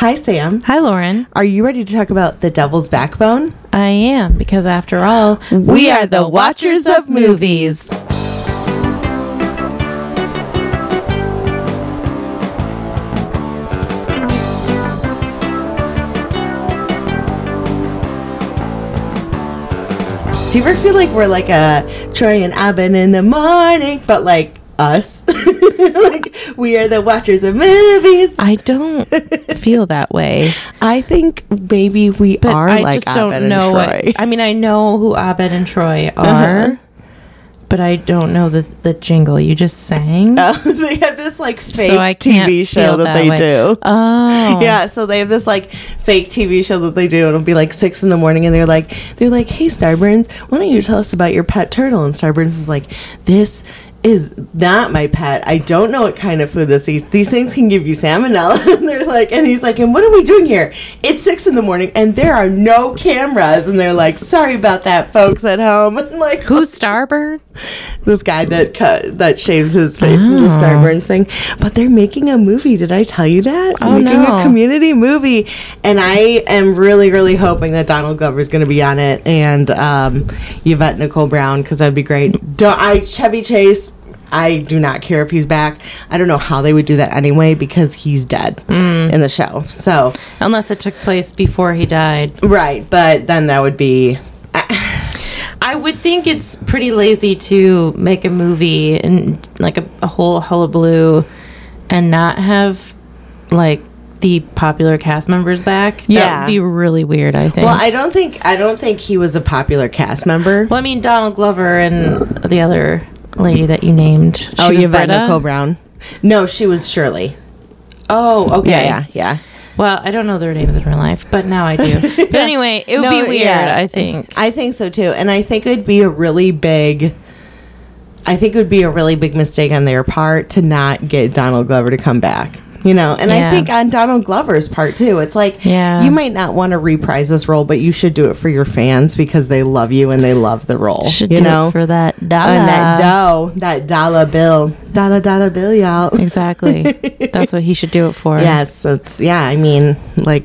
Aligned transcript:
Hi, 0.00 0.14
Sam. 0.14 0.62
Hi, 0.62 0.78
Lauren. 0.78 1.26
Are 1.34 1.44
you 1.44 1.62
ready 1.62 1.84
to 1.84 1.92
talk 1.94 2.08
about 2.08 2.40
The 2.40 2.50
Devil's 2.50 2.88
Backbone? 2.88 3.52
I 3.70 3.88
am, 3.88 4.38
because 4.38 4.64
after 4.64 5.00
all, 5.00 5.38
we, 5.52 5.90
are 5.90 6.06
the 6.06 6.26
watchers 6.26 6.86
of 6.86 7.10
movies. 7.10 7.90
Do 20.50 20.58
you 20.58 20.64
ever 20.64 20.74
feel 20.76 20.94
like 20.94 21.10
we're 21.10 21.26
like 21.26 21.50
a 21.50 22.10
Troy 22.14 22.42
and 22.42 22.54
Abed 22.54 22.94
in 22.94 23.12
the 23.12 23.22
morning, 23.22 24.00
but 24.06 24.24
like 24.24 24.59
us? 24.80 25.22
like 25.78 26.34
we 26.56 26.76
are 26.78 26.88
the 26.88 27.00
watchers 27.00 27.44
of 27.44 27.54
movies. 27.54 28.36
I 28.38 28.56
don't 28.64 29.04
feel 29.58 29.86
that 29.86 30.10
way. 30.10 30.50
I 30.80 31.00
think 31.02 31.44
maybe 31.70 32.10
we 32.10 32.38
But 32.38 32.52
are 32.54 32.68
I 32.68 32.80
like 32.80 33.02
just 33.04 33.14
don't 33.14 33.32
Abin 33.32 33.48
know 33.48 33.72
what. 33.72 34.18
I 34.20 34.26
mean, 34.26 34.40
I 34.40 34.52
know 34.52 34.98
who 34.98 35.14
Abed 35.14 35.52
and 35.52 35.66
Troy 35.66 36.10
are, 36.16 36.58
Uh-huh. 36.64 36.76
but 37.68 37.80
I 37.80 37.96
don't 37.96 38.32
know 38.32 38.48
the 38.48 38.62
the 38.82 38.94
jingle 38.94 39.38
you 39.38 39.54
just 39.54 39.84
sang. 39.86 40.38
Uh, 40.38 40.52
they 40.64 40.96
have 40.96 41.16
this 41.16 41.38
like 41.38 41.60
fake 41.60 41.74
So 41.90 41.98
TV 41.98 42.66
show 42.66 42.96
that, 42.96 43.04
that 43.04 43.14
they 43.14 43.30
way. 43.30 43.36
do. 43.36 43.78
oh, 43.82 44.58
Yeah, 44.62 44.86
so 44.86 45.06
they 45.06 45.18
have 45.20 45.28
this 45.28 45.46
like 45.46 45.70
fake 45.72 46.28
TV 46.28 46.64
show 46.64 46.78
that 46.80 46.94
they 46.94 47.06
do. 47.08 47.26
And 47.26 47.28
it'll 47.36 47.40
be 47.42 47.54
like 47.54 47.72
six 47.72 48.02
in 48.02 48.08
the 48.08 48.16
morning, 48.16 48.46
and 48.46 48.54
they're 48.54 48.66
like, 48.66 48.96
they're 49.16 49.30
like, 49.30 49.48
"Hey, 49.48 49.66
Starburns, 49.66 50.30
why 50.48 50.58
don't 50.58 50.68
you 50.68 50.82
tell 50.82 50.98
us 50.98 51.12
about 51.12 51.32
your 51.34 51.44
pet 51.44 51.70
turtle?" 51.70 52.04
And 52.04 52.14
Starburns 52.14 52.48
is 52.58 52.68
like, 52.68 52.84
"This 53.26 53.62
is 54.02 54.34
not 54.54 54.92
my 54.92 55.06
pet. 55.06 55.46
I 55.46 55.58
don't 55.58 55.90
know 55.90 56.02
what 56.02 56.16
kind 56.16 56.40
of 56.40 56.50
food 56.50 56.68
this 56.68 56.88
eats. 56.88 57.04
These 57.10 57.30
things 57.30 57.54
can 57.54 57.68
give 57.68 57.86
you 57.86 57.94
salmonella." 57.94 58.64
and 58.78 58.88
they're 58.88 59.04
like, 59.06 59.32
and 59.32 59.46
he's 59.46 59.62
like, 59.62 59.78
"And 59.78 59.92
what 59.92 60.04
are 60.04 60.10
we 60.10 60.24
doing 60.24 60.46
here? 60.46 60.72
It's 61.02 61.22
six 61.22 61.46
in 61.46 61.54
the 61.54 61.62
morning, 61.62 61.92
and 61.94 62.16
there 62.16 62.34
are 62.34 62.48
no 62.48 62.94
cameras." 62.94 63.66
And 63.66 63.78
they're 63.78 63.92
like, 63.92 64.18
"Sorry 64.18 64.54
about 64.54 64.84
that, 64.84 65.12
folks 65.12 65.44
at 65.44 65.58
home." 65.58 65.98
And 66.10 66.18
like, 66.18 66.42
who's 66.44 66.76
Starbird? 66.76 67.40
this 68.04 68.22
guy 68.22 68.44
that 68.46 68.72
cut 68.74 69.18
that 69.18 69.38
shaves 69.38 69.72
his 69.74 69.98
face 69.98 70.22
in 70.22 70.36
the 70.36 70.46
Oh. 70.46 70.60
Starburns 70.62 71.04
thing. 71.06 71.26
But 71.60 71.74
they're 71.74 71.90
making 71.90 72.30
a 72.30 72.38
movie. 72.38 72.76
Did 72.76 72.90
I 72.90 73.02
tell 73.02 73.26
you 73.26 73.42
that? 73.42 73.76
Oh, 73.82 73.98
making 73.98 74.22
no. 74.22 74.38
a 74.38 74.42
community 74.42 74.92
movie, 74.94 75.46
and 75.84 76.00
I 76.00 76.42
am 76.46 76.74
really, 76.74 77.10
really 77.10 77.36
hoping 77.36 77.72
that 77.72 77.86
Donald 77.86 78.18
Glover 78.18 78.40
is 78.40 78.48
going 78.48 78.64
to 78.64 78.68
be 78.68 78.82
on 78.82 78.98
it 78.98 79.26
and 79.26 79.70
um, 79.72 80.26
Yvette 80.64 80.98
Nicole 80.98 81.26
Brown 81.26 81.62
because 81.62 81.78
that'd 81.80 81.94
be 81.94 82.02
great. 82.02 82.56
Don't 82.56 82.78
I 82.78 83.00
Chevy 83.00 83.42
Chase? 83.42 83.89
I 84.32 84.58
do 84.58 84.78
not 84.80 85.02
care 85.02 85.22
if 85.22 85.30
he's 85.30 85.46
back. 85.46 85.80
I 86.10 86.18
don't 86.18 86.28
know 86.28 86.38
how 86.38 86.62
they 86.62 86.72
would 86.72 86.86
do 86.86 86.96
that 86.96 87.12
anyway 87.14 87.54
because 87.54 87.94
he's 87.94 88.24
dead 88.24 88.62
Mm. 88.68 89.12
in 89.12 89.20
the 89.20 89.28
show. 89.28 89.64
So 89.66 90.12
Unless 90.40 90.70
it 90.70 90.80
took 90.80 90.94
place 90.96 91.30
before 91.32 91.74
he 91.74 91.86
died. 91.86 92.32
right, 92.42 92.88
but 92.88 93.26
then 93.26 93.46
that 93.48 93.60
would 93.60 93.76
be 93.76 94.18
I 95.62 95.74
would 95.74 95.98
think 96.00 96.26
it's 96.26 96.56
pretty 96.56 96.90
lazy 96.90 97.34
to 97.36 97.92
make 97.92 98.24
a 98.24 98.30
movie 98.30 98.98
and 98.98 99.46
like 99.58 99.76
a, 99.76 99.84
a 100.02 100.06
whole 100.06 100.40
hullabaloo 100.40 101.24
and 101.90 102.10
not 102.10 102.38
have 102.38 102.94
like 103.50 103.82
the 104.20 104.40
popular 104.54 104.96
cast 104.96 105.28
members 105.28 105.62
back. 105.62 105.98
That 106.02 106.08
Yeah. 106.08 106.40
would 106.40 106.46
be 106.46 106.60
really 106.60 107.04
weird, 107.04 107.34
I 107.36 107.48
think. 107.50 107.66
well. 107.66 107.76
I 107.78 107.90
don't 107.90 108.12
think 108.12 108.38
I 108.44 108.56
don't 108.56 108.78
think 108.78 109.00
he 109.00 109.16
was 109.18 109.36
a 109.36 109.40
popular 109.40 109.88
cast 109.88 110.24
member. 110.26 110.64
Well, 110.70 110.78
I 110.78 110.82
mean, 110.82 111.00
Donald 111.02 111.34
Glover 111.34 111.78
and 111.78 112.26
the 112.38 112.60
other 112.62 113.06
lady 113.36 113.66
that 113.66 113.82
you 113.84 113.92
named. 113.92 114.48
Oh, 114.58 114.68
she 114.68 114.72
oh, 114.72 114.76
was 114.76 114.84
Yvette? 114.84 115.08
Nicole 115.08 115.40
Brown. 115.40 115.78
No, 116.22 116.46
she 116.46 116.66
was 116.66 116.88
Shirley. 116.88 117.36
Oh, 118.08 118.60
okay. 118.60 118.70
Yeah, 118.70 118.82
yeah, 118.82 119.06
yeah. 119.12 119.38
Well, 119.76 120.00
I 120.02 120.10
don't 120.10 120.26
know 120.26 120.38
their 120.38 120.52
names 120.52 120.76
in 120.76 120.84
real 120.84 120.96
life, 120.98 121.30
but 121.30 121.46
now 121.46 121.64
I 121.64 121.76
do. 121.76 122.00
But 122.30 122.40
anyway, 122.40 122.84
it 122.86 122.98
would 122.98 123.04
No, 123.04 123.10
be 123.10 123.28
weird, 123.28 123.42
yeah. 123.42 123.74
I 123.76 123.86
think. 123.86 124.32
I 124.36 124.50
think 124.50 124.74
so 124.74 124.88
too. 124.88 125.12
And 125.12 125.30
I 125.30 125.42
think 125.42 125.66
it 125.66 125.70
would 125.70 125.86
be 125.86 126.00
a 126.00 126.08
really 126.08 126.52
big 126.52 127.14
I 128.26 128.36
think 128.36 128.54
it 128.54 128.58
would 128.58 128.68
be 128.68 128.82
a 128.82 128.90
really 128.90 129.16
big 129.16 129.34
mistake 129.34 129.72
on 129.72 129.84
their 129.84 130.04
part 130.04 130.50
to 130.50 130.62
not 130.62 131.08
get 131.08 131.34
Donald 131.34 131.66
Glover 131.66 131.90
to 131.90 131.96
come 131.96 132.20
back. 132.20 132.60
You 132.82 132.94
know, 132.94 133.14
and 133.18 133.30
I 133.30 133.50
think 133.50 133.68
on 133.68 133.90
Donald 133.90 134.24
Glover's 134.24 134.66
part 134.66 134.96
too. 134.96 135.18
It's 135.18 135.36
like 135.36 135.64
Yeah. 135.66 136.02
you 136.02 136.10
might 136.10 136.32
not 136.32 136.54
want 136.54 136.70
to 136.70 136.78
reprise 136.78 137.28
this 137.28 137.46
role, 137.46 137.66
but 137.66 137.78
you 137.78 137.92
should 137.92 138.14
do 138.14 138.30
it 138.30 138.34
for 138.34 138.48
your 138.48 138.64
fans 138.64 139.16
because 139.16 139.48
they 139.48 139.62
love 139.62 139.92
you 139.92 140.10
and 140.10 140.22
they 140.22 140.32
love 140.32 140.66
the 140.66 140.78
role. 140.78 141.08
Should 141.10 141.30
you 141.30 141.38
do 141.38 141.44
know, 141.44 141.68
it 141.68 141.72
for 141.72 141.84
that 141.84 142.26
dollar. 142.26 142.52
and 142.52 142.68
that 142.68 142.98
dough, 142.98 143.52
that 143.56 143.86
dollar 143.86 144.24
bill, 144.24 144.68
dollar 144.92 145.20
dollar 145.20 145.50
bill, 145.50 145.74
y'all. 145.74 146.08
Exactly. 146.18 146.82
That's 147.32 147.52
what 147.52 147.62
he 147.62 147.74
should 147.74 147.90
do 147.90 148.08
it 148.08 148.12
for. 148.12 148.38
Yes, 148.40 148.84
it's 148.86 149.20
yeah. 149.20 149.42
I 149.42 149.56
mean, 149.56 149.96
like, 150.16 150.44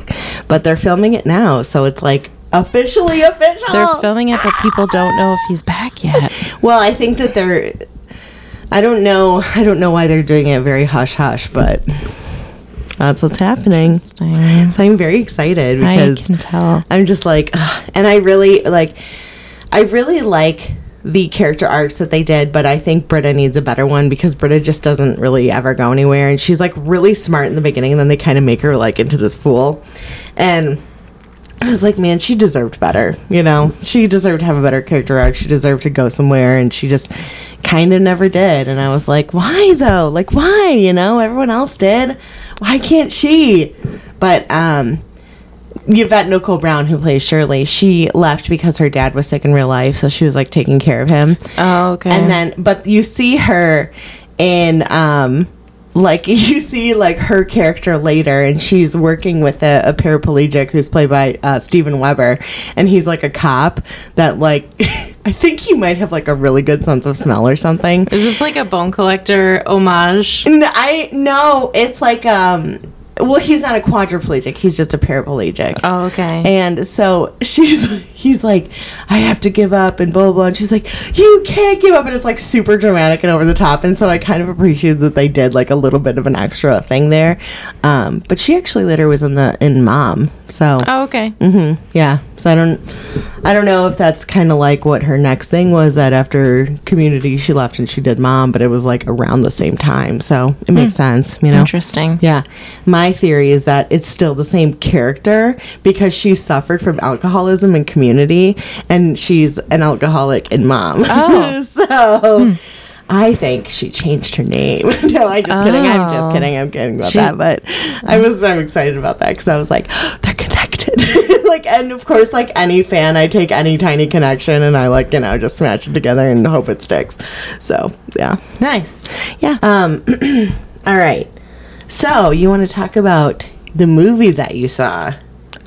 but 0.49 0.65
they're 0.65 0.75
filming 0.75 1.13
it 1.13 1.25
now, 1.25 1.61
so 1.61 1.85
it's 1.85 2.01
like 2.03 2.31
officially 2.51 3.21
official. 3.21 3.73
They're 3.73 4.01
filming 4.01 4.29
it, 4.29 4.41
but 4.43 4.53
people 4.61 4.87
don't 4.87 5.15
know 5.17 5.33
if 5.33 5.39
he's 5.47 5.61
back 5.61 6.03
yet. 6.03 6.31
Well, 6.61 6.79
I 6.81 6.93
think 6.93 7.17
that 7.19 7.33
they're. 7.33 7.71
I 8.71 8.81
don't 8.81 9.03
know. 9.03 9.41
I 9.55 9.63
don't 9.63 9.79
know 9.79 9.91
why 9.91 10.07
they're 10.07 10.23
doing 10.23 10.47
it 10.47 10.61
very 10.63 10.83
hush 10.85 11.15
hush, 11.15 11.47
but 11.53 11.81
that's 12.97 13.21
what's 13.21 13.39
happening. 13.39 13.97
So 13.97 14.83
I'm 14.83 14.97
very 14.97 15.21
excited 15.21 15.79
because 15.79 16.23
I 16.23 16.33
can 16.33 16.37
tell. 16.37 16.83
I'm 16.89 17.05
just 17.05 17.25
like, 17.25 17.49
ugh. 17.53 17.89
and 17.93 18.07
I 18.07 18.17
really 18.17 18.63
like. 18.63 18.95
I 19.71 19.81
really 19.81 20.21
like 20.21 20.71
the 21.03 21.27
character 21.27 21.67
arcs 21.67 21.99
that 21.99 22.09
they 22.09 22.23
did, 22.23 22.51
but 22.51 22.65
I 22.65 22.79
think 22.79 23.07
Britta 23.07 23.33
needs 23.33 23.55
a 23.57 23.61
better 23.61 23.85
one 23.85 24.09
because 24.09 24.33
Britta 24.33 24.59
just 24.59 24.81
doesn't 24.81 25.19
really 25.19 25.51
ever 25.51 25.73
go 25.75 25.91
anywhere, 25.91 26.29
and 26.29 26.39
she's 26.39 26.59
like 26.59 26.73
really 26.75 27.13
smart 27.13 27.47
in 27.47 27.55
the 27.55 27.61
beginning, 27.61 27.91
and 27.91 27.99
then 27.99 28.07
they 28.07 28.17
kind 28.17 28.37
of 28.37 28.43
make 28.43 28.61
her 28.61 28.75
like 28.75 28.99
into 28.99 29.17
this 29.17 29.35
fool, 29.35 29.83
and. 30.35 30.81
I 31.61 31.69
was 31.69 31.81
like, 31.83 31.97
man, 31.97 32.19
she 32.19 32.35
deserved 32.35 32.79
better. 32.79 33.15
You 33.27 33.41
know, 33.41 33.73
she 33.81 34.05
deserved 34.05 34.41
to 34.41 34.45
have 34.45 34.57
a 34.57 34.61
better 34.61 34.83
character 34.83 35.17
arc. 35.17 35.35
She 35.35 35.47
deserved 35.47 35.83
to 35.83 35.89
go 35.89 36.09
somewhere, 36.09 36.57
and 36.59 36.71
she 36.71 36.87
just 36.87 37.11
kind 37.63 37.93
of 37.93 38.01
never 38.01 38.29
did. 38.29 38.67
And 38.67 38.79
I 38.79 38.89
was 38.89 39.07
like, 39.07 39.33
why 39.33 39.73
though? 39.73 40.09
Like, 40.09 40.31
why? 40.31 40.75
You 40.77 40.93
know, 40.93 41.19
everyone 41.19 41.49
else 41.49 41.75
did. 41.75 42.17
Why 42.59 42.79
can't 42.79 43.11
she? 43.11 43.75
But 44.19 44.49
um, 44.49 45.03
Yvette 45.87 46.27
Nicole 46.27 46.57
Brown, 46.57 46.85
who 46.85 46.97
plays 46.97 47.21
Shirley, 47.21 47.65
she 47.65 48.09
left 48.13 48.49
because 48.49 48.77
her 48.77 48.89
dad 48.89 49.13
was 49.13 49.27
sick 49.27 49.45
in 49.45 49.53
real 49.53 49.67
life, 49.67 49.97
so 49.97 50.09
she 50.09 50.25
was 50.25 50.35
like 50.35 50.49
taking 50.49 50.79
care 50.79 51.01
of 51.01 51.09
him. 51.09 51.37
Oh, 51.57 51.93
okay. 51.93 52.09
And 52.09 52.29
then, 52.29 52.53
but 52.57 52.87
you 52.87 53.03
see 53.03 53.37
her 53.37 53.91
in, 54.37 54.89
um, 54.91 55.47
like 55.95 56.27
you 56.27 56.59
see 56.59 56.93
like 56.93 57.17
her 57.17 57.43
character 57.43 57.97
later, 57.97 58.43
and 58.43 58.61
she's 58.61 58.95
working 58.95 59.41
with 59.41 59.63
a, 59.63 59.81
a 59.85 59.93
paraplegic 59.93 60.69
who's 60.69 60.89
played 60.89 61.09
by 61.09 61.39
uh, 61.41 61.59
Steven 61.59 61.99
Weber, 61.99 62.37
and 62.75 62.87
he's 62.87 63.07
like 63.07 63.23
a 63.23 63.29
cop 63.29 63.81
that 64.15 64.37
like 64.37 64.69
I 65.25 65.31
think 65.31 65.61
he 65.61 65.73
might 65.73 65.97
have 65.97 66.11
like 66.11 66.27
a 66.27 66.35
really 66.35 66.61
good 66.61 66.83
sense 66.83 67.05
of 67.05 67.17
smell 67.17 67.47
or 67.47 67.55
something. 67.55 68.01
Is 68.11 68.23
this 68.23 68.41
like 68.41 68.57
a 68.57 68.65
bone 68.65 68.91
collector 68.91 69.63
homage? 69.65 70.45
No, 70.45 70.67
I 70.69 71.09
no, 71.11 71.71
it's 71.73 72.01
like 72.01 72.25
um. 72.25 72.93
Well, 73.19 73.39
he's 73.39 73.61
not 73.61 73.75
a 73.77 73.79
quadriplegic. 73.79 74.57
He's 74.57 74.75
just 74.75 74.93
a 74.93 74.97
paraplegic. 74.97 75.79
Oh, 75.83 76.05
okay. 76.07 76.43
And 76.45 76.85
so 76.85 77.35
she's, 77.41 77.89
he's 78.13 78.43
like, 78.43 78.69
I 79.09 79.19
have 79.19 79.39
to 79.41 79.49
give 79.49 79.71
up 79.71 79.99
and 80.01 80.11
blah, 80.11 80.23
blah, 80.25 80.33
blah. 80.33 80.45
And 80.47 80.57
she's 80.57 80.71
like, 80.71 80.85
you 81.17 81.43
can't 81.45 81.81
give 81.81 81.93
up. 81.93 82.05
And 82.05 82.13
it's 82.13 82.25
like 82.25 82.39
super 82.39 82.77
dramatic 82.77 83.23
and 83.23 83.31
over 83.31 83.45
the 83.45 83.53
top. 83.53 83.83
And 83.85 83.97
so 83.97 84.09
I 84.09 84.17
kind 84.17 84.41
of 84.41 84.49
appreciated 84.49 84.99
that 84.99 85.15
they 85.15 85.27
did 85.29 85.53
like 85.53 85.69
a 85.69 85.75
little 85.75 85.99
bit 85.99 86.17
of 86.17 86.27
an 86.27 86.35
extra 86.35 86.81
thing 86.81 87.09
there. 87.09 87.39
Um, 87.83 88.21
but 88.27 88.39
she 88.39 88.57
actually 88.57 88.83
later 88.83 89.07
was 89.07 89.23
in 89.23 89.35
the, 89.35 89.57
in 89.61 89.83
Mom. 89.85 90.29
So, 90.49 90.81
oh, 90.85 91.03
okay. 91.05 91.29
hmm 91.29 91.73
yeah. 91.93 92.19
So 92.45 92.51
I 92.51 92.53
don't, 92.53 92.79
I 93.43 93.53
don't 93.55 93.65
know 93.65 93.87
if 93.87 93.97
that's 93.97 94.23
kind 94.23 94.51
of 94.51 94.59
like 94.59 94.85
what 94.85 95.01
her 95.01 95.17
next 95.17 95.49
thing 95.49 95.71
was 95.71 95.95
that 95.95 96.13
after 96.13 96.67
community 96.85 97.37
she 97.37 97.53
left 97.53 97.79
and 97.79 97.89
she 97.89 98.01
did 98.01 98.19
Mom, 98.19 98.51
but 98.51 98.61
it 98.61 98.67
was 98.67 98.85
like 98.85 99.03
around 99.07 99.41
the 99.41 99.49
same 99.49 99.75
time. 99.75 100.21
So 100.21 100.55
it 100.67 100.71
makes 100.71 100.93
hmm. 100.93 100.97
sense, 100.97 101.39
you 101.41 101.49
know? 101.49 101.61
Interesting. 101.61 102.19
Yeah. 102.21 102.43
My 102.85 103.11
theory 103.13 103.49
is 103.49 103.65
that 103.65 103.91
it's 103.91 104.05
still 104.05 104.35
the 104.35 104.43
same 104.43 104.75
character 104.75 105.57
because 105.81 106.13
she 106.13 106.35
suffered 106.35 106.83
from 106.83 106.99
alcoholism 106.99 107.73
in 107.73 107.83
community 107.83 108.57
and 108.89 109.17
she's 109.17 109.57
an 109.57 109.81
alcoholic 109.81 110.51
in 110.51 110.67
mom. 110.67 110.97
Oh. 110.99 111.61
so 111.63 112.45
hmm. 112.45 112.53
I 113.09 113.33
think 113.33 113.69
she 113.69 113.89
changed 113.89 114.35
her 114.35 114.43
name. 114.43 114.85
no, 115.03 115.27
I'm 115.27 115.43
just 115.43 115.63
kidding. 115.63 115.81
I'm 115.81 116.11
just 116.11 116.29
Oh. 116.29 116.31
kidding. 116.31 116.57
I'm 116.57 116.69
kidding 116.69 116.95
about 116.97 117.11
She- 117.11 117.17
that. 117.17 117.39
But 117.39 117.63
I 118.03 118.19
was 118.19 118.43
I'm 118.43 118.59
excited 118.59 118.97
about 118.97 119.17
that 119.17 119.29
because 119.29 119.47
I 119.47 119.57
was 119.57 119.71
like, 119.71 119.87
they're 120.21 120.35
connected. 120.35 120.74
like, 121.45 121.65
and 121.65 121.91
of 121.91 122.05
course, 122.05 122.33
like 122.33 122.51
any 122.55 122.83
fan, 122.83 123.17
I 123.17 123.27
take 123.27 123.51
any 123.51 123.77
tiny 123.77 124.07
connection 124.07 124.63
and 124.63 124.75
I 124.77 124.87
like, 124.87 125.13
you 125.13 125.19
know, 125.19 125.37
just 125.37 125.57
smash 125.57 125.87
it 125.87 125.93
together 125.93 126.29
and 126.29 126.45
hope 126.45 126.69
it 126.69 126.81
sticks. 126.81 127.17
So, 127.59 127.91
yeah. 128.17 128.37
Nice. 128.59 129.07
Yeah. 129.39 129.57
Um, 129.61 130.03
all 130.85 130.97
right. 130.97 131.27
So 131.87 132.31
you 132.31 132.49
want 132.49 132.67
to 132.67 132.73
talk 132.73 132.95
about 132.95 133.47
the 133.73 133.87
movie 133.87 134.31
that 134.31 134.55
you 134.55 134.67
saw? 134.67 135.13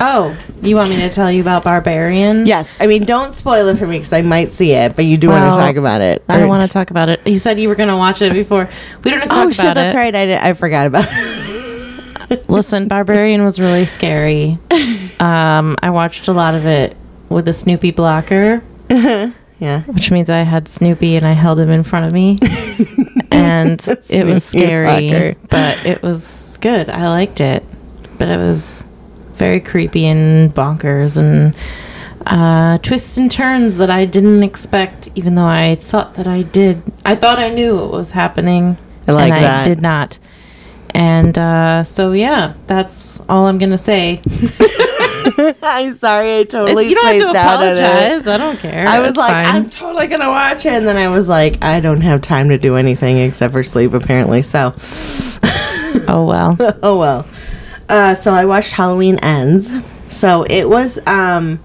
Oh, 0.01 0.37
you 0.61 0.77
want 0.77 0.89
me 0.89 0.95
to 0.97 1.09
tell 1.09 1.29
you 1.29 1.41
about 1.41 1.65
Barbarian? 1.65 2.45
Yes. 2.45 2.73
I 2.79 2.87
mean, 2.87 3.03
don't 3.03 3.35
spoil 3.35 3.67
it 3.67 3.77
for 3.77 3.85
me 3.85 3.97
because 3.97 4.13
I 4.13 4.21
might 4.21 4.51
see 4.53 4.71
it, 4.71 4.95
but 4.95 5.05
you 5.05 5.17
do 5.17 5.27
want 5.27 5.53
to 5.53 5.59
talk 5.59 5.75
about 5.75 5.99
it. 5.99 6.23
I 6.29 6.39
don't 6.39 6.47
want 6.47 6.69
to 6.69 6.73
talk 6.73 6.89
about 6.89 7.09
it. 7.09 7.25
You 7.27 7.37
said 7.37 7.59
you 7.59 7.67
were 7.67 7.75
going 7.75 7.89
to 7.89 7.97
watch 7.97 8.21
it 8.21 8.31
before. 8.31 8.69
We 9.03 9.11
don't 9.11 9.19
talk 9.27 9.47
Oh 9.47 9.51
shit! 9.51 9.75
That's 9.75 9.93
it. 9.93 9.97
right. 9.97 10.15
I 10.15 10.25
did, 10.25 10.37
I 10.37 10.53
forgot 10.53 10.87
about. 10.87 11.05
it. 11.09 12.49
Listen, 12.49 12.87
Barbarian 12.87 13.43
was 13.43 13.59
really 13.59 13.85
scary. 13.85 14.57
Um, 15.19 15.75
I 15.81 15.89
watched 15.89 16.27
a 16.27 16.33
lot 16.33 16.55
of 16.55 16.65
it 16.65 16.95
with 17.29 17.47
a 17.47 17.53
Snoopy 17.53 17.91
blocker, 17.91 18.63
Yeah. 18.89 19.81
which 19.81 20.11
means 20.11 20.29
I 20.29 20.43
had 20.43 20.67
Snoopy 20.67 21.15
and 21.17 21.27
I 21.27 21.33
held 21.33 21.59
him 21.59 21.69
in 21.69 21.83
front 21.83 22.05
of 22.05 22.13
me. 22.13 22.39
and 23.31 23.79
it 24.09 24.25
was 24.25 24.43
scary, 24.45 25.33
blocker. 25.33 25.35
but 25.49 25.85
it 25.85 26.01
was 26.01 26.57
good. 26.61 26.89
I 26.89 27.09
liked 27.09 27.41
it. 27.41 27.63
But 28.17 28.29
it 28.29 28.37
was 28.37 28.83
very 29.35 29.59
creepy 29.59 30.05
and 30.05 30.53
bonkers 30.53 31.17
and 31.17 31.55
uh, 32.25 32.77
twists 32.79 33.17
and 33.17 33.31
turns 33.31 33.77
that 33.77 33.89
I 33.89 34.05
didn't 34.05 34.43
expect, 34.43 35.09
even 35.15 35.35
though 35.35 35.45
I 35.47 35.75
thought 35.75 36.15
that 36.15 36.27
I 36.27 36.41
did. 36.41 36.81
I 37.05 37.15
thought 37.15 37.39
I 37.39 37.49
knew 37.49 37.75
what 37.77 37.91
was 37.91 38.11
happening. 38.11 38.77
I 39.07 39.11
like 39.13 39.31
and 39.33 39.43
that. 39.43 39.65
I 39.65 39.67
did 39.67 39.81
not. 39.81 40.19
And 40.99 41.37
uh, 41.37 41.83
so, 41.85 42.11
yeah, 42.11 42.53
that's 42.67 43.21
all 43.29 43.47
I'm 43.47 43.57
going 43.57 43.71
to 43.71 43.77
say. 43.77 44.21
I'm 45.63 45.95
sorry, 45.95 46.39
I 46.39 46.43
totally 46.43 46.89
you 46.89 46.95
don't 46.95 47.07
have 47.07 47.15
to 47.15 47.21
spaced 47.21 47.35
out 47.35 47.61
on 47.61 47.67
it. 47.67 47.79
apologize. 47.79 48.27
I 48.27 48.37
don't 48.37 48.59
care. 48.59 48.87
I 48.87 48.99
was 48.99 49.09
It's 49.11 49.17
like, 49.17 49.45
fine. 49.45 49.55
I'm 49.55 49.69
totally 49.69 50.07
gonna 50.07 50.29
watch 50.29 50.65
it, 50.65 50.73
and 50.73 50.85
then 50.87 50.97
I 50.97 51.09
was 51.09 51.29
like, 51.29 51.63
I 51.63 51.79
don't 51.79 52.01
have 52.01 52.21
time 52.21 52.49
to 52.49 52.57
do 52.57 52.75
anything 52.75 53.17
except 53.17 53.53
for 53.53 53.63
sleep, 53.63 53.93
apparently. 53.93 54.41
So, 54.41 54.73
oh, 56.07 56.25
well. 56.27 56.57
oh 56.83 56.99
well. 56.99 57.25
Uh, 57.87 58.15
so 58.15 58.33
I 58.33 58.45
watched 58.45 58.73
Halloween 58.73 59.17
Ends. 59.19 59.71
So 60.09 60.43
it 60.43 60.67
was 60.69 60.99
um, 61.07 61.63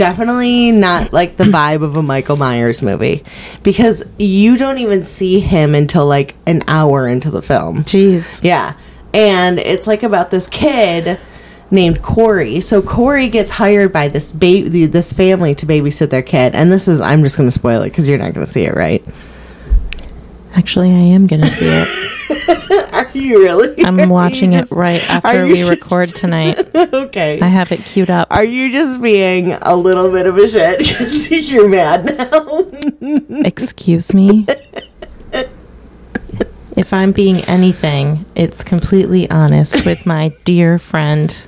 definitely 0.00 0.72
not 0.72 1.12
like 1.12 1.36
the 1.36 1.44
vibe 1.44 1.84
of 1.84 1.94
a 1.94 2.02
Michael 2.02 2.38
Myers 2.38 2.80
movie 2.80 3.22
because 3.62 4.02
you 4.18 4.56
don't 4.56 4.78
even 4.78 5.04
see 5.04 5.40
him 5.40 5.74
until 5.74 6.06
like 6.06 6.34
an 6.46 6.62
hour 6.66 7.06
into 7.06 7.30
the 7.30 7.42
film. 7.42 7.82
Jeez. 7.82 8.42
Yeah. 8.42 8.78
And 9.12 9.58
it's 9.58 9.86
like 9.86 10.02
about 10.02 10.30
this 10.30 10.46
kid 10.46 11.20
named 11.70 12.00
Corey. 12.00 12.62
So 12.62 12.80
Corey 12.80 13.28
gets 13.28 13.50
hired 13.50 13.92
by 13.92 14.08
this 14.08 14.32
baby 14.32 14.86
this 14.86 15.12
family 15.12 15.54
to 15.56 15.66
babysit 15.66 16.08
their 16.08 16.22
kid. 16.22 16.54
And 16.54 16.72
this 16.72 16.88
is 16.88 16.98
I'm 16.98 17.22
just 17.22 17.36
going 17.36 17.48
to 17.48 17.52
spoil 17.52 17.82
it 17.82 17.90
cuz 17.90 18.08
you're 18.08 18.16
not 18.16 18.32
going 18.32 18.46
to 18.46 18.50
see 18.50 18.64
it, 18.64 18.74
right? 18.74 19.04
Actually, 20.54 20.90
I 20.90 20.98
am 21.14 21.26
going 21.26 21.42
to 21.42 21.50
see 21.50 21.66
it. 21.68 22.92
Are 22.92 23.08
you 23.12 23.42
really? 23.42 23.84
I'm 23.84 24.08
watching 24.08 24.52
just- 24.52 24.72
it 24.72 24.74
right 24.76 25.02
after 25.10 25.46
we 25.46 25.56
just- 25.56 25.70
record 25.70 26.08
tonight. 26.14 26.74
okay. 26.74 27.38
I 27.40 27.46
have 27.46 27.70
it 27.72 27.84
queued 27.84 28.10
up. 28.10 28.28
Are 28.30 28.44
you 28.44 28.70
just 28.70 29.00
being 29.00 29.52
a 29.62 29.76
little 29.76 30.10
bit 30.10 30.26
of 30.26 30.36
a 30.36 30.48
shit 30.48 30.78
because 30.78 31.50
you're 31.50 31.68
mad 31.68 32.04
now? 33.00 33.40
Excuse 33.44 34.12
me? 34.14 34.46
If 36.76 36.92
I'm 36.92 37.12
being 37.12 37.38
anything, 37.44 38.24
it's 38.34 38.62
completely 38.64 39.28
honest 39.30 39.84
with 39.84 40.06
my 40.06 40.30
dear 40.44 40.78
friend 40.78 41.46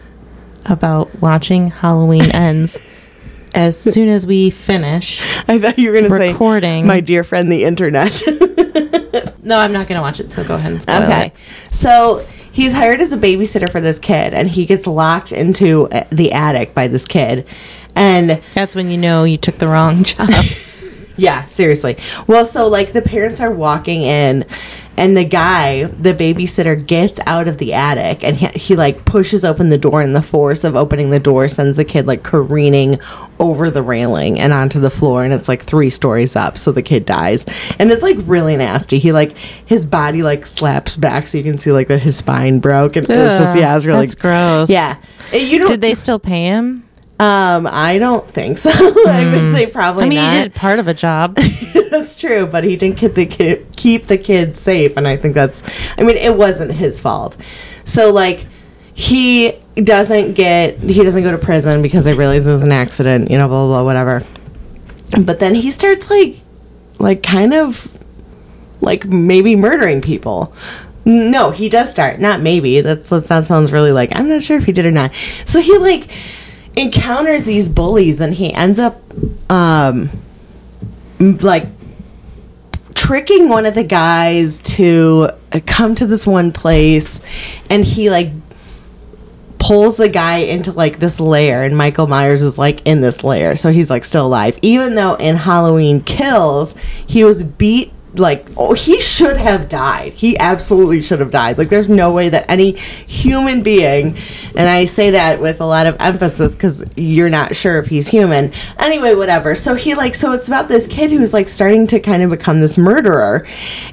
about 0.67 1.15
watching 1.21 1.71
Halloween 1.71 2.31
Ends. 2.35 2.99
As 3.55 3.79
soon 3.79 4.09
as 4.09 4.27
we 4.27 4.51
finish, 4.51 5.21
I 5.49 5.59
thought 5.59 5.79
you 5.79 5.91
were 5.91 5.99
going 5.99 6.11
to 6.11 6.17
say, 6.17 6.33
Recording. 6.33 6.87
my 6.87 7.01
dear 7.01 7.23
friend, 7.23 7.51
the 7.53 7.65
internet. 7.65 8.23
no, 9.43 9.59
I'm 9.59 9.73
not 9.73 9.89
going 9.89 9.97
to 9.99 10.03
watch 10.03 10.21
it, 10.21 10.31
so 10.33 10.45
go 10.45 10.55
ahead 10.55 10.73
and 10.73 10.83
spoil 10.83 11.03
Okay. 11.05 11.27
it. 11.27 11.33
So 11.75 12.27
he's 12.53 12.73
hired 12.75 13.01
as 13.01 13.13
a 13.13 13.19
babysitter 13.19 13.71
for 13.71 13.81
this 13.81 13.99
kid, 13.99 14.35
and 14.35 14.49
he 14.49 14.67
gets 14.67 14.87
locked 14.87 15.33
into 15.33 15.89
uh, 15.89 16.05
the 16.11 16.33
attic 16.33 16.75
by 16.75 16.89
this 16.89 17.07
kid. 17.07 17.47
And 17.95 18.43
That's 18.55 18.75
when 18.75 18.91
you 18.91 18.99
know 18.99 19.25
you 19.25 19.37
took 19.37 19.59
the 19.59 19.69
wrong 19.69 20.05
job. 20.05 20.29
yeah, 21.17 21.45
seriously. 21.47 21.97
Well, 22.27 22.45
so 22.47 22.69
like 22.69 22.93
the 22.93 23.03
parents 23.03 23.41
are 23.41 23.51
walking 23.51 24.03
in, 24.03 24.45
and 24.97 25.17
the 25.17 25.25
guy, 25.25 25.85
the 25.85 26.15
babysitter, 26.15 26.87
gets 26.87 27.19
out 27.27 27.49
of 27.49 27.59
the 27.59 27.73
attic, 27.73 28.23
and 28.23 28.37
he, 28.37 28.47
he 28.49 28.77
like 28.77 29.05
pushes 29.05 29.45
open 29.45 29.71
the 29.71 29.79
door, 29.79 30.03
and 30.03 30.15
the 30.15 30.23
force 30.23 30.65
of 30.65 30.77
opening 30.77 31.11
the 31.11 31.21
door 31.21 31.49
sends 31.49 31.77
the 31.77 31.85
kid 31.85 32.07
like 32.07 32.23
careening 32.23 32.99
over 33.39 33.71
the 33.71 33.83
railing 33.83 34.39
and 34.39 34.53
onto 34.53 34.81
the 34.81 34.91
floor, 34.91 35.25
and 35.25 35.33
it's 35.33 35.49
like 35.49 35.63
three 35.63 35.91
stories 35.91 36.37
up, 36.37 36.59
so 36.59 36.73
the 36.73 36.83
kid 36.83 37.07
dies, 37.07 37.47
and 37.79 37.91
it's 37.91 38.03
like 38.03 38.17
really 38.21 38.57
nasty. 38.57 38.99
He 38.99 39.13
like 39.13 39.37
his 39.37 39.87
body 39.87 40.23
like 40.23 40.47
slaps 40.47 40.97
back, 40.97 41.27
so 41.27 41.39
you 41.39 41.45
can 41.45 41.59
see 41.59 41.73
like 41.73 41.89
that 41.89 42.01
his 42.01 42.17
spine 42.17 42.61
broke, 42.61 42.97
and 42.97 43.09
it's 43.09 43.39
just 43.39 43.57
yeah, 43.57 43.75
it's 43.75 43.85
really 43.85 44.07
that's 44.07 44.15
gross. 44.15 44.71
Yeah, 44.71 44.97
you 45.33 45.59
don't. 45.59 45.69
Did 45.69 45.81
they 45.81 45.95
still 45.95 46.19
pay 46.19 46.45
him? 46.45 46.89
Um, 47.23 47.69
I 47.71 47.99
don't 47.99 48.29
think 48.29 48.59
so. 48.59 48.71
I 48.75 49.31
would 49.31 49.55
say 49.55 49.69
probably 49.71 50.07
I 50.07 50.09
mean, 50.09 50.19
not. 50.19 50.37
he 50.37 50.43
did 50.43 50.55
part 50.57 50.81
of 50.81 50.89
a 50.89 50.95
job. 50.95 51.37
That's 51.91 52.19
true, 52.19 52.49
but 52.49 52.65
he 52.65 52.75
didn't 52.75 52.99
get 52.99 53.15
the 53.15 53.27
kid, 53.27 53.65
keep 53.77 54.09
the 54.09 54.19
kids 54.19 54.59
safe, 54.59 54.97
and 54.97 55.07
I 55.07 55.17
think 55.17 55.35
that's. 55.35 55.63
I 55.97 56.03
mean, 56.03 56.17
it 56.17 56.37
wasn't 56.37 56.73
his 56.73 56.99
fault. 56.99 57.37
So 57.85 58.11
like, 58.11 58.47
he 58.95 59.53
doesn't 59.77 60.33
get 60.33 60.81
he 60.81 61.05
doesn't 61.05 61.23
go 61.23 61.31
to 61.31 61.39
prison 61.39 61.81
because 61.81 62.05
they 62.05 62.15
realize 62.15 62.47
it 62.47 62.51
was 62.51 62.65
an 62.65 62.73
accident. 62.73 63.31
You 63.31 63.39
know, 63.39 63.47
blah 63.47 63.67
blah, 63.67 63.83
blah 63.83 63.85
whatever. 63.85 64.23
But 65.25 65.39
then 65.39 65.55
he 65.55 65.71
starts 65.71 66.11
like, 66.11 66.41
like 66.99 67.23
kind 67.23 67.55
of, 67.55 67.87
like 68.81 69.05
maybe 69.05 69.55
murdering 69.55 70.01
people. 70.01 70.53
No, 71.05 71.53
he 71.53 71.69
does 71.69 71.89
start. 71.89 72.19
Not 72.19 72.41
maybe. 72.41 72.81
That's 72.81 73.11
that 73.11 73.45
sounds 73.47 73.71
really 73.71 73.93
like 73.93 74.11
I'm 74.13 74.29
not 74.29 74.43
sure 74.43 74.57
if 74.57 74.65
he 74.65 74.73
did 74.73 74.87
or 74.87 74.91
not. 74.91 75.15
So 75.45 75.61
he 75.61 75.79
like 75.79 76.11
encounters 76.77 77.45
these 77.45 77.69
bullies, 77.69 78.21
and 78.21 78.35
he 78.35 78.53
ends 78.53 78.79
up, 78.79 79.01
um, 79.51 80.11
like 81.19 81.67
tricking 82.95 83.49
one 83.49 83.67
of 83.67 83.75
the 83.75 83.85
guys 83.85 84.61
to 84.61 85.29
uh, 85.53 85.61
come 85.67 85.95
to 85.95 86.07
this 86.07 86.27
one 86.27 86.53
place 86.53 87.21
and 87.69 87.85
he 87.85 88.11
like 88.11 88.31
pulls 89.59 89.97
the 89.97 90.09
guy 90.09 90.39
into 90.39 90.73
like 90.73 90.99
this 90.99 91.21
lair 91.21 91.63
and 91.63 91.77
Michael 91.77 92.07
Myers 92.07 92.43
is 92.43 92.59
like 92.59 92.81
in 92.85 93.01
this 93.01 93.23
lair. 93.23 93.55
So 93.57 93.73
he's 93.73 93.91
like 93.91 94.05
still 94.05 94.27
alive. 94.27 94.59
Even 94.63 94.95
though 94.95 95.15
in 95.15 95.37
Halloween 95.37 96.01
Kills 96.03 96.77
he 97.07 97.25
was 97.25 97.43
beat 97.43 97.93
like 98.15 98.47
oh 98.57 98.75
he 98.75 99.01
should 99.01 99.37
have 99.37 99.69
died. 99.69 100.13
He 100.13 100.39
absolutely 100.39 101.01
should 101.01 101.21
have 101.21 101.31
died. 101.31 101.59
Like 101.59 101.69
there's 101.69 101.89
no 101.89 102.13
way 102.13 102.29
that 102.29 102.45
any 102.49 102.73
human 102.73 103.63
being 103.63 104.17
and 104.55 104.69
i 104.69 104.85
say 104.85 105.11
that 105.11 105.41
with 105.41 105.61
a 105.61 105.67
lot 105.67 105.87
of 105.87 105.97
emphasis 105.99 106.55
because 106.55 106.85
you're 106.97 107.31
not 107.31 107.57
sure 107.57 107.79
if 107.79 107.87
he's 107.87 108.09
human. 108.09 108.53
Anyway 108.79 109.15
whatever. 109.15 109.55
So 109.55 109.75
he 109.75 109.95
like 109.95 110.15
so 110.15 110.33
it's 110.33 110.49
about 110.49 110.69
this 110.69 110.87
kid 110.87 111.11
who's 111.11 111.33
like 111.33 111.49
starting 111.49 111.87
to 111.89 112.01
kind 112.01 112.23
of 112.23 112.31
become 112.31 112.61
this 112.61 112.77
murderer. 112.77 113.47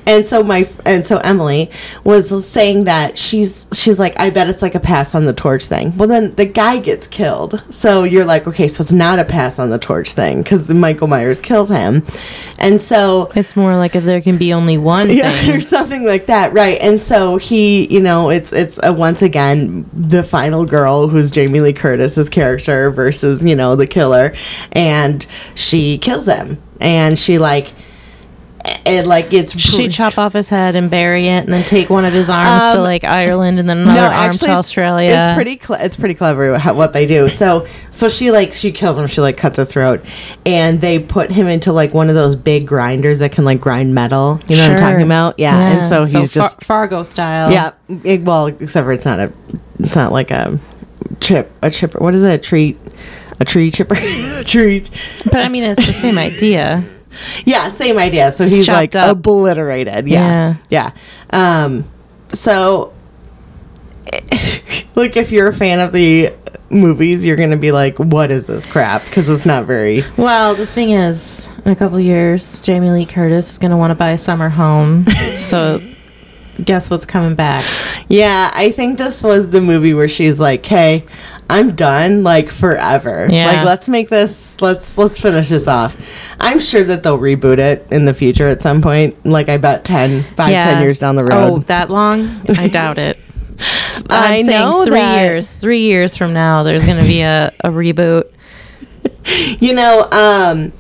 And 0.06 0.26
so 0.26 0.44
my 0.44 0.70
and 0.86 1.06
so 1.06 1.20
emily 1.20 1.72
was 2.04 2.48
saying 2.48 2.84
that 2.86 3.18
she's 3.18 3.68
she's 3.74 4.00
like 4.00 4.20
i 4.20 4.30
bet 4.30 4.50
it's 4.50 4.62
like 4.62 4.76
a 4.76 4.80
pass 4.80 5.16
on 5.16 5.26
the 5.26 5.34
torch 5.34 5.66
thing. 5.66 5.96
Well 5.98 6.08
then 6.08 6.36
the 6.36 6.46
guy 6.46 6.80
gets 6.80 7.08
killed. 7.08 7.64
So 7.70 8.04
you're 8.04 8.26
like 8.26 8.48
okay 8.48 8.68
so 8.68 8.82
it's 8.82 8.92
not 8.92 9.20
a 9.20 9.26
pass 9.26 9.60
on 9.60 9.70
the 9.70 9.80
torch 9.80 10.14
thing 10.14 10.44
because 10.44 10.70
michael 10.70 11.08
myers 11.08 11.40
kills 11.40 11.70
him. 11.70 12.06
And 12.58 12.82
so 12.82 13.32
It's 13.36 13.56
more 13.56 13.76
like 13.78 13.96
if 13.96 14.04
there 14.10 14.22
can 14.22 14.38
be 14.38 14.54
only 14.54 14.78
one 14.78 15.10
yeah, 15.10 15.32
thing. 15.42 15.56
or 15.56 15.62
something 15.62 16.04
like 16.06 16.26
that, 16.26 16.54
right? 16.54 16.80
And 16.82 17.00
so 17.00 17.38
he, 17.38 17.88
you 17.88 18.02
know, 18.02 18.30
it's 18.30 18.52
it's 18.52 18.80
a, 18.84 18.92
once 18.92 19.22
again 19.22 19.90
the 19.94 20.24
final 20.24 20.66
girl 20.66 21.08
who's 21.08 21.32
Jamie 21.32 21.60
Lee 21.60 21.74
Curtis's 21.74 22.30
character 22.30 22.90
versus 22.92 23.46
you 23.46 23.56
know 23.56 23.76
the 23.76 23.88
killer, 23.88 24.34
and 24.72 25.26
she 25.56 25.98
kills 25.98 26.26
him, 26.26 26.62
and 26.82 27.18
she 27.18 27.38
like, 27.38 27.74
it 28.86 29.06
like 29.08 29.32
it's 29.34 29.58
She 29.60 29.88
chop 29.88 30.18
off 30.18 30.34
his 30.34 30.50
head 30.50 30.76
and 30.76 30.90
bury 30.90 31.28
it, 31.28 31.44
and 31.46 31.54
then 31.54 31.64
take 31.64 31.90
one 31.90 32.06
of 32.06 32.14
his 32.14 32.30
arms 32.30 32.74
to 32.74 32.80
Um, 32.80 32.84
like 32.84 33.04
Ireland, 33.04 33.60
and 33.60 33.70
then 33.70 33.80
another 33.80 34.14
arm 34.14 34.32
to 34.34 34.46
it's- 34.46 34.50
Australia. 34.58 35.12
It's 35.12 35.36
pretty. 35.36 35.56
Cle- 35.56 35.78
it's 35.80 35.96
pretty 35.96 36.16
clever 36.16 36.58
what 36.74 36.94
they 36.94 37.06
do. 37.06 37.30
So, 37.30 37.66
so 37.92 38.10
she 38.10 38.32
like 38.32 38.54
she 38.54 38.72
kills 38.72 38.98
him. 38.98 39.08
She 39.08 39.22
like 39.22 39.38
cuts 39.38 39.58
his 39.58 39.70
throat, 39.70 40.04
and 40.46 40.82
they 40.82 41.00
put 41.00 41.32
him 41.32 41.48
into 41.48 41.72
like 41.72 41.94
one 41.94 42.10
of 42.10 42.16
those 42.16 42.36
big 42.36 42.68
grinders 42.68 43.20
that 43.20 43.32
can 43.32 43.46
like 43.46 43.62
grind 43.62 43.96
metal. 43.96 44.40
You 44.48 44.58
know 44.58 44.64
what 44.64 44.72
I'm 44.74 44.80
talking 44.80 45.06
about? 45.06 45.36
Yeah. 45.38 45.58
And 45.58 45.86
so 45.86 46.02
he's 46.04 46.14
Far- 46.34 46.44
just 46.44 46.64
Fargo 46.64 47.04
style. 47.04 47.52
yeah. 47.52 47.72
it- 48.04 48.22
well, 48.24 48.48
except 48.48 48.86
for 48.86 48.92
it's 48.92 49.06
not 49.06 49.20
a. 49.20 49.32
It's 49.80 49.96
not 49.96 50.12
like 50.12 50.32
a 50.32 50.60
chip. 51.22 51.52
A 51.62 51.72
chipper. 51.72 52.00
What 52.00 52.14
is 52.16 52.24
it? 52.24 52.34
A 52.34 52.38
tree. 52.38 52.78
A 53.40 53.46
tree 53.46 53.72
chipper. 53.72 53.96
a 53.98 54.44
tree. 54.46 54.84
but 55.26 55.36
I 55.38 55.48
mean, 55.48 55.64
it's 55.64 55.88
the 55.88 55.94
same 55.94 56.18
idea. 56.18 56.84
Yeah, 57.46 57.72
same 57.72 57.98
idea. 57.98 58.32
So 58.32 58.44
he's 58.46 58.66
chopped 58.66 58.94
like 58.94 58.96
up. 58.96 59.18
obliterated. 59.18 60.08
Yeah. 60.08 60.56
Yeah. 60.70 60.92
Um 61.32 61.86
so 62.32 62.94
like 64.96 65.18
if 65.18 65.32
you're 65.32 65.48
a 65.48 65.54
fan 65.54 65.80
of 65.80 65.92
the 65.92 66.34
movies, 66.70 67.26
you're 67.26 67.36
going 67.36 67.50
to 67.52 67.58
be 67.58 67.72
like 67.72 67.98
what 67.98 68.32
is 68.32 68.48
this 68.48 68.66
crap 68.66 69.04
because 69.06 69.28
it's 69.30 69.46
not 69.46 69.66
very 69.66 70.04
Well, 70.18 70.56
the 70.56 70.68
thing 70.68 70.92
is, 70.92 71.50
in 71.66 71.72
a 71.72 71.76
couple 71.76 72.00
years, 72.00 72.60
Jamie 72.62 72.92
Lee 72.92 73.06
Curtis 73.06 73.52
is 73.52 73.58
going 73.58 73.72
to 73.72 73.78
want 73.78 73.92
to 73.92 73.96
buy 73.96 74.12
a 74.12 74.18
summer 74.18 74.50
home. 74.50 75.06
so, 75.36 75.80
guess 76.64 76.90
what's 76.90 77.06
coming 77.06 77.36
back? 77.36 77.64
Yeah, 78.08 78.52
I 78.54 78.72
think 78.72 78.98
this 78.98 79.24
was 79.24 79.50
the 79.50 79.62
movie 79.62 79.94
where 79.94 80.08
she's 80.08 80.40
like, 80.40 80.66
"Hey, 80.66 81.06
I'm 81.50 81.76
done 81.76 82.24
like 82.24 82.52
forever. 82.52 83.28
Yeah. 83.30 83.48
Like 83.48 83.66
let's 83.66 83.90
make 83.90 84.10
this 84.10 84.62
let's 84.62 84.98
let's 84.98 85.20
finish 85.20 85.50
this 85.50 85.68
off." 85.68 85.96
I'm 86.40 86.60
sure 86.60 86.84
that 86.84 87.04
they'll 87.04 87.20
reboot 87.20 87.58
it 87.58 87.88
in 87.92 88.06
the 88.06 88.14
future 88.14 88.48
at 88.48 88.62
some 88.62 88.82
point. 88.82 89.26
Like 89.26 89.50
I 89.50 89.58
bet 89.58 89.84
10 89.84 90.24
5 90.36 90.36
10 90.36 90.82
years 90.82 91.00
down 91.00 91.16
the 91.16 91.24
road. 91.24 91.34
Oh, 91.34 91.60
that 91.60 91.90
long? 91.90 92.42
I 92.50 92.68
doubt 92.72 92.98
it. 92.98 93.18
I'm 94.10 94.40
I 94.40 94.42
know 94.42 94.86
three 94.86 94.94
that. 94.94 95.24
years. 95.24 95.54
Three 95.54 95.82
years 95.82 96.16
from 96.16 96.34
now, 96.34 96.64
there's 96.64 96.86
going 96.86 96.98
to 96.98 97.04
be 97.04 97.22
a, 97.22 97.52
a 97.64 97.70
reboot. 97.70 98.32
You 99.60 99.74
know, 99.74 100.08
um, 100.12 100.74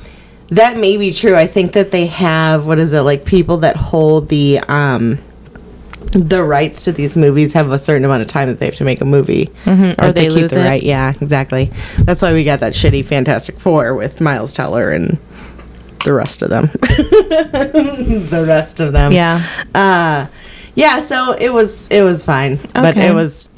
that 0.47 0.77
may 0.77 0.97
be 0.97 1.13
true. 1.13 1.35
I 1.35 1.45
think 1.45 1.73
that 1.73 1.91
they 1.91 2.07
have 2.07 2.65
what 2.65 2.79
is 2.79 2.93
it 2.93 3.01
like 3.01 3.23
people 3.23 3.57
that 3.57 3.75
hold 3.75 4.29
the 4.29 4.59
um 4.67 5.19
the 6.11 6.43
rights 6.43 6.83
to 6.85 6.91
these 6.91 7.15
movies 7.17 7.53
have 7.53 7.71
a 7.71 7.77
certain 7.77 8.03
amount 8.05 8.21
of 8.21 8.27
time 8.27 8.47
that 8.47 8.59
they 8.59 8.65
have 8.65 8.75
to 8.75 8.83
make 8.83 9.01
a 9.01 9.05
movie, 9.05 9.47
Mm-hmm. 9.65 10.01
or 10.03 10.07
to 10.07 10.13
they 10.13 10.23
keep 10.25 10.31
lose 10.33 10.51
the 10.51 10.61
it. 10.61 10.65
Right? 10.65 10.83
Yeah, 10.83 11.13
exactly. 11.21 11.71
That's 11.99 12.21
why 12.21 12.33
we 12.33 12.43
got 12.43 12.59
that 12.61 12.73
shitty 12.73 13.05
Fantastic 13.05 13.59
Four 13.59 13.93
with 13.95 14.19
Miles 14.21 14.53
Teller 14.53 14.89
and 14.91 15.17
the 16.05 16.13
rest 16.13 16.41
of 16.41 16.49
them. 16.49 16.67
the 16.73 18.43
rest 18.47 18.79
of 18.79 18.93
them. 18.93 19.11
Yeah. 19.11 19.41
Uh, 19.75 20.27
yeah. 20.75 21.01
So 21.01 21.33
it 21.33 21.49
was 21.53 21.89
it 21.91 22.03
was 22.03 22.23
fine, 22.23 22.57
but 22.73 22.95
it 22.97 23.13
was. 23.13 23.48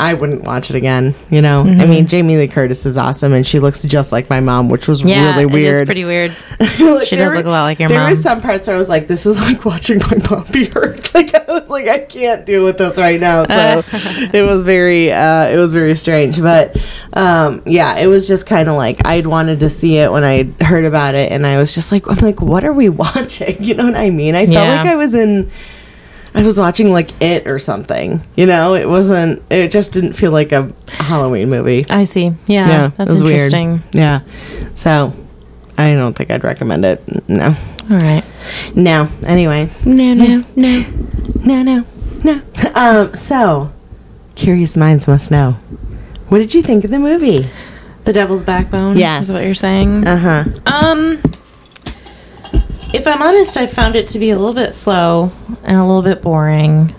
I 0.00 0.14
wouldn't 0.14 0.42
watch 0.44 0.70
it 0.70 0.76
again. 0.76 1.14
You 1.30 1.42
know, 1.42 1.60
I 1.60 1.64
Mm-hmm. 1.66 1.90
mean, 1.90 2.06
Jamie 2.06 2.36
Lee 2.38 2.48
Curtis 2.48 2.86
is 2.86 2.96
awesome, 2.96 3.32
and 3.32 3.46
she 3.46 3.58
looks 3.60 3.82
just 3.82 4.12
like 4.12 4.30
my 4.30 4.40
mom, 4.40 4.68
which 4.68 4.88
was 4.88 5.02
Yeah, 5.02 5.30
really 5.32 5.46
weird. 5.46 5.82
is 5.82 5.86
pretty 5.86 6.04
weird. 6.04 6.34
Like, 6.80 7.06
She 7.06 7.16
does 7.16 7.34
look 7.34 7.46
a 7.46 7.50
lot 7.50 7.62
like 7.64 7.78
your 7.78 7.88
there 7.88 7.98
mom. 8.00 8.08
There 8.08 8.16
were 8.16 8.20
some 8.22 8.40
parts 8.40 8.66
where 8.66 8.74
I 8.76 8.78
was 8.78 8.88
like, 8.88 9.06
"This 9.06 9.26
is 9.26 9.40
like 9.40 9.64
watching 9.64 9.98
my 9.98 10.16
mom 10.30 10.46
be 10.50 10.66
hurt." 10.66 11.08
Like 11.14 11.34
I 11.34 11.52
was 11.52 11.68
like, 11.68 11.88
"I 11.88 11.98
can't 11.98 12.46
deal 12.46 12.64
with 12.64 12.78
this 12.78 12.96
right 12.96 13.20
now." 13.20 13.44
So 13.44 13.82
it 14.32 14.46
was 14.46 14.62
very, 14.62 15.12
uh, 15.12 15.48
it 15.48 15.56
was 15.56 15.72
very 15.72 15.94
strange. 15.96 16.40
But 16.40 16.76
um, 17.14 17.62
yeah, 17.66 17.98
it 17.98 18.06
was 18.06 18.26
just 18.28 18.46
kind 18.46 18.68
of 18.68 18.76
like 18.76 19.04
I'd 19.06 19.26
wanted 19.26 19.60
to 19.60 19.70
see 19.70 19.96
it 19.98 20.10
when 20.12 20.24
I 20.24 20.44
heard 20.64 20.84
about 20.84 21.14
it, 21.14 21.30
and 21.32 21.46
I 21.46 21.58
was 21.58 21.74
just 21.74 21.90
like, 21.92 22.08
"I'm 22.08 22.16
like, 22.18 22.40
what 22.40 22.64
are 22.64 22.72
we 22.72 22.88
watching?" 22.88 23.56
You 23.62 23.74
know 23.74 23.84
what 23.86 23.96
I 23.96 24.10
mean? 24.10 24.34
I 24.34 24.46
felt 24.46 24.66
Yeah. 24.66 24.76
like 24.82 24.86
I 24.88 24.96
was 24.96 25.14
in. 25.14 25.50
I 26.34 26.42
was 26.42 26.58
watching 26.58 26.90
like 26.92 27.10
it 27.20 27.46
or 27.46 27.58
something. 27.58 28.22
You 28.36 28.46
know, 28.46 28.74
it 28.74 28.88
wasn't. 28.88 29.42
It 29.50 29.70
just 29.70 29.92
didn't 29.92 30.12
feel 30.12 30.30
like 30.30 30.52
a 30.52 30.72
Halloween 30.88 31.48
movie. 31.50 31.86
I 31.90 32.04
see. 32.04 32.32
Yeah, 32.46 32.68
yeah, 32.68 32.88
that's 32.96 33.10
was 33.10 33.22
weird. 33.22 33.52
interesting. 33.52 33.82
Yeah, 33.92 34.20
so 34.74 35.12
I 35.76 35.94
don't 35.94 36.14
think 36.16 36.30
I'd 36.30 36.44
recommend 36.44 36.84
it. 36.84 37.28
No. 37.28 37.56
All 37.90 37.98
right. 37.98 38.22
No. 38.76 39.08
Anyway. 39.24 39.70
No, 39.84 40.14
no, 40.14 40.44
no. 40.54 40.84
No, 41.44 41.62
no, 41.62 41.84
no. 42.22 42.42
Um, 42.74 43.14
so, 43.14 43.72
curious 44.36 44.76
minds 44.76 45.08
must 45.08 45.30
know. 45.30 45.52
What 46.28 46.38
did 46.38 46.54
you 46.54 46.62
think 46.62 46.84
of 46.84 46.90
the 46.90 46.98
movie? 47.00 47.50
The 48.04 48.12
Devil's 48.12 48.42
Backbone. 48.42 48.96
Yes. 48.96 49.24
is 49.28 49.34
what 49.34 49.44
you're 49.44 49.54
saying. 49.54 50.06
Uh 50.06 50.16
huh. 50.16 50.44
Um, 50.66 51.20
if 52.92 53.06
I'm 53.06 53.22
honest, 53.22 53.56
I 53.56 53.66
found 53.66 53.96
it 53.96 54.08
to 54.08 54.18
be 54.18 54.30
a 54.30 54.38
little 54.38 54.54
bit 54.54 54.74
slow 54.74 55.30
and 55.62 55.76
a 55.76 55.84
little 55.84 56.02
bit 56.02 56.22
boring. 56.22 56.94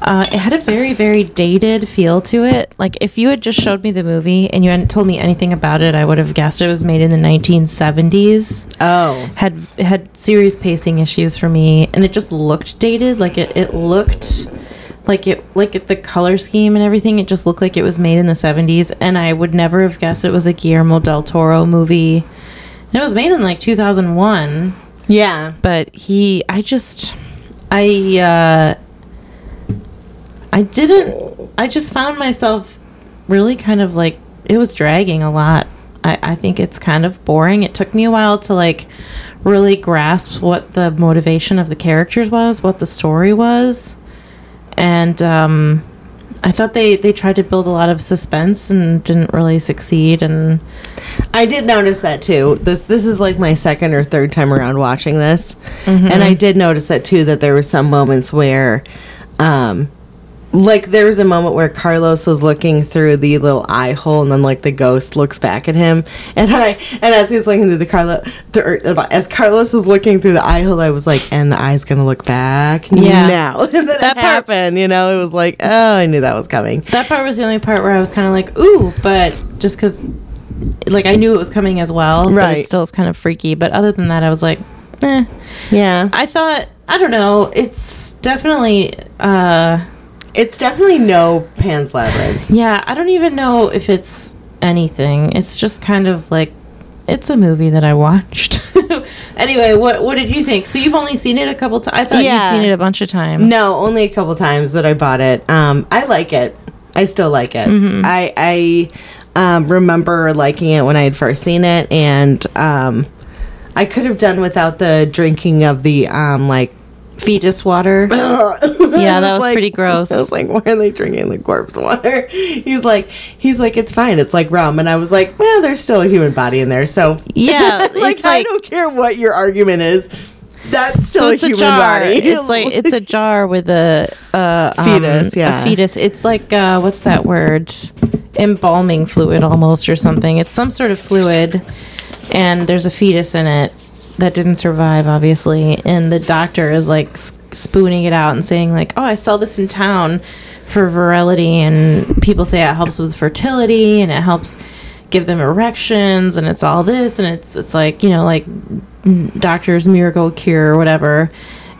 Uh, 0.00 0.24
it 0.26 0.38
had 0.38 0.52
a 0.52 0.58
very, 0.58 0.94
very 0.94 1.22
dated 1.22 1.88
feel 1.88 2.20
to 2.20 2.44
it. 2.44 2.74
Like, 2.76 2.98
if 3.00 3.18
you 3.18 3.28
had 3.28 3.40
just 3.40 3.60
showed 3.60 3.84
me 3.84 3.92
the 3.92 4.02
movie 4.02 4.50
and 4.50 4.64
you 4.64 4.70
hadn't 4.70 4.90
told 4.90 5.06
me 5.06 5.16
anything 5.18 5.52
about 5.52 5.80
it, 5.80 5.94
I 5.94 6.04
would 6.04 6.18
have 6.18 6.34
guessed 6.34 6.60
it 6.60 6.66
was 6.66 6.82
made 6.82 7.00
in 7.00 7.10
the 7.12 7.16
1970s. 7.16 8.76
Oh. 8.80 9.30
Had 9.36 9.54
had 9.78 10.16
serious 10.16 10.56
pacing 10.56 10.98
issues 10.98 11.38
for 11.38 11.48
me, 11.48 11.88
and 11.94 12.04
it 12.04 12.12
just 12.12 12.32
looked 12.32 12.80
dated. 12.80 13.20
Like 13.20 13.38
it, 13.38 13.56
it 13.56 13.74
looked 13.74 14.48
like 15.06 15.28
it, 15.28 15.44
like 15.54 15.76
it, 15.76 15.86
the 15.86 15.96
color 15.96 16.36
scheme 16.36 16.74
and 16.74 16.84
everything. 16.84 17.20
It 17.20 17.28
just 17.28 17.46
looked 17.46 17.60
like 17.60 17.76
it 17.76 17.82
was 17.82 17.98
made 18.00 18.18
in 18.18 18.26
the 18.26 18.32
70s, 18.32 18.92
and 19.00 19.16
I 19.16 19.32
would 19.32 19.54
never 19.54 19.82
have 19.82 20.00
guessed 20.00 20.24
it 20.24 20.30
was 20.30 20.46
a 20.46 20.52
Guillermo 20.52 20.98
del 20.98 21.22
Toro 21.22 21.64
movie. 21.64 22.24
And 22.92 23.00
it 23.00 23.04
was 23.04 23.14
made 23.14 23.30
in 23.30 23.40
like 23.40 23.60
2001 23.60 24.74
Yeah. 25.12 25.52
but 25.62 25.94
he 25.94 26.42
i 26.48 26.62
just 26.62 27.14
i 27.70 28.18
uh 28.18 28.74
i 30.52 30.62
didn't 30.62 31.50
i 31.58 31.68
just 31.68 31.92
found 31.92 32.18
myself 32.18 32.78
really 33.28 33.56
kind 33.56 33.80
of 33.80 33.94
like 33.94 34.18
it 34.44 34.58
was 34.58 34.74
dragging 34.74 35.22
a 35.22 35.30
lot. 35.30 35.66
I 36.02 36.18
i 36.22 36.34
think 36.34 36.58
it's 36.58 36.78
kind 36.78 37.04
of 37.06 37.24
boring. 37.24 37.62
It 37.62 37.74
took 37.74 37.94
me 37.94 38.04
a 38.04 38.10
while 38.10 38.38
to 38.40 38.54
like 38.54 38.86
really 39.44 39.76
grasp 39.76 40.40
what 40.42 40.72
the 40.72 40.90
motivation 40.90 41.58
of 41.58 41.68
the 41.68 41.76
characters 41.76 42.30
was 42.30 42.62
what 42.62 42.78
the 42.78 42.86
story 42.86 43.32
was. 43.32 43.96
And 44.76 45.20
um 45.22 45.84
i 46.44 46.50
thought 46.52 46.74
they 46.74 46.96
they 46.96 47.12
tried 47.12 47.36
to 47.36 47.42
build 47.42 47.66
a 47.66 47.70
lot 47.70 47.88
of 47.88 48.00
suspense 48.00 48.70
and 48.70 49.02
didn't 49.04 49.32
really 49.32 49.58
succeed 49.58 50.22
and 50.22 50.60
I 51.34 51.46
did 51.46 51.66
notice 51.66 52.00
that 52.02 52.22
too. 52.22 52.56
This 52.56 52.84
this 52.84 53.04
is 53.04 53.20
like 53.20 53.38
my 53.38 53.54
second 53.54 53.94
or 53.94 54.04
third 54.04 54.32
time 54.32 54.52
around 54.52 54.78
watching 54.78 55.18
this, 55.18 55.56
and 55.86 56.22
I 56.22 56.34
did 56.34 56.56
notice 56.56 56.88
that 56.88 57.04
too. 57.04 57.24
That 57.24 57.40
there 57.40 57.54
were 57.54 57.62
some 57.62 57.90
moments 57.90 58.32
where, 58.32 58.84
um, 59.38 59.90
like 60.52 60.86
there 60.90 61.06
was 61.06 61.18
a 61.18 61.24
moment 61.24 61.54
where 61.54 61.68
Carlos 61.68 62.26
was 62.26 62.42
looking 62.42 62.82
through 62.82 63.16
the 63.18 63.38
little 63.38 63.64
eye 63.68 63.92
hole, 63.92 64.22
and 64.22 64.30
then 64.30 64.42
like 64.42 64.62
the 64.62 64.70
ghost 64.70 65.16
looks 65.16 65.38
back 65.38 65.68
at 65.68 65.74
him, 65.74 66.04
and 66.36 66.54
I 66.54 66.78
and 66.94 67.04
as 67.14 67.30
he's 67.30 67.46
looking 67.46 67.64
through 67.64 67.78
the 67.78 67.86
Carlos, 67.86 68.20
as 69.10 69.26
Carlos 69.28 69.72
is 69.74 69.86
looking 69.86 70.20
through 70.20 70.34
the 70.34 70.44
eye 70.44 70.62
hole, 70.62 70.80
I 70.80 70.90
was 70.90 71.06
like, 71.06 71.32
and 71.32 71.50
the 71.50 71.60
eye's 71.60 71.84
gonna 71.84 72.04
look 72.04 72.24
back 72.24 72.90
Yeah. 72.90 73.26
now. 73.28 73.60
and 73.64 73.72
then 73.72 73.86
That 73.86 74.14
part- 74.14 74.18
happened. 74.18 74.78
You 74.78 74.88
know, 74.88 75.14
it 75.18 75.22
was 75.22 75.32
like, 75.32 75.56
oh, 75.60 75.94
I 75.96 76.06
knew 76.06 76.20
that 76.20 76.34
was 76.34 76.46
coming. 76.48 76.80
That 76.90 77.08
part 77.08 77.24
was 77.24 77.36
the 77.36 77.44
only 77.44 77.58
part 77.58 77.82
where 77.82 77.92
I 77.92 78.00
was 78.00 78.10
kind 78.10 78.26
of 78.26 78.32
like, 78.32 78.58
ooh, 78.58 78.92
but 79.02 79.36
just 79.58 79.76
because, 79.76 80.04
like, 80.88 81.06
I 81.06 81.16
knew 81.16 81.34
it 81.34 81.38
was 81.38 81.48
coming 81.50 81.80
as 81.80 81.90
well. 81.90 82.24
But 82.26 82.34
Right. 82.34 82.58
it 82.58 82.66
still 82.66 82.82
is 82.82 82.90
kind 82.90 83.08
of 83.08 83.16
freaky. 83.16 83.54
But 83.54 83.72
other 83.72 83.92
than 83.92 84.08
that, 84.08 84.22
I 84.22 84.28
was 84.30 84.42
like, 84.42 84.58
eh. 85.02 85.24
Yeah, 85.70 86.08
I 86.12 86.26
thought, 86.26 86.66
I 86.88 86.98
don't 86.98 87.10
know. 87.10 87.50
It's 87.54 88.12
definitely, 88.14 88.92
uh, 89.20 89.80
it's 90.34 90.56
definitely 90.58 90.98
no 90.98 91.48
Pan's 91.56 91.94
Labyrinth. 91.94 92.50
yeah, 92.50 92.82
I 92.86 92.94
don't 92.94 93.08
even 93.08 93.34
know 93.34 93.68
if 93.68 93.88
it's 93.90 94.34
anything. 94.60 95.32
It's 95.32 95.58
just 95.58 95.82
kind 95.82 96.06
of 96.06 96.30
like, 96.30 96.52
it's 97.08 97.28
a 97.30 97.36
movie 97.36 97.70
that 97.70 97.84
I 97.84 97.94
watched. 97.94 98.60
anyway, 99.36 99.74
what 99.74 100.02
what 100.02 100.16
did 100.16 100.30
you 100.34 100.44
think? 100.44 100.66
So 100.66 100.78
you've 100.78 100.94
only 100.94 101.16
seen 101.16 101.36
it 101.36 101.48
a 101.48 101.54
couple 101.54 101.80
times. 101.80 101.94
I 101.94 102.04
thought 102.04 102.22
Yeah. 102.24 102.52
you'd 102.52 102.58
seen 102.60 102.70
it 102.70 102.72
a 102.72 102.78
bunch 102.78 103.00
of 103.00 103.08
times. 103.08 103.44
No, 103.44 103.74
only 103.76 104.04
a 104.04 104.08
couple 104.08 104.34
times 104.36 104.72
that 104.74 104.86
I 104.86 104.94
bought 104.94 105.20
it. 105.20 105.48
Um, 105.50 105.86
I 105.90 106.04
like 106.04 106.32
it. 106.32 106.56
I 106.94 107.06
still 107.06 107.30
like 107.30 107.54
it. 107.54 107.68
Mm-hmm. 107.68 108.02
I 108.04 108.32
I 108.36 108.88
um, 109.56 109.66
remember 109.68 110.32
liking 110.34 110.70
it 110.70 110.82
when 110.82 110.96
I 110.96 111.02
had 111.02 111.16
first 111.16 111.42
seen 111.42 111.64
it, 111.64 111.90
and 111.90 112.44
um, 112.56 113.06
I 113.74 113.84
could 113.84 114.04
have 114.04 114.18
done 114.18 114.40
without 114.40 114.78
the 114.78 115.08
drinking 115.10 115.64
of 115.64 115.82
the 115.82 116.08
um, 116.08 116.48
like. 116.48 116.72
Fetus 117.22 117.64
water. 117.64 118.08
yeah, 118.10 119.20
that 119.20 119.38
was 119.40 119.52
pretty 119.52 119.70
gross. 119.70 120.10
I 120.12 120.16
was 120.16 120.32
like, 120.32 120.48
why 120.48 120.60
are 120.66 120.76
they 120.76 120.90
drinking 120.90 121.28
the 121.28 121.38
corpse 121.38 121.76
water? 121.76 122.26
He's 122.28 122.84
like, 122.84 123.08
he's 123.08 123.58
like, 123.60 123.76
it's 123.76 123.92
fine. 123.92 124.18
It's 124.18 124.34
like 124.34 124.50
rum, 124.50 124.78
and 124.78 124.88
I 124.88 124.96
was 124.96 125.12
like, 125.12 125.38
well, 125.38 125.62
there's 125.62 125.80
still 125.80 126.00
a 126.02 126.08
human 126.08 126.32
body 126.32 126.60
in 126.60 126.68
there, 126.68 126.86
so 126.86 127.16
Yeah, 127.34 127.88
like 127.94 128.24
I 128.24 128.38
like- 128.38 128.44
don't 128.46 128.64
care 128.64 128.88
what 128.88 129.16
your 129.16 129.32
argument 129.34 129.82
is. 129.82 130.08
That's 130.66 131.08
still 131.08 131.22
so 131.22 131.28
a 131.28 131.32
it's 131.32 131.42
a, 131.42 131.46
human 131.46 131.60
jar. 131.60 132.00
body. 132.00 132.14
It's 132.18 132.48
like 132.48 132.66
it's 132.68 132.92
a 132.92 133.00
jar 133.00 133.48
with 133.48 133.68
a, 133.68 134.08
a 134.32 134.74
um, 134.78 134.84
Fetus, 134.84 135.34
yeah. 135.34 135.60
a 135.60 135.64
fetus. 135.64 135.96
It's 135.96 136.24
like 136.24 136.52
uh, 136.52 136.80
what's 136.80 137.00
that 137.00 137.26
word? 137.26 137.72
Embalming 138.38 139.06
fluid, 139.06 139.42
almost 139.42 139.88
or 139.88 139.96
something. 139.96 140.38
It's 140.38 140.52
some 140.52 140.70
sort 140.70 140.92
of 140.92 141.00
fluid, 141.00 141.60
and 142.32 142.62
there's 142.62 142.86
a 142.86 142.90
fetus 142.90 143.34
in 143.34 143.46
it 143.48 143.72
that 144.22 144.34
didn't 144.34 144.54
survive, 144.54 145.08
obviously. 145.08 145.84
And 145.84 146.12
the 146.12 146.20
doctor 146.20 146.70
is 146.70 146.88
like 146.88 147.18
spooning 147.18 148.04
it 148.04 148.12
out 148.12 148.34
and 148.34 148.44
saying 148.44 148.70
like, 148.72 148.92
"Oh, 148.96 149.02
I 149.02 149.14
sell 149.14 149.36
this 149.36 149.58
in 149.58 149.66
town 149.66 150.20
for 150.64 150.88
virility, 150.88 151.58
and 151.58 152.22
people 152.22 152.44
say 152.44 152.62
it 152.62 152.74
helps 152.74 153.00
with 153.00 153.16
fertility, 153.16 154.00
and 154.00 154.10
it 154.10 154.22
helps." 154.22 154.62
give 155.10 155.26
them 155.26 155.42
erections 155.42 156.38
and 156.38 156.46
it's 156.46 156.62
all 156.62 156.82
this 156.82 157.18
and 157.18 157.28
it's 157.28 157.54
it's 157.54 157.74
like 157.74 158.02
you 158.02 158.08
know 158.08 158.24
like 158.24 158.46
doctor's 159.38 159.86
miracle 159.86 160.30
cure 160.30 160.72
or 160.72 160.78
whatever 160.78 161.30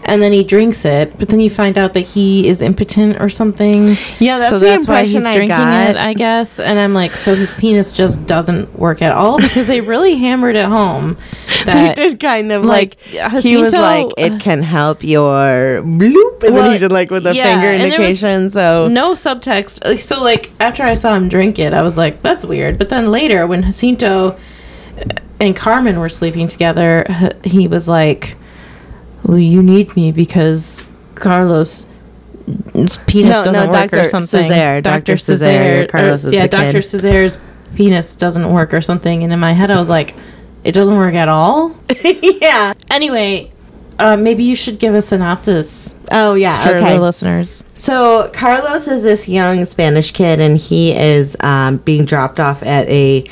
and 0.04 0.20
then 0.22 0.32
he 0.32 0.42
drinks 0.42 0.84
it 0.84 1.16
but 1.18 1.28
then 1.28 1.38
you 1.40 1.48
find 1.48 1.78
out 1.78 1.94
that 1.94 2.00
he 2.00 2.48
is 2.48 2.60
impotent 2.60 3.20
or 3.20 3.28
something 3.28 3.96
Yeah, 4.18 4.38
that's 4.38 4.50
so 4.50 4.58
the 4.58 4.66
that's 4.66 4.88
why 4.88 5.04
he's 5.04 5.24
I 5.24 5.34
drinking 5.34 5.48
got. 5.56 5.90
it 5.90 5.96
i 5.96 6.12
guess 6.14 6.58
and 6.58 6.78
i'm 6.78 6.92
like 6.92 7.12
so 7.12 7.34
his 7.34 7.54
penis 7.54 7.92
just 7.92 8.26
doesn't 8.26 8.76
work 8.78 9.00
at 9.02 9.12
all 9.12 9.38
because 9.38 9.66
they 9.68 9.80
really 9.80 10.16
hammered 10.16 10.56
it 10.56 10.64
home 10.66 11.16
He 11.62 11.64
that 11.66 11.94
did 11.96 12.18
kind 12.18 12.50
of 12.50 12.64
like, 12.64 12.96
like, 13.14 13.42
he 13.44 13.56
was 13.56 13.72
like 13.72 14.06
it 14.18 14.40
can 14.40 14.62
help 14.62 15.04
your 15.04 15.80
bloop, 15.82 16.42
and 16.42 16.54
Well, 16.54 16.64
then 16.64 16.72
he 16.72 16.78
did 16.78 16.90
like 16.90 17.10
with 17.12 17.22
the 17.22 17.34
yeah, 17.36 17.60
finger 17.60 17.84
indication. 17.84 18.50
So 18.50 18.88
no 18.88 19.12
subtext. 19.12 20.00
So, 20.00 20.20
like, 20.20 20.50
after 20.58 20.82
I 20.82 20.94
saw 20.94 21.14
him 21.14 21.28
drink 21.28 21.60
it, 21.60 21.72
I 21.72 21.82
was 21.82 21.96
like, 21.96 22.20
that's 22.20 22.44
weird. 22.44 22.78
But 22.78 22.88
then 22.88 23.12
later, 23.12 23.46
when 23.46 23.62
Jacinto 23.62 24.36
and 25.38 25.54
Carmen 25.54 26.00
were 26.00 26.08
sleeping 26.08 26.48
together, 26.48 27.06
he 27.44 27.68
was 27.68 27.88
like, 27.88 28.36
well, 29.24 29.38
you 29.38 29.62
need 29.62 29.94
me 29.96 30.12
because 30.12 30.84
Carlos. 31.14 31.86
Penis 33.06 33.30
No, 33.30 33.44
doesn't 33.44 33.52
no, 33.52 33.70
work 33.70 33.92
or 33.92 33.96
Dr. 33.98 34.04
something. 34.08 34.42
Cesare, 34.42 34.82
Dr. 34.82 35.16
Cesare, 35.16 35.84
or- 35.84 35.86
Carlos 35.86 36.24
is 36.24 36.32
yeah, 36.32 36.48
Dr. 36.48 36.72
kid. 36.72 36.84
Cesare's 36.84 37.38
penis 37.76 38.16
doesn't 38.16 38.50
work 38.52 38.74
or 38.74 38.80
something. 38.80 39.22
And 39.22 39.32
in 39.32 39.38
my 39.38 39.52
head, 39.52 39.70
I 39.70 39.78
was 39.78 39.88
like, 39.88 40.14
it 40.64 40.72
doesn't 40.72 40.96
work 40.96 41.14
at 41.14 41.28
all 41.28 41.74
yeah, 42.04 42.72
anyway, 42.90 43.50
uh, 43.98 44.16
maybe 44.16 44.42
you 44.44 44.56
should 44.56 44.78
give 44.78 44.94
a 44.94 45.02
synopsis 45.02 45.94
Oh 46.10 46.34
yeah, 46.34 46.62
for 46.62 46.76
okay. 46.76 46.94
the 46.94 47.00
listeners. 47.00 47.62
So 47.74 48.30
Carlos 48.34 48.86
is 48.88 49.02
this 49.02 49.28
young 49.28 49.64
Spanish 49.64 50.10
kid, 50.10 50.40
and 50.40 50.56
he 50.56 50.92
is 50.92 51.36
um, 51.40 51.78
being 51.78 52.04
dropped 52.04 52.38
off 52.40 52.62
at 52.62 52.88
a. 52.88 53.26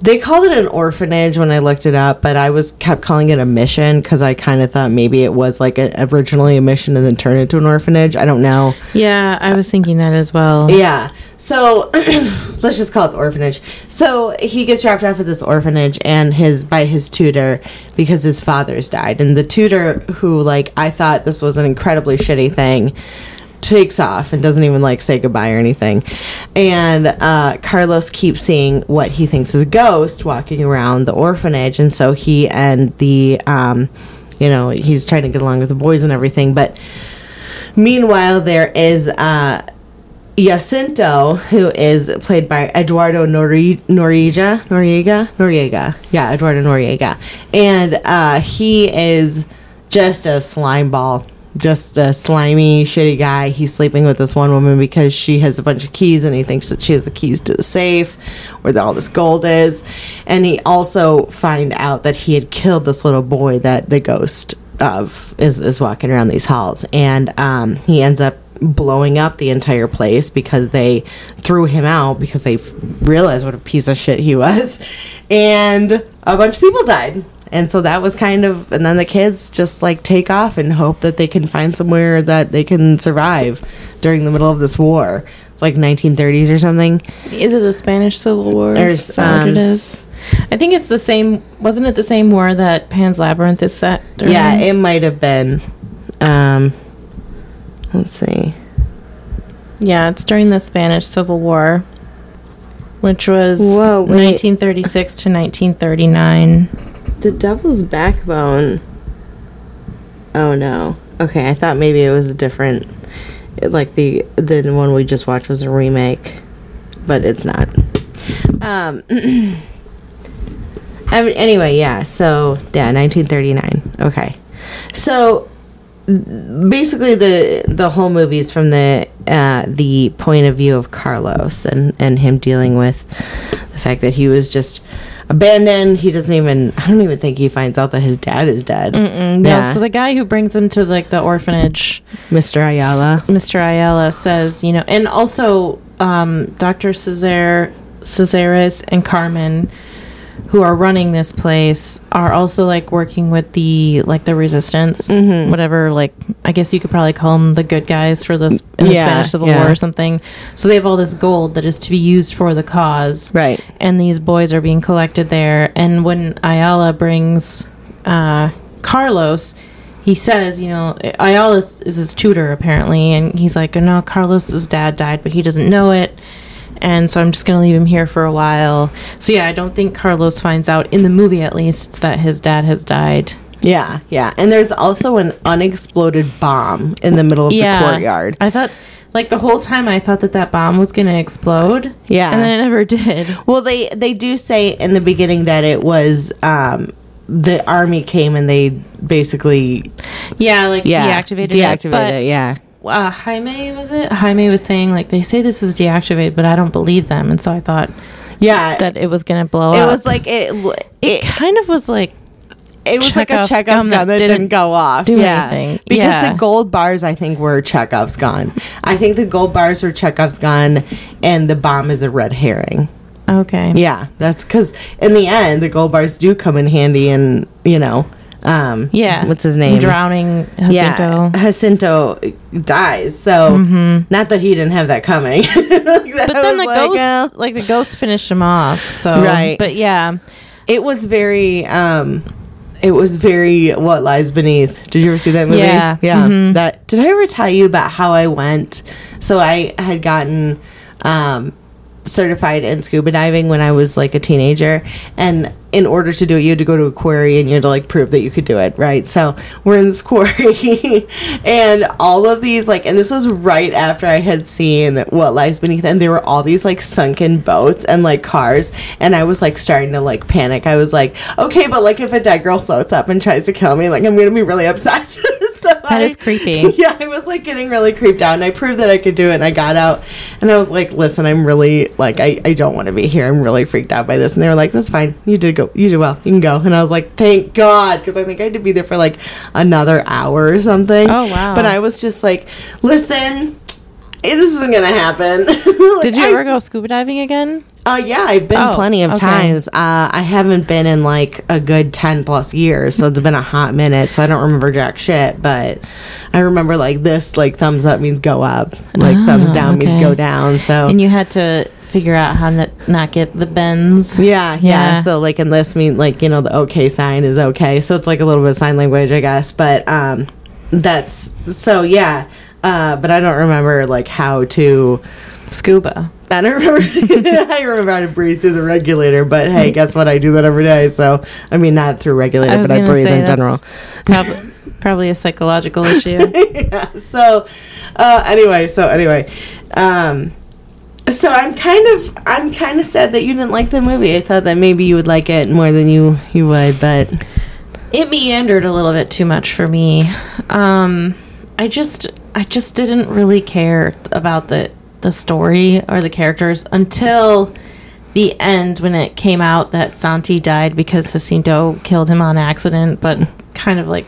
They 0.00 0.18
called 0.18 0.44
it 0.44 0.56
an 0.56 0.68
orphanage 0.68 1.38
when 1.38 1.50
I 1.50 1.58
looked 1.58 1.84
it 1.84 1.94
up, 1.94 2.22
but 2.22 2.36
I 2.36 2.50
was 2.50 2.72
kept 2.72 3.02
calling 3.02 3.30
it 3.30 3.38
a 3.38 3.44
mission 3.44 4.00
because 4.00 4.22
I 4.22 4.34
kind 4.34 4.62
of 4.62 4.70
thought 4.70 4.90
maybe 4.92 5.24
it 5.24 5.34
was 5.34 5.58
like 5.58 5.78
a, 5.78 6.06
originally 6.12 6.56
a 6.56 6.60
mission 6.60 6.96
and 6.96 7.04
then 7.04 7.16
turned 7.16 7.38
into 7.38 7.56
an 7.56 7.66
orphanage. 7.66 8.14
I 8.16 8.24
don't 8.24 8.40
know. 8.40 8.74
Yeah, 8.94 9.38
I 9.40 9.54
was 9.54 9.68
thinking 9.70 9.98
that 9.98 10.12
as 10.12 10.32
well. 10.32 10.70
Yeah. 10.70 11.10
So 11.36 11.90
let's 11.94 12.76
just 12.76 12.92
call 12.92 13.08
it 13.08 13.12
the 13.12 13.18
orphanage. 13.18 13.60
So 13.88 14.36
he 14.40 14.66
gets 14.66 14.82
dropped 14.82 15.02
off 15.02 15.18
at 15.18 15.26
this 15.26 15.42
orphanage 15.42 15.98
and 16.04 16.34
his 16.34 16.64
by 16.64 16.84
his 16.84 17.10
tutor 17.10 17.60
because 17.96 18.22
his 18.22 18.40
father's 18.40 18.88
died. 18.88 19.20
And 19.20 19.36
the 19.36 19.44
tutor 19.44 20.00
who 20.00 20.40
like 20.42 20.72
I 20.76 20.90
thought 20.90 21.24
this 21.24 21.42
was 21.42 21.56
an 21.56 21.66
incredibly 21.66 22.16
shitty 22.16 22.52
thing 22.52 22.94
takes 23.60 23.98
off 24.00 24.32
and 24.32 24.42
doesn't 24.42 24.64
even 24.64 24.82
like 24.82 25.00
say 25.00 25.18
goodbye 25.18 25.52
or 25.52 25.58
anything. 25.58 26.02
And 26.54 27.06
uh, 27.06 27.58
Carlos 27.62 28.10
keeps 28.10 28.40
seeing 28.40 28.82
what 28.82 29.10
he 29.12 29.26
thinks 29.26 29.54
is 29.54 29.62
a 29.62 29.66
ghost 29.66 30.24
walking 30.24 30.62
around 30.62 31.04
the 31.04 31.12
orphanage. 31.12 31.78
And 31.78 31.92
so 31.92 32.12
he 32.12 32.48
and 32.48 32.96
the 32.98 33.40
um 33.46 33.88
you 34.40 34.48
know, 34.48 34.70
he's 34.70 35.04
trying 35.04 35.22
to 35.22 35.28
get 35.28 35.42
along 35.42 35.58
with 35.58 35.68
the 35.68 35.74
boys 35.74 36.04
and 36.04 36.12
everything, 36.12 36.54
but 36.54 36.78
meanwhile 37.74 38.40
there 38.40 38.68
is 38.68 39.08
uh 39.08 39.66
Jacinto, 40.38 41.34
who 41.34 41.68
is 41.70 42.08
played 42.20 42.48
by 42.48 42.68
Eduardo 42.68 43.26
Nori- 43.26 43.80
Noriega, 43.88 44.60
Noriega, 44.68 45.26
Noriega, 45.30 45.96
yeah, 46.12 46.32
Eduardo 46.32 46.62
Noriega, 46.62 47.18
and 47.52 48.00
uh, 48.04 48.38
he 48.38 48.88
is 48.88 49.46
just 49.88 50.26
a 50.26 50.40
slime 50.40 50.92
ball, 50.92 51.26
just 51.58 51.98
a 51.98 52.12
slimy, 52.12 52.84
shitty 52.84 53.18
guy. 53.18 53.50
He's 53.50 53.74
sleeping 53.74 54.04
with 54.04 54.18
this 54.18 54.34
one 54.34 54.50
woman 54.50 54.78
because 54.78 55.12
she 55.12 55.40
has 55.40 55.58
a 55.58 55.62
bunch 55.62 55.84
of 55.84 55.92
keys, 55.92 56.24
and 56.24 56.34
he 56.34 56.42
thinks 56.42 56.68
that 56.68 56.80
she 56.80 56.92
has 56.94 57.04
the 57.04 57.10
keys 57.10 57.40
to 57.42 57.54
the 57.54 57.62
safe 57.62 58.14
where 58.62 58.76
all 58.78 58.94
this 58.94 59.08
gold 59.08 59.44
is, 59.44 59.84
and 60.26 60.44
he 60.44 60.60
also 60.60 61.26
find 61.26 61.72
out 61.74 62.02
that 62.04 62.16
he 62.16 62.34
had 62.34 62.50
killed 62.50 62.84
this 62.84 63.04
little 63.04 63.22
boy 63.22 63.58
that 63.58 63.90
the 63.90 64.00
ghost 64.00 64.54
of 64.80 65.34
is 65.38 65.60
is 65.60 65.80
walking 65.80 66.10
around 66.10 66.28
these 66.28 66.46
halls, 66.46 66.84
and 66.92 67.38
um, 67.38 67.76
he 67.76 68.02
ends 68.02 68.20
up 68.20 68.36
blowing 68.60 69.18
up 69.18 69.38
the 69.38 69.50
entire 69.50 69.86
place 69.86 70.30
because 70.30 70.70
they 70.70 71.00
threw 71.38 71.64
him 71.64 71.84
out 71.84 72.18
because 72.18 72.42
they 72.42 72.56
realized 73.00 73.44
what 73.44 73.54
a 73.54 73.58
piece 73.58 73.88
of 73.88 73.96
shit 73.96 74.20
he 74.20 74.34
was, 74.34 74.80
and 75.30 75.92
a 76.22 76.36
bunch 76.36 76.56
of 76.56 76.60
people 76.60 76.84
died. 76.84 77.24
And 77.50 77.70
so 77.70 77.80
that 77.82 78.02
was 78.02 78.14
kind 78.14 78.44
of, 78.44 78.70
and 78.72 78.84
then 78.84 78.96
the 78.96 79.04
kids 79.04 79.50
just 79.50 79.82
like 79.82 80.02
take 80.02 80.30
off 80.30 80.58
and 80.58 80.72
hope 80.72 81.00
that 81.00 81.16
they 81.16 81.26
can 81.26 81.46
find 81.46 81.76
somewhere 81.76 82.20
that 82.22 82.50
they 82.52 82.64
can 82.64 82.98
survive 82.98 83.66
during 84.00 84.24
the 84.24 84.30
middle 84.30 84.50
of 84.50 84.58
this 84.58 84.78
war. 84.78 85.24
It's 85.52 85.62
like 85.62 85.74
1930s 85.74 86.50
or 86.50 86.58
something. 86.58 87.00
Is 87.32 87.54
it 87.54 87.60
the 87.60 87.72
Spanish 87.72 88.18
Civil 88.18 88.50
War? 88.52 88.74
There's, 88.74 89.10
is 89.10 89.16
that 89.16 89.40
what 89.40 89.42
um, 89.42 89.48
it 89.48 89.56
is? 89.56 90.04
I 90.50 90.56
think 90.56 90.72
it's 90.72 90.88
the 90.88 90.98
same. 90.98 91.42
Wasn't 91.60 91.86
it 91.86 91.94
the 91.94 92.02
same 92.02 92.30
war 92.30 92.54
that 92.54 92.90
Pan's 92.90 93.18
Labyrinth 93.18 93.62
is 93.62 93.74
set? 93.74 94.02
During? 94.16 94.34
Yeah, 94.34 94.56
it 94.56 94.74
might 94.74 95.02
have 95.02 95.20
been. 95.20 95.60
Um, 96.20 96.72
let's 97.94 98.16
see. 98.16 98.54
yeah, 99.80 100.10
it's 100.10 100.24
during 100.24 100.50
the 100.50 100.60
Spanish 100.60 101.06
Civil 101.06 101.40
War, 101.40 101.84
which 103.00 103.28
was 103.28 103.60
Whoa, 103.60 104.02
1936 104.02 104.92
to 104.92 105.30
1939. 105.30 106.68
The 107.20 107.32
Devil's 107.32 107.82
Backbone. 107.82 108.80
Oh 110.34 110.54
no. 110.54 110.96
Okay, 111.20 111.48
I 111.48 111.54
thought 111.54 111.76
maybe 111.76 112.02
it 112.02 112.12
was 112.12 112.30
a 112.30 112.34
different, 112.34 112.86
like 113.60 113.94
the 113.94 114.24
the 114.36 114.62
one 114.72 114.94
we 114.94 115.04
just 115.04 115.26
watched 115.26 115.48
was 115.48 115.62
a 115.62 115.70
remake, 115.70 116.40
but 117.06 117.24
it's 117.24 117.44
not. 117.44 117.68
Um. 118.62 119.02
I 121.10 121.22
mean, 121.22 121.32
anyway, 121.32 121.76
yeah. 121.76 122.02
So 122.02 122.58
yeah, 122.74 122.92
1939. 122.92 123.94
Okay, 124.00 124.36
so 124.92 125.48
basically 126.06 127.14
the 127.14 127.64
the 127.68 127.90
whole 127.90 128.10
movie 128.10 128.38
is 128.38 128.52
from 128.52 128.70
the 128.70 129.08
uh, 129.26 129.64
the 129.66 130.12
point 130.16 130.46
of 130.46 130.56
view 130.56 130.76
of 130.76 130.90
Carlos 130.90 131.66
and 131.66 131.94
and 131.98 132.18
him 132.18 132.38
dealing 132.38 132.78
with 132.78 133.06
the 133.72 133.78
fact 133.78 134.00
that 134.00 134.14
he 134.14 134.28
was 134.28 134.48
just 134.48 134.82
abandoned. 135.28 135.98
He 135.98 136.10
doesn't 136.10 136.34
even. 136.34 136.72
I 136.76 136.86
don't 136.88 137.00
even 137.00 137.18
think 137.18 137.38
he 137.38 137.48
finds 137.48 137.78
out 137.78 137.90
that 137.92 138.00
his 138.00 138.16
dad 138.16 138.48
is 138.48 138.62
dead. 138.64 138.94
Mm, 138.94 139.40
No, 139.40 139.64
so 139.64 139.80
the 139.80 139.88
guy 139.88 140.14
who 140.14 140.24
brings 140.24 140.54
him 140.54 140.68
to 140.70 140.84
like 140.84 141.10
the 141.10 141.20
orphanage, 141.20 142.02
Mr. 142.30 142.56
Ayala. 142.66 143.22
Mr. 143.26 143.56
Ayala 143.60 144.12
says, 144.12 144.62
you 144.64 144.72
know, 144.72 144.84
and 144.88 145.06
also 145.08 145.78
um, 146.00 146.46
Dr. 146.58 146.92
Cesare, 146.92 147.72
Casares 148.00 148.82
and 148.88 149.04
Carmen, 149.04 149.70
who 150.48 150.62
are 150.62 150.74
running 150.74 151.12
this 151.12 151.30
place, 151.30 152.00
are 152.10 152.32
also 152.32 152.64
like 152.66 152.90
working 152.90 153.30
with 153.30 153.52
the 153.52 154.02
like 154.02 154.24
the 154.24 154.34
resistance, 154.34 155.08
Mm-hmm. 155.08 155.50
whatever. 155.50 155.92
Like 155.92 156.14
I 156.44 156.52
guess 156.52 156.72
you 156.72 156.80
could 156.80 156.90
probably 156.90 157.12
call 157.12 157.38
them 157.38 157.54
the 157.54 157.62
good 157.62 157.86
guys 157.86 158.24
for 158.24 158.38
this 158.38 158.62
in 158.78 158.86
the 158.86 158.94
Yeah, 158.94 159.00
Spanish 159.00 159.30
Civil 159.32 159.48
yeah. 159.48 159.60
War 159.62 159.70
or 159.72 159.74
something. 159.74 160.20
So 160.54 160.68
they 160.68 160.74
have 160.76 160.86
all 160.86 160.96
this 160.96 161.12
gold 161.14 161.54
that 161.56 161.64
is 161.66 161.78
to 161.80 161.90
be 161.90 161.98
used 161.98 162.34
for 162.34 162.54
the 162.54 162.62
cause, 162.62 163.34
Right. 163.34 163.62
and 163.80 164.00
these 164.00 164.18
boys 164.18 164.52
are 164.54 164.60
being 164.62 164.80
collected 164.80 165.28
there. 165.28 165.70
And 165.76 166.02
when 166.04 166.38
Ayala 166.42 166.94
brings 166.94 167.68
uh, 168.06 168.50
Carlos, 168.80 169.54
he 170.02 170.14
says, 170.14 170.58
you 170.58 170.68
know, 170.70 170.96
Ayala 171.20 171.58
is, 171.58 171.82
is 171.82 171.96
his 171.96 172.14
tutor 172.14 172.52
apparently, 172.52 173.12
and 173.12 173.38
he's 173.38 173.54
like, 173.54 173.74
no, 173.74 174.00
Carlos's 174.00 174.66
dad 174.66 174.96
died, 174.96 175.22
but 175.22 175.32
he 175.32 175.42
doesn't 175.42 175.68
know 175.68 175.90
it. 175.90 176.18
And 176.80 177.10
so 177.10 177.20
I'm 177.20 177.32
just 177.32 177.46
going 177.46 177.58
to 177.58 177.62
leave 177.62 177.74
him 177.76 177.86
here 177.86 178.06
for 178.06 178.24
a 178.24 178.32
while. 178.32 178.90
So 179.18 179.32
yeah, 179.32 179.46
I 179.46 179.52
don't 179.52 179.74
think 179.74 179.94
Carlos 179.94 180.40
finds 180.40 180.68
out 180.68 180.92
in 180.92 181.02
the 181.02 181.08
movie 181.10 181.42
at 181.42 181.54
least 181.54 182.00
that 182.00 182.18
his 182.18 182.40
dad 182.40 182.64
has 182.64 182.84
died. 182.84 183.32
Yeah, 183.60 184.00
yeah. 184.08 184.32
And 184.38 184.52
there's 184.52 184.70
also 184.70 185.16
an 185.16 185.32
unexploded 185.44 186.38
bomb 186.40 186.94
in 187.02 187.16
the 187.16 187.24
middle 187.24 187.46
of 187.46 187.52
the 187.52 187.60
courtyard. 187.80 188.36
I 188.40 188.50
thought, 188.50 188.70
like 189.14 189.30
the 189.30 189.38
whole 189.38 189.58
time, 189.58 189.88
I 189.88 189.98
thought 189.98 190.20
that 190.20 190.32
that 190.34 190.52
bomb 190.52 190.78
was 190.78 190.92
going 190.92 191.06
to 191.06 191.18
explode. 191.18 191.94
Yeah. 192.06 192.30
and 192.32 192.40
then 192.42 192.60
it 192.60 192.62
never 192.62 192.84
did. 192.84 193.36
Well, 193.46 193.60
they 193.62 193.88
they 193.88 194.14
do 194.14 194.36
say 194.36 194.70
in 194.70 194.94
the 194.94 195.00
beginning 195.00 195.44
that 195.44 195.64
it 195.64 195.82
was 195.82 196.32
um, 196.42 196.92
the 197.28 197.68
army 197.68 198.02
came 198.04 198.36
and 198.36 198.48
they 198.48 198.68
basically 199.04 199.90
Yeah, 200.38 200.68
like 200.68 200.84
yeah 200.84 201.20
deactivated, 201.20 201.48
deactivated 201.50 202.08
it. 202.10 202.14
It. 202.14 202.26
Yeah, 202.26 202.58
uh, 202.84 203.10
Jaime 203.10 203.72
was 203.72 203.90
it? 203.92 204.10
Jaime 204.12 204.48
was 204.48 204.64
saying 204.64 204.92
like 204.92 205.08
they 205.08 205.22
say 205.22 205.42
this 205.42 205.62
is 205.62 205.74
deactivated, 205.74 206.34
but 206.34 206.44
I 206.44 206.56
don't 206.56 206.72
believe 206.72 207.08
them, 207.08 207.30
and 207.30 207.40
so 207.40 207.52
I 207.52 207.60
thought 207.60 207.90
yeah. 208.40 208.76
that 208.78 208.96
it 208.96 209.08
was 209.08 209.22
going 209.24 209.44
to 209.44 209.50
blow 209.50 209.72
it 209.72 209.76
up. 209.78 209.88
It 209.88 209.92
was 209.92 210.06
like 210.06 210.26
it. 210.26 210.54
it 210.54 210.86
It, 211.02 211.22
kind 211.24 211.58
of 211.58 211.68
was 211.68 211.88
like 211.88 212.12
it 212.84 212.98
was 213.00 213.14
like 213.16 213.30
a 213.30 213.46
Chekhov's 213.46 213.66
gun 213.66 213.90
that, 213.90 214.06
that 214.06 214.18
didn't, 214.18 214.36
didn't 214.36 214.48
go 214.48 214.72
off. 214.72 215.06
do 215.06 215.18
yeah, 215.18 215.48
anything. 215.50 215.80
because 215.88 215.98
Yeah. 215.98 216.32
the 216.32 216.38
gold 216.38 216.70
bars 216.70 217.02
I 217.02 217.14
think 217.14 217.38
were 217.38 217.60
Chekhov's 217.60 218.16
gun. 218.16 218.52
I 218.84 218.96
think 218.96 219.16
the 219.16 219.26
gold 219.26 219.52
bars 219.52 219.82
were 219.82 219.92
Chekhov's 219.92 220.38
gun, 220.38 220.82
and 221.22 221.50
the 221.50 221.56
bomb 221.56 221.90
is 221.90 222.02
a 222.02 222.08
red 222.10 222.32
herring. 222.32 222.88
okay. 223.28 223.72
Yeah, 223.74 224.06
that's 224.18 224.44
because 224.44 224.72
in 225.02 225.12
the 225.12 225.26
end 225.26 225.62
the 225.62 225.68
gold 225.68 225.92
bars 225.92 226.16
do 226.16 226.34
come 226.34 226.56
in 226.56 226.66
handy, 226.66 227.10
and 227.10 227.46
you 227.64 227.78
know, 227.78 228.06
um, 228.48 228.88
Yeah. 228.92 229.26
what's 229.26 229.42
his 229.42 229.56
name? 229.56 229.78
Drowning 229.80 230.46
Jacinto. 230.58 230.72
Yeah, 230.72 231.30
Jacinto 231.34 232.18
dies. 232.64 233.18
So 233.18 233.56
not 234.10 234.28
that 234.30 234.40
he 234.40 234.50
didn't 234.54 234.72
have 234.72 234.88
that 234.88 235.02
coming. 235.02 235.42
But 236.18 236.32
then 236.32 236.56
the 236.56 236.64
ghost, 236.66 237.36
like 237.36 237.54
the 237.54 237.62
ghost, 237.66 237.96
finished 237.96 238.30
him 238.30 238.42
off. 238.42 238.80
So 238.88 239.22
Right. 239.22 239.56
But 239.58 239.74
yeah, 239.76 240.16
it 240.66 240.82
was 240.82 241.06
very. 241.06 241.64
um 241.66 242.24
it 242.80 242.92
was 242.92 243.16
very 243.16 243.70
what 243.70 244.02
lies 244.02 244.30
beneath. 244.30 244.78
Did 244.90 245.02
you 245.02 245.08
ever 245.10 245.18
see 245.18 245.32
that 245.32 245.48
movie? 245.48 245.60
Yeah. 245.60 245.96
yeah. 246.00 246.28
Mhm. 246.28 246.52
That 246.54 246.86
did 246.86 247.00
I 247.00 247.06
ever 247.08 247.26
tell 247.26 247.48
you 247.48 247.64
about 247.66 247.90
how 247.90 248.12
I 248.12 248.26
went? 248.28 248.82
So 249.20 249.38
I 249.40 249.74
had 249.78 250.00
gotten 250.02 250.60
um, 251.02 251.52
certified 252.04 252.62
in 252.64 252.82
scuba 252.82 253.10
diving 253.10 253.48
when 253.48 253.60
I 253.60 253.72
was 253.72 253.96
like 253.96 254.14
a 254.14 254.20
teenager, 254.20 254.82
and 255.16 255.52
in 255.70 255.86
order 255.86 256.12
to 256.12 256.26
do 256.26 256.36
it, 256.36 256.40
you 256.40 256.50
had 256.50 256.58
to 256.58 256.64
go 256.64 256.76
to 256.76 256.84
a 256.84 256.92
quarry 256.92 257.38
and 257.38 257.48
you 257.48 257.54
had 257.54 257.62
to 257.62 257.68
like 257.68 257.88
prove 257.88 258.10
that 258.12 258.20
you 258.20 258.30
could 258.30 258.44
do 258.44 258.58
it, 258.58 258.76
right? 258.78 259.06
So 259.06 259.36
we're 259.64 259.76
in 259.76 259.88
this 259.88 260.00
quarry, 260.00 261.06
and 261.44 261.84
all 262.00 262.26
of 262.26 262.40
these 262.40 262.68
like, 262.68 262.86
and 262.86 262.96
this 262.96 263.10
was 263.10 263.28
right 263.28 263.72
after 263.72 264.06
I 264.06 264.20
had 264.20 264.46
seen 264.46 264.98
what 265.10 265.34
lies 265.34 265.60
beneath, 265.60 265.84
and 265.84 266.00
there 266.00 266.10
were 266.10 266.24
all 266.24 266.42
these 266.42 266.64
like 266.64 266.80
sunken 266.80 267.40
boats 267.40 267.84
and 267.84 268.02
like 268.02 268.22
cars, 268.22 268.72
and 269.00 269.14
I 269.14 269.24
was 269.24 269.42
like 269.42 269.58
starting 269.58 269.92
to 269.92 270.00
like 270.00 270.26
panic. 270.26 270.66
I 270.66 270.76
was 270.76 270.92
like, 270.92 271.16
okay, 271.38 271.66
but 271.66 271.82
like 271.82 272.00
if 272.00 272.12
a 272.12 272.20
dead 272.20 272.42
girl 272.42 272.58
floats 272.58 272.92
up 272.92 273.08
and 273.08 273.20
tries 273.20 273.46
to 273.46 273.52
kill 273.52 273.76
me, 273.76 273.90
like 273.90 274.04
I'm 274.04 274.16
gonna 274.16 274.30
be 274.30 274.42
really 274.42 274.66
upset. 274.66 275.18
That 275.88 276.02
is 276.02 276.16
creepy. 276.24 276.74
yeah, 276.76 276.96
I 277.00 277.08
was 277.08 277.26
like 277.26 277.44
getting 277.44 277.70
really 277.70 277.92
creeped 277.92 278.22
out, 278.22 278.34
and 278.34 278.44
I 278.44 278.50
proved 278.50 278.80
that 278.80 278.90
I 278.90 278.98
could 278.98 279.14
do 279.14 279.30
it. 279.30 279.34
And 279.34 279.44
I 279.44 279.50
got 279.50 279.76
out, 279.76 280.02
and 280.40 280.50
I 280.50 280.56
was 280.56 280.70
like, 280.70 280.92
"Listen, 280.92 281.26
I'm 281.26 281.46
really 281.46 281.88
like 281.98 282.20
I, 282.20 282.40
I 282.44 282.54
don't 282.54 282.74
want 282.74 282.86
to 282.86 282.92
be 282.92 283.06
here. 283.06 283.26
I'm 283.26 283.40
really 283.40 283.64
freaked 283.64 283.92
out 283.92 284.06
by 284.06 284.16
this." 284.16 284.34
And 284.34 284.42
they 284.42 284.48
were 284.48 284.54
like, 284.54 284.72
"That's 284.72 284.88
fine. 284.88 285.14
You 285.24 285.38
did 285.38 285.56
go. 285.56 285.70
You 285.74 285.88
did 285.88 285.98
well. 285.98 286.16
You 286.24 286.32
can 286.32 286.40
go." 286.40 286.56
And 286.56 286.74
I 286.74 286.82
was 286.82 286.90
like, 286.90 287.14
"Thank 287.16 287.54
God," 287.54 287.98
because 287.98 288.16
I 288.16 288.24
think 288.24 288.40
I 288.40 288.44
had 288.44 288.54
to 288.54 288.58
be 288.58 288.72
there 288.72 288.84
for 288.84 288.96
like 288.96 289.18
another 289.54 290.02
hour 290.06 290.48
or 290.48 290.60
something. 290.60 291.08
Oh, 291.08 291.26
wow. 291.26 291.54
But 291.54 291.64
I 291.64 291.78
was 291.78 292.00
just 292.00 292.22
like, 292.22 292.48
"Listen." 292.82 293.58
This 294.22 294.54
isn't 294.54 294.72
gonna 294.72 294.86
happen. 294.88 295.46
Like, 295.98 296.02
Did 296.04 296.16
you 296.16 296.24
I- 296.24 296.28
ever 296.30 296.44
go 296.44 296.58
scuba 296.60 296.86
diving 296.86 297.18
again? 297.20 297.64
uh, 297.84 298.00
yeah, 298.04 298.20
I've 298.28 298.46
been 298.48 298.58
Oh, 298.60 298.74
plenty 298.76 299.02
of 299.02 299.10
okay. 299.12 299.18
times. 299.20 299.66
Uh, 299.68 299.72
I 300.12 300.20
haven't 300.22 300.68
been 300.68 300.86
in 300.86 301.02
like 301.02 301.44
a 301.48 301.58
good 301.58 301.92
10 301.92 302.22
plus 302.24 302.52
years, 302.54 302.94
so 302.94 303.08
it's 303.08 303.18
been 303.18 303.34
a 303.34 303.42
hot 303.42 303.74
minute, 303.74 304.10
so 304.12 304.22
I 304.22 304.26
don't 304.28 304.42
remember 304.42 304.70
jack 304.70 304.96
shit, 304.98 305.40
but 305.42 305.78
I 306.32 306.40
remember 306.40 306.76
like 306.76 307.02
this, 307.02 307.36
like 307.36 307.56
thumbs 307.56 307.84
up 307.84 308.00
means 308.00 308.20
go 308.20 308.42
up, 308.42 308.74
like 308.96 309.16
thumbs 309.26 309.50
Ah, 309.50 309.54
down 309.54 309.78
means 309.78 310.00
go 310.00 310.14
down, 310.14 310.58
so. 310.60 310.86
And 310.86 311.00
you 311.00 311.08
had 311.08 311.30
to 311.32 311.68
figure 311.86 312.14
out 312.14 312.36
how 312.36 312.50
to 312.50 312.70
not 312.86 313.10
get 313.10 313.34
the 313.34 313.46
bends. 313.46 314.18
yeah, 314.20 314.54
yeah, 314.54 314.60
Yeah. 314.60 315.00
So 315.02 315.18
like 315.18 315.38
in 315.40 315.50
this 315.50 315.74
mean 315.74 315.96
like, 315.96 316.22
you 316.22 316.28
know, 316.28 316.42
the 316.42 316.54
okay 316.58 316.88
sign 316.90 317.24
is 317.24 317.38
okay. 317.38 317.80
So 317.80 317.96
it's 317.96 318.06
like 318.06 318.20
a 318.20 318.24
little 318.24 318.44
bit 318.44 318.50
of 318.50 318.56
sign 318.56 318.76
language, 318.76 319.10
I 319.10 319.20
guess. 319.20 319.50
But 319.50 319.88
um 319.88 320.28
that's 320.70 321.32
so 321.56 321.82
yeah. 321.82 322.28
Uh 322.62 322.96
but 322.96 323.10
I 323.10 323.20
don't 323.20 323.38
remember 323.38 323.86
like 323.86 324.08
how 324.08 324.44
to 324.44 325.02
Scuba. 325.50 326.10
I 326.30 326.40
don't 326.42 326.60
remember. 326.60 326.80
I 327.52 327.62
remember 327.62 327.92
how 327.92 328.00
to 328.00 328.08
breathe 328.08 328.40
through 328.40 328.52
the 328.52 328.62
regulator, 328.62 329.24
but 329.24 329.50
hey, 329.50 329.72
guess 329.72 329.94
what? 329.94 330.08
I 330.08 330.18
do 330.18 330.32
that 330.32 330.44
every 330.44 330.64
day. 330.64 330.88
So 330.88 331.24
I 331.50 331.56
mean, 331.56 331.74
not 331.74 332.00
through 332.00 332.14
regulator, 332.14 332.58
was 332.58 332.68
but 332.68 332.82
I 332.82 332.84
breathe 332.84 333.06
in 333.06 333.26
general. 333.26 333.58
Probably, 334.04 334.34
probably 334.80 335.10
a 335.10 335.14
psychological 335.14 335.84
issue. 335.84 336.30
yeah. 336.54 336.92
So 336.98 337.46
uh, 337.96 338.22
anyway, 338.26 338.66
so 338.66 338.88
anyway, 338.88 339.30
um, 339.74 340.32
so 341.10 341.30
I'm 341.30 341.54
kind 341.54 341.86
of 341.98 342.18
I'm 342.26 342.52
kind 342.52 342.78
of 342.78 342.86
sad 342.86 343.12
that 343.12 343.24
you 343.24 343.34
didn't 343.34 343.50
like 343.50 343.70
the 343.70 343.80
movie. 343.80 344.16
I 344.16 344.20
thought 344.20 344.44
that 344.44 344.58
maybe 344.58 344.84
you 344.84 344.96
would 344.96 345.06
like 345.06 345.30
it 345.30 345.48
more 345.48 345.72
than 345.72 345.88
you 345.88 346.18
you 346.32 346.46
would, 346.48 346.78
but 346.80 347.10
it 347.92 348.10
meandered 348.10 348.64
a 348.64 348.72
little 348.72 348.92
bit 348.92 349.10
too 349.10 349.24
much 349.24 349.54
for 349.54 349.66
me. 349.66 350.10
Um, 350.50 351.14
I 351.58 351.68
just 351.68 352.08
I 352.38 352.44
just 352.44 352.76
didn't 352.76 353.08
really 353.08 353.40
care 353.40 353.96
about 354.12 354.46
the 354.46 354.70
the 355.00 355.10
story 355.10 355.82
or 355.88 356.00
the 356.00 356.08
characters 356.08 356.64
until 356.70 357.52
the 358.12 358.38
end 358.38 358.78
when 358.78 358.94
it 358.94 359.16
came 359.16 359.40
out 359.40 359.72
that 359.72 359.92
Santi 359.92 360.38
died 360.38 360.76
because 360.76 361.10
Jacinto 361.10 361.80
killed 361.82 362.08
him 362.08 362.22
on 362.22 362.38
accident, 362.38 363.00
but 363.00 363.26
kind 363.54 363.80
of 363.80 363.88
like 363.88 364.06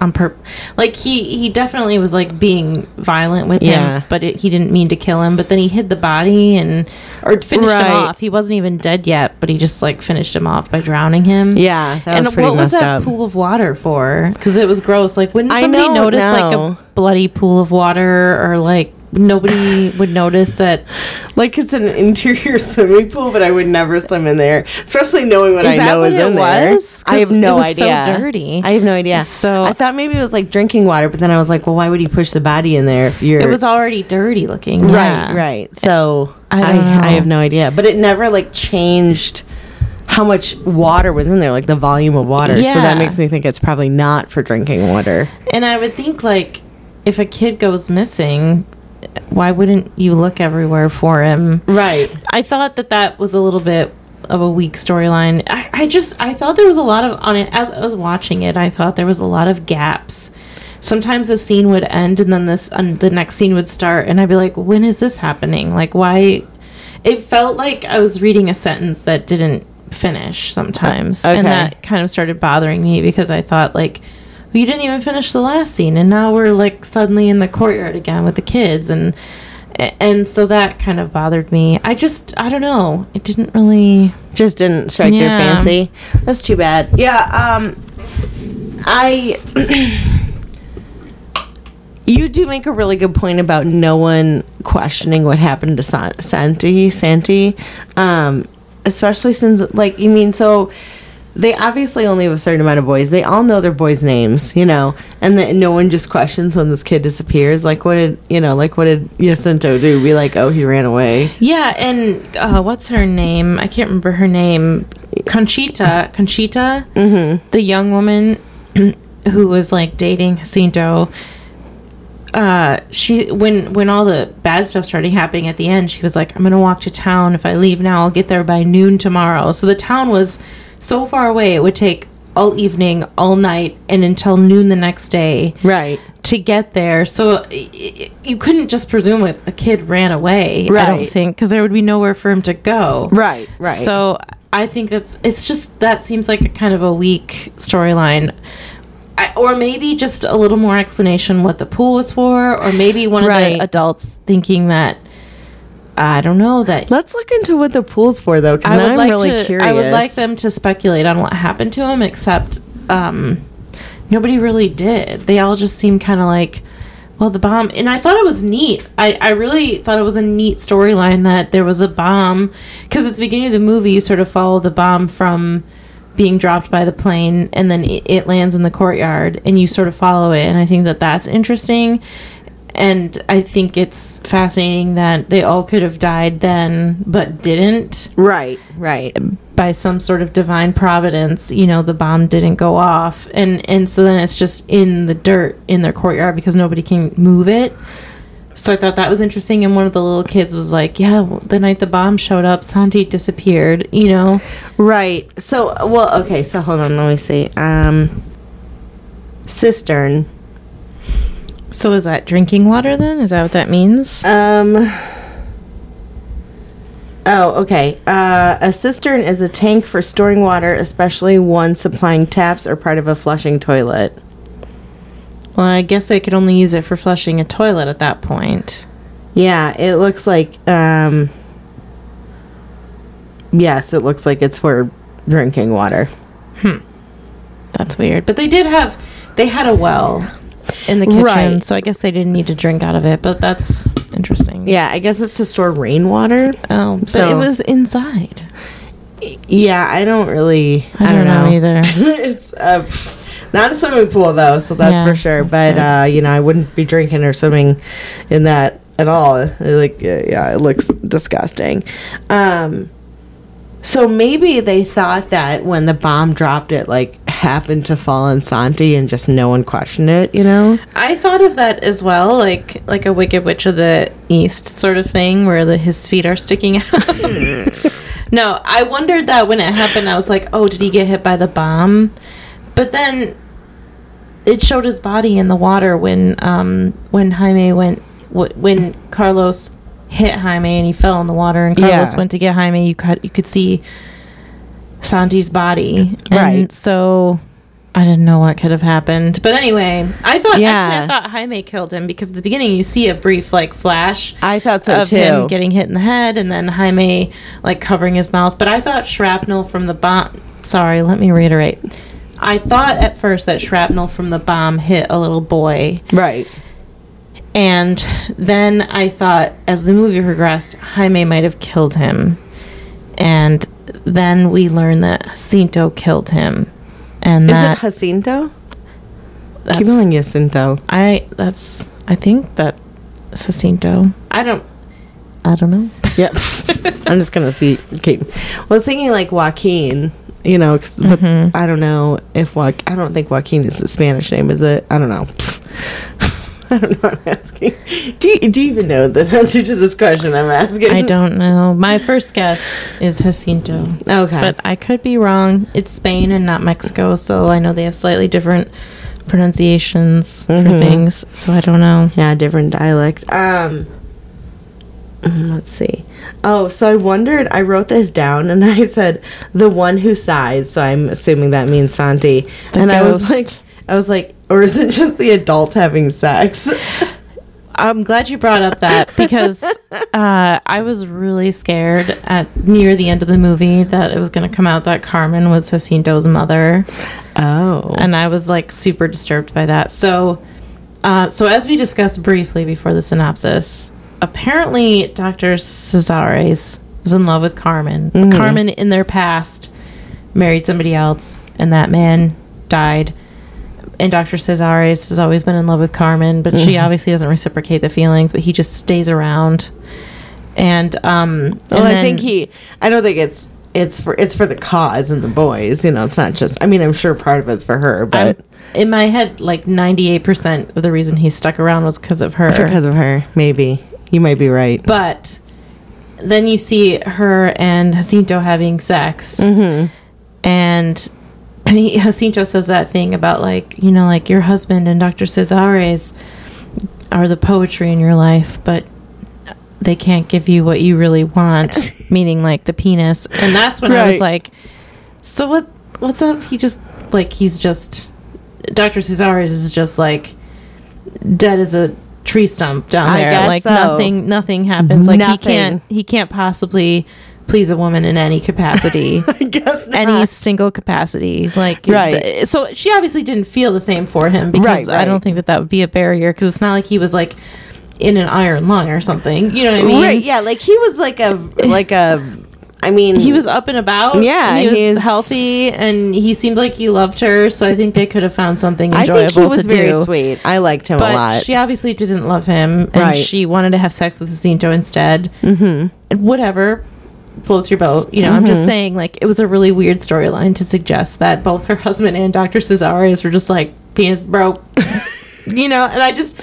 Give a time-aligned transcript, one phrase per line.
[0.00, 0.40] on purpose.
[0.76, 4.00] Like he he definitely was like being violent with Yeah.
[4.00, 5.36] him, but it, he didn't mean to kill him.
[5.36, 6.88] But then he hid the body and
[7.22, 7.86] or finished Right.
[7.86, 8.18] him off.
[8.18, 11.56] He wasn't even dead yet, but he just like finished him off by drowning him
[11.56, 13.02] yeah, that and was pretty what was that up.
[13.04, 14.30] pool of water for?
[14.34, 15.16] Because it was gross.
[15.16, 20.10] Like, wouldn't somebody don't notice like a bloody pool of water, or like nobody would
[20.10, 20.84] notice that?
[21.36, 25.54] Like it's an interior swimming pool, but I would never swim in there, especially knowing
[25.54, 26.78] what Is I know what is it in there.
[27.06, 27.86] I have no it was so
[28.18, 28.60] dirty.
[28.62, 29.20] I have no idea.
[29.20, 31.76] So- I thought maybe it was like drinking water, but then I was like, well,
[31.76, 34.82] why would you push the body in there if you're It was already dirty looking.
[34.82, 35.34] right, yeah.
[35.34, 35.76] right?
[35.76, 39.42] So I I, I, have no idea, but it never like changed
[40.06, 42.56] how much water was in there, like the volume of water.
[42.56, 42.72] Yeah.
[42.72, 45.28] So that makes me think it's probably not for drinking water.
[45.52, 46.62] And I would think like
[47.04, 48.66] if a kid goes missing,
[49.30, 51.62] why wouldn't you look everywhere for him?
[51.66, 52.14] Right.
[52.30, 53.94] I thought that that was a little bit
[54.28, 55.42] of a weak storyline.
[55.48, 57.94] I, I just I thought there was a lot of on it as I was
[57.96, 58.56] watching it.
[58.56, 60.30] I thought there was a lot of gaps.
[60.80, 64.20] Sometimes the scene would end and then this and the next scene would start, and
[64.20, 65.74] I'd be like, "When is this happening?
[65.74, 66.44] Like, why?"
[67.04, 71.38] It felt like I was reading a sentence that didn't finish sometimes, Uh, okay.
[71.38, 74.00] and that kind of started bothering me because I thought like.
[74.52, 77.48] Well, You didn't even finish the last scene, and now we're like suddenly in the
[77.48, 79.14] courtyard again with the kids, and
[80.00, 81.78] and so that kind of bothered me.
[81.84, 83.06] I just, I don't know.
[83.14, 84.12] It didn't really.
[84.34, 85.90] Just didn't strike your fancy.
[86.24, 86.98] That's too bad.
[86.98, 87.58] Yeah.
[87.58, 87.80] Um.
[88.84, 89.38] I.
[92.06, 96.18] You do make a really good point about no one questioning what happened to San-
[96.20, 96.88] Santi.
[96.88, 97.54] Santi,
[97.98, 98.46] um,
[98.86, 100.72] especially since, like, you mean so
[101.38, 103.10] they obviously only have a certain amount of boys.
[103.10, 106.68] They all know their boys' names, you know, and then no one just questions when
[106.68, 107.64] this kid disappears.
[107.64, 108.56] Like, what did you know?
[108.56, 110.02] Like, what did Jacinto do?
[110.02, 111.30] Be like, oh, he ran away.
[111.38, 113.60] Yeah, and uh, what's her name?
[113.60, 114.88] I can't remember her name.
[115.26, 116.10] Conchita.
[116.12, 117.48] Conchita, mm-hmm.
[117.52, 118.42] the young woman
[119.32, 121.08] who was like dating Jacinto.
[122.34, 126.16] Uh, she when when all the bad stuff started happening at the end, she was
[126.16, 127.34] like, "I'm gonna walk to town.
[127.34, 130.40] If I leave now, I'll get there by noon tomorrow." So the town was
[130.78, 135.08] so far away; it would take all evening, all night, and until noon the next
[135.08, 135.98] day Right.
[136.24, 137.04] to get there.
[137.04, 140.68] So you couldn't just presume a, a kid ran away.
[140.68, 140.86] right.
[140.88, 143.08] I don't think because there would be nowhere for him to go.
[143.10, 143.48] Right.
[143.58, 143.74] Right.
[143.74, 144.18] So
[144.52, 148.32] I think that's it's just that seems like a kind of a weak storyline.
[149.16, 153.08] I, or maybe just a little more explanation what the pool was for, or maybe
[153.08, 154.96] one of the adults thinking that
[155.98, 158.82] I don't know that Let's look into what the pool's for, though, because I now
[158.84, 159.44] would I'm like really to.
[159.44, 159.66] curious.
[159.66, 163.44] I would like them to speculate on what happened to him, except um,
[164.10, 165.22] nobody really did.
[165.22, 166.62] They all just seemed kind of like,
[167.18, 167.70] well, the bomb.
[167.74, 168.88] And I thought it was neat.
[168.96, 172.52] I, I really thought it was a neat storyline that there was a bomb
[172.84, 175.64] because at the beginning of the movie, you sort of follow the bomb from
[176.18, 179.68] being dropped by the plane and then it, it lands in the courtyard and you
[179.68, 182.02] sort of follow it and i think that that's interesting
[182.74, 188.58] and i think it's fascinating that they all could have died then but didn't Right.
[188.76, 189.16] Right.
[189.56, 193.88] by some sort of divine providence you know the bomb didn't go off and and
[193.88, 197.72] so then it's just in the dirt in their courtyard because nobody can move it
[198.54, 201.20] so i thought that was interesting and one of the little kids was like yeah
[201.20, 204.40] well, the night the bomb showed up santi disappeared you know
[204.76, 205.28] Right.
[205.40, 206.44] So, well, okay.
[206.44, 206.96] So hold on.
[206.96, 207.48] Let me see.
[207.56, 208.22] Um,
[209.46, 210.28] cistern.
[211.70, 213.20] So is that drinking water then?
[213.20, 214.24] Is that what that means?
[214.24, 214.90] Um.
[217.26, 218.00] Oh, okay.
[218.06, 222.96] Uh, a cistern is a tank for storing water, especially one supplying taps or part
[222.96, 224.18] of a flushing toilet.
[225.54, 228.86] Well, I guess I could only use it for flushing a toilet at that point.
[229.34, 230.58] Yeah, it looks like.
[230.66, 231.28] Um,
[233.52, 234.90] yes, it looks like it's for
[235.28, 236.06] drinking water.
[236.60, 236.78] Hmm.
[237.72, 238.24] That's weird.
[238.24, 238.96] But they did have
[239.36, 240.26] they had a well
[240.88, 241.64] in the kitchen, Right.
[241.64, 244.66] so I guess they didn't need to drink out of it, but that's interesting.
[244.68, 246.52] Yeah, I guess it's to store rainwater.
[246.70, 248.42] Oh, but So- it was inside.
[249.48, 250.86] Yeah, I don't really.
[250.98, 251.80] I, don't, know, either.
[251.84, 252.86] it's uh,
[253.52, 255.42] not a swimming pool though, so that's Yeah, for sure.
[255.44, 257.80] that's But uh, you know, I wouldn't be drinking or swimming
[258.30, 259.44] in that at all.
[259.60, 261.82] Like, uh, yeah, it looks disgusting.
[262.30, 262.90] Um,
[263.82, 268.40] so maybe they thought that when the bomb dropped, it like happened to fall on
[268.42, 270.34] Santi, and just no one questioned it.
[270.34, 270.78] You know?
[270.94, 274.96] I thought of that as well, like like a Wicked Witch of the East sort
[274.98, 276.84] of thing, where the, his feet are sticking out.
[278.32, 280.08] no, I wondered that when it happened.
[280.08, 282.12] I was like, oh, did he get hit by the bomb?
[282.74, 283.36] But then
[284.46, 289.70] it showed his body in the water when um when Jaime went w- when Carlos
[290.08, 292.16] hit Jaime and he fell in the water and Carlos Yeah.
[292.16, 292.86] went to get Jaime.
[292.88, 293.82] You could you could see
[295.00, 296.72] Santi's body, and Right.
[296.72, 297.40] so.
[297.94, 299.40] I didn't know what could have happened.
[299.42, 300.68] But anyway, I thought Yeah.
[300.70, 303.74] actually I thought Jaime killed him because at the beginning you see a brief like
[303.74, 305.16] flash I thought so of too.
[305.16, 307.32] him getting hit in the head and then Jaime
[307.64, 308.56] like covering his mouth.
[308.56, 311.80] But I thought shrapnel from the bomb sorry, let me reiterate.
[312.38, 316.00] I thought at first that shrapnel from the bomb hit a little boy.
[316.12, 316.46] right.
[317.54, 317.98] And
[318.38, 322.36] then I thought as the movie progressed, Jaime might have killed him.
[323.16, 323.66] And
[324.04, 326.70] then we learn that Jacinto killed him.
[327.22, 328.50] And Is that it Jacinto?
[329.76, 330.78] Keep going, Jacinto.
[330.88, 332.78] I that's I think that
[333.30, 334.06] Jacinto.
[334.30, 334.64] I don't
[335.44, 335.90] I don't know.
[336.16, 336.32] Yep.
[337.06, 337.78] I'm just gonna see.
[337.94, 338.16] Okay.
[338.18, 338.28] Well,
[338.70, 340.10] I was thinking like Joaquin.
[340.44, 341.56] You know, 'cause- but Mm-hmm.
[341.56, 342.82] I don't know if Joaquin.
[342.86, 344.84] I don't think Joaquin is a Spanish name, is it?
[344.90, 345.26] I don't know.
[346.70, 347.08] I don't know.
[347.10, 347.74] I'm asking.
[348.18, 350.34] Do you, do you even know the answer to this question?
[350.34, 350.90] I'm asking.
[350.90, 351.74] I don't know.
[351.74, 353.86] My first guess is Jacinto.
[354.06, 354.40] Okay.
[354.40, 355.66] But I could be wrong.
[355.74, 358.68] It's Spain and not Mexico, so I know they have slightly different
[359.26, 362.10] pronunciations for things, so I don't know.
[362.16, 363.24] yeah, different dialect.
[363.30, 363.84] Um.
[365.20, 366.04] mm, Let's see.
[366.44, 367.48] Oh, so I wondered.
[367.50, 370.70] I wrote this down, and I said the one who sighs.
[370.70, 372.42] So I'm assuming that means Santi.
[372.72, 373.48] The and I was like,
[373.88, 376.70] I was like, or is it just the adults having sex?
[377.78, 383.08] I'm glad you brought up that because uh, I was really scared at near the
[383.08, 386.26] end of the movie that it was going to come out that Carmen was Jacinto's
[386.26, 386.84] mother.
[387.36, 387.94] Oh.
[387.96, 389.92] and I was like super disturbed by that.
[389.92, 390.42] So,
[391.04, 397.42] uh, so as we discussed briefly before the synopsis, apparently Doctor Casares is in love
[397.42, 398.10] with Carmen.
[398.10, 399.72] But Carmen, in their past,
[400.34, 402.34] married somebody else, and that man
[402.68, 403.14] died.
[404.00, 407.80] And Doctor Casares has always been in love with Carmen, but she obviously doesn't reciprocate
[407.82, 408.32] the feelings.
[408.32, 409.70] But he just stays around.
[410.56, 412.50] And um, Well, and I think he.
[412.80, 415.84] I don't think it's it's for it's for the cause and the boys.
[415.84, 416.62] You know, it's not just.
[416.62, 418.40] I mean, I'm sure part of it's for her, I'm- but
[418.74, 422.50] in my head, like 98% of the reason he stuck around was because of her.
[422.52, 424.82] because of her, maybe you might be right.
[424.84, 425.38] But
[426.20, 429.40] then you see her and Jacinto having sex.
[429.40, 429.92] Mm-hmm.
[430.44, 431.08] And
[431.68, 435.26] I mean, Jacinto says that thing about, like, you know, like your husband and Dr.
[435.26, 436.14] Casares
[437.12, 438.86] are the poetry in your life, but
[439.78, 441.76] they can't give you what you really want,
[442.10, 443.26] meaning like the penis.
[443.26, 444.50] And that's when I was like,
[445.20, 445.66] so what?
[445.98, 446.42] What's up?
[446.44, 446.78] He just,
[447.12, 448.12] like, he's just,
[448.72, 449.00] Dr.
[449.00, 450.34] Casares is just like
[451.36, 453.46] dead as a tree stump down there.
[453.46, 453.70] like so.
[453.70, 455.06] nothing, nothing happens.
[455.06, 457.06] Like he can't, he can't possibly
[457.48, 459.22] please a woman in any capacity.
[459.28, 459.98] I guess not.
[459.98, 462.22] any single capacity like Right.
[462.22, 465.36] th- so she obviously didn't feel the same for him because Right, i don't think
[465.36, 467.34] that that would be a barrier because it's not like he was like
[468.00, 470.22] in an iron lung or something you know what i mean right?
[470.22, 471.32] Yeah, like he was like a
[471.66, 472.22] like a.
[472.80, 476.56] I mean, he was up and about Yeah, he was he's- healthy and he seemed
[476.56, 479.52] like he loved her so i think they could have found something I enjoyable think
[479.52, 480.38] he was very do sweet.
[480.44, 481.42] I liked him a lot.
[481.42, 483.16] she obviously didn't love him and Right.
[483.16, 485.28] she wanted to have sex with Jacinto instead.
[485.42, 485.88] Mm-hmm.
[486.10, 486.84] And whatever
[487.44, 488.12] floats your boat.
[488.12, 488.46] You know, I'm Mm-hmm.
[488.52, 492.16] just saying, like, it was a really weird storyline to suggest that both her husband
[492.16, 492.58] and Dr.
[492.60, 494.62] Casares were just like, penis broke.
[495.46, 496.40] you know, and I just.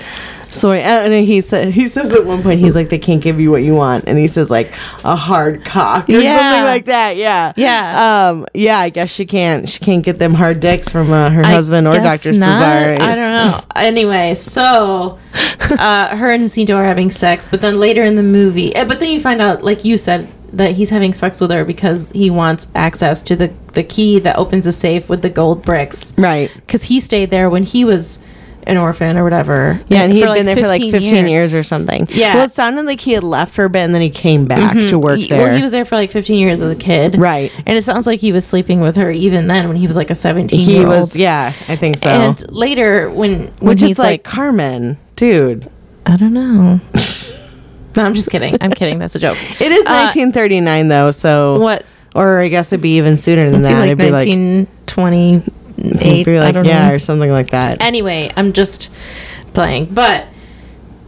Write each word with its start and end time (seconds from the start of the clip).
So 0.47 0.71
and 0.71 1.13
he 1.27 1.41
said 1.41 1.73
he 1.73 1.89
says 1.89 2.13
at 2.13 2.23
one 2.25 2.41
point 2.41 2.62
he's 2.62 2.75
like 2.77 2.88
they 2.88 2.99
can't 2.99 3.21
give 3.21 3.41
you 3.41 3.51
what 3.51 3.63
you 3.63 3.73
want, 3.75 4.05
and 4.08 4.17
he 4.17 4.29
says 4.29 4.49
like 4.49 4.71
a 5.03 5.13
hard 5.13 5.65
cock 5.65 6.08
or 6.08 6.13
Yeah. 6.13 6.38
something 6.39 6.63
like 6.63 6.86
that. 6.86 7.17
Yeah, 7.17 7.51
Yeah. 7.58 8.29
um, 8.29 8.45
yeah. 8.53 8.79
I 8.79 8.88
guess 8.89 9.10
she 9.10 9.25
can't 9.25 9.67
she 9.67 9.79
can't 9.79 10.01
get 10.01 10.17
them 10.17 10.34
hard 10.34 10.62
dicks 10.62 10.88
from 10.88 11.12
uh, 11.12 11.29
her 11.29 11.43
I 11.43 11.51
husband 11.51 11.88
or 11.88 11.93
Doctor. 11.95 12.31
Cesare. 12.31 13.01
I 13.01 13.15
don't 13.15 13.17
know. 13.17 13.58
Anyway, 13.75 14.36
so 14.36 15.19
uh, 15.77 16.15
her 16.15 16.29
and 16.31 16.43
Jacinto 16.43 16.77
are 16.77 16.86
having 16.86 17.12
sex, 17.12 17.49
but 17.49 17.60
then 17.60 17.77
later 17.77 18.03
in 18.03 18.15
the 18.15 18.23
movie, 18.23 18.73
eh, 18.75 18.86
but 18.86 19.01
then 19.01 19.10
you 19.10 19.19
find 19.19 19.41
out, 19.41 19.62
like 19.62 19.84
you 19.84 19.97
said, 19.97 20.25
that 20.55 20.71
he's 20.71 20.89
having 20.89 21.13
sex 21.13 21.41
with 21.41 21.51
her 21.51 21.65
because 21.65 22.11
he 22.11 22.29
wants 22.29 22.67
access 22.75 23.21
to 23.23 23.35
the 23.35 23.53
the 23.73 23.83
key 23.83 24.19
that 24.19 24.37
opens 24.37 24.65
the 24.65 24.71
safe 24.71 25.09
with 25.09 25.21
the 25.21 25.29
gold 25.29 25.61
bricks. 25.61 26.13
Right. 26.17 26.51
Because 26.55 26.85
he 26.85 26.99
stayed 26.99 27.29
there 27.29 27.49
when 27.49 27.63
he 27.63 27.85
was 27.85 28.19
an 28.67 28.77
orphan 28.77 29.17
or 29.17 29.23
whatever. 29.23 29.79
Yeah, 29.87 30.03
and 30.03 30.11
he 30.11 30.21
had 30.21 30.33
been 30.33 30.45
there 30.45 30.55
for 30.55 30.67
like 30.67 30.81
15 30.81 31.27
years. 31.27 31.53
or 31.53 31.61
something. 31.61 32.07
Yeah. 32.09 32.35
Well, 32.35 32.45
it 32.45 32.51
sounded 32.51 32.85
like 32.85 32.99
he 32.99 33.11
had 33.11 33.23
left 33.23 33.53
for 33.53 33.65
a 33.65 33.69
bit 33.69 33.81
and 33.81 33.93
then 33.93 34.01
he 34.01 34.09
came 34.09 34.45
back 34.45 34.75
mm-hmm. 34.75 34.87
to 34.87 34.97
work 34.97 35.19
He- 35.19 35.27
there. 35.27 35.43
Well, 35.43 35.55
he 35.55 35.61
was 35.61 35.71
there 35.71 35.85
for 35.85 35.95
like 35.95 36.09
15 36.09 36.39
years 36.39 36.61
as 36.61 36.71
a 36.71 36.75
kid. 36.75 37.17
Right. 37.17 37.51
And 37.65 37.77
it 37.77 37.83
sounds 37.83 38.07
like 38.07 38.19
he 38.19 38.31
was 38.31 38.45
sleeping 38.45 38.79
with 38.79 38.95
her 38.95 39.11
even 39.11 39.47
then 39.47 39.67
when 39.67 39.77
he 39.77 39.87
was 39.87 39.95
like 39.95 40.09
a 40.09 40.15
17 40.15 40.57
He 40.57 40.73
year 40.73 40.79
old. 40.81 40.89
was, 40.89 41.15
yeah, 41.15 41.53
I 41.67 41.75
think 41.75 41.97
so. 41.97 42.09
And 42.09 42.51
later 42.51 43.09
when, 43.09 43.47
when 43.47 43.51
Which 43.59 43.81
he's 43.81 43.91
is 43.91 43.99
like, 43.99 44.05
like, 44.05 44.23
Carmen, 44.23 44.97
dude. 45.15 45.69
I 46.05 46.17
don't 46.17 46.33
know. 46.33 46.79
no, 47.95 48.03
I'm 48.03 48.13
just 48.13 48.29
kidding. 48.29 48.58
I'm 48.62 48.71
kidding. 48.71 48.99
That's 48.99 49.15
a 49.15 49.19
joke. 49.19 49.38
It 49.62 49.71
is 49.71 49.86
Uh, 49.86 50.10
1939 50.10 50.88
though, 50.88 51.12
so 51.12 51.60
What? 51.60 51.86
or 52.13 52.39
I 52.39 52.47
guess 52.47 52.71
it'd 52.71 52.81
be 52.81 52.97
even 52.97 53.17
sooner 53.17 53.49
than 53.49 53.62
that. 53.63 53.73
like 53.79 53.86
it'd 53.88 53.97
be 53.97 54.12
like, 54.12 54.27
1928. 54.27 55.43
it'd 56.01 56.25
be 56.25 56.38
I 56.38 56.51
like 56.51 56.65
yeah, 56.65 56.88
know. 56.89 56.95
or 56.95 56.99
something 56.99 57.29
like 57.31 57.49
that. 57.49 57.81
Anyway, 57.81 58.31
I'm 58.38 58.53
just 58.53 58.91
playing. 59.53 59.86
But 59.88 60.25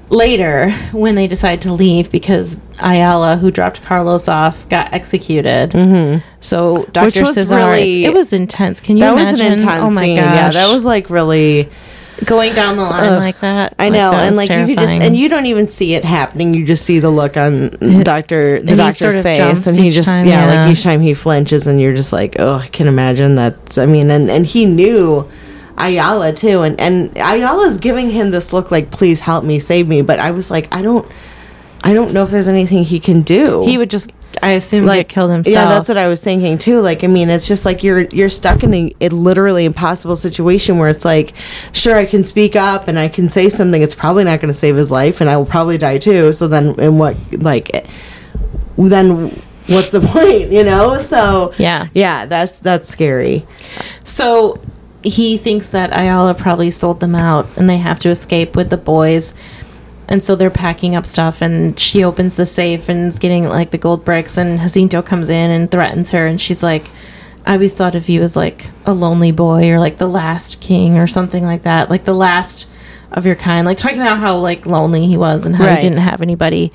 later, 0.10 0.72
when 0.92 1.16
they 1.16 1.28
decide 1.28 1.62
to 1.62 1.74
leave 1.74 2.10
because 2.12 2.60
Ayala, 2.82 3.38
who 3.38 3.52
dropped 3.52 3.84
Carlos 3.84 4.28
off, 4.28 4.68
got 4.70 4.94
executed. 4.94 5.72
Mm-hmm. 5.72 6.26
So 6.40 6.84
Dr. 6.92 7.24
was 7.24 7.36
Cesar, 7.36 7.56
really- 7.56 8.06
it 8.06 8.14
was 8.14 8.34
intense. 8.34 8.80
Can 8.82 8.98
you 8.98 9.02
that 9.04 9.14
was 9.16 9.24
imagine? 9.24 9.46
an 9.48 9.54
intense 9.54 9.84
oh 9.84 9.90
my 9.90 10.02
scene. 10.04 10.16
gosh. 10.18 10.34
Yeah, 10.36 10.50
that 10.52 10.74
was 10.74 10.86
like 10.86 11.10
really. 11.10 11.70
Going 12.26 12.54
down 12.54 12.78
the 12.78 12.84
line 12.84 13.10
Ugh. 13.10 13.20
like 13.20 13.40
that. 13.42 13.76
I 13.80 13.90
Like, 13.90 13.94
know, 13.94 14.12
that 14.12 14.28
and 14.28 14.36
like 14.36 14.50
you 14.50 14.66
could 14.66 14.78
just, 14.80 14.92
and 14.92 15.16
you 15.16 15.30
don't 15.30 15.46
even 15.46 15.68
see 15.68 15.94
it 15.94 16.04
happening. 16.04 16.54
You 16.54 16.66
just 16.66 16.86
see 16.86 17.00
the 17.00 17.10
look 17.10 17.38
on 17.38 17.70
Doctor 18.04 18.60
the 18.62 18.72
he 18.72 18.76
doctor's 18.76 18.98
sort 18.98 19.16
of 19.16 19.24
face, 19.24 19.68
and 19.68 19.78
he 19.78 19.90
just 19.90 20.08
time, 20.08 20.26
yeah, 20.26 20.52
yeah. 20.52 20.66
like 20.66 20.74
each 20.74 20.84
time 20.84 21.02
he 21.02 21.14
flinches, 21.14 21.68
and 21.68 21.80
you're 21.80 21.96
just 21.96 22.12
like, 22.12 22.36
oh, 22.40 22.56
I 22.56 22.68
can 22.68 22.88
imagine 22.88 23.36
that's. 23.36 23.78
I 23.78 23.86
mean, 23.86 24.10
and 24.10 24.30
and 24.30 24.46
he 24.46 24.66
knew 24.66 25.30
Ayala 25.78 26.34
too, 26.34 26.62
and 26.62 26.80
and 26.80 27.16
Ayala's 27.18 27.78
giving 27.78 28.10
him 28.10 28.32
this 28.32 28.52
look 28.52 28.72
like, 28.72 28.92
please 28.92 29.22
help 29.22 29.44
me, 29.44 29.60
save 29.60 29.88
me. 29.88 30.02
But 30.02 30.20
I 30.20 30.32
was 30.32 30.50
like, 30.50 30.74
I 30.74 30.82
don't, 30.82 31.10
I 31.84 31.94
don't 31.94 32.14
know 32.14 32.24
if 32.24 32.32
there's 32.32 32.48
anything 32.48 32.84
he 32.84 33.00
can 33.00 33.22
do. 33.22 33.64
he 33.64 33.78
would 33.78 33.90
just, 33.90 34.12
I 34.42 34.52
assume, 34.52 34.86
like 34.86 35.08
killed 35.10 35.32
himself. 35.32 35.54
Yeah, 35.54 35.68
that's 35.68 35.88
what 35.88 35.98
I 35.98 36.08
was 36.08 36.22
thinking 36.22 36.58
too. 36.58 36.82
Like, 36.82 37.04
I 37.04 37.08
mean, 37.08 37.30
it's 37.30 37.48
just 37.48 37.66
like 37.66 37.84
you're 37.84 38.02
you're 38.02 38.30
stuck 38.30 38.64
in 38.64 38.74
a, 38.74 38.94
a 39.02 39.10
literally 39.10 39.66
impossible 39.66 40.16
situation 40.16 40.78
where 40.78 40.90
it's 40.90 41.06
like, 41.06 41.34
sure, 41.74 41.96
I 41.96 42.06
can 42.06 42.24
speak 42.24 42.56
up 42.56 42.88
and 42.88 42.98
I 43.00 43.08
can 43.10 43.30
say 43.30 43.50
something. 43.50 43.82
It's 43.82 43.96
probably 43.96 44.24
not 44.24 44.40
going 44.40 44.54
to 44.54 44.58
save 44.58 44.76
his 44.76 44.92
life, 44.92 45.22
and 45.22 45.30
I 45.30 45.38
will 45.38 45.46
probably 45.46 45.78
die 45.78 45.98
too. 45.98 46.32
So 46.34 46.48
then, 46.48 46.80
in 46.80 46.98
what 46.98 47.16
like, 47.34 47.88
then 48.78 49.30
what's 49.68 49.92
the 49.92 50.00
point? 50.14 50.52
You 50.52 50.64
know? 50.64 50.98
So 50.98 51.54
Yeah. 51.58 51.88
yeah, 51.94 52.26
that's 52.26 52.60
that's 52.60 52.88
scary. 52.88 53.46
So 54.04 54.62
he 55.04 55.38
thinks 55.38 55.72
that 55.72 55.92
Ayala 55.94 56.34
probably 56.34 56.70
sold 56.72 57.00
them 57.00 57.16
out 57.16 57.48
and 57.56 57.70
they 57.70 57.78
have 57.78 58.00
to 58.00 58.10
escape 58.10 58.56
with 58.56 58.70
the 58.70 58.78
boys. 58.78 59.34
And 60.10 60.24
so 60.24 60.36
they're 60.36 60.50
packing 60.50 60.96
up 60.96 61.06
stuff 61.06 61.42
and 61.42 61.78
she 61.80 62.04
opens 62.04 62.36
the 62.36 62.46
safe 62.46 62.88
and 62.90 63.08
is 63.08 63.20
getting 63.20 63.44
like 63.50 63.72
the 63.72 63.78
gold 63.78 64.06
bricks 64.06 64.38
and 64.38 64.60
Jacinto 64.60 65.02
comes 65.02 65.30
in 65.30 65.52
and 65.52 65.70
threatens 65.70 66.12
her 66.12 66.26
and 66.26 66.40
she's 66.40 66.64
like 66.64 66.90
I 67.46 67.54
always 67.54 67.78
thought 67.78 67.96
of 67.96 68.10
you 68.10 68.22
as 68.22 68.36
like 68.36 68.70
a 68.86 68.94
lonely 68.94 69.32
boy 69.32 69.70
or 69.70 69.80
like 69.80 69.98
the 69.98 70.08
last 70.08 70.60
king 70.60 70.98
or 70.98 71.08
something 71.08 71.46
like 71.46 71.64
that. 71.64 71.90
Like 71.90 72.04
the 72.04 72.14
last 72.14 72.70
of 73.14 73.26
your 73.26 73.36
kind. 73.36 73.66
Like 73.66 73.78
talking 73.78 74.02
about 74.02 74.18
how 74.20 74.38
like 74.38 74.66
lonely 74.66 75.08
he 75.08 75.16
was 75.16 75.46
and 75.46 75.56
how 75.56 75.64
Right. 75.66 75.76
he 75.76 75.82
didn't 75.82 76.00
have 76.00 76.22
anybody. 76.22 76.74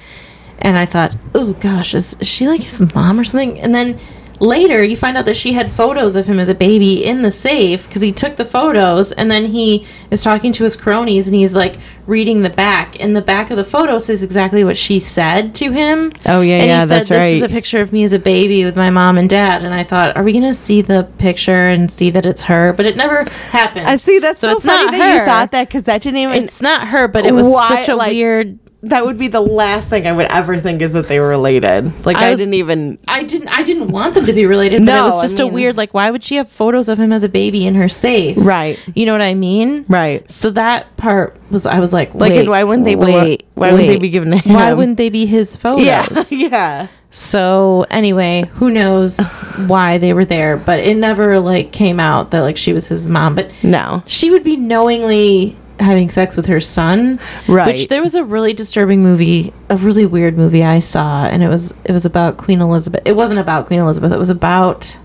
And 0.59 0.79
I 0.79 0.87
thought, 0.87 1.15
oh 1.35 1.53
gosh, 1.55 1.93
is 1.95 2.17
she 2.23 2.49
like 2.49 2.63
his 2.63 2.81
mom 2.95 3.21
or 3.21 3.25
something? 3.25 3.61
And 3.61 3.75
then 3.75 3.99
later 4.43 4.83
you 4.83 4.97
find 4.97 5.17
out 5.17 5.25
that 5.25 5.37
she 5.37 5.53
had 5.53 5.71
photos 5.71 6.17
of 6.17 6.27
him 6.27 6.41
as 6.41 6.49
a 6.49 6.55
baby 6.55 7.05
in 7.05 7.23
the 7.23 7.31
safe 7.31 7.87
because 7.87 8.03
he 8.03 8.11
took 8.11 8.37
the 8.37 8.45
photos 8.45 9.13
and 9.13 9.31
then 9.31 9.47
he 9.47 9.87
is 10.11 10.23
talking 10.23 10.53
to 10.53 10.65
his 10.65 10.75
cronies 10.75 11.29
and 11.29 11.37
he's 11.37 11.55
like 11.55 11.79
reading 12.09 12.43
the 12.43 12.51
back 12.51 13.01
and 13.01 13.15
the 13.15 13.23
back 13.23 13.53
of 13.53 13.57
the 13.57 13.65
photo 13.65 13.99
says 13.99 14.21
exactly 14.25 14.65
what 14.65 14.77
she 14.77 14.99
said 14.99 15.55
to 15.55 15.71
him 15.71 16.13
Oh, 16.27 16.41
yeah, 16.41 16.57
and 16.57 16.67
yeah, 16.67 16.81
he 16.81 16.89
said, 16.89 16.89
that's 16.89 17.09
this 17.09 17.35
is 17.37 17.43
a 17.43 17.49
picture 17.49 17.81
of 17.81 17.93
me 17.93 18.03
as 18.03 18.13
a 18.13 18.19
baby 18.19 18.65
with 18.65 18.77
my 18.77 18.91
mom 18.91 19.17
and 19.17 19.31
dad 19.31 19.63
and 19.63 19.73
i 19.73 19.85
thought 19.85 20.17
are 20.17 20.25
we 20.25 20.33
gonna 20.33 20.53
see 20.53 20.83
the 20.83 21.09
picture 21.19 21.69
and 21.69 21.91
see 21.91 22.11
that 22.11 22.27
it's 22.27 22.43
her 22.43 22.73
but 22.73 22.85
it 22.85 22.97
never 22.97 23.23
happened 23.51 23.87
I 23.87 23.97
see. 23.97 24.19
That's 24.19 24.41
so, 24.41 24.51
it's 24.51 24.65
funny 24.65 24.87
not 24.87 24.91
that 24.93 25.19
you 25.21 25.25
thought 25.25 25.51
that 25.53 25.69
because 25.69 25.85
that 25.85 26.03
didn't 26.03 26.19
even. 26.19 26.43
it's 26.43 26.61
not 26.61 26.89
her 26.89 27.07
but 27.07 27.25
it 27.25 27.33
was 27.33 27.47
Why, 27.47 27.69
such 27.69 27.89
a 27.89 27.95
like, 27.95 28.11
weird 28.11 28.59
that 28.85 29.05
would 29.05 29.19
be 29.19 29.29
the 29.29 29.41
last 29.41 29.89
thing 29.91 30.07
I 30.07 30.13
would 30.13 30.27
ever 30.27 30.59
think 30.59 30.83
is 30.83 30.93
that 30.95 31.07
they 31.09 31.21
were 31.21 31.29
related. 31.29 32.05
Like 32.05 32.17
I 32.17 32.27
I, 32.27 32.31
was- 32.31 32.39
didn't 32.41 32.55
even. 32.55 32.99
I 33.07 33.23
didn't. 33.23 33.49
I 33.49 33.63
didn't 33.63 33.89
want 33.89 34.15
them 34.15 34.27
to 34.27 34.33
be 34.33 34.45
related. 34.47 34.79
But 34.81 34.85
No, 34.87 35.07
it 35.07 35.11
was 35.11 35.19
I 35.21 35.23
just 35.27 35.41
a 35.41 35.47
weird. 35.47 35.77
Like, 35.77 35.95
why 35.95 36.11
would 36.11 36.25
she 36.25 36.37
have 36.37 36.49
photos 36.49 36.89
of 36.89 36.99
him 36.99 37.13
as 37.13 37.23
a 37.23 37.29
baby 37.29 37.67
in 37.67 37.75
her 37.77 37.89
safe? 37.89 38.37
Right. 38.41 38.79
You 38.95 39.07
know 39.07 39.13
what 39.13 39.23
I 39.23 39.35
mean? 39.35 39.85
Right. 39.89 40.29
So 40.31 40.51
that 40.51 40.97
part 40.97 41.37
was. 41.51 41.65
I 41.67 41.79
was 41.81 41.93
like, 41.93 42.15
Like, 42.15 42.31
wait, 42.33 42.41
and 42.41 42.49
why 42.49 42.65
wouldn't 42.65 42.85
they 42.85 42.97
belo- 42.97 43.23
Wait, 43.23 43.45
why 43.55 43.71
wouldn't 43.73 43.89
they 43.89 43.99
be 43.99 44.11
given 44.11 44.33
to 44.33 44.49
Why 44.49 44.73
wouldn't 44.73 44.97
they 44.99 45.11
be 45.11 45.27
his 45.27 45.57
photos? 45.63 45.87
Yeah. 45.87 46.07
yeah. 46.31 46.87
So 47.15 47.85
anyway, 47.91 48.51
who 48.55 48.71
knows 48.71 49.21
why 49.67 49.99
they 49.99 50.15
were 50.15 50.25
there? 50.25 50.57
But 50.57 50.81
it 50.81 50.97
never 50.97 51.39
like 51.41 51.71
came 51.71 52.01
out 52.01 52.31
that 52.31 52.41
like 52.41 52.57
she 52.57 52.73
was 52.73 52.89
his 52.89 53.09
mom. 53.11 53.35
But 53.35 53.51
No. 53.63 54.03
she 54.07 54.31
would 54.31 54.43
be 54.43 54.57
knowingly 54.57 55.57
having 55.83 56.09
sex 56.09 56.37
with 56.37 56.47
her 56.47 56.61
son 56.61 57.19
Right. 57.49 57.67
which 57.67 57.89
there 57.89 58.01
was 58.01 58.15
a 58.15 58.25
really 58.25 58.53
disturbing 58.53 59.03
movie 59.03 59.53
a 59.69 59.77
really 59.77 60.07
weird 60.07 60.37
movie 60.39 60.63
i 60.65 60.79
saw 60.79 61.25
and 61.27 61.43
it 61.43 61.49
was 61.49 61.75
it 61.85 61.93
was 61.93 62.07
about 62.07 62.37
queen 62.37 62.61
elizabeth. 62.61 63.03
It 63.05 63.17
wasn't 63.17 63.41
about 63.41 63.67
queen 63.67 63.81
elizabeth. 63.81 64.13
It 64.13 64.19
was 64.19 64.31
about 64.31 64.97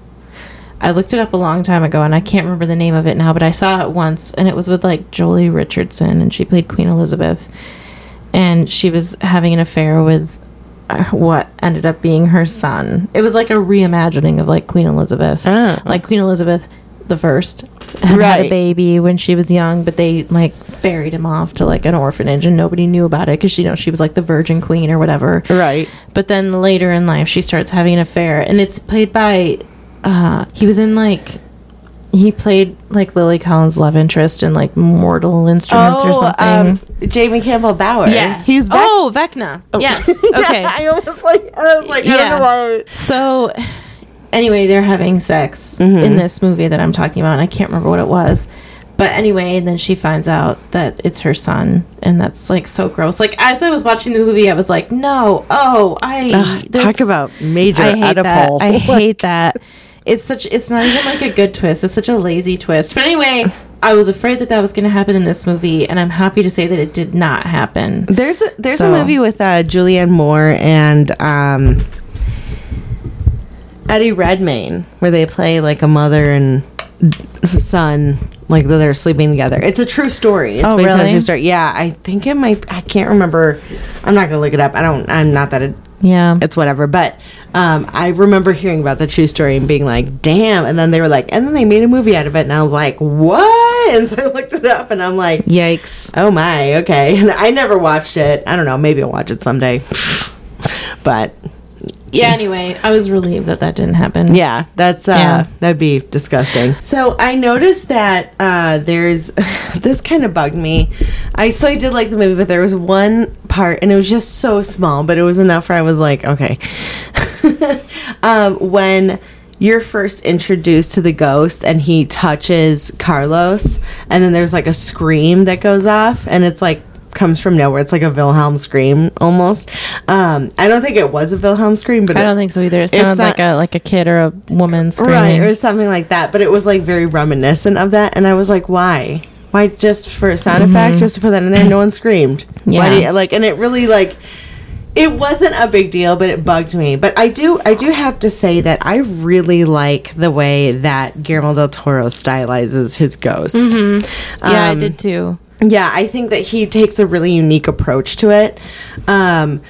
i 0.79 0.91
looked 0.91 1.11
it 1.13 1.19
up 1.19 1.33
a 1.33 1.37
long 1.37 1.63
time 1.63 1.83
ago 1.83 2.03
and 2.03 2.13
i 2.13 2.19
can't 2.19 2.45
remember 2.45 2.65
the 2.67 2.75
name 2.75 2.93
of 2.93 3.07
it 3.07 3.17
now 3.17 3.33
but 3.33 3.41
i 3.41 3.49
saw 3.49 3.81
it 3.81 3.89
once 3.89 4.31
and 4.35 4.47
it 4.47 4.55
was 4.55 4.67
with 4.67 4.83
like 4.83 5.09
joely 5.09 5.51
richardson 5.51 6.21
and 6.21 6.31
she 6.33 6.45
played 6.45 6.67
queen 6.67 6.87
elizabeth. 6.87 7.49
And 8.33 8.69
she 8.69 8.89
was 8.91 9.15
having 9.21 9.53
an 9.53 9.59
affair 9.59 10.03
with 10.03 10.37
uh, 10.89 11.05
what 11.05 11.47
ended 11.63 11.85
up 11.85 12.01
being 12.01 12.27
her 12.27 12.45
son. 12.45 13.07
It 13.13 13.21
was 13.21 13.33
like 13.33 13.49
a 13.49 13.53
reimagining 13.53 14.39
of 14.39 14.47
like 14.47 14.67
queen 14.67 14.85
elizabeth. 14.85 15.43
Oh. 15.47 15.77
like 15.85 16.03
queen 16.03 16.19
elizabeth 16.19 16.67
the 17.07 17.17
first 17.17 17.61
had, 18.01 18.19
had 18.21 18.45
a 18.45 18.49
baby 18.49 18.99
when 18.99 19.17
she 19.17 19.35
was 19.35 19.49
young, 19.51 19.83
but 19.83 19.97
they 19.97 20.23
like 20.25 20.53
ferried 20.53 21.13
him 21.13 21.25
off 21.25 21.53
to 21.55 21.65
like 21.65 21.85
an 21.85 21.95
orphanage 21.95 22.45
and 22.45 22.55
nobody 22.57 22.85
knew 22.87 23.05
about 23.05 23.29
it 23.29 23.39
because 23.39 23.57
you 23.57 23.63
know 23.63 23.75
she 23.75 23.89
was 23.91 23.99
like 23.99 24.13
the 24.13 24.21
virgin 24.21 24.61
queen 24.61 24.89
or 24.91 24.99
whatever. 24.99 25.43
Right. 25.49 25.89
But 26.13 26.27
then 26.27 26.61
later 26.61 26.91
in 26.91 27.07
life, 27.07 27.27
she 27.27 27.41
starts 27.41 27.69
having 27.71 27.93
an 27.93 27.99
affair, 27.99 28.41
and 28.41 28.59
it's 28.61 28.79
played 28.79 29.11
by. 29.13 29.59
Uh, 30.03 30.45
he 30.53 30.65
was 30.65 30.79
in 30.79 30.95
like. 30.95 31.39
He 32.13 32.31
played 32.31 32.77
like 32.89 33.15
Lily 33.17 33.37
Collins' 33.37 33.77
love 33.77 33.95
interest 33.97 34.41
in 34.41 34.53
like 34.53 34.75
Mortal 34.77 35.47
Instruments 35.47 36.03
or 36.03 36.13
something. 36.13 36.79
um, 37.01 37.09
Jamie 37.09 37.41
Campbell 37.41 37.73
Bower. 37.73 38.07
yes. 38.07 38.45
He's 38.47 38.69
back. 38.69 38.79
Oh, 38.81 39.11
Vecna. 39.13 39.61
Yes. 39.77 40.07
Okay. 40.23 40.63
I 40.63 40.87
almost 40.87 41.23
like. 41.23 41.55
I 41.57 41.77
was 41.77 41.89
like, 41.89 42.05
I 42.05 42.07
don't 42.07 42.17
Yeah. 42.19 42.29
know 42.37 42.41
why. 42.41 42.83
So, 42.91 43.51
anyway, 44.33 44.67
they're 44.67 44.81
having 44.81 45.19
sex 45.19 45.77
Mm-hmm. 45.79 45.97
in 45.97 46.17
this 46.17 46.41
movie 46.41 46.67
that 46.67 46.79
I'm 46.79 46.91
talking 46.91 47.21
about, 47.21 47.33
and 47.33 47.41
I 47.41 47.47
can't 47.47 47.69
remember 47.69 47.89
what 47.89 47.99
it 47.99 48.07
was. 48.07 48.47
But 48.97 49.11
anyway, 49.11 49.57
and 49.57 49.67
then 49.67 49.77
she 49.77 49.93
finds 49.93 50.27
out 50.27 50.57
that 50.71 50.99
it's 51.03 51.21
her 51.21 51.35
son, 51.35 51.85
and 52.01 52.19
that's 52.19 52.49
like 52.49 52.65
so 52.65 52.89
gross. 52.89 53.19
Like 53.19 53.35
as 53.37 53.61
I 53.61 53.69
was 53.69 53.83
watching 53.83 54.13
the 54.13 54.19
movie, 54.19 54.49
I 54.49 54.55
was 54.55 54.69
like, 54.71 54.91
"No, 54.91 55.45
oh, 55.51 55.97
I 56.01 56.31
Ugh, 56.33 56.61
this- 56.63 56.83
talk 56.83 56.99
about 56.99 57.31
major 57.39 57.83
I 57.83 57.95
hate 57.95 58.15
that. 58.15 58.49
Oedipal. 58.49 58.61
I 58.61 58.71
hate 58.77 59.19
that. 59.19 59.57
It's 60.03 60.23
such. 60.23 60.47
It's 60.47 60.69
not 60.71 60.83
even 60.83 61.05
like 61.05 61.21
a 61.21 61.29
good 61.29 61.53
twist. 61.53 61.83
It's 61.83 61.93
such 61.93 62.09
a 62.09 62.17
lazy 62.17 62.57
twist. 62.57 62.95
But 62.95 63.03
anyway, 63.03 63.45
I 63.83 63.93
was 63.93 64.07
afraid 64.07 64.39
that 64.39 64.49
that 64.49 64.61
was 64.61 64.73
going 64.73 64.85
to 64.85 64.89
happen 64.89 65.15
in 65.15 65.25
this 65.25 65.45
movie, 65.45 65.87
and 65.87 65.99
I'm 65.99 66.09
happy 66.09 66.41
to 66.41 66.49
say 66.49 66.65
that 66.65 66.79
it 66.79 66.95
did 66.95 67.13
not 67.13 67.45
happen. 67.45 68.05
There's 68.05 68.41
a 68.41 68.47
there's 68.57 68.79
So- 68.79 68.91
a 68.91 68.99
movie 68.99 69.19
with 69.19 69.39
uh, 69.41 69.61
Julianne 69.61 70.09
Moore 70.09 70.55
and 70.59 71.11
um, 71.21 71.81
Eddie 73.89 74.11
Redmayne 74.11 74.83
where 74.99 75.11
they 75.11 75.25
play 75.25 75.61
like 75.61 75.81
a 75.81 75.87
mother 75.87 76.31
and 76.31 76.63
son, 77.59 78.17
like 78.49 78.65
they're 78.67 78.93
sleeping 78.93 79.29
together. 79.31 79.59
It's 79.61 79.79
a 79.79 79.85
true 79.85 80.09
story. 80.09 80.59
It's 80.59 80.67
Oh, 80.67 80.77
based 80.77 80.89
on 80.89 80.95
a 80.99 81.03
really? 81.03 81.11
true 81.11 81.21
story. 81.21 81.41
Yeah, 81.41 81.71
I 81.75 81.91
think 81.91 82.25
it 82.27 82.35
might. 82.35 82.71
I 82.71 82.81
can't 82.81 83.09
remember. 83.09 83.61
I'm 84.03 84.15
not 84.15 84.29
gonna 84.29 84.41
look 84.41 84.53
it 84.53 84.59
up. 84.59 84.75
I 84.75 84.81
don't. 84.81 85.09
I'm 85.09 85.33
not 85.33 85.51
that 85.51 85.73
Yeah. 86.01 86.37
it's 86.41 86.57
whatever. 86.57 86.87
But 86.87 87.19
um, 87.53 87.89
I 87.93 88.09
remember 88.09 88.51
hearing 88.53 88.81
about 88.81 88.97
the 88.97 89.07
true 89.07 89.27
story 89.27 89.57
and 89.57 89.67
being 89.67 89.85
like, 89.85 90.21
damn. 90.21 90.65
And 90.65 90.77
then 90.77 90.91
they 90.91 91.01
were 91.01 91.07
like, 91.07 91.31
and 91.33 91.45
then 91.45 91.53
they 91.53 91.65
made 91.65 91.83
a 91.83 91.87
movie 91.87 92.15
out 92.15 92.27
of 92.27 92.35
it. 92.35 92.41
And 92.41 92.53
I 92.53 92.61
was 92.61 92.71
like, 92.73 92.97
what? 92.99 93.63
And 93.87 94.09
so 94.09 94.21
I 94.21 94.33
looked 94.33 94.51
it 94.51 94.65
up 94.65 94.91
and 94.91 95.01
I'm 95.01 95.15
like, 95.15 95.45
Yikes. 95.45 96.11
oh 96.17 96.29
my, 96.29 96.75
okay. 96.77 97.17
And 97.21 97.31
I 97.31 97.51
never 97.51 97.77
watched 97.77 98.17
it. 98.17 98.43
I 98.45 98.57
don't 98.57 98.65
know. 98.65 98.77
Maybe 98.77 99.01
I'll 99.01 99.09
watch 99.11 99.31
it 99.31 99.41
someday. 99.41 99.81
but 101.03 101.33
Yeah, 102.11 102.27
anyway, 102.31 102.77
I 102.83 102.91
was 102.91 103.11
relieved 103.11 103.47
that 103.47 103.59
that 103.59 103.75
didn't 103.75 103.95
happen. 103.95 104.33
yeah, 104.33 104.65
that's 104.75 105.07
uh, 105.09 105.11
Yeah. 105.11 105.47
that'd 105.59 105.77
be 105.77 105.99
disgusting. 105.99 106.75
So 106.81 107.15
I 107.19 107.35
noticed 107.35 107.89
that 107.89 108.33
uh, 108.39 108.77
there's 108.79 109.27
this 109.81 109.99
kind 110.01 110.23
of 110.23 110.33
bugged 110.33 110.55
me. 110.55 110.89
I 111.35 111.49
so 111.49 111.67
I 111.67 111.75
did 111.75 111.93
like 111.93 112.09
the 112.09 112.17
movie, 112.17 112.35
but 112.35 112.47
there 112.47 112.61
was 112.61 112.73
one 112.73 113.35
part, 113.49 113.79
and 113.81 113.91
it 113.91 113.95
was 113.95 114.09
just 114.09 114.35
so 114.39 114.61
small, 114.61 115.03
but 115.03 115.17
it 115.17 115.23
was 115.23 115.37
enough 115.37 115.69
where 115.69 115.77
I 115.77 115.81
was 115.81 115.99
like, 115.99 116.23
okay. 116.23 116.59
um, 118.23 118.57
when 118.71 119.19
you're 119.59 119.81
first 119.81 120.23
introduced 120.23 120.93
to 120.93 121.01
the 121.01 121.11
ghost, 121.11 121.65
and 121.65 121.81
he 121.81 122.05
touches 122.05 122.91
Carlos, 122.99 123.79
and 124.09 124.23
then 124.23 124.31
there's 124.31 124.53
like 124.53 124.67
a 124.67 124.73
scream 124.73 125.45
that 125.45 125.61
goes 125.61 125.85
off, 125.85 126.27
and 126.27 126.43
it's 126.43 126.61
like 126.61 126.81
comes 127.17 127.41
from 127.41 127.57
nowhere. 127.57 127.81
It's 127.81 127.91
like 127.91 128.03
a 128.03 128.09
Wilhelm 128.09 128.57
scream 128.57 129.11
almost. 129.19 129.69
Um, 130.07 130.51
I 130.57 130.69
don't 130.69 130.81
think 130.81 130.95
it 130.95 131.11
was 131.11 131.33
a 131.33 131.37
Wilhelm 131.37 131.75
scream, 131.75 132.05
but 132.05 132.15
I 132.15 132.23
don't 132.23 132.37
think 132.37 132.51
so 132.51 132.61
either. 132.61 132.81
It 132.83 132.91
sounded 132.91 133.21
like 133.21 133.39
a 133.39 133.55
like 133.55 133.75
a 133.75 133.79
kid 133.79 134.07
or 134.07 134.19
a 134.19 134.29
woman 134.49 134.91
screaming. 134.91 135.13
Right, 135.15 135.39
or 135.41 135.53
something 135.53 135.87
like 135.87 136.07
that. 136.09 136.31
But 136.31 136.39
it 136.41 136.49
was 136.51 136.65
like 136.65 136.83
very 136.83 137.05
reminiscent 137.05 137.77
of 137.77 137.91
that, 137.91 138.15
and 138.15 138.25
I 138.25 138.33
was 138.35 138.49
like, 138.49 138.69
why? 138.69 139.27
Why 139.51 139.67
just 139.67 140.09
for 140.09 140.29
a 140.29 140.37
sound 140.37 140.63
effect, 140.63 140.97
just 140.99 141.15
to 141.15 141.21
put 141.21 141.31
that 141.31 141.41
in 141.43 141.51
there? 141.51 141.63
No 141.67 141.77
one 141.77 141.91
screamed. 141.91 142.43
Why 142.43 142.51
Mm-hmm. 142.61 142.71
Yeah. 142.73 142.89
do 142.89 143.01
you, 143.05 143.11
like, 143.11 143.33
and 143.33 143.43
it 143.43 143.57
really 143.57 143.87
like. 143.87 144.15
It 144.95 145.11
wasn't 145.19 145.53
a 145.55 145.67
big 145.67 145.91
deal, 145.91 146.15
but 146.15 146.29
it 146.31 146.43
bugged 146.43 146.73
me. 146.73 146.95
But 146.95 147.15
I 147.19 147.27
do, 147.29 147.61
I 147.63 147.75
do 147.75 147.91
have 147.91 148.17
to 148.19 148.31
say 148.31 148.61
that 148.61 148.83
I 148.83 148.97
really 148.97 149.63
like 149.63 150.15
the 150.15 150.31
way 150.31 150.71
that 150.71 151.21
Guillermo 151.21 151.53
del 151.53 151.69
Toro 151.69 152.07
stylizes 152.07 152.95
his 152.95 153.15
ghosts. 153.15 153.55
Mm-hmm. 153.75 154.05
yeah, 154.51 154.63
I 154.63 154.69
Um, 154.71 154.79
did 154.79 154.97
too. 154.97 155.37
Yeah, 155.59 155.89
I 155.91 156.07
think 156.07 156.29
that 156.29 156.41
he 156.41 156.67
takes 156.67 156.99
a 156.99 157.07
really 157.07 157.31
unique 157.31 157.67
approach 157.67 158.17
to 158.17 158.29
it. 158.29 158.59
Um, 159.07 159.61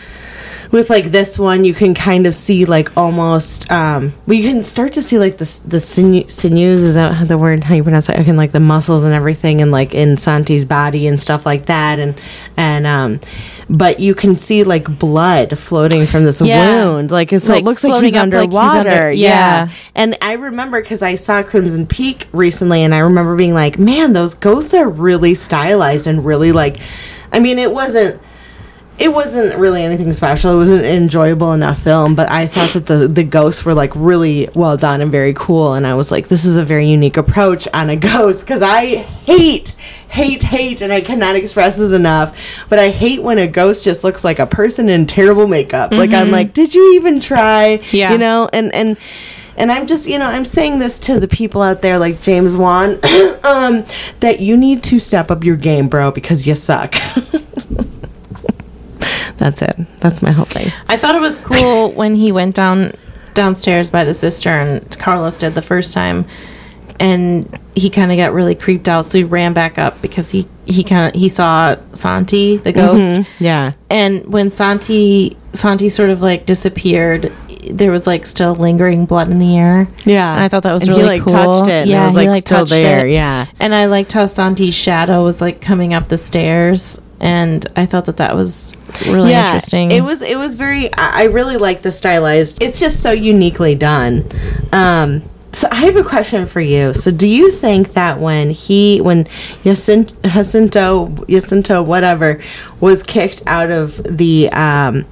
with 0.72 0.90
like 0.90 1.06
this 1.06 1.38
one, 1.40 1.64
you 1.66 1.74
can 1.74 1.94
kind 1.94 2.26
of 2.26 2.34
see 2.36 2.66
like 2.66 2.96
almost. 2.98 3.72
Um, 3.72 4.14
well, 4.26 4.36
you 4.38 4.50
can 4.50 4.64
start 4.64 4.94
to 4.94 5.02
see 5.02 5.18
like 5.20 5.38
the 5.38 5.62
the 5.66 5.80
sinew, 5.80 6.28
sinews. 6.28 6.84
Is 6.84 6.96
that 6.96 7.28
the 7.28 7.38
word? 7.38 7.64
How 7.64 7.76
you 7.76 7.84
pronounce 7.84 8.10
it? 8.10 8.20
I 8.20 8.24
can 8.24 8.38
like 8.38 8.52
the 8.52 8.60
muscles 8.60 9.04
and 9.04 9.14
everything, 9.14 9.62
and 9.62 9.72
like 9.72 9.94
in 9.94 10.18
Santi's 10.18 10.66
body 10.66 11.08
and 11.08 11.20
stuff 11.22 11.46
like 11.46 11.66
that, 11.68 12.00
and 12.00 12.20
and 12.58 12.86
um, 12.88 13.20
but 13.70 14.00
you 14.00 14.14
can 14.16 14.36
see 14.36 14.64
like 14.64 15.00
blood 15.00 15.58
floating 15.58 16.06
from 16.06 16.24
this 16.24 16.42
Yeah. 16.42 16.84
wound. 16.86 17.12
Like 17.12 17.30
so 17.32 17.52
Like 17.54 17.62
it 17.62 17.66
looks 17.66 17.84
like 17.84 18.04
he's 18.04 18.16
up 18.16 18.30
like 18.32 18.42
he's 18.42 18.44
underwater. 18.44 18.80
under- 18.90 19.12
yeah. 19.12 19.66
yeah. 19.68 19.70
And 19.96 20.18
I 20.22 20.34
remember 20.34 20.82
because 20.82 21.02
I 21.02 21.16
saw 21.16 21.44
Crimson 21.44 21.86
Peak 21.88 22.28
recently, 22.32 22.84
and 22.84 22.94
I 22.94 23.00
remember 23.00 23.36
being 23.36 23.54
like, 23.54 23.78
man, 23.80 24.14
those 24.14 24.34
ghosts 24.34 24.74
are 24.74 24.88
really 24.90 25.34
stylized 25.34 26.08
and 26.08 26.24
really 26.26 26.52
like, 26.52 26.78
I 27.32 27.40
mean, 27.40 27.60
it 27.60 27.72
wasn't. 27.72 28.22
It 29.00 29.14
wasn't 29.14 29.56
really 29.58 29.84
anything 29.84 30.12
special. 30.14 30.54
It 30.54 30.58
was 30.58 30.72
an 30.72 30.84
enjoyable 30.84 31.54
enough 31.54 31.80
film, 31.84 32.16
but 32.16 32.30
I 32.32 32.48
thought 32.48 32.74
that 32.74 32.88
the 32.88 33.08
the 33.08 33.24
ghosts 33.24 33.64
were 33.64 33.76
like 33.76 33.92
really 33.96 34.50
well 34.56 34.76
done 34.76 35.02
and 35.02 35.12
very 35.12 35.34
cool. 35.34 35.74
And 35.74 35.86
I 35.86 35.94
was 35.94 36.12
like, 36.12 36.30
this 36.30 36.46
is 36.46 36.58
a 36.58 36.66
very 36.66 36.88
unique 36.88 37.16
approach 37.16 37.68
on 37.74 37.92
a 37.92 37.96
ghost 38.12 38.46
because 38.46 38.64
I 38.64 38.96
hate, 38.96 39.70
hate, 40.10 40.44
hate, 40.44 40.82
and 40.82 40.92
I 40.92 41.02
cannot 41.02 41.36
express 41.36 41.78
this 41.78 41.92
enough. 41.92 42.66
But 42.70 42.80
I 42.80 42.90
hate 42.90 43.22
when 43.22 43.38
a 43.38 43.48
ghost 43.48 43.84
just 43.84 44.04
looks 44.04 44.24
like 44.24 44.40
a 44.40 44.48
person 44.48 44.90
in 44.90 45.06
terrible 45.06 45.48
makeup. 45.48 45.92
Like 45.92 46.12
I'm 46.12 46.32
like, 46.32 46.54
did 46.54 46.74
you 46.74 46.96
even 46.96 47.20
try? 47.20 47.80
Yeah. 47.92 48.12
you 48.12 48.18
know, 48.18 48.50
and 48.52 48.74
and 48.74 48.98
and 49.58 49.72
I'm 49.72 49.88
just, 49.88 50.08
you 50.08 50.20
know, 50.20 50.26
I'm 50.26 50.46
saying 50.46 50.80
this 50.80 51.00
to 51.00 51.20
the 51.20 51.28
people 51.28 51.62
out 51.62 51.82
there 51.82 51.98
like 51.98 52.22
James 52.22 52.56
Wan, 52.56 52.92
um, 53.44 53.86
that 54.20 54.38
you 54.40 54.56
need 54.56 54.84
to 54.84 55.00
step 55.00 55.32
up 55.32 55.44
your 55.44 55.56
game, 55.56 55.88
bro, 55.88 56.12
because 56.12 56.48
you 56.48 56.56
suck. 56.56 56.96
That's 59.38 59.62
it. 59.62 59.76
That's 60.00 60.22
my 60.22 60.32
whole 60.32 60.46
thing. 60.46 60.72
I 60.88 60.98
thought 60.98 61.16
it 61.16 61.22
was 61.22 61.40
cool 61.40 61.92
when 61.92 62.16
he 62.16 62.32
went 62.32 62.56
down 62.56 62.92
downstairs 63.34 63.92
by 63.92 64.04
the 64.04 64.14
cistern. 64.14 64.82
Carlos 64.98 65.38
did 65.38 65.54
the 65.54 65.62
first 65.62 65.94
time, 65.94 66.26
and 67.00 67.48
he 67.76 67.90
kind 67.90 68.12
of 68.12 68.18
got 68.18 68.34
really 68.34 68.56
creeped 68.56 68.90
out, 68.90 69.06
so 69.06 69.20
he 69.20 69.24
ran 69.24 69.54
back 69.54 69.78
up 69.78 70.02
because 70.02 70.32
he 70.32 70.48
he 70.66 70.84
kind 70.84 71.14
of 71.14 71.20
he 71.20 71.30
saw 71.30 71.76
Santi 71.94 72.58
the 72.58 72.74
mm-hmm. 72.74 73.00
ghost, 73.00 73.30
Yeah. 73.40 73.72
and 73.90 74.26
when 74.26 74.50
Santi 74.52 75.38
Santi 75.54 75.90
sort 75.90 76.10
of 76.10 76.22
like 76.22 76.46
disappeared. 76.46 77.32
There 77.70 77.92
was 77.92 78.08
like 78.08 78.26
still 78.26 78.56
lingering 78.56 79.06
blood 79.06 79.30
in 79.30 79.40
the 79.40 79.58
air. 79.58 79.90
Yeah. 80.06 80.34
and 80.36 80.42
I 80.42 80.48
thought 80.48 80.64
that 80.64 80.72
was 80.72 80.84
And 80.84 80.94
he, 80.94 81.02
really 81.02 81.20
like, 81.20 81.28
cool. 81.28 81.34
touched 81.34 81.70
it, 81.70 81.90
and 81.90 81.92
it 81.92 82.16
was, 82.16 82.24
he, 82.24 82.30
like, 82.30 82.48
still 82.48 82.66
there, 82.66 83.06
yeah. 83.06 83.48
and 83.60 83.76
I 83.76 83.88
liked 83.88 84.14
how 84.14 84.26
Santi's 84.28 84.74
shadow 84.74 85.26
was 85.26 85.42
like 85.42 85.60
coming 85.60 85.94
up 85.94 86.08
the 86.08 86.18
stairs, 86.18 87.02
and 87.20 87.66
I 87.76 87.86
thought 87.86 88.06
that 88.06 88.18
that 88.18 88.36
was 88.36 88.74
really 89.06 89.34
interesting. 89.34 89.92
It 89.92 90.02
was 90.02 90.22
it 90.22 90.38
was 90.38 90.56
very 90.56 90.94
I 90.94 91.22
I 91.22 91.24
really 91.26 91.58
like 91.58 91.82
the 91.82 91.92
stylized. 91.92 92.62
It's 92.62 92.80
just 92.80 93.02
so 93.02 93.12
uniquely 93.12 93.76
done. 93.76 94.30
Um 94.72 95.24
so 95.54 95.68
I 95.72 95.78
have 95.78 95.96
a 95.96 96.04
question 96.04 96.46
for 96.46 96.62
you. 96.62 96.94
So 96.94 97.10
do 97.10 97.28
you 97.28 97.52
think 97.52 97.94
that 97.94 98.20
when 98.20 98.52
he 98.52 99.02
when 99.02 99.28
Jacinto 99.64 100.14
Jacinto 100.24 101.26
Jacinto 101.28 101.82
whatever 101.82 102.42
was 102.80 103.02
kicked 103.02 103.42
out 103.48 103.72
of 103.72 104.04
the 104.04 104.50
um 104.52 105.06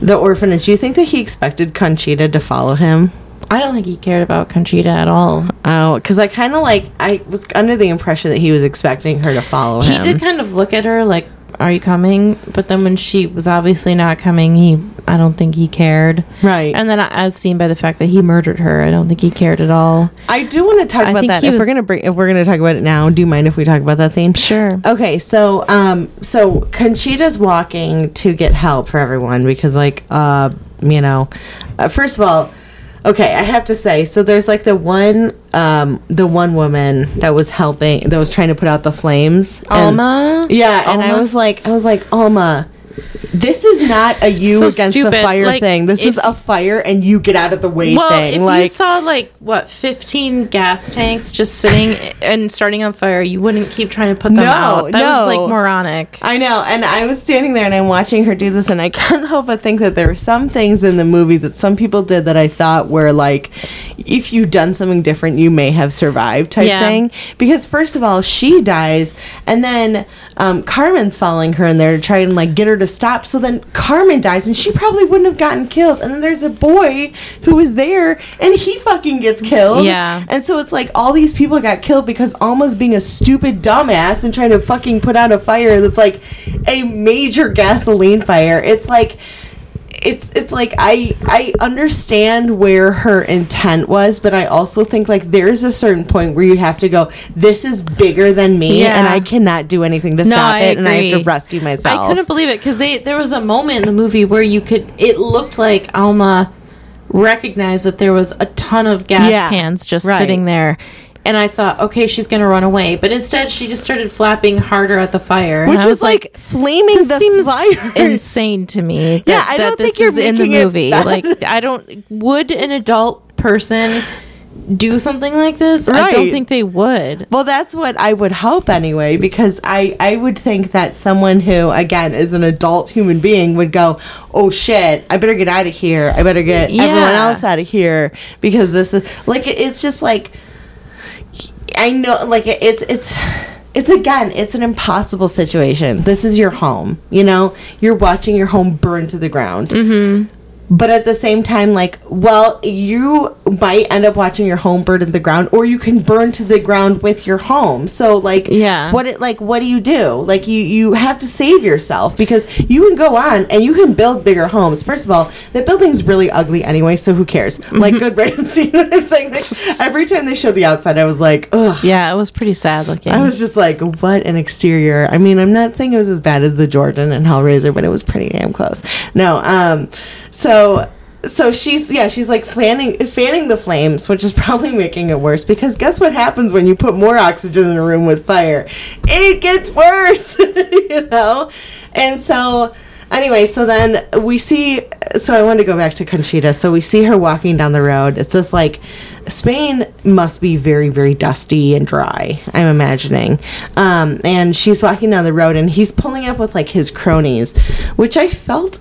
the 0.00 0.16
orphanage, 0.16 0.64
do 0.64 0.70
you 0.72 0.76
think 0.76 0.96
that 0.96 1.04
he 1.04 1.20
expected 1.20 1.74
Conchita 1.74 2.28
to 2.28 2.40
follow 2.40 2.74
him? 2.74 3.12
I 3.50 3.60
don't 3.60 3.74
think 3.74 3.86
he 3.86 3.96
cared 3.96 4.22
about 4.22 4.48
Conchita 4.48 4.88
at 4.88 5.08
all. 5.08 5.46
Oh, 5.64 5.94
because 5.96 6.18
I 6.18 6.28
kind 6.28 6.54
of 6.54 6.62
like 6.62 6.90
I 7.00 7.22
was 7.28 7.46
under 7.54 7.76
the 7.76 7.88
impression 7.88 8.30
that 8.30 8.38
he 8.38 8.52
was 8.52 8.62
expecting 8.62 9.22
her 9.24 9.32
to 9.32 9.42
follow 9.42 9.82
him. 9.82 10.00
He 10.00 10.12
did 10.12 10.20
kind 10.20 10.40
of 10.40 10.52
look 10.52 10.72
at 10.72 10.84
her 10.84 11.04
like, 11.04 11.26
"Are 11.58 11.72
you 11.72 11.80
coming?" 11.80 12.38
But 12.52 12.68
then 12.68 12.84
when 12.84 12.96
she 12.96 13.26
was 13.26 13.48
obviously 13.48 13.94
not 13.94 14.18
coming, 14.18 14.54
he 14.56 14.80
I 15.10 15.16
don't 15.16 15.34
think 15.34 15.56
he 15.56 15.66
cared. 15.66 16.24
Right. 16.42 16.74
And 16.74 16.88
then 16.88 17.00
as 17.00 17.34
seen 17.34 17.58
by 17.58 17.66
the 17.66 17.74
fact 17.74 17.98
that 17.98 18.06
he 18.06 18.22
murdered 18.22 18.60
her, 18.60 18.82
I 18.82 18.92
don't 18.92 19.08
think 19.08 19.20
he 19.20 19.30
cared 19.30 19.60
at 19.60 19.70
all. 19.70 20.10
I 20.28 20.44
do 20.44 20.64
want 20.64 20.82
to 20.82 20.86
talk 20.86 21.06
I 21.06 21.10
about 21.10 21.26
that. 21.26 21.42
If 21.42 21.58
we're 21.58 21.66
gonna 21.66 21.82
bring, 21.82 22.04
if 22.04 22.14
we're 22.14 22.28
gonna 22.28 22.44
talk 22.44 22.60
about 22.60 22.76
it 22.76 22.82
now, 22.82 23.10
do 23.10 23.20
you 23.20 23.26
mind 23.26 23.48
if 23.48 23.56
we 23.56 23.64
talk 23.64 23.82
about 23.82 23.98
that 23.98 24.12
scene? 24.12 24.34
Sure. 24.34 24.80
Okay, 24.84 25.18
so 25.18 25.64
um, 25.68 26.08
so 26.22 26.60
Conchita's 26.70 27.38
walking 27.38 28.14
to 28.14 28.32
get 28.32 28.52
help 28.52 28.88
for 28.88 28.98
everyone 28.98 29.44
because, 29.44 29.74
like, 29.74 30.04
uh, 30.10 30.50
you 30.82 31.00
know, 31.00 31.28
uh, 31.78 31.88
first 31.88 32.18
of 32.18 32.22
all, 32.28 32.52
okay, 33.04 33.34
I 33.34 33.42
have 33.42 33.64
to 33.66 33.74
say, 33.74 34.04
so 34.04 34.22
there's 34.22 34.48
like 34.48 34.64
the 34.64 34.76
one, 34.76 35.34
um, 35.52 36.02
the 36.08 36.26
one 36.26 36.54
woman 36.54 37.08
that 37.20 37.30
was 37.34 37.50
helping, 37.50 38.08
that 38.08 38.18
was 38.18 38.30
trying 38.30 38.48
to 38.48 38.54
put 38.54 38.68
out 38.68 38.82
the 38.82 38.92
flames. 38.92 39.60
and- 39.70 39.98
Alma? 40.00 40.46
yeah, 40.50 40.92
and 40.92 41.02
I 41.02 41.18
was 41.18 41.34
like, 41.34 41.66
I 41.66 41.70
was 41.72 41.84
like, 41.84 42.06
Alma. 42.12 42.68
This 43.32 43.64
is 43.64 43.88
not 43.88 44.16
a 44.22 44.28
you 44.28 44.58
So 44.58 44.68
against 44.68 44.92
the 44.98 45.10
fire 45.22 45.46
Like, 45.46 45.60
thing. 45.60 45.86
This 45.86 46.02
is 46.02 46.18
a 46.18 46.34
fire 46.34 46.78
and 46.80 47.04
you 47.04 47.20
get 47.20 47.36
out 47.36 47.52
of 47.52 47.62
the 47.62 47.68
way 47.68 47.96
Well, 47.96 48.08
thing. 48.10 48.34
if 48.34 48.40
like 48.42 48.62
you 48.62 48.68
saw 48.68 48.98
like 48.98 49.32
what 49.38 49.68
fifteen 49.68 50.46
gas 50.46 50.90
tanks 50.90 51.32
just 51.32 51.58
sitting 51.58 51.96
and 52.22 52.50
starting 52.50 52.82
on 52.82 52.92
fire, 52.92 53.22
you 53.22 53.40
wouldn't 53.40 53.70
keep 53.70 53.90
trying 53.90 54.14
to 54.14 54.20
put 54.20 54.34
them 54.34 54.44
No, 54.44 54.50
out. 54.50 54.92
That 54.92 54.98
no. 55.00 55.26
was 55.26 55.36
like 55.38 55.48
moronic. 55.48 56.18
I 56.22 56.38
know, 56.38 56.62
and 56.66 56.84
I 56.84 57.06
was 57.06 57.22
standing 57.22 57.52
there 57.52 57.64
and 57.64 57.74
I'm 57.74 57.88
watching 57.88 58.24
her 58.24 58.34
do 58.34 58.50
this, 58.50 58.68
and 58.70 58.80
I 58.82 58.90
can't 58.90 59.26
help 59.28 59.46
but 59.46 59.60
think 59.60 59.80
that 59.80 59.94
there 59.94 60.06
were 60.08 60.14
some 60.14 60.48
things 60.48 60.82
in 60.84 60.96
the 60.96 61.04
movie 61.04 61.36
that 61.38 61.54
some 61.54 61.76
people 61.76 62.02
did 62.02 62.24
that 62.24 62.36
I 62.36 62.48
thought 62.48 62.88
were 62.88 63.12
like, 63.12 63.50
if 63.98 64.32
you'd 64.32 64.50
done 64.50 64.74
something 64.74 65.02
different, 65.02 65.38
you 65.38 65.50
may 65.50 65.70
have 65.70 65.92
survived 65.92 66.50
type 66.52 66.66
Yeah. 66.66 66.80
thing. 66.80 67.10
Because 67.38 67.64
first 67.66 67.96
of 67.96 68.02
all, 68.02 68.22
she 68.22 68.60
dies, 68.60 69.14
and 69.46 69.62
then 69.62 70.04
um, 70.40 70.62
Carmen's 70.62 71.18
following 71.18 71.52
her 71.52 71.66
in 71.66 71.76
there 71.76 71.96
to 71.96 72.02
try 72.02 72.18
and 72.18 72.34
like 72.34 72.54
get 72.54 72.66
her 72.66 72.76
to 72.78 72.86
stop. 72.86 73.26
So 73.26 73.38
then 73.38 73.60
Carmen 73.74 74.22
dies, 74.22 74.46
and 74.46 74.56
she 74.56 74.72
probably 74.72 75.04
wouldn't 75.04 75.26
have 75.26 75.36
gotten 75.36 75.68
killed. 75.68 76.00
And 76.00 76.10
then 76.10 76.22
there's 76.22 76.42
a 76.42 76.48
boy 76.48 77.12
who 77.42 77.58
is 77.58 77.74
there, 77.74 78.18
and 78.40 78.54
he 78.54 78.78
fucking 78.78 79.20
gets 79.20 79.42
killed. 79.42 79.84
Yeah. 79.84 80.24
And 80.28 80.42
so 80.42 80.58
it's 80.58 80.72
like 80.72 80.90
all 80.94 81.12
these 81.12 81.34
people 81.34 81.60
got 81.60 81.82
killed 81.82 82.06
because 82.06 82.34
Alma's 82.40 82.74
being 82.74 82.94
a 82.94 83.02
stupid 83.02 83.60
dumbass 83.60 84.24
and 84.24 84.32
trying 84.32 84.50
to 84.50 84.60
fucking 84.60 85.02
put 85.02 85.14
out 85.14 85.30
a 85.30 85.38
fire 85.38 85.82
that's 85.82 85.98
like 85.98 86.22
a 86.66 86.84
major 86.84 87.50
gasoline 87.50 88.22
fire. 88.22 88.62
It's 88.62 88.88
like 88.88 89.18
it's 90.02 90.30
it's 90.30 90.52
like 90.52 90.74
I 90.78 91.14
I 91.22 91.52
understand 91.60 92.58
where 92.58 92.92
her 92.92 93.22
intent 93.22 93.88
was, 93.88 94.18
but 94.20 94.32
I 94.34 94.46
also 94.46 94.84
think 94.84 95.08
like 95.08 95.30
there's 95.30 95.62
a 95.64 95.72
certain 95.72 96.04
point 96.04 96.34
where 96.34 96.44
you 96.44 96.56
have 96.56 96.78
to 96.78 96.88
go, 96.88 97.10
this 97.36 97.64
is 97.64 97.82
bigger 97.82 98.32
than 98.32 98.58
me 98.58 98.80
Yeah. 98.82 98.98
and 98.98 99.08
I 99.08 99.20
cannot 99.20 99.68
do 99.68 99.84
anything 99.84 100.16
to 100.16 100.24
No, 100.24 100.30
stop 100.36 100.54
I 100.54 100.60
it 100.60 100.78
and 100.78 100.88
I 100.88 100.94
have 101.02 101.18
to 101.20 101.24
rescue 101.24 101.60
myself. 101.60 102.00
I 102.00 102.08
couldn't 102.08 102.26
believe 102.26 102.48
it 102.48 102.58
because 102.58 102.78
they 102.78 102.98
there 102.98 103.16
was 103.18 103.32
a 103.32 103.40
moment 103.40 103.80
in 103.80 103.84
the 103.86 103.92
movie 103.92 104.24
where 104.24 104.42
you 104.42 104.60
could 104.60 104.90
it 104.98 105.18
looked 105.18 105.58
like 105.58 105.90
Alma 105.94 106.52
recognized 107.08 107.84
that 107.84 107.98
there 107.98 108.12
was 108.12 108.32
a 108.40 108.46
ton 108.46 108.86
of 108.86 109.06
gas 109.06 109.30
Yeah, 109.30 109.48
cans 109.50 109.84
just 109.86 110.06
right. 110.06 110.18
sitting 110.18 110.44
there 110.44 110.78
and 111.24 111.36
I 111.36 111.48
thought, 111.48 111.80
okay, 111.80 112.06
she's 112.06 112.26
gonna 112.26 112.46
run 112.48 112.62
away, 112.64 112.96
but 112.96 113.12
instead 113.12 113.50
she 113.50 113.66
just 113.68 113.84
started 113.84 114.10
flapping 114.10 114.56
harder 114.58 114.98
at 114.98 115.12
the 115.12 115.20
fire, 115.20 115.66
Which 115.68 115.78
I 115.80 115.82
is 115.82 115.86
was 115.86 116.02
like, 116.02 116.36
flaming 116.36 116.96
this 116.96 117.08
the 117.08 117.18
seems 117.18 117.46
fire. 117.46 117.92
insane 117.96 118.66
to 118.68 118.82
me. 118.82 119.18
That, 119.18 119.28
Yeah, 119.28 119.44
I 119.46 119.56
don't 119.58 119.76
think 119.76 119.96
this 119.96 119.98
you're 120.00 120.08
is 120.08 120.16
in 120.16 120.36
the 120.36 120.44
making 120.44 120.54
it 120.56 120.64
movie. 120.64 120.90
Like, 120.90 121.24
I 121.44 121.60
don't. 121.60 122.04
Would 122.10 122.50
an 122.50 122.70
adult 122.70 123.36
person 123.36 124.02
do 124.76 124.98
something 124.98 125.34
like 125.36 125.58
this? 125.58 125.88
I 125.88 126.10
don't 126.10 126.30
think 126.30 126.48
they 126.48 126.62
would. 126.62 127.26
Well, 127.30 127.44
that's 127.44 127.74
what 127.74 127.96
I 127.96 128.12
would 128.12 128.32
hope 128.32 128.68
anyway, 128.68 129.16
because 129.16 129.60
I, 129.62 129.96
I 130.00 130.16
would 130.16 130.38
think 130.38 130.72
that 130.72 130.96
someone 130.96 131.40
who, 131.40 131.70
again, 131.70 132.14
is 132.14 132.32
an 132.32 132.42
adult 132.44 132.90
human 132.90 133.20
being 133.20 133.54
would 133.56 133.72
go, 133.72 134.00
oh 134.34 134.50
shit, 134.50 135.04
I 135.10 135.18
better 135.18 135.34
get 135.34 135.48
out 135.48 135.66
of 135.66 135.74
here. 135.74 136.12
I 136.16 136.22
better 136.22 136.42
get 136.42 136.70
everyone 136.70 137.14
else 137.14 137.44
out 137.44 137.58
of 137.58 137.68
here 137.68 138.12
because 138.40 138.72
this 138.72 138.94
is 138.94 139.04
like, 139.26 139.46
it's 139.46 139.82
just 139.82 140.02
like, 140.02 140.32
I 141.76 141.92
know, 141.92 142.24
like, 142.26 142.46
it's, 142.46 142.82
it's, 142.82 143.14
it's 143.74 143.88
again, 143.88 144.32
it's 144.32 144.54
an 144.54 144.62
impossible 144.62 145.28
situation. 145.28 146.02
This 146.02 146.24
is 146.24 146.36
your 146.36 146.50
home, 146.50 147.00
you 147.10 147.24
know? 147.24 147.54
You're 147.80 147.94
watching 147.94 148.36
your 148.36 148.48
home 148.48 148.76
burn 148.76 149.06
to 149.08 149.18
the 149.18 149.28
ground. 149.28 149.68
Mm-hmm. 149.68 150.32
But 150.72 150.88
at 150.90 151.04
the 151.04 151.14
same 151.14 151.42
time, 151.42 151.72
like, 151.72 151.98
well, 152.08 152.60
you 152.62 153.36
might 153.60 153.88
end 153.90 154.04
up 154.04 154.14
watching 154.14 154.46
your 154.46 154.56
home 154.56 154.84
burn 154.84 155.00
to 155.00 155.06
the 155.06 155.18
ground, 155.18 155.48
or 155.50 155.64
you 155.64 155.80
can 155.80 155.98
burn 156.00 156.30
to 156.32 156.44
the 156.44 156.60
ground 156.60 157.02
with 157.02 157.26
your 157.26 157.38
home. 157.38 157.88
So, 157.88 158.16
like, 158.18 158.46
Yeah. 158.48 158.92
what 158.92 159.04
it 159.06 159.20
like? 159.20 159.40
What 159.40 159.58
do 159.58 159.66
you 159.66 159.80
do? 159.80 160.12
Like, 160.22 160.46
you 160.46 160.62
you 160.62 160.92
have 160.92 161.18
to 161.18 161.26
save 161.26 161.64
yourself 161.64 162.16
because 162.16 162.44
you 162.70 162.86
can 162.86 162.96
go 162.96 163.16
on 163.16 163.46
and 163.50 163.64
you 163.64 163.74
can 163.74 163.94
build 163.94 164.22
bigger 164.24 164.46
homes. 164.46 164.84
First 164.84 165.06
of 165.06 165.10
all, 165.10 165.32
the 165.52 165.62
building's 165.62 166.04
really 166.04 166.30
ugly 166.30 166.62
anyway, 166.62 166.94
so 166.94 167.14
who 167.14 167.24
cares? 167.24 167.58
Like, 167.72 167.98
good 167.98 168.16
riddance. 168.16 168.56
You 168.60 168.70
know 168.70 168.84
what 168.84 168.92
I'm 168.94 169.02
saying? 169.02 169.32
Like, 169.32 169.42
every 169.80 170.06
time 170.06 170.26
they 170.26 170.34
showed 170.34 170.54
the 170.54 170.66
outside, 170.66 170.98
I 170.98 171.04
was 171.04 171.18
like, 171.18 171.48
ugh. 171.50 171.82
Yeah, 171.82 172.12
it 172.12 172.16
was 172.16 172.30
pretty 172.30 172.52
sad 172.54 172.86
looking. 172.86 173.10
I 173.12 173.22
was 173.22 173.38
just 173.38 173.56
like, 173.56 173.80
what 173.80 174.24
an 174.26 174.36
exterior. 174.36 175.08
I 175.10 175.18
mean, 175.18 175.38
I'm 175.40 175.52
not 175.52 175.74
saying 175.76 175.92
it 175.94 175.96
was 175.98 176.08
as 176.08 176.20
bad 176.20 176.42
as 176.44 176.54
the 176.56 176.66
Jordan 176.68 177.10
and 177.10 177.26
Hellraiser, 177.26 177.74
but 177.74 177.82
it 177.84 177.88
was 177.88 178.02
pretty 178.04 178.28
damn 178.28 178.52
close. 178.52 178.82
No, 179.14 179.38
um, 179.44 179.88
so 180.40 180.90
so 181.22 181.50
she's 181.50 181.92
yeah, 181.92 182.08
she's 182.08 182.28
like 182.28 182.46
fanning 182.46 182.96
fanning 183.06 183.48
the 183.48 183.56
flames, 183.56 184.08
which 184.08 184.24
is 184.24 184.32
probably 184.36 184.72
making 184.72 185.10
it 185.10 185.20
worse 185.20 185.44
because 185.44 185.76
guess 185.76 186.00
what 186.00 186.12
happens 186.12 186.52
when 186.52 186.66
you 186.66 186.74
put 186.74 186.94
more 186.94 187.18
oxygen 187.18 187.64
in 187.64 187.76
a 187.76 187.84
room 187.84 188.06
with 188.06 188.24
fire? 188.24 188.66
It 189.04 189.42
gets 189.42 189.70
worse, 189.70 190.38
you 190.90 191.08
know? 191.08 191.50
And 191.92 192.18
so 192.20 192.74
anyway, 193.10 193.44
so 193.46 193.66
then 193.66 194.08
we 194.22 194.38
see 194.38 194.88
so 195.16 195.34
I 195.34 195.42
wanted 195.42 195.58
to 195.58 195.64
go 195.64 195.76
back 195.76 195.94
to 195.94 196.06
Conchita. 196.06 196.54
So 196.54 196.72
we 196.72 196.80
see 196.80 197.04
her 197.04 197.18
walking 197.18 197.58
down 197.58 197.72
the 197.72 197.82
road. 197.82 198.16
It's 198.16 198.32
just 198.32 198.54
like 198.54 198.80
Spain 199.28 199.92
must 200.04 200.40
be 200.40 200.56
very, 200.56 200.88
very 200.88 201.14
dusty 201.14 201.74
and 201.74 201.86
dry, 201.86 202.40
I'm 202.54 202.68
imagining. 202.68 203.40
Um, 203.76 204.20
and 204.24 204.56
she's 204.56 204.82
walking 204.82 205.10
down 205.10 205.24
the 205.24 205.34
road 205.34 205.56
and 205.56 205.68
he's 205.68 205.92
pulling 205.92 206.24
up 206.24 206.38
with 206.38 206.54
like 206.54 206.70
his 206.70 206.90
cronies, 206.90 207.54
which 207.96 208.16
I 208.16 208.30
felt 208.30 208.78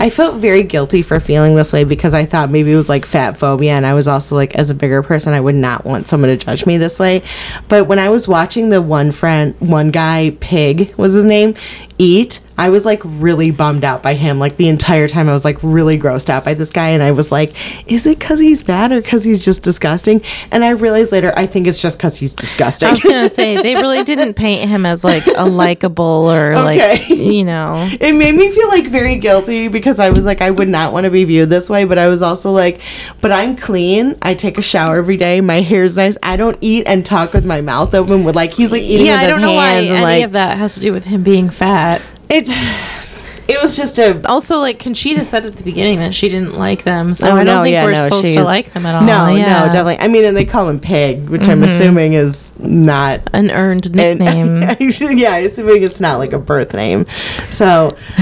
I 0.00 0.10
felt 0.10 0.36
very 0.36 0.62
guilty 0.62 1.02
for 1.02 1.20
feeling 1.20 1.54
this 1.54 1.72
way 1.72 1.84
because 1.84 2.14
I 2.14 2.24
thought 2.24 2.50
maybe 2.50 2.72
it 2.72 2.76
was 2.76 2.88
like 2.88 3.06
fat 3.06 3.38
phobia, 3.38 3.72
and 3.72 3.86
I 3.86 3.94
was 3.94 4.08
also 4.08 4.34
like, 4.34 4.54
as 4.54 4.70
a 4.70 4.74
bigger 4.74 5.02
person, 5.02 5.34
I 5.34 5.40
would 5.40 5.54
not 5.54 5.84
want 5.84 6.08
someone 6.08 6.30
to 6.30 6.36
judge 6.36 6.66
me 6.66 6.78
this 6.78 6.98
way. 6.98 7.22
But 7.68 7.86
when 7.86 7.98
I 7.98 8.08
was 8.08 8.28
watching 8.28 8.70
the 8.70 8.82
one 8.82 9.12
friend, 9.12 9.54
one 9.60 9.90
guy, 9.90 10.36
Pig 10.40 10.94
was 10.96 11.14
his 11.14 11.24
name, 11.24 11.54
eat, 11.98 12.40
I 12.56 12.70
was 12.70 12.84
like 12.86 13.00
really 13.04 13.50
bummed 13.50 13.84
out 13.84 14.02
by 14.02 14.14
him. 14.14 14.38
Like 14.38 14.56
the 14.56 14.68
entire 14.68 15.08
time, 15.08 15.28
I 15.28 15.32
was 15.32 15.44
like 15.44 15.58
really 15.62 15.98
grossed 15.98 16.30
out 16.30 16.44
by 16.44 16.54
this 16.54 16.70
guy, 16.70 16.90
and 16.90 17.02
I 17.02 17.10
was 17.10 17.32
like, 17.32 17.52
is 17.90 18.06
it 18.06 18.18
because 18.18 18.40
he's 18.40 18.62
bad 18.62 18.92
or 18.92 19.00
because 19.00 19.24
he's 19.24 19.44
just 19.44 19.62
disgusting? 19.62 20.22
And 20.52 20.64
I 20.64 20.70
realized 20.70 21.10
later, 21.12 21.32
I 21.36 21.46
think 21.46 21.66
it's 21.66 21.82
just 21.82 21.98
because 21.98 22.16
he's 22.16 22.32
disgusting. 22.32 22.88
I 22.88 22.92
was 22.92 23.02
gonna 23.02 23.28
say 23.28 23.56
they 23.62 23.74
really 23.74 24.04
didn't 24.04 24.34
paint 24.34 24.68
him 24.68 24.86
as 24.86 25.02
like 25.04 25.24
a 25.36 25.44
likable 25.44 26.04
or 26.30 26.54
like 26.54 27.08
you 27.08 27.44
know. 27.44 27.74
it 28.00 28.14
made 28.14 28.34
me 28.34 28.50
feel 28.52 28.68
like 28.68 28.86
very 28.86 29.16
guilty 29.18 29.68
because 29.68 29.98
I 29.98 30.10
was 30.10 30.24
like, 30.24 30.40
I 30.40 30.50
would 30.50 30.68
not 30.68 30.92
want 30.92 31.04
to 31.04 31.10
be 31.10 31.24
viewed 31.24 31.50
this 31.50 31.68
way, 31.68 31.84
but 31.84 31.98
I 31.98 32.08
was 32.08 32.22
also 32.22 32.52
like, 32.52 32.80
but 33.20 33.32
I'm 33.32 33.56
clean. 33.56 34.16
I 34.22 34.34
take 34.34 34.58
a 34.58 34.62
shower 34.62 34.96
every 34.96 35.16
day. 35.16 35.40
My 35.40 35.60
hair's 35.60 35.96
nice. 35.96 36.16
I 36.22 36.36
don't 36.36 36.58
eat 36.60 36.86
and 36.86 37.04
talk 37.04 37.32
with 37.32 37.44
my 37.44 37.60
mouth 37.60 37.94
open. 37.94 38.24
With 38.24 38.36
like, 38.36 38.52
he's 38.52 38.70
like 38.72 38.82
eating 38.82 39.06
Yeah, 39.06 39.14
with 39.14 39.20
I 39.20 39.24
his 39.24 39.30
don't 39.32 39.40
know 39.42 39.54
why 39.54 39.70
hands 39.72 39.86
any 39.86 39.94
and 39.96 40.02
like 40.02 40.24
of 40.24 40.32
that 40.32 40.56
has 40.58 40.74
to 40.74 40.80
do 40.80 40.92
with 40.92 41.04
him 41.04 41.22
being 41.22 41.50
fat. 41.50 42.00
It's. 42.34 43.04
It 43.46 43.60
was 43.62 43.76
just 43.76 43.98
a. 43.98 44.26
Also, 44.26 44.56
like 44.56 44.78
Conchita 44.78 45.22
said 45.22 45.44
at 45.44 45.56
the 45.56 45.62
beginning 45.62 45.98
that 45.98 46.14
she 46.14 46.30
didn't 46.30 46.54
like 46.54 46.84
them, 46.84 47.12
so 47.12 47.28
Oh, 47.28 47.32
I 47.32 47.44
don't 47.44 47.56
no, 47.56 47.62
think 47.62 47.74
yeah, 47.74 47.84
we're 47.84 47.92
no, 47.92 48.04
supposed 48.04 48.32
to 48.32 48.42
like 48.42 48.72
them 48.72 48.86
at 48.86 48.96
all. 48.96 49.02
No, 49.02 49.34
yeah. 49.34 49.44
Mm-hmm. 49.44 49.66
no, 49.66 49.72
definitely. 49.72 49.98
I 49.98 50.08
mean, 50.08 50.24
and 50.24 50.34
they 50.34 50.46
call 50.46 50.66
him 50.66 50.80
Pig, 50.80 51.28
which 51.28 51.46
I'm 51.46 51.62
assuming 51.62 52.14
is 52.14 52.58
not 52.58 53.20
an 53.34 53.50
earned 53.50 53.94
nickname. 53.94 54.62
yeah, 55.18 55.34
I'm 55.34 55.44
assuming 55.44 55.82
it's 55.82 56.00
not 56.00 56.16
like 56.16 56.32
a 56.32 56.38
birth 56.38 56.72
name. 56.72 57.04
So, 57.50 57.88
um, 57.88 57.94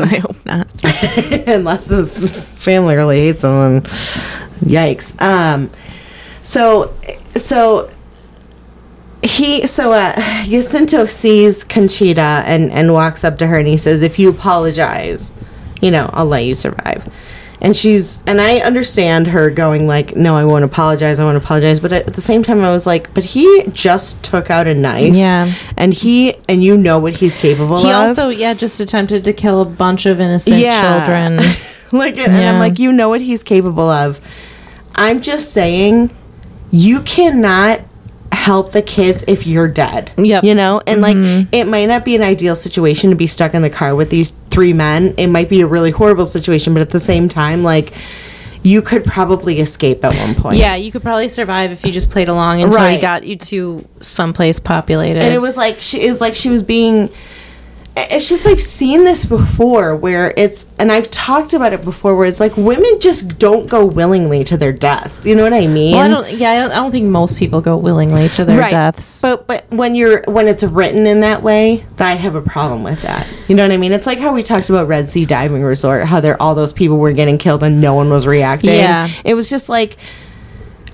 I 0.00 0.22
hope 0.22 0.46
not. 0.46 0.68
unless 1.48 1.88
his 1.88 2.30
family 2.40 2.94
really 2.94 3.18
hates 3.18 3.42
him. 3.42 3.50
And 3.50 3.84
yikes. 4.60 5.20
Um, 5.20 5.68
so, 6.44 6.94
so 7.34 7.90
he, 9.22 9.66
so 9.66 9.92
uh, 9.92 10.14
Jacinto 10.44 11.04
sees 11.04 11.64
Conchita 11.64 12.42
and 12.46 12.70
and 12.72 12.92
walks 12.92 13.22
up 13.24 13.36
to 13.38 13.46
her 13.46 13.58
and 13.58 13.68
he 13.68 13.76
says, 13.76 14.02
"If 14.02 14.18
you 14.18 14.30
apologize, 14.30 15.30
you 15.80 15.90
know, 15.90 16.08
I'll 16.12 16.26
let 16.26 16.44
you 16.44 16.54
survive." 16.54 17.08
And 17.62 17.76
she's 17.76 18.22
and 18.26 18.40
I 18.40 18.60
understand 18.60 19.26
her 19.28 19.50
going 19.50 19.86
like, 19.86 20.16
"No, 20.16 20.34
I 20.34 20.46
won't 20.46 20.64
apologize. 20.64 21.18
I 21.18 21.24
won't 21.24 21.36
apologize." 21.36 21.78
But 21.80 21.92
at 21.92 22.14
the 22.14 22.22
same 22.22 22.42
time, 22.42 22.60
I 22.64 22.70
was 22.72 22.86
like, 22.86 23.12
"But 23.12 23.24
he 23.24 23.64
just 23.74 24.22
took 24.24 24.50
out 24.50 24.66
a 24.66 24.74
knife, 24.74 25.14
Yeah. 25.14 25.52
and 25.76 25.92
he 25.92 26.36
and 26.48 26.64
you 26.64 26.78
know 26.78 26.98
what 26.98 27.18
he's 27.18 27.34
capable 27.34 27.76
He 27.78 27.90
of." 27.90 27.90
He 27.90 27.92
also, 28.08 28.28
yeah, 28.30 28.54
just 28.54 28.80
attempted 28.80 29.24
to 29.24 29.34
kill 29.34 29.60
a 29.60 29.66
bunch 29.66 30.06
of 30.06 30.18
innocent 30.18 30.56
children. 30.58 31.36
like, 31.92 32.16
and 32.16 32.32
Yeah. 32.32 32.50
I'm 32.50 32.58
like, 32.58 32.78
you 32.78 32.90
know 32.92 33.10
what 33.10 33.20
he's 33.20 33.42
capable 33.42 33.90
of. 33.90 34.18
I'm 34.94 35.20
just 35.20 35.52
saying, 35.52 36.10
you 36.70 37.00
cannot 37.02 37.80
help 38.40 38.72
the 38.72 38.80
kids 38.80 39.22
if 39.28 39.46
you're 39.46 39.68
dead. 39.68 40.10
Yep. 40.16 40.44
You 40.44 40.54
know, 40.54 40.80
and 40.86 41.02
like, 41.02 41.16
mm-hmm. 41.16 41.48
it 41.52 41.66
might 41.66 41.86
not 41.86 42.06
be 42.06 42.16
an 42.16 42.22
ideal 42.22 42.56
situation 42.56 43.10
to 43.10 43.16
be 43.16 43.26
stuck 43.26 43.52
in 43.52 43.60
the 43.60 43.68
car 43.68 43.94
with 43.94 44.08
these 44.08 44.30
three 44.48 44.72
men. 44.72 45.14
It 45.18 45.26
might 45.26 45.50
be 45.50 45.60
a 45.60 45.66
really 45.66 45.90
horrible 45.90 46.24
situation, 46.24 46.72
but 46.72 46.80
at 46.80 46.88
the 46.90 47.00
same 47.00 47.28
time, 47.28 47.62
like, 47.62 47.92
you 48.62 48.80
could 48.80 49.04
probably 49.04 49.60
escape 49.60 50.04
at 50.04 50.14
one 50.16 50.34
point. 50.34 50.56
Yeah, 50.56 50.74
you 50.74 50.90
could 50.90 51.02
probably 51.02 51.28
survive 51.28 51.70
if 51.70 51.84
you 51.84 51.92
just 51.92 52.10
played 52.10 52.28
along 52.28 52.62
until 52.62 52.86
he 52.88 52.98
got 52.98 53.24
you 53.24 53.36
to 53.36 53.86
someplace 54.00 54.58
populated. 54.58 55.22
and 55.22 55.32
it 55.32 55.40
was 55.40 55.56
like 55.56 55.80
she 55.80 56.02
it 56.02 56.08
was 56.08 56.20
like 56.20 56.36
she 56.36 56.50
was 56.50 56.62
being 56.62 57.10
it's 57.96 58.28
just 58.28 58.46
I've 58.46 58.62
seen 58.62 59.04
this 59.04 59.24
before 59.24 59.94
where 59.96 60.32
it's 60.36 60.70
and 60.78 60.90
I've 60.92 61.10
talked 61.10 61.52
about 61.52 61.72
it 61.72 61.84
before 61.84 62.16
where 62.16 62.26
it's 62.26 62.40
like 62.40 62.56
women 62.56 63.00
just 63.00 63.38
don't 63.38 63.68
go 63.68 63.84
willingly 63.84 64.44
to 64.44 64.56
their 64.56 64.72
deaths. 64.72 65.26
You 65.26 65.34
know 65.34 65.42
what 65.42 65.52
I 65.52 65.66
mean? 65.66 65.92
well, 65.96 66.04
I 66.04 66.08
don't. 66.08 66.38
Yeah, 66.38 66.50
I 66.50 66.58
don't, 66.60 66.70
I 66.70 66.76
don't 66.76 66.92
think 66.92 67.06
most 67.06 67.36
people 67.36 67.60
go 67.60 67.76
willingly 67.76 68.28
to 68.30 68.44
their 68.44 68.58
Right. 68.58 68.70
deaths. 68.70 69.20
But 69.22 69.46
but 69.46 69.64
when 69.70 69.94
you're 69.94 70.22
when 70.28 70.46
it's 70.48 70.62
written 70.62 71.06
in 71.06 71.20
that 71.20 71.42
way, 71.42 71.84
I 71.98 72.14
have 72.14 72.34
a 72.34 72.42
problem 72.42 72.82
with 72.84 73.02
that. 73.02 73.26
You 73.48 73.54
know 73.56 73.64
what 73.64 73.72
I 73.72 73.76
mean? 73.76 73.92
It's 73.92 74.06
like 74.06 74.18
how 74.18 74.32
we 74.32 74.42
talked 74.42 74.70
about 74.70 74.86
Red 74.88 75.08
Sea 75.08 75.24
Diving 75.24 75.62
Resort, 75.62 76.04
how 76.04 76.20
there 76.20 76.40
all 76.40 76.54
those 76.54 76.72
people 76.72 76.98
were 76.98 77.12
getting 77.12 77.38
killed 77.38 77.62
and 77.62 77.80
no 77.80 77.94
one 77.94 78.08
was 78.10 78.26
reacting. 78.26 78.70
Yeah. 78.74 79.08
It 79.24 79.34
was 79.34 79.50
just 79.50 79.68
like 79.68 79.96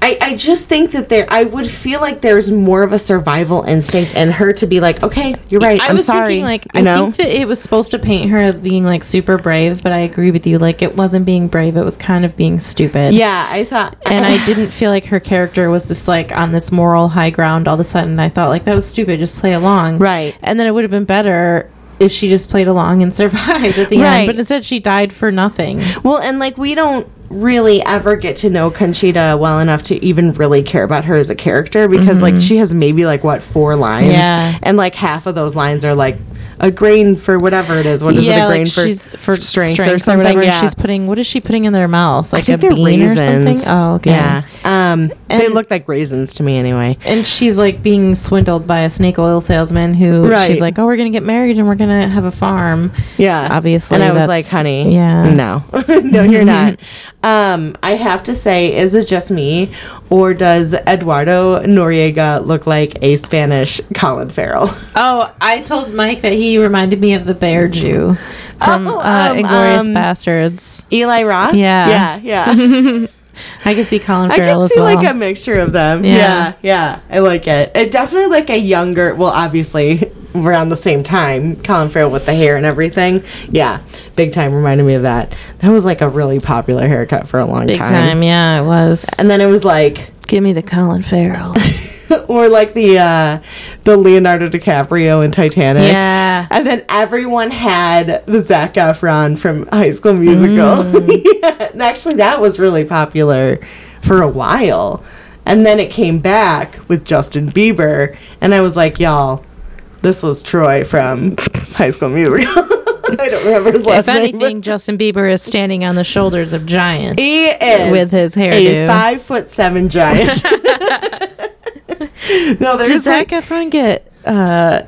I, 0.07 0.19
I 0.21 0.37
just 0.37 0.67
think 0.67 0.93
that 0.93 1.09
there 1.09 1.27
I 1.29 1.45
would 1.45 1.69
feel 1.69 2.01
like 2.01 2.21
there's 2.21 2.51
more 2.51 2.83
of 2.85 2.93
a 2.93 2.99
survival 2.99 3.63
instinct 3.63 4.15
in 4.15 4.31
her 4.31 4.53
to 4.55 4.67
be 4.67 4.79
like, 4.81 5.03
okay, 5.03 5.35
you're 5.49 5.61
right. 5.61 5.81
I 5.81 5.89
I'm 5.89 5.97
was 5.97 6.07
sorry. 6.07 6.27
thinking 6.27 6.45
like 6.45 6.67
I 6.75 6.79
I, 6.79 6.83
know. 6.83 7.05
think 7.11 7.17
that 7.17 7.41
it 7.41 7.49
was 7.49 7.61
supposed 7.61 7.91
to 7.91 7.99
paint 7.99 8.31
her 8.31 8.39
as 8.39 8.61
being 8.61 8.85
like 8.85 9.03
super 9.03 9.37
brave, 9.37 9.83
but 9.83 9.93
I 9.93 9.99
agree 9.99 10.31
with 10.31 10.47
you. 10.47 10.59
Like 10.59 10.81
it 10.83 10.97
wasn't 10.97 11.27
being 11.27 11.49
brave; 11.49 11.77
it 11.77 11.85
was 11.85 11.97
kind 11.97 12.25
of 12.25 12.37
being 12.37 12.61
stupid. 12.61 13.15
yeah, 13.15 13.49
I 13.51 13.65
thought 13.65 13.97
and 14.07 14.25
I 14.25 14.45
didn't 14.47 14.71
feel 14.71 14.91
like 14.91 15.07
her 15.07 15.19
character 15.21 15.71
was 15.71 15.89
just 15.89 16.07
like 16.07 16.31
on 16.33 16.51
this 16.51 16.71
moral 16.71 17.09
high 17.09 17.31
ground 17.31 17.67
all 17.67 17.75
of 17.75 17.81
a 17.81 17.85
sudden. 17.85 18.21
I 18.21 18.29
thought 18.29 18.49
like 18.49 18.65
that 18.65 18.75
was 18.75 18.87
stupid. 18.87 19.19
Just 19.19 19.41
play 19.41 19.55
along, 19.55 19.99
Right. 19.99 20.37
And 20.43 20.59
then 20.61 20.67
it 20.69 20.71
would 20.75 20.85
have 20.85 20.91
been 20.91 21.05
better 21.05 21.71
if 21.99 22.13
she 22.13 22.29
just 22.29 22.51
played 22.51 22.69
along 22.69 23.03
and 23.03 23.15
survived 23.23 23.79
at 23.79 23.89
the 23.91 23.99
Right. 23.99 24.21
end. 24.21 24.27
But 24.29 24.37
instead, 24.37 24.65
she 24.65 24.79
died 24.79 25.13
for 25.13 25.31
nothing. 25.33 25.83
Well, 26.03 26.19
and 26.19 26.39
like 26.39 26.57
we 26.59 26.75
don't 26.75 27.09
really 27.29 27.83
ever 27.83 28.15
get 28.15 28.37
to 28.37 28.49
know 28.51 28.71
Conchita 28.71 29.37
well 29.41 29.59
enough 29.59 29.83
to 29.85 30.05
even 30.05 30.33
really 30.35 30.63
care 30.63 30.85
about 30.85 31.05
her 31.07 31.17
as 31.17 31.29
a 31.29 31.35
character 31.35 31.89
because 31.89 32.23
like 32.23 32.35
mm-hmm. 32.35 32.41
she 32.41 32.57
has 32.59 32.73
maybe 32.73 33.05
like 33.05 33.25
what 33.25 33.43
four 33.43 33.75
lines, 33.77 34.13
Yeah. 34.13 34.59
and 34.63 34.77
like 34.77 34.95
half 34.95 35.27
of 35.27 35.35
those 35.35 35.55
lines 35.55 35.85
are 35.85 35.95
like 35.95 36.19
a 36.61 36.71
grain 36.71 37.17
for 37.17 37.39
whatever 37.39 37.75
it 37.79 37.87
is. 37.87 38.03
What 38.03 38.17
is 38.17 38.27
it? 38.27 38.31
A 38.33 38.47
grain 38.47 38.67
for, 38.67 38.85
she's 38.87 39.15
for 39.17 39.37
strength, 39.37 39.73
strength, 39.73 39.93
or 39.93 39.99
something? 39.99 40.25
whatever. 40.25 40.43
Yeah. 40.43 40.61
She's 40.61 40.75
putting 40.75 41.07
what 41.07 41.19
is 41.19 41.27
she 41.27 41.41
putting 41.41 41.65
in 41.65 41.73
their 41.73 41.89
mouth? 41.89 42.33
Like 42.33 42.49
a 42.49 42.57
bean 42.59 43.03
or 43.03 43.15
something? 43.15 43.57
Oh, 43.67 43.95
okay. 43.95 44.11
Yeah. 44.11 44.43
Um, 44.65 45.09
they 45.29 45.47
And- 45.47 45.55
look 45.55 45.71
like 45.71 45.89
raisins 45.89 46.33
to 46.35 46.43
me 46.43 46.57
anyway. 46.59 46.97
And 47.05 47.27
she's 47.27 47.59
like 47.59 47.83
being 47.83 48.15
swindled 48.15 48.67
by 48.67 48.81
a 48.81 48.91
snake 48.91 49.19
oil 49.19 49.41
salesman 49.41 49.95
who 49.95 50.27
Right. 50.29 50.47
she's 50.51 50.61
like, 50.61 50.79
"Oh, 50.79 50.87
we're 50.87 50.97
gonna 50.97 51.11
get 51.11 51.23
married 51.25 51.59
and 51.59 51.67
we're 51.67 51.75
gonna 51.75 52.09
have 52.09 52.25
a 52.25 52.31
farm." 52.33 52.93
Yeah, 53.19 53.49
Obviously, 53.51 53.97
And 53.97 54.05
I 54.05 54.13
was 54.13 54.29
like, 54.29 54.49
honey, 54.49 54.95
yeah. 54.95 55.35
no, 55.35 55.65
no, 56.03 56.23
you're 56.23 56.45
not. 56.45 56.77
Um, 57.25 57.75
I 57.83 57.93
have 57.97 58.23
to 58.25 58.37
say, 58.37 58.73
is 58.77 58.95
it 58.95 59.09
just 59.09 59.33
me, 59.33 59.73
or 60.11 60.35
does 60.35 60.73
Eduardo 60.75 61.61
Noriega 61.63 62.45
look 62.45 62.67
like 62.67 63.03
a 63.03 63.17
Spanish 63.17 63.81
Colin 63.95 64.31
Farrell? 64.31 64.69
Oh, 64.99 65.31
I 65.43 65.61
told 65.63 65.93
Mike 65.93 66.23
that 66.23 66.33
he 66.33 66.57
reminded 66.57 67.01
me 67.01 67.13
of 67.15 67.27
the 67.27 67.35
bear 67.35 67.69
Jew 67.69 68.15
from 68.65 68.89
Oh, 68.89 68.99
uh, 68.99 69.29
um, 69.33 69.39
Inglorious 69.39 69.87
um, 69.87 69.93
Bastards. 69.95 70.87
Eli 70.91 71.23
Roth? 71.25 71.55
Yeah. 71.55 72.19
yeah, 72.19 72.47
yeah. 72.47 73.07
I 73.67 73.75
can 73.75 73.85
see 73.85 73.99
Colin 73.99 74.31
Farrell 74.31 74.63
I 74.63 74.63
can 74.63 74.69
see 74.71 74.81
well. 74.81 74.95
like 74.95 75.07
a 75.07 75.13
mixture 75.13 75.61
of 75.61 75.73
them. 75.73 76.03
Yeah. 76.05 76.13
Yeah. 76.13 76.53
yeah, 76.63 77.01
I 77.11 77.19
like 77.19 77.47
it. 77.47 77.73
It 77.75 77.93
definitely 77.93 78.29
like 78.29 78.49
a 78.49 78.59
younger. 78.59 79.15
Well, 79.15 79.29
obviously 79.31 80.11
around 80.45 80.71
the 80.71 80.77
same 80.77 81.03
time, 81.03 81.57
Colin 81.63 81.91
Farrell 81.91 82.11
with 82.11 82.27
the 82.27 82.35
hair 82.35 82.57
and 82.57 82.67
everything. 82.67 83.23
Yeah, 83.49 83.81
big 84.17 84.33
time 84.33 84.55
reminded 84.55 84.85
me 84.85 84.95
of 84.95 85.03
that. 85.03 85.35
That 85.59 85.71
was 85.71 85.85
like 85.85 86.01
a 86.01 86.09
really 86.09 86.41
popular 86.41 86.87
haircut 86.89 87.29
for 87.29 87.39
a 87.41 87.47
long 87.47 87.61
time. 87.61 87.67
Big 87.69 87.79
time. 87.79 87.91
time, 87.91 88.23
yeah, 88.23 88.63
it 88.63 88.67
was. 88.67 89.07
And 89.19 89.31
then 89.31 89.41
it 89.41 89.47
was 89.47 89.65
like, 89.65 90.13
Give 90.27 90.43
me 90.43 90.53
the 90.53 90.63
Colin 90.63 91.03
Farrell. 91.03 91.55
or 92.29 92.49
like 92.49 92.75
the 92.75 92.99
uh 92.99 93.41
the 93.85 93.97
Leonardo 93.97 94.49
DiCaprio 94.49 95.25
in 95.25 95.31
Titanic. 95.31 95.93
yeah. 95.93 96.47
And 96.51 96.67
then 96.67 96.85
everyone 96.89 97.51
had 97.51 98.27
the 98.27 98.43
Zac 98.43 98.75
Efron 98.75 99.39
from 99.39 99.67
High 99.69 99.91
School 99.91 100.15
Musical. 100.15 100.83
Mm. 100.83 101.23
yeah, 101.43 101.69
and 101.73 101.83
actually, 101.83 102.17
that 102.17 102.41
was 102.41 102.59
really 102.59 102.85
popular 102.85 103.59
for 104.03 104.23
a 104.23 104.29
while. 104.29 105.05
And 105.45 105.65
then 105.65 105.79
it 105.79 105.93
came 105.93 106.19
back 106.19 106.89
with 106.89 107.05
Justin 107.05 107.49
Bieber. 107.49 108.17
And 108.41 108.53
I 108.53 108.61
was 108.63 108.77
like, 108.77 108.99
y'all, 108.99 109.45
this 110.07 110.23
was 110.23 110.41
Troy 110.41 110.85
from 110.85 111.35
High 111.75 111.91
School 111.91 112.11
Musical. 112.11 112.47
I 113.19 113.29
don't 113.29 113.45
remember 113.45 113.73
his 113.73 113.85
last 113.85 114.07
If 114.07 114.15
name. 114.15 114.23
anything, 114.23 114.63
Justin 114.63 114.97
Bieber 114.97 115.31
is 115.33 115.43
standing 115.43 115.85
on 115.85 115.97
the 115.97 116.05
shoulders 116.05 116.53
of 116.53 116.65
giants. 116.65 117.21
He 117.21 117.47
is 117.47 117.91
With 117.91 118.11
his 118.13 118.37
a 118.37 118.87
five 118.87 119.21
foot 119.21 119.49
seven 119.49 119.89
giant. 119.89 120.45
no, 122.61 122.79
Did 122.79 122.87
there's 122.87 123.03
Zac 123.03 123.33
like, 123.33 123.45
Efron 123.45 123.71
get 123.71 124.13
uh, 124.25 124.83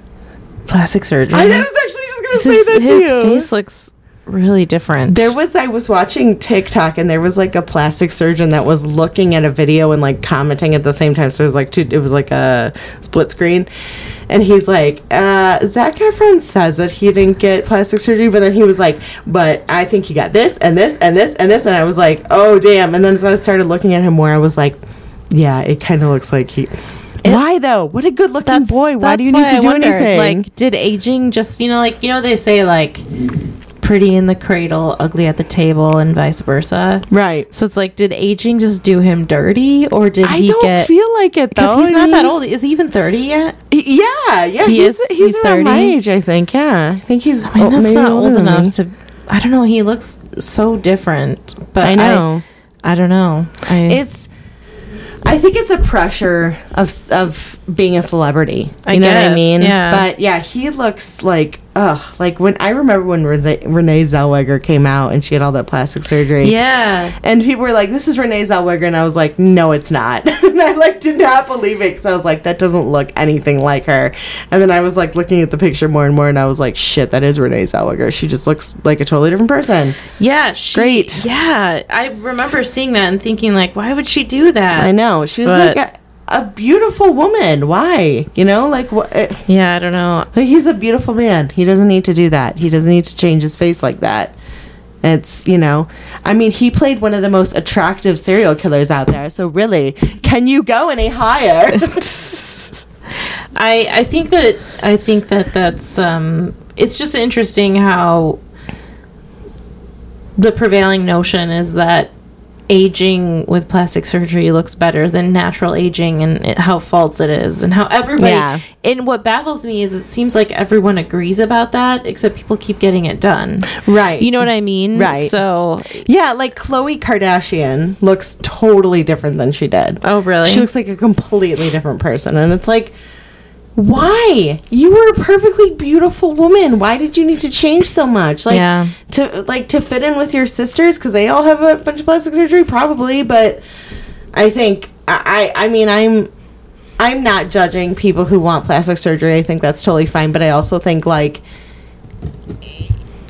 plastic 0.68 1.04
surgery? 1.04 1.34
I 1.34 1.46
was 1.46 1.76
actually 1.82 2.02
just 2.02 2.22
gonna 2.22 2.38
say 2.38 2.50
his, 2.50 2.66
that 2.66 2.78
to 2.78 2.80
his 2.84 3.02
you. 3.10 3.22
face 3.22 3.52
looks 3.52 3.92
really 4.28 4.66
different. 4.66 5.14
There 5.14 5.32
was 5.32 5.56
I 5.56 5.66
was 5.66 5.88
watching 5.88 6.38
TikTok 6.38 6.98
and 6.98 7.08
there 7.08 7.20
was 7.20 7.36
like 7.38 7.54
a 7.54 7.62
plastic 7.62 8.12
surgeon 8.12 8.50
that 8.50 8.64
was 8.64 8.84
looking 8.84 9.34
at 9.34 9.44
a 9.44 9.50
video 9.50 9.92
and 9.92 10.02
like 10.02 10.22
commenting 10.22 10.74
at 10.74 10.82
the 10.82 10.92
same 10.92 11.14
time. 11.14 11.30
So 11.30 11.44
it 11.44 11.46
was 11.46 11.54
like 11.54 11.70
two, 11.70 11.86
it 11.90 11.98
was 11.98 12.12
like 12.12 12.30
a 12.30 12.72
split 13.00 13.30
screen, 13.30 13.66
and 14.28 14.42
he's 14.42 14.68
like, 14.68 15.02
uh, 15.10 15.64
"Zac 15.66 15.96
Efron 15.96 16.40
says 16.40 16.76
that 16.76 16.90
he 16.90 17.12
didn't 17.12 17.38
get 17.38 17.64
plastic 17.64 18.00
surgery, 18.00 18.28
but 18.28 18.40
then 18.40 18.52
he 18.52 18.62
was 18.62 18.78
like, 18.78 19.00
but 19.26 19.64
I 19.68 19.84
think 19.84 20.04
he 20.04 20.14
got 20.14 20.32
this 20.32 20.58
and 20.58 20.76
this 20.76 20.96
and 20.98 21.16
this 21.16 21.34
and 21.36 21.50
this, 21.50 21.66
and 21.66 21.74
I 21.74 21.84
was 21.84 21.98
like, 21.98 22.26
oh 22.30 22.58
damn!" 22.58 22.94
And 22.94 23.04
then 23.04 23.14
as 23.14 23.24
I 23.24 23.34
started 23.34 23.64
looking 23.64 23.94
at 23.94 24.02
him 24.02 24.14
more, 24.14 24.28
I 24.30 24.38
was 24.38 24.56
like, 24.56 24.76
"Yeah, 25.30 25.60
it 25.60 25.80
kind 25.80 26.02
of 26.02 26.10
looks 26.10 26.32
like 26.32 26.50
he." 26.50 26.68
Why 27.24 27.58
though? 27.58 27.84
What 27.84 28.04
a 28.04 28.10
good 28.10 28.30
looking 28.30 28.64
boy. 28.64 28.96
Why 28.96 29.16
do 29.16 29.24
you 29.24 29.32
need 29.32 29.48
to 29.48 29.56
I 29.56 29.60
do 29.60 29.66
wondered, 29.66 29.92
anything? 29.92 30.42
Like, 30.42 30.56
did 30.56 30.74
aging 30.74 31.30
just 31.30 31.60
you 31.60 31.68
know, 31.70 31.76
like 31.76 32.02
you 32.02 32.08
know, 32.08 32.20
they 32.20 32.36
say 32.36 32.64
like 32.64 32.98
pretty 33.88 34.14
in 34.14 34.26
the 34.26 34.34
cradle, 34.34 34.94
ugly 35.00 35.26
at 35.26 35.38
the 35.38 35.44
table, 35.44 35.96
and 35.96 36.14
vice 36.14 36.42
versa. 36.42 37.00
right. 37.10 37.52
So 37.54 37.64
it's 37.64 37.76
like, 37.76 37.96
did 37.96 38.12
aging 38.12 38.58
just 38.58 38.82
do 38.84 39.00
him 39.00 39.24
dirty, 39.24 39.88
or 39.88 40.10
did 40.10 40.26
I 40.26 40.36
he 40.38 40.48
don't 40.48 40.60
get? 40.62 40.86
feel 40.86 41.10
like 41.14 41.38
it 41.38 41.54
though. 41.54 41.62
because 41.62 41.88
he's 41.88 41.96
I 41.96 42.00
not 42.00 42.10
that 42.10 42.24
old. 42.26 42.44
Is 42.44 42.60
he 42.62 42.70
even 42.70 42.90
thirty 42.90 43.16
yet? 43.18 43.56
Yeah, 43.72 44.44
yeah, 44.44 44.66
He 44.66 44.76
he's 44.82 45.00
is- 45.00 45.06
he's, 45.08 45.18
he's 45.18 45.36
around 45.44 45.64
my 45.64 45.78
30? 45.78 45.82
age, 45.94 46.08
I 46.10 46.20
think. 46.20 46.52
Yeah, 46.52 46.92
I 46.96 47.00
think 47.00 47.22
he's. 47.22 47.46
I 47.46 47.54
mean, 47.54 47.70
that's 47.72 47.94
not 47.94 48.10
old 48.12 48.36
enough 48.36 48.64
me. 48.64 48.70
to. 48.72 48.90
I 49.28 49.40
don't 49.40 49.50
know. 49.52 49.62
He 49.64 49.82
looks 49.82 50.18
so 50.38 50.76
different, 50.76 51.54
but 51.72 51.84
I 51.84 51.94
know. 51.94 52.42
I, 52.84 52.94
don't 52.94 53.08
know. 53.10 53.46
I, 53.62 53.88
it's. 53.90 54.28
I 55.24 55.38
think 55.38 55.56
it's 55.56 55.70
a 55.70 55.78
pressure 55.78 56.56
of 56.74 57.10
of 57.10 57.58
being 57.72 57.96
a 57.96 58.02
celebrity. 58.02 58.64
You 58.64 58.70
I 58.86 58.98
know 58.98 59.08
what 59.08 59.16
I 59.16 59.34
mean? 59.34 59.62
yeah. 59.62 59.90
But 59.90 60.20
yeah, 60.20 60.38
he 60.40 60.70
looks 60.70 61.22
like 61.22 61.60
ugh. 61.78 62.20
Like 62.20 62.40
when 62.40 62.56
I 62.60 62.70
remember 62.70 63.06
when 63.06 63.24
Renee 63.24 64.02
Zellweger 64.04 64.62
came 64.62 64.84
out 64.86 65.12
and 65.12 65.24
she 65.24 65.34
had 65.34 65.42
all 65.42 65.52
that 65.52 65.66
plastic 65.66 66.04
surgery. 66.04 66.50
yeah. 66.50 67.18
And 67.22 67.42
people 67.42 67.62
were 67.62 67.72
like, 67.72 67.90
"This 67.90 68.08
is 68.08 68.18
Renee 68.18 68.42
Zellweger," 68.42 68.82
and 68.86 68.96
I 68.96 69.04
was 69.04 69.14
like, 69.16 69.38
"No, 69.38 69.72
it's 69.72 69.90
not." 69.90 70.26
and 70.44 70.60
I 70.60 70.72
like 70.72 71.00
did 71.00 71.18
not 71.18 71.46
believe 71.46 71.80
it 71.80 71.90
because 71.90 72.04
I 72.06 72.12
was 72.14 72.24
like, 72.24 72.42
"That 72.42 72.58
doesn't 72.58 72.82
look 72.88 73.12
anything 73.16 73.60
like 73.60 73.84
her." 73.86 74.12
And 74.50 74.60
then 74.60 74.70
I 74.70 74.80
was 74.80 74.96
like 74.96 75.14
looking 75.14 75.40
at 75.42 75.50
the 75.50 75.58
picture 75.58 75.88
more 75.88 76.04
and 76.06 76.14
more, 76.14 76.28
and 76.28 76.38
I 76.38 76.46
was 76.46 76.58
like, 76.58 76.76
"Shit, 76.76 77.10
that 77.12 77.22
is 77.22 77.38
Renee 77.38 77.64
Zellweger. 77.64 78.12
She 78.12 78.26
just 78.26 78.46
looks 78.46 78.76
like 78.84 79.00
a 79.00 79.04
totally 79.04 79.30
different 79.30 79.48
person." 79.50 79.94
Yeah, 80.18 80.54
she, 80.54 80.74
Great. 80.74 81.24
Yeah, 81.24 81.82
I 81.88 82.08
remember 82.08 82.64
seeing 82.64 82.92
that 82.94 83.12
and 83.12 83.22
thinking 83.22 83.54
like, 83.54 83.76
why 83.76 83.92
would 83.94 84.06
she 84.06 84.24
do 84.24 84.50
that? 84.52 84.82
I 84.82 84.90
know 84.92 85.26
she's 85.26 85.46
But- 85.46 85.76
like 85.76 85.97
a, 86.28 86.44
beautiful 86.44 87.12
woman. 87.12 87.68
Why? 87.68 88.26
You 88.34 88.44
know, 88.44 88.68
like 88.68 88.92
what? 88.92 89.08
eh, 89.14 89.34
Yeah, 89.46 89.76
I 89.76 89.78
don't 89.78 89.92
know. 89.92 90.26
He's 90.34 90.66
a 90.66 90.74
beautiful 90.74 91.14
man. 91.14 91.48
He 91.50 91.64
doesn't 91.64 91.88
need 91.88 92.04
to 92.06 92.14
do 92.14 92.30
that. 92.30 92.58
He 92.58 92.68
doesn't 92.70 92.88
need 92.90 93.04
to 93.06 93.16
change 93.16 93.42
his 93.42 93.56
face 93.56 93.82
like 93.82 94.00
that. 94.00 94.34
It's, 95.02 95.46
you 95.46 95.58
know, 95.58 95.88
I 96.24 96.34
mean, 96.34 96.50
he 96.50 96.70
played 96.70 97.00
one 97.00 97.14
of 97.14 97.22
the 97.22 97.30
most 97.30 97.56
attractive 97.56 98.18
serial 98.18 98.54
killers 98.56 98.90
out 98.90 99.06
there. 99.06 99.30
So, 99.30 99.46
really, 99.46 99.92
can 100.22 100.46
you 100.48 100.62
go 100.62 100.90
any 100.90 101.08
higher? 101.08 101.70
I 103.56 103.86
I 103.90 104.04
think 104.04 104.30
that 104.30 104.56
I 104.82 104.96
think 104.96 105.28
that 105.28 105.52
that's 105.54 105.98
um 105.98 106.54
it's 106.76 106.98
just 106.98 107.14
interesting 107.14 107.76
how 107.76 108.38
the 110.36 110.52
prevailing 110.52 111.04
notion 111.04 111.50
is 111.50 111.72
that 111.74 112.10
aging 112.70 113.46
with 113.46 113.68
plastic 113.68 114.04
surgery 114.04 114.50
looks 114.52 114.74
better 114.74 115.08
than 115.08 115.32
natural 115.32 115.74
aging 115.74 116.22
and 116.22 116.44
it, 116.46 116.58
how 116.58 116.78
false 116.78 117.18
it 117.20 117.30
is 117.30 117.62
and 117.62 117.72
how 117.72 117.86
everybody 117.86 118.30
Yeah. 118.32 118.58
and 118.84 119.06
what 119.06 119.24
baffles 119.24 119.64
me 119.64 119.82
is 119.82 119.92
it 119.94 120.02
seems 120.02 120.34
like 120.34 120.52
everyone 120.52 120.98
agrees 120.98 121.38
about 121.38 121.72
that 121.72 122.04
except 122.06 122.36
people 122.36 122.56
keep 122.56 122.78
getting 122.78 123.06
it 123.06 123.20
done 123.20 123.60
right. 123.86 124.20
you 124.20 124.30
know 124.30 124.38
what 124.38 124.48
i 124.50 124.60
mean 124.60 124.98
Right. 124.98 125.30
so 125.30 125.80
Yeah, 126.06 126.32
like 126.32 126.56
Khloe 126.56 126.98
Kardashian 126.98 128.00
looks 128.02 128.36
totally 128.42 129.02
different 129.02 129.38
than 129.38 129.52
she 129.52 129.66
did. 129.68 130.00
oh 130.04 130.20
really 130.20 130.48
She 130.48 130.60
looks 130.60 130.74
like 130.74 130.88
a 130.88 130.96
completely 130.96 131.70
different 131.70 132.00
person. 132.00 132.36
And 132.36 132.52
it's 132.52 132.68
like, 132.68 132.92
why? 133.78 134.60
You 134.70 134.90
were 134.90 135.08
a 135.10 135.14
perfectly 135.24 135.70
beautiful 135.70 136.34
woman. 136.34 136.80
Why 136.80 136.98
did 136.98 137.16
you 137.16 137.24
need 137.24 137.38
to 137.42 137.48
change 137.48 137.88
so 137.88 138.06
much? 138.08 138.44
Like 138.44 138.56
Yeah. 138.56 138.88
to 139.12 139.42
like 139.42 139.68
to 139.68 139.80
fit 139.80 140.02
in 140.02 140.18
with 140.18 140.34
your 140.34 140.46
sisters 140.46 140.98
because 140.98 141.12
they 141.12 141.28
all 141.28 141.44
have 141.44 141.62
a 141.62 141.76
bunch 141.76 142.00
of 142.00 142.04
plastic 142.04 142.34
surgery, 142.34 142.64
probably. 142.64 143.22
But 143.22 143.62
I 144.34 144.50
think 144.50 144.90
I 145.06 145.52
I 145.56 145.66
I 145.66 145.68
mean 145.68 145.88
I'm 145.88 146.32
I'm 146.98 147.22
not 147.22 147.50
judging 147.50 147.94
people 147.94 148.24
who 148.24 148.40
want 148.40 148.64
plastic 148.64 148.98
surgery. 148.98 149.36
I 149.36 149.42
think 149.42 149.62
that's 149.62 149.84
totally 149.84 150.06
fine. 150.06 150.32
But 150.32 150.42
I 150.42 150.50
also 150.50 150.80
think 150.80 151.06
like 151.06 151.40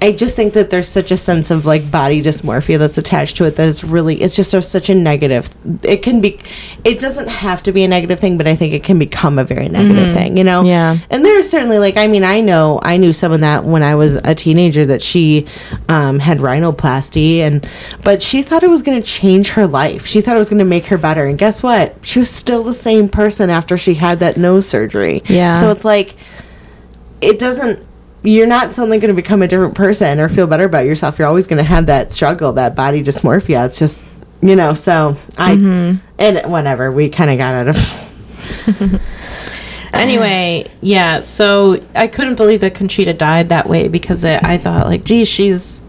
I 0.01 0.13
just 0.13 0.37
think 0.37 0.55
that 0.55 0.71
there's 0.71 0.89
such 0.89 1.11
a 1.11 1.17
sense 1.17 1.51
of 1.51 1.67
like 1.67 1.91
body 1.91 2.23
dysmorphia 2.23 2.79
that's 2.79 2.99
attached 2.99 3.37
to 3.39 3.45
it 3.45 3.57
that 3.57 3.69
it's 3.69 3.83
really 3.83 4.21
it's 4.23 4.37
just 4.37 4.51
so, 4.51 4.61
such 4.61 4.89
a 4.89 4.95
negative. 4.95 5.49
It 5.83 6.03
can 6.03 6.21
be, 6.21 6.41
it 6.85 7.01
doesn't 7.01 7.29
have 7.29 7.65
to 7.65 7.73
be 7.73 7.83
a 7.83 7.89
negative 7.89 8.21
thing, 8.21 8.39
but 8.39 8.47
I 8.47 8.55
think 8.55 8.73
it 8.73 8.85
can 8.85 8.99
become 8.99 9.39
a 9.39 9.45
very 9.45 9.69
negative 9.69 10.15
thing. 10.15 10.37
You 10.37 10.45
know? 10.45 10.63
Yeah. 10.63 10.99
And 11.11 11.25
there's 11.25 11.51
certainly 11.51 11.79
like 11.79 11.97
I 11.97 12.07
mean 12.07 12.23
I 12.23 12.41
know 12.41 12.79
I 12.83 12.97
knew 12.97 13.13
someone 13.13 13.41
that 13.41 13.65
when 13.65 13.83
I 13.83 13.97
was 13.97 14.15
a 14.17 14.35
teenager 14.35 14.87
that 14.87 15.03
she 15.03 15.47
um, 15.89 16.21
had 16.21 16.39
rhinoplasty 16.39 17.39
and 17.39 17.69
but 18.05 18.23
she 18.23 18.43
thought 18.43 18.63
it 18.63 18.71
was 18.71 18.83
going 18.83 19.03
to 19.03 19.07
change 19.07 19.51
her 19.51 19.67
life. 19.67 20.07
She 20.07 20.21
thought 20.21 20.37
it 20.37 20.39
was 20.39 20.49
going 20.49 20.61
to 20.61 20.65
make 20.65 20.87
her 20.87 20.99
better. 20.99 21.27
And 21.27 21.37
guess 21.37 21.63
what? 21.63 21.97
She 22.07 22.21
was 22.21 22.31
still 22.31 22.63
the 22.63 22.75
same 22.75 23.09
person 23.09 23.51
after 23.51 23.77
she 23.77 23.95
had 23.95 24.21
that 24.21 24.37
nose 24.37 24.69
surgery. 24.69 25.23
Yeah. 25.27 25.55
So 25.55 25.71
it's 25.71 25.85
like 25.85 26.15
it 27.21 27.41
doesn't 27.41 27.88
you're 28.23 28.47
not 28.47 28.73
suddenly 28.73 28.99
going 28.99 29.15
to 29.15 29.21
become 29.21 29.43
a 29.43 29.49
different 29.49 29.75
person 29.75 30.19
or 30.19 30.29
feel 30.29 30.47
better 30.47 30.65
about 30.65 30.85
yourself. 30.85 31.19
You're 31.19 31.29
always 31.29 31.47
going 31.47 31.59
to 31.59 31.69
have 31.69 31.87
that 31.87 32.13
struggle, 32.13 32.53
that 32.55 32.75
body 32.75 33.03
dysmorphia. 33.03 33.67
It's 33.67 33.79
just, 33.79 34.05
you 34.43 34.57
know, 34.57 34.75
so 34.75 35.17
I, 35.37 35.55
mm-hmm. 35.55 35.99
and 36.19 36.51
whatever, 36.51 36.91
we 36.91 37.11
kind 37.11 37.31
of 37.31 37.39
got 37.39 37.55
out 37.55 37.69
of, 37.69 39.01
anyway, 39.93 40.69
yeah. 40.81 41.21
So 41.21 41.81
I 41.95 42.09
couldn't 42.09 42.37
believe 42.37 42.61
that 42.61 42.75
Conchita 42.75 43.15
died 43.15 43.51
that 43.51 43.69
way 43.69 43.89
because 43.89 44.25
it, 44.25 44.43
I 44.43 44.59
thought 44.59 44.87
like, 44.87 45.05
geez, 45.05 45.29
she's 45.29 45.83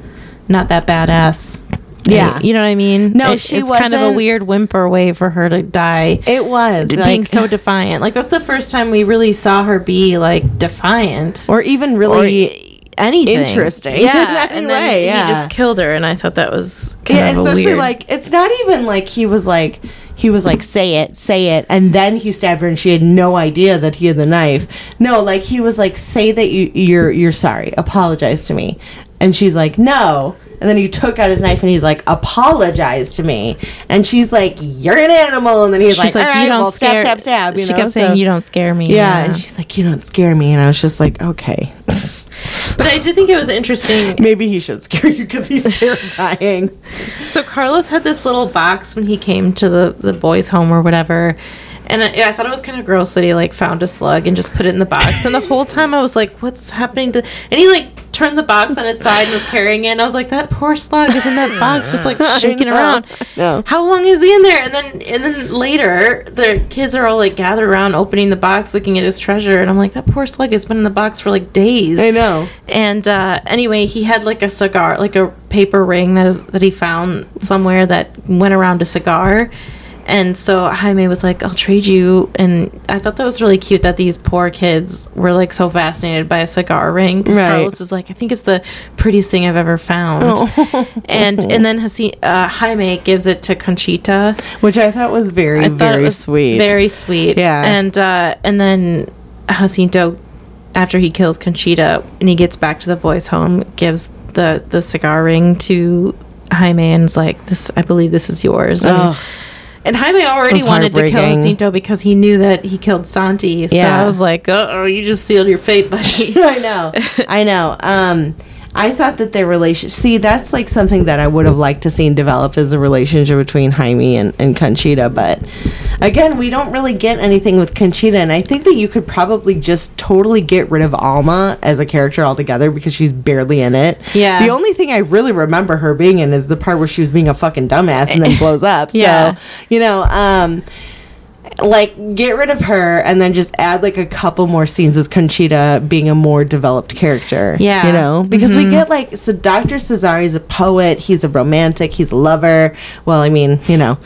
not 0.47 0.69
that 0.69 0.85
badass. 0.85 1.65
Yeah. 2.11 2.39
you 2.39 2.53
know 2.53 2.61
what 2.61 2.67
I 2.67 2.75
mean. 2.75 3.11
No, 3.13 3.31
It- 3.33 3.39
she 3.39 3.57
it's 3.57 3.69
kind 3.71 3.93
of 3.93 4.01
a 4.01 4.11
weird 4.11 4.43
whimper 4.43 4.87
way 4.89 5.13
for 5.13 5.29
her 5.29 5.49
to 5.49 5.61
die. 5.63 6.19
it 6.27 6.45
was 6.45 6.89
being 6.89 6.99
like- 7.21 7.27
so 7.27 7.47
defiant. 7.47 8.01
Like 8.01 8.13
that's 8.13 8.29
the 8.31 8.39
first 8.39 8.71
time 8.71 8.91
we 8.91 9.03
really 9.03 9.33
saw 9.33 9.63
her 9.63 9.79
be 9.79 10.17
like 10.17 10.57
defiant 10.57 11.45
or 11.49 11.61
even 11.61 11.95
or 11.95 11.99
really, 11.99 12.81
anything 12.97 13.39
interesting 13.39 13.95
in 13.97 14.01
Yeah, 14.01 14.47
any 14.49 14.57
and 14.59 14.69
then 14.69 14.81
way, 14.91 15.03
he 15.03 15.13
just 15.31 15.49
killed 15.49 15.77
her, 15.79 15.93
and 15.93 16.05
I 16.05 16.15
thought 16.15 16.35
that 16.35 16.51
was 16.51 16.97
yeah, 17.09 17.29
especially 17.29 17.65
weird. 17.67 17.77
like, 17.77 18.11
it's 18.11 18.29
not 18.31 18.51
even 18.61 18.85
like 18.85 19.07
he 19.07 19.25
was 19.25 19.47
like, 19.47 19.79
he 20.15 20.29
was 20.29 20.45
like, 20.45 20.61
say 20.63 20.97
it, 20.97 21.15
say 21.15 21.57
it, 21.57 21.65
and 21.69 21.93
then 21.93 22.17
he 22.17 22.33
stabbed 22.33 22.59
her, 22.61 22.67
and 22.67 22.77
she 22.77 22.89
had 22.91 23.01
no 23.01 23.37
idea 23.37 23.77
that 23.77 23.95
he 23.95 24.07
had 24.07 24.17
the 24.17 24.25
knife. 24.25 24.67
No, 24.99 25.21
like 25.23 25.43
he 25.43 25.61
was 25.61 25.79
like, 25.79 25.95
say 25.95 26.33
that 26.33 26.49
you, 26.49 26.71
you're 26.73 27.09
you're 27.09 27.31
sorry, 27.31 27.73
apologize 27.77 28.43
to 28.47 28.53
me, 28.53 28.77
and 29.21 29.33
she's 29.33 29.55
like, 29.55 29.77
no, 29.77 30.35
And 30.61 30.69
then 30.69 30.77
he 30.77 30.89
took 30.89 31.19
out 31.19 31.29
his 31.29 31.41
knife 31.41 31.61
and 31.63 31.69
he's 31.69 31.83
like, 31.83 32.03
apologize 32.07 33.11
to 33.13 33.23
me. 33.23 33.57
And 33.87 34.05
she's 34.05 34.31
like, 34.31 34.57
you're 34.59 34.97
an 34.97 35.09
animal. 35.11 35.65
And 35.65 35.73
then 35.73 35.81
he's 35.81 35.95
She's 35.95 36.13
like, 36.13 36.15
like, 36.15 36.25
all 36.25 36.31
right, 36.33 36.43
you 36.43 36.49
don't 36.49 36.61
well, 36.61 36.71
scare. 36.71 37.01
stab, 37.01 37.21
stab, 37.21 37.53
stab. 37.53 37.57
You 37.57 37.65
she 37.65 37.71
know? 37.71 37.77
kept 37.77 37.91
saying, 37.91 38.07
So- 38.09 38.13
"You 38.15 38.25
don't 38.25 38.41
scare 38.41 38.73
me." 38.73 38.93
Yeah, 38.93 39.25
and 39.25 39.37
she's 39.37 39.57
like, 39.57 39.77
you 39.77 39.83
don't 39.83 40.03
scare 40.03 40.35
me. 40.35 40.51
And 40.53 40.61
I 40.61 40.67
was 40.67 40.81
just 40.81 40.99
like, 40.99 41.21
okay. 41.21 41.73
but 41.85 42.87
I 42.87 42.99
did 42.99 43.15
think 43.15 43.29
it 43.29 43.35
was 43.35 43.49
interesting. 43.49 44.15
Maybe 44.19 44.47
he 44.47 44.59
should 44.59 44.81
scare 44.83 45.09
you 45.09 45.23
because 45.25 45.47
he's 45.47 45.63
terrifying. 45.79 46.77
So 47.21 47.43
Carlos 47.43 47.89
had 47.89 48.03
this 48.03 48.25
little 48.25 48.45
box 48.45 48.95
when 48.95 49.05
he 49.05 49.17
came 49.17 49.53
to 49.53 49.69
the 49.69 49.95
the 49.97 50.13
boys' 50.13 50.49
home 50.49 50.71
or 50.71 50.81
whatever. 50.81 51.35
And 51.89 52.03
I, 52.03 52.29
I 52.29 52.33
thought 52.33 52.45
it 52.45 52.51
was 52.51 52.61
kind 52.61 52.79
of 52.79 52.85
gross 52.85 53.15
that 53.15 53.23
he 53.23 53.33
like 53.33 53.51
found 53.51 53.81
a 53.81 53.87
slug 53.87 54.27
and 54.27 54.37
just 54.37 54.53
put 54.53 54.65
it 54.65 54.73
in 54.73 54.79
the 54.79 54.85
box. 54.85 55.25
And 55.25 55.33
the 55.33 55.39
whole 55.39 55.65
time 55.65 55.93
I 55.93 56.01
was 56.01 56.15
like, 56.15 56.31
"What's 56.41 56.69
happening 56.69 57.11
to?" 57.13 57.23
And 57.51 57.59
he 57.59 57.67
like 57.69 58.11
turned 58.11 58.37
the 58.37 58.43
box 58.43 58.77
on 58.77 58.85
its 58.85 59.01
side 59.01 59.23
and 59.23 59.33
was 59.33 59.45
carrying 59.49 59.85
it. 59.85 59.89
And 59.89 60.01
I 60.01 60.05
was 60.05 60.13
like, 60.13 60.29
"That 60.29 60.49
poor 60.51 60.75
slug 60.75 61.09
is 61.15 61.25
in 61.25 61.35
that 61.35 61.59
box, 61.59 61.91
just 61.91 62.05
like 62.05 62.17
shaking 62.39 62.67
around." 62.67 63.05
No. 63.35 63.63
How 63.65 63.83
long 63.87 64.05
is 64.05 64.21
he 64.21 64.33
in 64.33 64.43
there? 64.43 64.61
And 64.61 64.73
then 64.73 65.01
and 65.01 65.23
then 65.23 65.53
later, 65.53 66.23
the 66.27 66.63
kids 66.69 66.93
are 66.93 67.07
all 67.07 67.17
like 67.17 67.35
gathered 67.35 67.67
around, 67.67 67.95
opening 67.95 68.29
the 68.29 68.35
box, 68.35 68.73
looking 68.75 68.97
at 68.99 69.03
his 69.03 69.17
treasure. 69.17 69.59
And 69.59 69.69
I'm 69.69 69.77
like, 69.77 69.93
"That 69.93 70.05
poor 70.05 70.27
slug 70.27 70.51
has 70.51 70.65
been 70.65 70.77
in 70.77 70.83
the 70.83 70.89
box 70.91 71.19
for 71.19 71.31
like 71.31 71.53
days." 71.53 71.99
I 71.99 72.11
know. 72.11 72.47
And 72.67 73.07
uh, 73.07 73.39
anyway, 73.47 73.87
he 73.87 74.03
had 74.03 74.25
like 74.25 74.43
a 74.43 74.49
cigar, 74.51 74.99
like 74.99 75.15
a 75.15 75.29
paper 75.49 75.83
ring 75.83 76.13
that 76.15 76.27
is 76.27 76.41
that 76.47 76.61
he 76.61 76.69
found 76.69 77.25
somewhere 77.41 77.87
that 77.87 78.11
went 78.29 78.53
around 78.53 78.81
a 78.83 78.85
cigar. 78.85 79.49
And 80.09 80.35
so 80.35 80.67
Jaime 80.67 81.07
was 81.07 81.23
like, 81.23 81.43
"I'll 81.43 81.53
trade 81.53 81.85
you." 81.85 82.29
And 82.35 82.71
I 82.89 82.99
thought 82.99 83.15
that 83.17 83.23
was 83.25 83.41
really 83.41 83.57
cute 83.57 83.83
that 83.83 83.95
these 83.95 84.17
poor 84.17 84.49
kids 84.49 85.07
were 85.15 85.31
like 85.31 85.53
so 85.53 85.69
fascinated 85.69 86.27
by 86.27 86.39
a 86.39 86.47
cigar 86.47 86.91
ring. 86.91 87.23
Right. 87.23 87.35
Carlos 87.35 87.79
is 87.79 87.91
like, 87.91 88.09
"I 88.09 88.13
think 88.13 88.31
it's 88.31 88.41
the 88.43 88.63
prettiest 88.97 89.29
thing 89.31 89.45
I've 89.45 89.55
ever 89.55 89.77
found." 89.77 90.23
And 91.05 91.39
and 91.51 91.63
then 91.65 91.77
Hasi- 91.79 92.21
uh, 92.23 92.47
Jaime 92.47 92.97
gives 92.99 93.25
it 93.27 93.41
to 93.43 93.55
Conchita. 93.55 94.35
Which 94.61 94.77
I 94.77 94.91
thought 94.91 95.11
was 95.11 95.29
very, 95.29 95.61
thought 95.61 95.71
very 95.77 96.03
was 96.03 96.17
sweet. 96.17 96.57
Very 96.57 96.89
sweet. 96.89 97.37
Yeah. 97.37 97.63
And 97.65 97.97
uh, 97.97 98.35
and 98.43 98.59
then 98.59 99.09
Jacinto, 99.49 100.17
after 100.75 100.99
he 100.99 101.09
kills 101.09 101.37
Conchita 101.37 102.03
and 102.19 102.29
he 102.29 102.35
gets 102.35 102.55
back 102.55 102.79
to 102.81 102.89
the 102.89 102.95
boys' 102.95 103.27
home, 103.27 103.63
gives 103.75 104.09
the 104.33 104.63
the 104.69 104.81
cigar 104.81 105.23
ring 105.23 105.55
to 105.69 106.15
Jaime 106.51 106.93
and 106.93 107.03
is 107.05 107.17
like, 107.17 107.45
"This, 107.47 107.71
I 107.75 107.81
believe 107.83 108.11
this 108.11 108.29
is 108.29 108.43
yours." 108.43 108.83
And, 108.85 108.95
Ugh. 108.97 109.15
And 109.85 109.95
Jaime 109.95 110.25
already 110.25 110.63
wanted 110.63 110.93
to 110.95 111.09
kill. 111.09 111.35
Jacinto 111.35 111.71
because 111.71 112.01
he 112.01 112.15
knew 112.15 112.37
that 112.39 112.65
he 112.65 112.77
killed 112.77 113.07
Santi. 113.07 113.67
So 113.67 113.75
Yeah. 113.75 114.01
I 114.01 114.05
was 114.05 114.19
like, 114.21 114.47
"Oh, 114.49 114.85
you 114.85 115.03
just 115.03 115.25
sealed 115.25 115.47
your 115.47 115.57
fate, 115.57 115.89
buddy." 115.89 116.33
I 116.37 116.59
know. 116.59 116.91
I 117.27 117.43
know. 117.43 117.75
Um, 117.79 118.35
I 118.75 118.91
thought 118.91 119.17
that 119.17 119.33
their 119.33 119.47
relation. 119.47 119.89
See, 119.89 120.17
that's 120.17 120.53
like 120.53 120.69
something 120.69 121.05
that 121.05 121.19
I 121.19 121.27
would 121.27 121.45
have 121.45 121.57
liked 121.57 121.83
to 121.83 121.89
seen 121.89 122.13
develop 122.13 122.57
as 122.57 122.71
a 122.71 122.79
relationship 122.79 123.37
between 123.37 123.71
Jaime 123.71 124.15
and, 124.15 124.33
and 124.39 124.55
Conchita. 124.55 125.09
But 125.09 125.43
again, 126.01 126.37
we 126.37 126.49
don't 126.49 126.71
really 126.71 126.93
get 126.93 127.19
anything 127.19 127.57
with 127.57 127.73
Conchita, 127.73 128.17
and 128.17 128.31
I 128.31 128.41
think 128.41 128.63
that 128.65 128.75
you 128.75 128.87
could 128.87 129.07
probably 129.07 129.59
just 129.59 129.97
totally 129.97 130.41
get 130.41 130.69
rid 130.69 130.83
of 130.83 130.93
Alma 130.93 131.57
as 131.63 131.79
a 131.79 131.85
character 131.85 132.23
altogether 132.23 132.69
because 132.69 132.93
she's 132.93 133.11
barely 133.11 133.61
in 133.61 133.73
it. 133.73 133.99
Yeah. 134.13 134.39
The 134.43 134.49
only 134.49 134.73
thing 134.73 134.91
I 134.91 134.99
really 134.99 135.31
remember 135.31 135.77
her 135.77 135.95
being 135.95 136.19
in 136.19 136.31
is 136.31 136.47
the 136.47 136.57
part 136.57 136.77
where 136.77 136.87
she 136.87 137.01
was 137.01 137.11
being 137.11 137.27
a 137.27 137.33
fucking 137.33 137.69
dumbass 137.69 138.11
and 138.11 138.23
then 138.23 138.37
blows 138.39 138.63
up. 138.63 138.91
Yeah. 138.93 139.35
So 139.35 139.65
you 139.69 139.79
know. 139.79 140.03
Um, 140.03 140.63
like 141.61 142.15
get 142.15 142.37
rid 142.37 142.49
of 142.49 142.61
her 142.61 142.99
and 142.99 143.19
then 143.19 143.33
just 143.33 143.53
add 143.57 143.83
like 143.83 143.97
a 143.97 144.05
couple 144.05 144.47
more 144.47 144.65
scenes 144.65 144.95
with 144.95 145.09
Conchita 145.09 145.83
being 145.87 146.09
a 146.09 146.15
more 146.15 146.43
developed 146.43 146.95
character. 146.95 147.57
Yeah. 147.59 147.87
You 147.87 147.93
know? 147.93 148.25
Because 148.27 148.55
we 148.55 148.63
mm-hmm. 148.63 148.71
get 148.71 148.89
like 148.89 149.17
so 149.17 149.33
Dr. 149.33 149.79
Cesare 149.79 150.23
is 150.23 150.35
a 150.35 150.39
poet, 150.39 150.99
he's 150.99 151.23
a 151.23 151.29
romantic, 151.29 151.93
he's 151.93 152.11
a 152.11 152.15
lover. 152.15 152.75
Well, 153.05 153.21
I 153.21 153.29
mean, 153.29 153.59
you 153.67 153.77
know, 153.77 153.97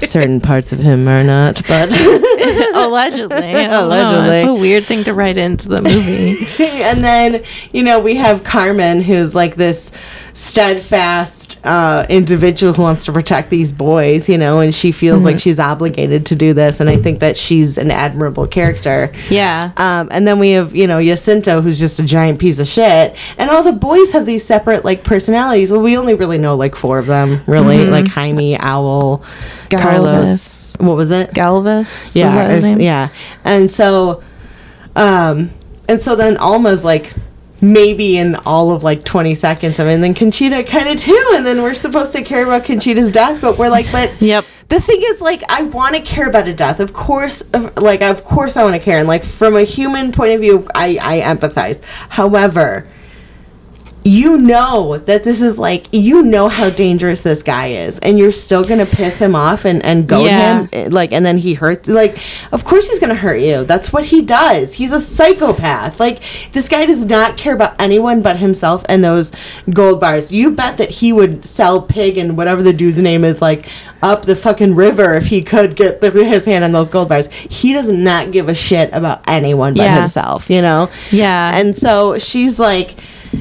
certain 0.00 0.40
parts 0.40 0.72
of 0.72 0.78
him 0.78 1.08
are 1.08 1.24
not, 1.24 1.62
but 1.66 1.92
Allegedly, 2.76 3.36
I 3.36 3.66
don't 3.66 3.70
know. 3.70 3.86
Allegedly. 3.86 4.36
it's 4.36 4.46
a 4.46 4.54
weird 4.54 4.84
thing 4.84 5.04
to 5.04 5.14
write 5.14 5.36
into 5.36 5.68
the 5.68 5.82
movie. 5.82 6.46
and 6.82 7.02
then, 7.02 7.42
you 7.72 7.82
know, 7.82 8.00
we 8.00 8.16
have 8.16 8.44
Carmen 8.44 9.02
who's 9.02 9.34
like 9.34 9.56
this 9.56 9.92
steadfast 10.36 11.58
uh, 11.64 12.04
individual 12.10 12.74
who 12.74 12.82
wants 12.82 13.06
to 13.06 13.12
protect 13.12 13.48
these 13.48 13.72
boys, 13.72 14.28
you 14.28 14.36
know, 14.36 14.60
and 14.60 14.74
she 14.74 14.92
feels 14.92 15.24
like 15.24 15.40
she's 15.40 15.58
obligated 15.58 16.26
to 16.26 16.36
do 16.36 16.52
this 16.52 16.78
and 16.78 16.90
I 16.90 16.98
think 16.98 17.20
that 17.20 17.38
she's 17.38 17.78
an 17.78 17.90
admirable 17.90 18.46
character. 18.46 19.10
yeah. 19.30 19.72
Um, 19.78 20.08
and 20.10 20.28
then 20.28 20.38
we 20.38 20.50
have, 20.50 20.76
you 20.76 20.86
know, 20.86 21.02
Jacinto, 21.02 21.62
who's 21.62 21.80
just 21.80 21.98
a 22.00 22.02
giant 22.02 22.38
piece 22.38 22.58
of 22.58 22.66
shit. 22.66 23.16
And 23.38 23.48
all 23.48 23.62
the 23.62 23.72
boys 23.72 24.12
have 24.12 24.26
these 24.26 24.44
separate, 24.44 24.84
like, 24.84 25.04
personalities. 25.04 25.72
Well, 25.72 25.80
we 25.80 25.96
only 25.96 26.12
really 26.12 26.36
know, 26.36 26.54
like, 26.54 26.74
four 26.76 26.98
of 26.98 27.06
them, 27.06 27.40
really. 27.46 27.86
Like, 27.86 28.06
Jaime, 28.06 28.58
Owl, 28.58 29.24
Carlos. 29.70 30.76
What 30.76 30.96
was 30.98 31.10
it? 31.10 31.32
Galvez. 31.32 32.08
is 32.08 32.16
yeah. 32.16 32.34
that 32.34 32.50
his 32.50 32.62
name? 32.62 32.80
Yeah. 32.80 33.08
And 33.42 33.70
so, 33.70 34.22
um, 34.94 35.50
and 35.88 36.02
so 36.02 36.14
then 36.14 36.36
Alma's, 36.36 36.84
like, 36.84 37.14
maybe 37.60 38.18
in 38.18 38.34
all 38.46 38.70
of 38.70 38.82
like 38.82 39.02
20 39.04 39.34
seconds 39.34 39.78
of 39.78 39.86
it 39.86 39.92
and 39.94 40.04
then 40.04 40.12
conchita 40.14 40.62
kind 40.64 40.88
of 40.88 40.98
too 40.98 41.32
and 41.34 41.46
then 41.46 41.62
we're 41.62 41.72
supposed 41.74 42.12
to 42.12 42.22
care 42.22 42.44
about 42.44 42.64
conchita's 42.64 43.10
death 43.10 43.40
but 43.40 43.56
we're 43.58 43.70
like 43.70 43.90
but 43.90 44.10
Yep. 44.20 44.44
the 44.68 44.80
thing 44.80 45.00
is 45.04 45.22
like 45.22 45.42
i 45.48 45.62
want 45.62 45.94
to 45.94 46.02
care 46.02 46.28
about 46.28 46.46
a 46.48 46.52
death 46.54 46.80
of 46.80 46.92
course 46.92 47.40
of, 47.52 47.76
like 47.78 48.02
of 48.02 48.24
course 48.24 48.56
i 48.58 48.62
want 48.62 48.74
to 48.74 48.80
care 48.80 48.98
and 48.98 49.08
like 49.08 49.24
from 49.24 49.56
a 49.56 49.62
human 49.62 50.12
point 50.12 50.34
of 50.34 50.40
view 50.40 50.66
i 50.74 50.98
i 51.00 51.20
empathize 51.20 51.82
however 52.10 52.86
you 54.06 54.38
know 54.38 54.98
that 54.98 55.24
this 55.24 55.42
is 55.42 55.58
like 55.58 55.88
you 55.90 56.22
know 56.22 56.48
how 56.48 56.70
dangerous 56.70 57.22
this 57.22 57.42
guy 57.42 57.66
is 57.66 57.98
and 57.98 58.20
you're 58.20 58.30
still 58.30 58.62
gonna 58.62 58.86
piss 58.86 59.18
him 59.20 59.34
off 59.34 59.64
and 59.64 59.84
and 59.84 60.06
goad 60.06 60.26
Yeah. 60.26 60.60
him 60.60 60.68
eh, 60.72 60.88
like 60.90 61.10
and 61.10 61.26
then 61.26 61.38
he 61.38 61.54
hurts 61.54 61.88
like 61.88 62.16
of 62.52 62.64
course 62.64 62.86
he's 62.88 63.00
gonna 63.00 63.16
hurt 63.16 63.40
you. 63.40 63.64
That's 63.64 63.92
what 63.92 64.04
he 64.06 64.22
does. 64.22 64.74
He's 64.74 64.92
a 64.92 65.00
psychopath. 65.00 65.98
Like 65.98 66.22
this 66.52 66.68
guy 66.68 66.86
does 66.86 67.04
not 67.04 67.36
care 67.36 67.54
about 67.54 67.74
anyone 67.80 68.22
but 68.22 68.36
himself 68.38 68.84
and 68.88 69.02
those 69.02 69.32
gold 69.70 70.00
bars. 70.00 70.30
You 70.30 70.52
bet 70.52 70.78
that 70.78 70.90
he 70.90 71.12
would 71.12 71.44
sell 71.44 71.82
pig 71.82 72.16
and 72.16 72.36
whatever 72.36 72.62
the 72.62 72.72
dude's 72.72 72.98
name 72.98 73.24
is 73.24 73.42
like 73.42 73.68
up 74.10 74.24
the 74.24 74.36
fucking 74.36 74.74
river 74.74 75.14
if 75.14 75.26
he 75.26 75.42
could 75.42 75.74
get 75.76 76.00
the, 76.00 76.10
his 76.10 76.44
hand 76.44 76.62
on 76.64 76.72
those 76.72 76.88
gold 76.88 77.08
bars 77.08 77.26
he 77.60 77.72
does 77.72 77.90
not 77.90 78.30
give 78.30 78.48
a 78.48 78.54
shit 78.54 78.88
about 78.92 79.18
anyone 79.28 79.74
but 79.74 79.82
Yeah. 79.84 80.00
himself 80.00 80.48
you 80.48 80.62
know 80.62 80.88
Yeah. 81.10 81.56
and 81.58 81.76
so 81.76 82.18
she's 82.18 82.58
like 82.58 82.94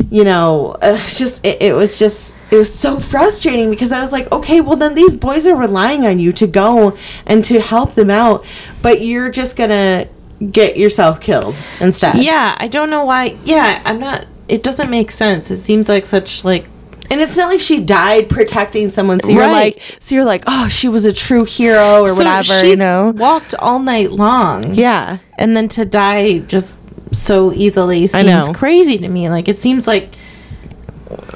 you 0.10 0.24
know 0.24 0.76
uh, 0.82 0.98
just 1.22 1.46
it, 1.46 1.62
it 1.62 1.74
was 1.74 1.98
just 1.98 2.40
it 2.52 2.58
was 2.58 2.74
so 2.74 3.00
frustrating 3.00 3.70
because 3.70 3.92
i 3.92 4.02
was 4.02 4.12
like 4.12 4.30
okay 4.32 4.60
well 4.60 4.76
then 4.76 4.94
these 4.96 5.16
boys 5.16 5.46
are 5.48 5.56
relying 5.56 6.06
on 6.06 6.20
you 6.20 6.32
to 6.34 6.48
go 6.48 6.98
and 7.26 7.46
to 7.46 7.60
help 7.62 7.94
them 7.94 8.10
out 8.10 8.44
but 8.82 9.02
you're 9.02 9.30
just 9.30 9.56
gonna 9.56 10.08
get 10.52 10.76
yourself 10.78 11.22
killed 11.22 11.56
instead 11.80 12.16
Yeah, 12.18 12.56
I 12.60 12.68
don't 12.68 12.90
know 12.90 13.06
why. 13.06 13.38
Yeah, 13.46 13.82
I'm 13.86 14.00
not. 14.02 14.26
It 14.50 14.64
doesn't 14.64 14.90
make 14.92 15.10
sense. 15.10 15.50
It 15.50 15.60
seems 15.60 15.88
like 15.88 16.06
such 16.06 16.44
like 16.44 16.66
and 17.12 17.22
it's 17.22 17.38
not 17.38 17.50
like 17.50 17.60
she 17.62 17.80
died 17.84 18.28
protecting 18.30 18.90
someone 18.90 19.20
so 19.20 19.30
you're 19.30 19.42
Right. 19.42 19.76
like 19.76 19.98
so 20.00 20.16
you're 20.16 20.26
like 20.26 20.44
oh 20.48 20.68
she 20.68 20.88
was 20.90 21.06
a 21.06 21.14
true 21.14 21.44
hero 21.46 22.02
or 22.02 22.08
So 22.08 22.16
whatever 22.16 22.66
you 22.66 22.76
know 22.76 23.14
walked 23.16 23.54
all 23.60 23.80
night 23.80 24.12
long. 24.12 24.74
yeah 24.74 25.18
and 25.38 25.56
then 25.56 25.68
to 25.70 25.86
die 25.86 26.40
just 26.40 26.76
so 27.12 27.54
easily 27.54 28.08
seems 28.08 28.50
crazy 28.50 28.98
to 28.98 29.08
me. 29.08 29.30
Like 29.30 29.48
it 29.48 29.60
seems 29.60 29.88
like 29.88 30.10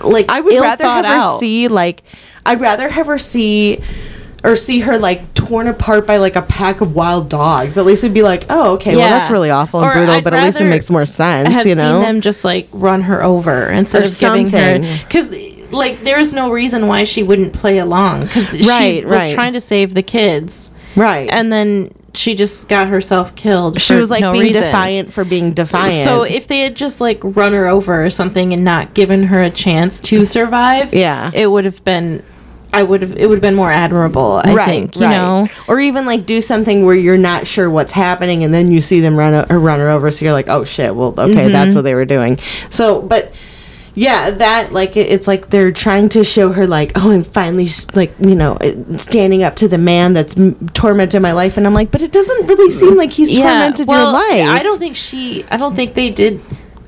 like 0.03 0.29
I 0.29 0.41
would 0.41 0.59
rather 0.59 0.83
have 0.83 1.05
her 1.05 1.37
see 1.37 1.67
like 1.67 2.03
I'd 2.45 2.59
rather 2.59 2.89
have 2.89 3.07
her 3.07 3.17
see 3.19 3.81
or 4.43 4.55
see 4.55 4.79
her 4.81 4.97
like 4.97 5.33
torn 5.33 5.67
apart 5.67 6.07
by 6.07 6.17
like 6.17 6.35
a 6.35 6.41
pack 6.41 6.81
of 6.81 6.95
wild 6.95 7.29
dogs. 7.29 7.77
At 7.77 7.85
least 7.85 8.03
it'd 8.03 8.13
be 8.13 8.21
like, 8.23 8.45
oh, 8.49 8.73
okay, 8.75 8.95
well 8.95 9.09
that's 9.09 9.29
really 9.29 9.49
awful 9.51 9.81
and 9.81 9.89
Or 9.89 9.93
brutal, 9.93 10.15
I'd 10.15 10.23
but 10.23 10.33
at 10.33 10.43
least 10.43 10.59
it 10.61 10.65
makes 10.65 10.89
more 10.89 11.05
sense, 11.05 11.65
you 11.65 11.75
know. 11.75 11.95
seen 11.99 12.01
them 12.01 12.21
just 12.21 12.43
like 12.45 12.67
run 12.71 13.01
her 13.03 13.23
over 13.23 13.67
instead 13.69 14.03
Or 14.03 14.05
of 14.05 14.17
giving 14.19 14.49
something. 14.49 14.83
her 14.83 15.03
because 15.05 15.29
like 15.71 16.03
there's 16.03 16.33
no 16.33 16.51
reason 16.51 16.87
why 16.87 17.03
she 17.03 17.23
wouldn't 17.23 17.53
play 17.53 17.77
along 17.79 18.21
because 18.21 18.51
she 18.51 18.67
Right, 18.67 19.05
was 19.05 19.33
trying 19.33 19.53
to 19.53 19.61
save 19.61 19.93
the 19.93 20.03
kids 20.03 20.71
right. 20.95 21.29
and 21.31 21.51
then 21.51 21.91
she 22.15 22.33
just 22.33 22.67
got 22.67 22.87
herself 22.87 23.35
killed. 23.35 23.79
she 23.79 23.93
was 23.95 24.09
like 24.09 24.21
no 24.21 24.31
being 24.31 24.45
reason. 24.45 24.63
defiant 24.63 25.13
for 25.13 25.23
being 25.23 25.53
defiant. 25.53 25.91
So 26.03 26.23
if 26.23 26.47
they 26.47 26.61
had 26.61 26.75
just 26.75 26.99
like 26.99 27.19
run 27.23 27.53
her 27.53 27.67
over 27.67 28.03
or 28.03 28.09
something 28.09 28.51
and 28.51 28.63
not 28.63 28.93
given 28.95 29.21
her 29.27 29.41
a 29.43 29.51
chance 29.51 29.99
to 30.01 30.25
survive, 30.25 30.93
Yeah. 30.93 31.29
it 31.33 31.49
would 31.51 31.65
have 31.65 31.83
been. 31.83 32.23
I 32.71 32.83
would 32.83 33.01
have. 33.01 33.17
It 33.17 33.27
would 33.27 33.35
have 33.37 33.41
been 33.41 33.55
more 33.55 33.71
admirable. 33.71 34.41
I 34.43 34.53
think. 34.65 34.95
You 34.95 35.01
know. 35.01 35.47
or 35.67 35.79
even 35.79 36.05
like 36.05 36.25
do 36.27 36.39
something 36.39 36.85
where 36.85 36.93
you're 36.95 37.17
not 37.17 37.47
sure 37.47 37.67
what's 37.69 37.91
happening, 37.91 38.43
and 38.43 38.53
then 38.53 38.71
you 38.71 38.79
see 38.81 38.99
them 38.99 39.15
run 39.17 39.45
or 39.51 39.59
run 39.59 39.79
her 39.79 39.89
over, 39.89 40.11
so 40.11 40.23
you're 40.25 40.33
like, 40.35 40.49
oh 40.49 40.63
shit, 40.63 40.95
well, 40.95 41.09
okay, 41.17 41.33
Mm-hmm. 41.33 41.51
that's 41.51 41.73
what 41.73 41.83
they 41.83 41.95
were 41.95 42.05
doing. 42.05 42.37
So, 42.69 43.01
but 43.01 43.33
yeah, 43.99 44.31
that 44.31 44.71
like 44.71 44.95
it, 44.95 45.11
it's 45.11 45.27
like 45.27 45.49
they're 45.49 45.71
trying 45.71 46.07
to 46.09 46.23
show 46.23 46.53
her 46.53 46.65
like, 46.65 46.93
oh, 46.95 47.11
I'm 47.11 47.23
finally 47.23 47.67
like 47.93 48.13
you 48.19 48.35
know 48.35 48.57
standing 48.95 49.43
up 49.43 49.55
to 49.57 49.67
the 49.67 49.77
man 49.77 50.13
that's 50.13 50.37
m- 50.37 50.69
tormented 50.69 51.21
my 51.21 51.33
life, 51.33 51.57
and 51.57 51.67
I'm 51.67 51.73
like, 51.73 51.91
but 51.91 52.01
it 52.01 52.11
doesn't 52.11 52.47
really 52.47 52.71
seem 52.71 52.95
like 52.95 53.11
he's 53.11 53.29
tormented 53.37 53.87
your 53.87 53.97
life. 53.97 54.47
I 54.47 54.61
don't 54.63 54.79
think 54.79 54.95
she. 54.95 55.43
I 55.51 55.57
don't 55.57 55.75
think 55.75 55.95
they 55.95 56.11
did 56.11 56.41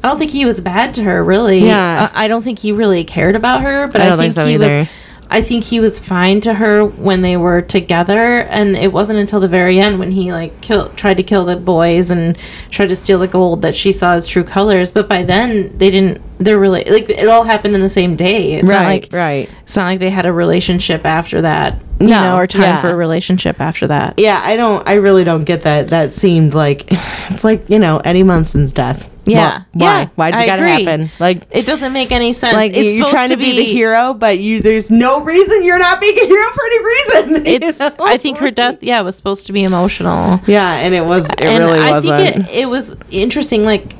I 0.04 0.08
don't 0.08 0.18
think 0.18 0.32
he 0.32 0.46
was 0.46 0.60
bad 0.60 0.96
to 0.96 1.04
her, 1.04 1.24
really. 1.24 1.60
Yeah. 1.60 2.10
Uh, 2.10 2.18
I 2.18 2.28
don't 2.28 2.42
think 2.42 2.60
he 2.60 2.72
really 2.72 3.04
cared 3.04 3.36
about 3.36 3.62
her, 3.62 3.88
but 3.88 4.02
I 4.02 4.08
I, 4.08 4.10
think, 4.10 4.20
think 4.20 4.34
so 4.34 4.46
he 4.48 4.56
either. 4.56 4.80
was. 4.80 4.88
I 5.30 5.42
think 5.42 5.64
he 5.64 5.80
was 5.80 5.98
fine 5.98 6.42
to 6.42 6.56
her 6.56 6.84
when 6.84 7.22
they 7.22 7.38
were 7.38 7.62
together, 7.62 8.42
and 8.42 8.76
it 8.76 8.92
wasn't 8.92 9.20
until 9.20 9.40
the 9.40 9.48
very 9.48 9.80
end 9.80 9.98
when 9.98 10.12
he 10.12 10.34
like 10.34 10.60
killed, 10.60 10.98
tried 10.98 11.18
to 11.18 11.24
kill 11.24 11.46
the 11.46 11.56
boys 11.56 12.12
and 12.12 12.38
tried 12.70 12.90
to 12.90 12.96
steal 12.98 13.20
the 13.20 13.30
gold 13.30 13.62
that 13.62 13.74
she 13.74 13.94
saw 13.94 14.16
his 14.16 14.28
true 14.28 14.44
colors. 14.44 14.92
But 14.92 15.08
by 15.08 15.24
then, 15.24 15.78
they 15.78 15.90
didn't. 15.90 16.22
They're 16.42 16.60
really 16.60 16.84
like 16.86 17.10
it 17.10 17.28
all 17.28 17.44
happened 17.44 17.76
in 17.76 17.82
the 17.82 17.90
same 17.90 18.16
day. 18.16 18.54
It's 18.54 18.68
not 18.68 18.74
right, 18.86 19.04
like 19.04 19.14
right. 19.14 19.50
it's 19.64 19.76
not 19.76 19.84
like 19.86 20.00
they 20.00 20.10
had 20.10 20.26
a 20.26 20.34
relationship 20.34 21.06
after 21.06 21.42
that, 21.42 21.80
you 22.00 22.08
No, 22.08 22.24
know, 22.24 22.38
or 22.38 22.48
time 22.48 22.62
yeah. 22.64 22.82
for 22.82 22.90
a 22.90 22.96
relationship 22.96 23.62
after 23.62 23.88
that. 23.88 24.16
Yeah, 24.18 24.42
I 24.44 24.56
don't. 24.56 24.86
I 24.88 24.96
really 24.96 25.24
don't 25.24 25.44
get 25.46 25.62
that. 25.64 25.90
That 25.90 26.14
seemed 26.14 26.54
like 26.54 26.86
it's 27.30 27.44
like 27.44 27.70
you 27.70 27.80
know 27.80 28.02
Eddie 28.04 28.24
Munson's 28.24 28.72
death. 28.74 29.08
Yeah. 29.26 29.66
Why? 29.74 29.86
Yeah, 30.02 30.08
Why 30.16 30.32
does 30.32 30.44
it 30.44 30.46
gotta 30.48 30.64
agree. 30.64 30.84
happen? 30.84 31.12
Like, 31.20 31.44
It 31.52 31.68
doesn't 31.68 31.94
make 31.94 32.12
any 32.12 32.34
sense. 32.34 32.56
like 32.56 32.72
it's 32.74 32.98
you're 32.98 33.08
trying 33.08 33.30
to 33.30 33.38
be, 33.38 33.56
the 33.56 33.66
hero, 33.66 34.16
but 34.16 34.40
you 34.40 34.62
there's 34.62 34.90
no 34.90 35.24
reason 35.24 35.64
you're 35.64 35.78
not 35.78 36.02
being 36.02 36.18
a 36.18 36.26
hero 36.26 36.50
for 36.52 36.64
any 36.66 36.86
reason. 36.86 37.46
It's. 37.52 37.80
know? 37.80 37.92
I 38.00 38.18
think 38.18 38.40
her 38.40 38.50
death, 38.50 38.82
yeah, 38.82 39.02
was 39.02 39.16
supposed 39.16 39.46
to 39.48 39.54
be 39.54 39.64
emotional. 39.64 40.40
Yeah, 40.48 40.74
and 40.78 40.96
it 40.96 41.06
was. 41.06 41.30
It 41.34 41.42
and 41.42 41.64
really 41.64 41.80
I 41.80 41.92
wasn't. 41.92 42.18
think 42.36 42.50
it, 42.50 42.62
it 42.62 42.66
was 42.66 42.98
interesting. 43.12 43.64
Like, 43.64 43.94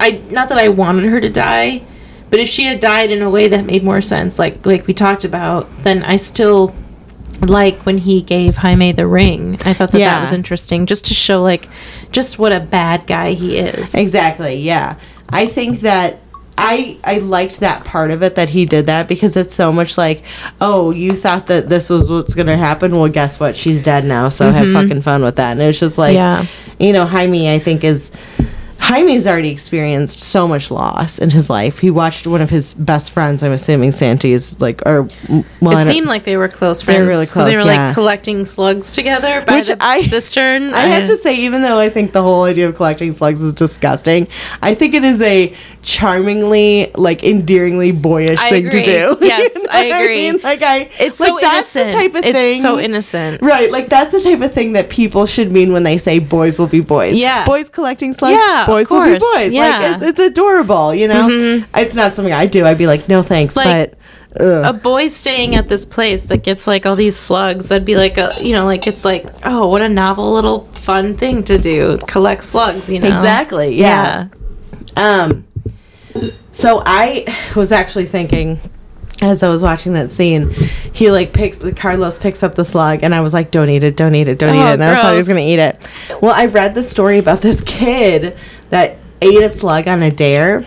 I 0.00 0.22
not 0.30 0.48
that 0.50 0.58
I 0.58 0.68
wanted 0.68 1.06
her 1.06 1.20
to 1.20 1.28
die, 1.30 1.82
but 2.30 2.40
if 2.40 2.48
she 2.48 2.64
had 2.64 2.80
died 2.80 3.10
in 3.10 3.22
a 3.22 3.30
way 3.30 3.48
that 3.48 3.64
made 3.64 3.82
more 3.82 4.00
sense, 4.00 4.38
like 4.38 4.64
like 4.64 4.86
we 4.86 4.94
talked 4.94 5.24
about, 5.24 5.68
then 5.82 6.02
I 6.02 6.16
still 6.16 6.74
like 7.40 7.86
when 7.86 7.98
he 7.98 8.20
gave 8.20 8.56
Jaime 8.56 8.92
the 8.92 9.06
ring. 9.06 9.58
I 9.64 9.72
thought 9.72 9.92
that 9.92 9.98
Yeah. 10.00 10.10
that 10.16 10.22
was 10.22 10.32
interesting, 10.32 10.86
just 10.86 11.04
to 11.06 11.14
show 11.14 11.42
like 11.42 11.68
just 12.12 12.38
what 12.38 12.52
a 12.52 12.60
bad 12.60 13.06
guy 13.06 13.32
he 13.32 13.58
is. 13.58 13.94
Exactly. 13.94 14.56
Yeah. 14.56 14.96
I 15.28 15.46
think 15.46 15.80
that 15.80 16.20
I 16.56 16.98
I 17.04 17.18
liked 17.18 17.60
that 17.60 17.84
part 17.84 18.10
of 18.10 18.22
it 18.22 18.34
that 18.34 18.48
he 18.48 18.66
did 18.66 18.86
that 18.86 19.06
because 19.06 19.36
it's 19.36 19.54
so 19.54 19.72
much 19.72 19.96
like, 19.96 20.24
oh, 20.60 20.90
you 20.90 21.12
thought 21.12 21.46
that 21.46 21.68
this 21.68 21.88
was 21.88 22.10
what's 22.10 22.34
gonna 22.34 22.56
happen. 22.56 22.92
Well, 22.92 23.08
guess 23.08 23.38
what? 23.38 23.56
She's 23.56 23.82
dead 23.82 24.04
now. 24.04 24.28
So 24.28 24.50
have 24.50 24.66
mm-hmm. 24.66 24.74
fucking 24.74 25.02
fun 25.02 25.22
with 25.22 25.36
that. 25.36 25.52
And 25.52 25.60
it's 25.60 25.78
just 25.78 25.98
like, 25.98 26.14
Yeah. 26.14 26.46
you 26.80 26.92
know, 26.92 27.06
Jaime. 27.06 27.52
I 27.52 27.58
think 27.58 27.84
is. 27.84 28.10
Jaime's 28.80 29.26
already 29.26 29.50
experienced 29.50 30.18
so 30.20 30.48
much 30.48 30.70
loss 30.70 31.18
in 31.18 31.30
his 31.30 31.50
life. 31.50 31.78
He 31.80 31.90
watched 31.90 32.26
one 32.26 32.40
of 32.40 32.48
his 32.48 32.72
best 32.74 33.10
friends, 33.10 33.42
I'm 33.42 33.52
assuming 33.52 33.92
Santi's 33.92 34.60
like, 34.60 34.80
or 34.86 35.08
well, 35.60 35.76
it 35.78 35.86
seemed 35.86 36.06
like 36.06 36.24
they 36.24 36.36
were 36.36 36.48
close 36.48 36.80
friends. 36.80 36.96
They 36.98 37.02
were 37.02 37.08
really 37.08 37.26
'cause 37.26 37.46
They 37.46 37.56
were 37.56 37.64
yeah. 37.70 37.86
like 37.88 37.94
collecting 37.94 38.46
slugs 38.46 38.94
together 38.94 39.42
by 39.46 39.56
Which 39.56 39.66
the 39.68 39.76
I- 39.80 40.00
cistern. 40.00 40.72
I 40.72 40.80
have 40.86 41.08
to 41.08 41.16
say, 41.16 41.34
even 41.36 41.62
though 41.62 41.78
I 41.78 41.90
think 41.90 42.12
the 42.12 42.22
whole 42.22 42.44
idea 42.44 42.68
of 42.68 42.76
collecting 42.76 43.12
slugs 43.12 43.42
is 43.42 43.52
disgusting, 43.52 44.26
I 44.62 44.74
think 44.74 44.94
it 44.94 45.04
is 45.04 45.20
a 45.22 45.52
charmingly, 45.82 46.90
like, 46.94 47.22
endearingly 47.24 47.90
boyish 47.92 48.38
I 48.38 48.50
thing 48.50 48.66
agree. 48.68 48.84
to 48.84 49.16
do. 49.16 49.18
Yes, 49.28 49.54
You 49.54 49.62
know 49.64 49.68
I 49.72 49.84
agree. 49.84 50.30
mean? 50.32 50.40
Like, 50.42 50.62
I 50.62 50.88
It's 50.98 51.20
like 51.20 51.28
so 51.28 51.38
that's 51.40 51.76
innocent. 51.76 51.90
the 51.90 51.96
type 51.98 52.14
of 52.14 52.24
it's 52.24 52.38
thing. 52.38 52.62
so 52.62 52.78
innocent. 52.78 53.42
Right, 53.42 53.70
like 53.70 53.88
that's 53.88 54.12
the 54.12 54.20
type 54.20 54.40
of 54.40 54.52
thing 54.54 54.72
that 54.72 54.88
people 54.88 55.26
should 55.26 55.52
mean 55.52 55.72
when 55.72 55.82
they 55.82 55.98
say 55.98 56.18
boys 56.20 56.58
will 56.58 56.66
be 56.68 56.80
boys. 56.80 57.18
Yeah. 57.18 57.44
boys 57.44 57.68
collecting 57.68 58.12
slugs. 58.14 58.38
Yeah, 58.40 58.64
boys 58.68 58.90
will 58.90 59.04
be 59.04 59.18
boys. 59.18 59.52
Yeah. 59.52 59.72
Mm-hmm. 59.72 59.92
Like 59.92 60.02
it's, 60.02 60.20
it's 60.20 60.20
adorable. 60.20 60.94
You 60.94 61.08
know, 61.08 61.64
it's 61.74 61.94
not 61.94 62.14
something 62.14 62.32
I 62.32 62.46
do. 62.46 62.64
I'd 62.66 62.78
be 62.78 62.86
like, 62.86 63.08
no 63.08 63.22
thanks, 63.22 63.56
Like, 63.56 63.92
but 64.34 64.40
ugh. 64.40 64.64
a 64.64 64.72
boy 64.78 65.08
staying 65.08 65.54
at 65.56 65.68
this 65.68 65.84
place 65.86 66.26
that 66.26 66.42
gets 66.44 66.66
like 66.66 66.84
all 66.84 66.94
these 66.94 67.16
slugs 67.16 67.72
i'd 67.72 67.84
be 67.86 67.96
like 67.96 68.18
a 68.18 68.30
you 68.40 68.52
know 68.52 68.66
like 68.66 68.86
it's 68.86 69.02
like 69.04 69.24
oh 69.44 69.66
what 69.66 69.80
a 69.80 69.88
novel 69.88 70.32
little 70.34 70.66
fun 70.66 71.14
thing 71.14 71.42
to 71.42 71.56
do 71.58 71.96
collect 72.06 72.44
slugs 72.44 72.90
you 72.90 73.00
know 73.00 73.08
Exactly, 73.08 73.74
yeah. 73.74 74.28
Um, 74.96 75.46
so 76.52 76.82
I 76.84 77.24
was 77.56 77.72
actually 77.72 78.06
thinking 78.06 78.58
as 79.20 79.42
I 79.42 79.48
was 79.48 79.62
watching 79.64 79.94
that 79.94 80.12
scene, 80.12 80.50
he 80.92 81.10
like 81.10 81.32
picks 81.32 81.58
Carlos 81.74 82.18
picks 82.20 82.42
up 82.44 82.54
the 82.54 82.64
slug, 82.64 83.02
and 83.02 83.12
I 83.14 83.20
was 83.20 83.34
like, 83.34 83.50
"Don't 83.50 83.68
eat 83.68 83.82
it! 83.82 83.96
Don't 83.96 84.14
eat 84.14 84.28
it! 84.28 84.38
Don't 84.38 84.54
eat 84.54 84.60
Oh, 84.62 84.68
it!" 84.68 84.74
And 84.74 84.82
I 84.84 84.94
thought 84.94 85.10
he 85.12 85.16
was 85.16 85.26
gonna 85.26 85.40
eat 85.40 85.58
it. 85.58 85.76
Well, 86.22 86.32
I 86.32 86.46
read 86.46 86.76
the 86.76 86.84
story 86.84 87.18
about 87.18 87.40
this 87.40 87.60
kid 87.60 88.36
that 88.70 88.96
ate 89.22 89.42
a 89.42 89.48
slug 89.48 89.88
on 89.88 90.02
a 90.02 90.10
dare. 90.10 90.66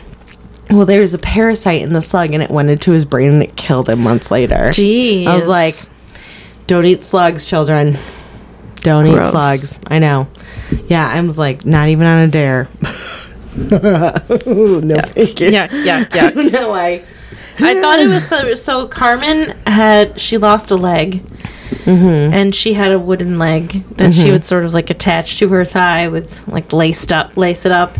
Well, 0.69 0.85
there 0.85 1.01
was 1.01 1.13
a 1.13 1.19
parasite 1.19 1.81
in 1.81 1.91
the 1.93 2.01
slug, 2.01 2.33
and 2.33 2.41
it 2.41 2.49
went 2.49 2.69
into 2.69 2.91
his 2.91 3.03
brain, 3.05 3.31
and 3.33 3.43
it 3.43 3.55
killed 3.55 3.89
him 3.89 4.01
months 4.01 4.31
later. 4.31 4.55
Jeez. 4.69 5.27
I 5.27 5.35
was 5.35 5.47
like, 5.47 5.75
"Don't 6.67 6.85
eat 6.85 7.03
slugs, 7.03 7.47
children. 7.47 7.97
Don't 8.77 9.05
eat 9.07 9.25
slugs." 9.25 9.77
I 9.87 9.99
know. 9.99 10.27
Yeah, 10.87 11.07
I 11.07 11.19
was 11.21 11.37
like, 11.37 11.65
not 11.65 11.89
even 11.89 12.07
on 12.07 12.19
a 12.19 12.27
dare. 12.29 12.69
no, 13.55 14.11
thank 15.01 15.41
you. 15.41 15.49
yeah 15.49 15.67
yeah 15.71 16.05
yeah 16.15 16.29
no 16.35 16.71
way. 16.71 17.03
i 17.59 17.73
thought 17.81 17.99
it 17.99 18.07
was 18.13 18.25
clever 18.25 18.55
so 18.55 18.87
carmen 18.87 19.53
had 19.67 20.17
she 20.17 20.37
lost 20.37 20.71
a 20.71 20.75
leg 20.75 21.21
Mm-hmm. 21.71 22.33
and 22.33 22.53
she 22.53 22.73
had 22.73 22.91
a 22.91 22.99
wooden 22.99 23.39
leg 23.39 23.83
that 23.97 24.13
she 24.13 24.29
would 24.31 24.45
sort 24.45 24.65
of 24.65 24.73
like 24.73 24.89
attach 24.89 25.37
to 25.39 25.47
her 25.49 25.63
thigh 25.65 26.07
with 26.09 26.47
like 26.47 26.71
laced 26.73 27.11
up 27.11 27.37
lace 27.37 27.65
it 27.65 27.71
up 27.71 27.97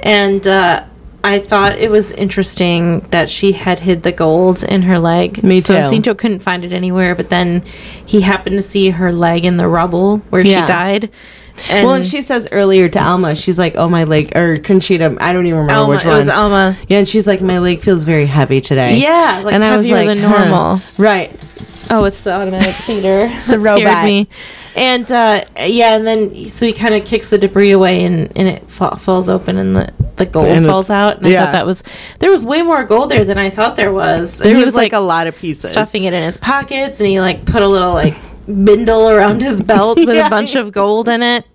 and 0.00 0.46
uh 0.46 0.84
I 1.26 1.38
thought 1.38 1.78
it 1.78 1.90
was 1.90 2.12
interesting 2.12 3.00
that 3.08 3.30
she 3.30 3.52
had 3.52 3.78
hid 3.78 4.02
the 4.02 4.12
gold 4.12 4.62
in 4.62 4.82
her 4.82 4.98
leg. 4.98 5.42
Me 5.42 5.58
So 5.60 5.80
too. 5.80 5.88
Cinto 5.88 6.12
couldn't 6.18 6.40
find 6.40 6.66
it 6.66 6.72
anywhere, 6.74 7.14
but 7.14 7.30
then 7.30 7.62
he 8.04 8.20
happened 8.20 8.58
to 8.58 8.62
see 8.62 8.90
her 8.90 9.10
leg 9.10 9.46
in 9.46 9.56
the 9.56 9.66
rubble 9.66 10.18
where 10.28 10.42
Yeah. 10.44 10.60
she 10.60 10.68
died. 10.68 11.10
And 11.70 11.86
well, 11.86 11.94
and 11.94 12.06
she 12.06 12.20
says 12.20 12.46
earlier 12.52 12.90
to 12.90 13.02
Alma, 13.02 13.34
she's 13.36 13.58
like, 13.58 13.74
"Oh, 13.76 13.88
my 13.88 14.04
leg," 14.04 14.36
or 14.36 14.56
Conchita. 14.58 15.16
I 15.20 15.32
don't 15.32 15.46
even 15.46 15.60
remember 15.60 15.80
Alma, 15.80 15.94
which 15.94 16.04
it 16.04 16.08
one. 16.08 16.16
was 16.18 16.28
Alma. 16.28 16.76
yeah, 16.88 16.98
and 16.98 17.08
she's 17.08 17.26
like, 17.28 17.40
"My 17.40 17.58
leg 17.58 17.80
feels 17.80 18.04
very 18.04 18.26
heavy 18.26 18.60
today." 18.60 18.96
Yeah, 18.98 19.40
like 19.44 19.54
heavier 19.54 20.04
than 20.04 20.18
huh. 20.18 20.28
normal. 20.44 20.80
Right. 20.98 21.30
Oh, 21.90 22.04
it's 22.04 22.22
the 22.22 22.32
automatic 22.34 22.74
feeder. 22.86 23.28
the 23.48 23.58
robot. 23.58 24.26
And 24.76 25.10
uh, 25.12 25.44
yeah, 25.60 25.96
and 25.96 26.06
then 26.06 26.34
so 26.48 26.66
he 26.66 26.72
kind 26.72 26.94
of 26.94 27.04
kicks 27.04 27.30
the 27.30 27.38
debris 27.38 27.70
away, 27.70 28.04
and, 28.04 28.32
and 28.36 28.48
it 28.48 28.68
fa- 28.68 28.96
falls 28.96 29.28
open, 29.28 29.56
and 29.56 29.76
the, 29.76 29.92
the 30.16 30.26
gold 30.26 30.48
And 30.48 30.66
falls 30.66 30.90
out. 30.90 31.18
And 31.18 31.26
I 31.28 31.32
thought 31.44 31.52
that 31.52 31.66
was 31.66 31.84
there 32.18 32.30
was 32.30 32.44
way 32.44 32.62
more 32.62 32.82
gold 32.84 33.10
there 33.10 33.24
than 33.24 33.38
I 33.38 33.50
thought 33.50 33.76
there 33.76 33.92
was. 33.92 34.40
And 34.40 34.50
There 34.50 34.56
he 34.56 34.64
was, 34.64 34.74
like, 34.74 34.92
a 34.92 34.98
lot 34.98 35.26
of 35.28 35.36
pieces. 35.36 35.70
stuffing 35.70 36.04
it 36.04 36.12
in 36.12 36.22
his 36.22 36.36
pockets, 36.38 36.98
and 37.00 37.08
he 37.08 37.20
like 37.20 37.44
put 37.44 37.62
a 37.62 37.68
little 37.68 37.92
like 37.92 38.16
bindle 38.46 39.08
around 39.10 39.42
his 39.42 39.62
belt 39.62 39.96
with 39.98 40.08
Yeah. 40.16 40.26
a 40.26 40.30
bunch 40.30 40.54
of 40.56 40.72
gold 40.72 41.08
in 41.08 41.22
it. 41.22 41.46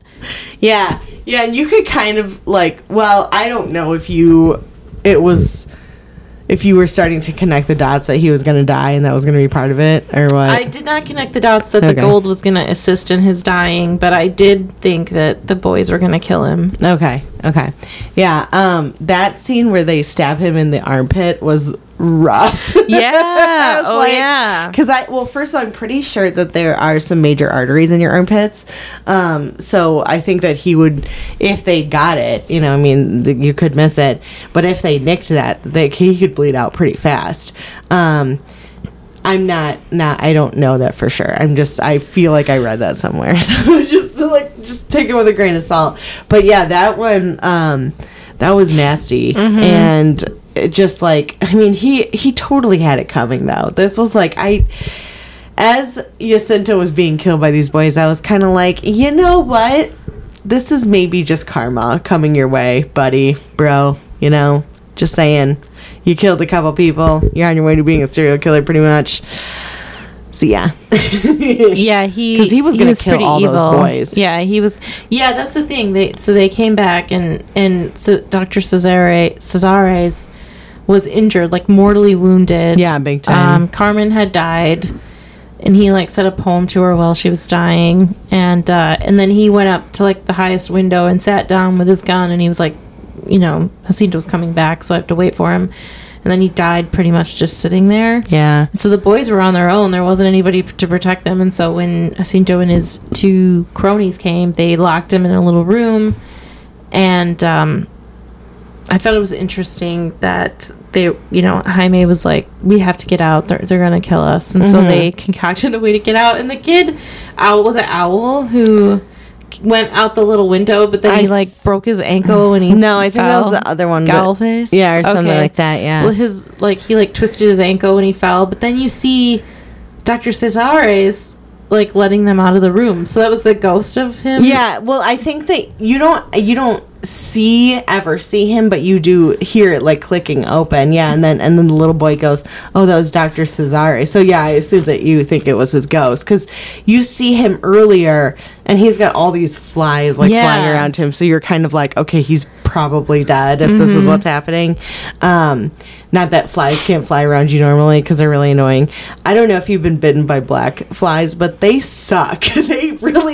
Yeah, 0.60 1.00
yeah, 1.26 1.44
and 1.44 1.56
you 1.56 1.68
could 1.68 1.86
kind 1.86 2.18
of 2.18 2.46
like, 2.48 2.84
well, 2.90 3.30
I 3.32 3.48
don't 3.50 3.72
know 3.72 3.94
if 3.94 4.10
you, 4.10 4.64
it 5.04 5.22
was, 5.22 5.68
if 6.50 6.66
you 6.66 6.76
were 6.76 6.88
starting 6.88 7.22
to 7.22 7.32
connect 7.32 7.68
the 7.68 7.76
dots 7.76 8.08
that 8.08 8.18
he 8.18 8.32
was 8.32 8.42
going 8.42 8.58
to 8.58 8.66
die 8.66 8.92
and 8.92 9.06
that 9.06 9.14
was 9.14 9.24
going 9.24 9.38
to 9.38 9.42
be 9.42 9.48
part 9.48 9.70
of 9.70 9.80
it, 9.80 10.04
or 10.14 10.26
what? 10.34 10.50
I 10.50 10.64
did 10.66 10.84
not 10.84 11.06
connect 11.06 11.34
the 11.34 11.40
dots 11.40 11.72
that 11.72 11.84
Okay. 11.84 11.94
the 11.94 12.02
gold 12.02 12.26
was 12.26 12.42
going 12.42 12.56
to 12.56 12.68
assist 12.70 13.12
in 13.12 13.20
his 13.20 13.44
dying, 13.44 13.98
but 13.98 14.14
I 14.14 14.28
did 14.28 14.76
think 14.80 15.12
that 15.12 15.46
the 15.48 15.56
boys 15.56 15.92
were 15.92 16.00
going 16.00 16.12
to 16.12 16.20
kill 16.20 16.44
him. 16.46 16.74
Okay. 16.82 17.24
Okay. 17.44 17.72
Yeah. 18.16 18.48
Um, 18.52 18.94
that 19.02 19.40
scene 19.40 19.72
where 19.72 19.84
they 19.84 20.04
stab 20.04 20.38
him 20.38 20.56
in 20.58 20.72
the 20.72 20.82
armpit 20.82 21.42
was 21.42 21.76
rough. 21.98 22.76
Yeah. 22.90 23.84
oh 23.86 24.06
yeah. 24.06 24.68
Because 24.70 24.90
I 24.90 25.04
well, 25.10 25.26
first 25.28 25.54
of 25.54 25.60
all, 25.60 25.68
I'm 25.68 25.72
pretty 25.72 26.02
sure 26.02 26.32
that 26.32 26.54
there 26.54 26.76
are 26.76 27.00
some 27.00 27.22
major 27.22 27.48
arteries 27.50 27.92
in 27.92 28.02
your 28.02 28.12
armpits. 28.12 28.66
Um, 29.06 29.60
so 29.60 30.04
I 30.06 30.20
think 30.20 30.42
that 30.42 30.56
he 30.56 30.76
would, 30.76 31.08
if 31.40 31.64
they 31.66 31.86
got 31.86 32.18
it, 32.18 32.50
you 32.50 32.62
know, 32.62 32.74
I 32.74 32.78
mean, 32.78 33.24
th- 33.26 33.38
you 33.38 33.54
could 33.54 33.76
miss 33.76 33.98
it, 34.00 34.24
but 34.54 34.66
if 34.66 34.82
they 34.82 34.98
nicked 34.98 35.30
that, 35.30 35.62
they 35.64 35.90
he 35.90 36.18
could 36.18 36.34
bleed 36.34 36.56
out 36.56 36.74
pretty 36.74 36.98
fast. 36.98 37.54
Um, 37.92 38.40
I'm 39.24 39.46
not 39.46 39.78
not 39.92 40.24
I 40.24 40.34
don't 40.34 40.56
know 40.58 40.78
that 40.78 40.96
for 40.96 41.10
sure. 41.10 41.34
I'm 41.42 41.56
just 41.56 41.80
I 41.82 42.00
feel 42.00 42.32
like 42.32 42.50
I 42.50 42.58
read 42.58 42.80
that 42.80 42.98
somewhere. 42.98 43.36
So 43.40 43.86
just 43.86 44.18
like 44.18 44.64
just 44.64 44.92
take 44.92 45.10
it 45.10 45.14
with 45.14 45.28
a 45.28 45.34
grain 45.34 45.56
of 45.56 45.64
salt. 45.64 46.00
But 46.28 46.44
yeah, 46.44 46.66
that 46.66 46.98
one 46.98 47.40
um 47.44 47.94
that 48.38 48.52
was 48.52 48.76
nasty 48.76 49.36
and 49.36 50.24
it 50.56 50.70
just 50.70 51.02
like 51.02 51.38
I 51.42 51.54
mean 51.56 51.74
he 51.74 52.04
he 52.04 52.32
totally 52.32 52.78
had 52.80 53.00
it 53.00 53.10
coming 53.10 53.46
though. 53.46 53.72
This 53.76 53.98
was 53.98 54.16
like 54.16 54.36
I 54.38 54.66
as 55.58 56.04
Jacinto 56.22 56.78
was 56.78 56.90
being 56.90 57.18
killed 57.18 57.42
by 57.42 57.52
these 57.52 57.70
boys, 57.70 57.98
I 57.98 58.08
was 58.08 58.22
kind 58.22 58.44
of 58.44 58.52
like, 58.52 58.80
"You 58.84 59.12
know 59.12 59.42
what? 59.42 59.92
This 60.46 60.72
is 60.72 60.88
maybe 60.88 61.22
just 61.22 61.46
karma 61.48 62.00
coming 62.02 62.34
your 62.34 62.48
way, 62.48 62.84
buddy, 62.94 63.36
bro, 63.58 63.98
you 64.22 64.30
know? 64.30 64.64
Just 64.96 65.14
saying. 65.14 65.58
You 66.04 66.16
killed 66.16 66.42
a 66.42 66.46
couple 66.46 66.72
people. 66.74 67.22
You're 67.34 67.48
on 67.50 67.56
your 67.56 67.66
way 67.66 67.76
to 67.76 67.84
being 67.84 68.02
a 68.04 68.08
serial 68.08 68.38
killer 68.38 68.62
pretty 68.62 68.80
much." 68.80 69.22
So 70.32 70.46
yeah. 70.46 70.72
Yeah, 70.92 72.06
he 72.06 72.38
'Cause 72.38 72.52
he 72.52 72.62
was 72.62 72.78
gonna 72.78 72.96
kill 72.96 73.14
pretty 73.14 73.24
all 73.26 73.40
those 73.42 73.60
boys. 73.82 74.18
Yeah, 74.18 74.42
he 74.42 74.62
was. 74.62 74.80
Yeah, 75.10 75.34
that's 75.34 75.54
the 75.54 75.64
thing. 75.64 75.94
They 75.94 76.14
so 76.18 76.34
they 76.34 76.50
came 76.50 76.76
back 76.76 77.12
and 77.12 77.44
and 77.56 77.98
so 77.98 78.20
Dr. 78.20 78.62
Cesare 78.62 79.32
Casares 79.40 80.28
was 80.88 81.06
injured, 81.08 81.52
like 81.52 81.68
mortally 81.70 82.16
wounded. 82.16 82.80
Yeah, 82.80 82.98
big 83.00 83.22
time. 83.24 83.64
Um, 83.64 83.68
Carmen 83.68 84.12
had 84.12 84.32
died, 84.32 84.86
and 85.60 85.76
he 85.76 85.92
like 85.92 86.10
said 86.10 86.26
a 86.26 86.32
poem 86.32 86.66
to 86.68 86.82
her 86.82 86.96
while 86.96 87.14
she 87.16 87.30
was 87.30 87.46
dying, 87.48 88.16
and 88.32 88.70
uh, 88.70 88.98
and 89.02 89.20
then 89.20 89.30
he 89.30 89.50
went 89.50 89.70
up 89.70 89.92
to 89.94 90.04
like 90.04 90.26
the 90.26 90.34
highest 90.34 90.70
window 90.70 91.06
and 91.08 91.22
sat 91.22 91.48
down 91.48 91.78
with 91.78 91.88
his 91.88 92.02
gun, 92.02 92.32
and 92.32 92.42
he 92.42 92.48
was 92.48 92.60
like 92.60 92.76
you 93.30 93.40
know, 93.40 93.70
Jacinto's 93.88 94.26
coming 94.26 94.54
back, 94.54 94.84
so 94.84 94.96
I 94.96 94.98
have 94.98 95.08
to 95.08 95.16
wait 95.16 95.36
for 95.36 95.52
him. 95.52 95.72
And 96.24 96.32
then 96.32 96.42
he 96.42 96.50
died 96.50 96.92
pretty 96.92 97.12
much 97.12 97.38
just 97.38 97.60
sitting 97.60 97.88
there. 97.88 98.22
Yeah. 98.28 98.68
And 98.70 98.80
so 98.80 98.90
the 98.90 98.98
boys 98.98 99.30
were 99.30 99.40
on 99.40 99.54
their 99.54 99.70
own. 99.70 99.92
There 99.92 100.04
wasn't 100.04 100.28
anybody 100.28 100.64
p- 100.64 100.74
to 100.74 100.88
protect 100.88 101.24
them. 101.24 101.40
And 101.40 101.54
so 101.54 101.74
when 101.74 102.14
Jacinto 102.16 102.60
and 102.60 102.70
his 102.70 103.00
two 103.14 103.66
cronies 103.74 104.18
came, 104.18 104.52
they 104.52 104.76
locked 104.76 105.14
him 105.14 105.26
in 105.26 105.32
a 105.32 105.42
little 105.42 105.64
room. 105.64 106.16
And 106.92 107.42
um, 107.42 107.88
I 108.90 108.98
thought 108.98 109.14
it 109.14 109.20
was 109.20 109.32
interesting 109.32 110.18
that 110.20 110.70
they, 110.92 111.04
you 111.04 111.42
know, 111.42 111.62
Jaime 111.66 112.06
was 112.06 112.26
like, 112.26 112.50
"We 112.64 112.80
have 112.80 112.98
to 112.98 113.06
get 113.06 113.22
out. 113.22 113.48
They're 113.48 113.60
they're 113.60 113.80
gonna 113.80 114.02
kill 114.02 114.22
us." 114.22 114.56
And 114.56 114.66
so 114.66 114.82
they 114.82 115.12
concocted 115.26 115.74
a 115.76 115.80
way 115.80 115.92
to 115.94 116.00
get 116.00 116.16
out. 116.16 116.40
And 116.40 116.50
the 116.50 116.56
kid, 116.56 116.98
Owl 117.38 117.64
was 117.64 117.76
it 117.76 117.86
Owl 117.86 118.48
who 118.48 119.00
went 119.62 119.92
out 119.94 120.16
the 120.16 120.24
little 120.24 120.48
window, 120.48 120.88
but 120.88 121.02
then 121.02 121.20
he 121.20 121.28
like 121.28 121.64
broke 121.64 121.86
his 121.86 122.00
ankle 122.00 122.54
and 122.54 122.64
he 122.64 122.74
No, 122.74 122.98
I 123.00 123.10
think 123.10 123.24
that 123.24 123.42
was 123.42 123.52
the 123.52 123.68
other 123.68 123.88
one. 123.88 124.06
Galface, 124.06 124.70
Yeah, 124.72 124.98
or 125.00 125.04
something 125.04 125.28
like 125.28 125.56
that. 125.56 125.82
Yeah. 125.82 126.04
well, 126.04 126.14
his 126.14 126.46
like 126.60 126.80
he 126.80 126.96
like 126.96 127.14
twisted 127.14 127.48
his 127.50 127.60
ankle 127.60 127.96
when 127.96 128.04
he 128.04 128.14
fell, 128.14 128.46
but 128.46 128.60
then 128.62 128.78
you 128.78 128.90
see 128.90 129.44
Doctor 130.04 130.32
Cesare's 130.32 131.38
like 131.70 131.94
letting 131.96 132.26
them 132.26 132.40
out 132.40 132.56
of 132.56 132.62
the 132.62 132.72
room. 132.72 133.06
So 133.06 133.20
that 133.20 133.30
was 133.30 133.44
the 133.44 133.54
ghost 133.56 133.98
of 133.98 134.20
him. 134.20 134.44
Yeah, 134.44 134.80
well, 134.80 135.02
I 135.04 135.16
think 135.18 135.48
that 135.48 135.80
you 135.80 135.98
don't 136.00 136.36
you 136.36 136.56
don't 136.56 136.84
see 137.04 137.76
ever 137.88 138.18
see 138.18 138.52
him, 138.52 138.70
but 138.70 138.82
you 138.82 139.00
do 139.00 139.32
hear 139.42 139.72
it 139.72 139.82
like 139.82 140.02
clicking 140.02 140.46
open. 140.46 140.92
Yeah, 140.94 141.14
and 141.14 141.24
then 141.24 141.40
and 141.42 141.58
then 141.58 141.68
the 141.68 141.74
little 141.74 141.94
boy 141.94 142.16
goes, 142.16 142.44
"Oh, 142.76 142.86
that 142.86 142.96
was 142.96 143.12
Doctor 143.12 143.46
Cesare." 143.46 144.06
So 144.06 144.20
yeah, 144.20 144.42
I 144.44 144.50
assume 144.50 144.86
that 144.86 145.02
you 145.02 145.24
think 145.24 145.48
it 145.48 145.54
was 145.54 145.72
his 145.72 145.86
ghost 145.86 146.26
because 146.26 146.48
you 146.86 147.04
see 147.04 147.34
him 147.34 147.60
earlier, 147.64 148.36
and 148.66 148.78
he's 148.80 148.98
got 148.98 149.16
all 149.16 149.32
these 149.32 149.58
flies 149.58 150.20
like 150.20 150.32
Yeah. 150.32 150.44
flying 150.44 150.66
around 150.72 150.96
him. 150.96 151.12
So 151.12 151.26
you're 151.26 151.40
kind 151.42 151.66
of 151.66 151.74
like, 151.74 151.96
okay, 151.98 152.22
he's 152.22 152.46
probably 152.64 153.24
dead 153.24 153.62
if 153.62 153.72
this 153.72 153.96
is 153.96 154.06
what's 154.06 154.24
happening. 154.26 154.78
Um, 155.22 155.72
not 156.12 156.30
that 156.32 156.52
flies 156.52 156.84
can't 156.86 157.06
fly 157.06 157.24
around 157.24 157.52
you 157.52 157.60
normally 157.62 158.00
because 158.02 158.20
they're 158.20 158.30
really 158.30 158.52
annoying. 158.52 158.90
I 159.26 159.34
don't 159.34 159.48
know 159.48 159.58
if 159.58 159.70
you've 159.70 159.82
been 159.82 159.98
bitten 159.98 160.28
by 160.28 160.40
black 160.40 160.80
flies, 160.94 161.34
but 161.34 161.62
they 161.62 161.80
suck. 161.80 162.44
they 162.68 162.92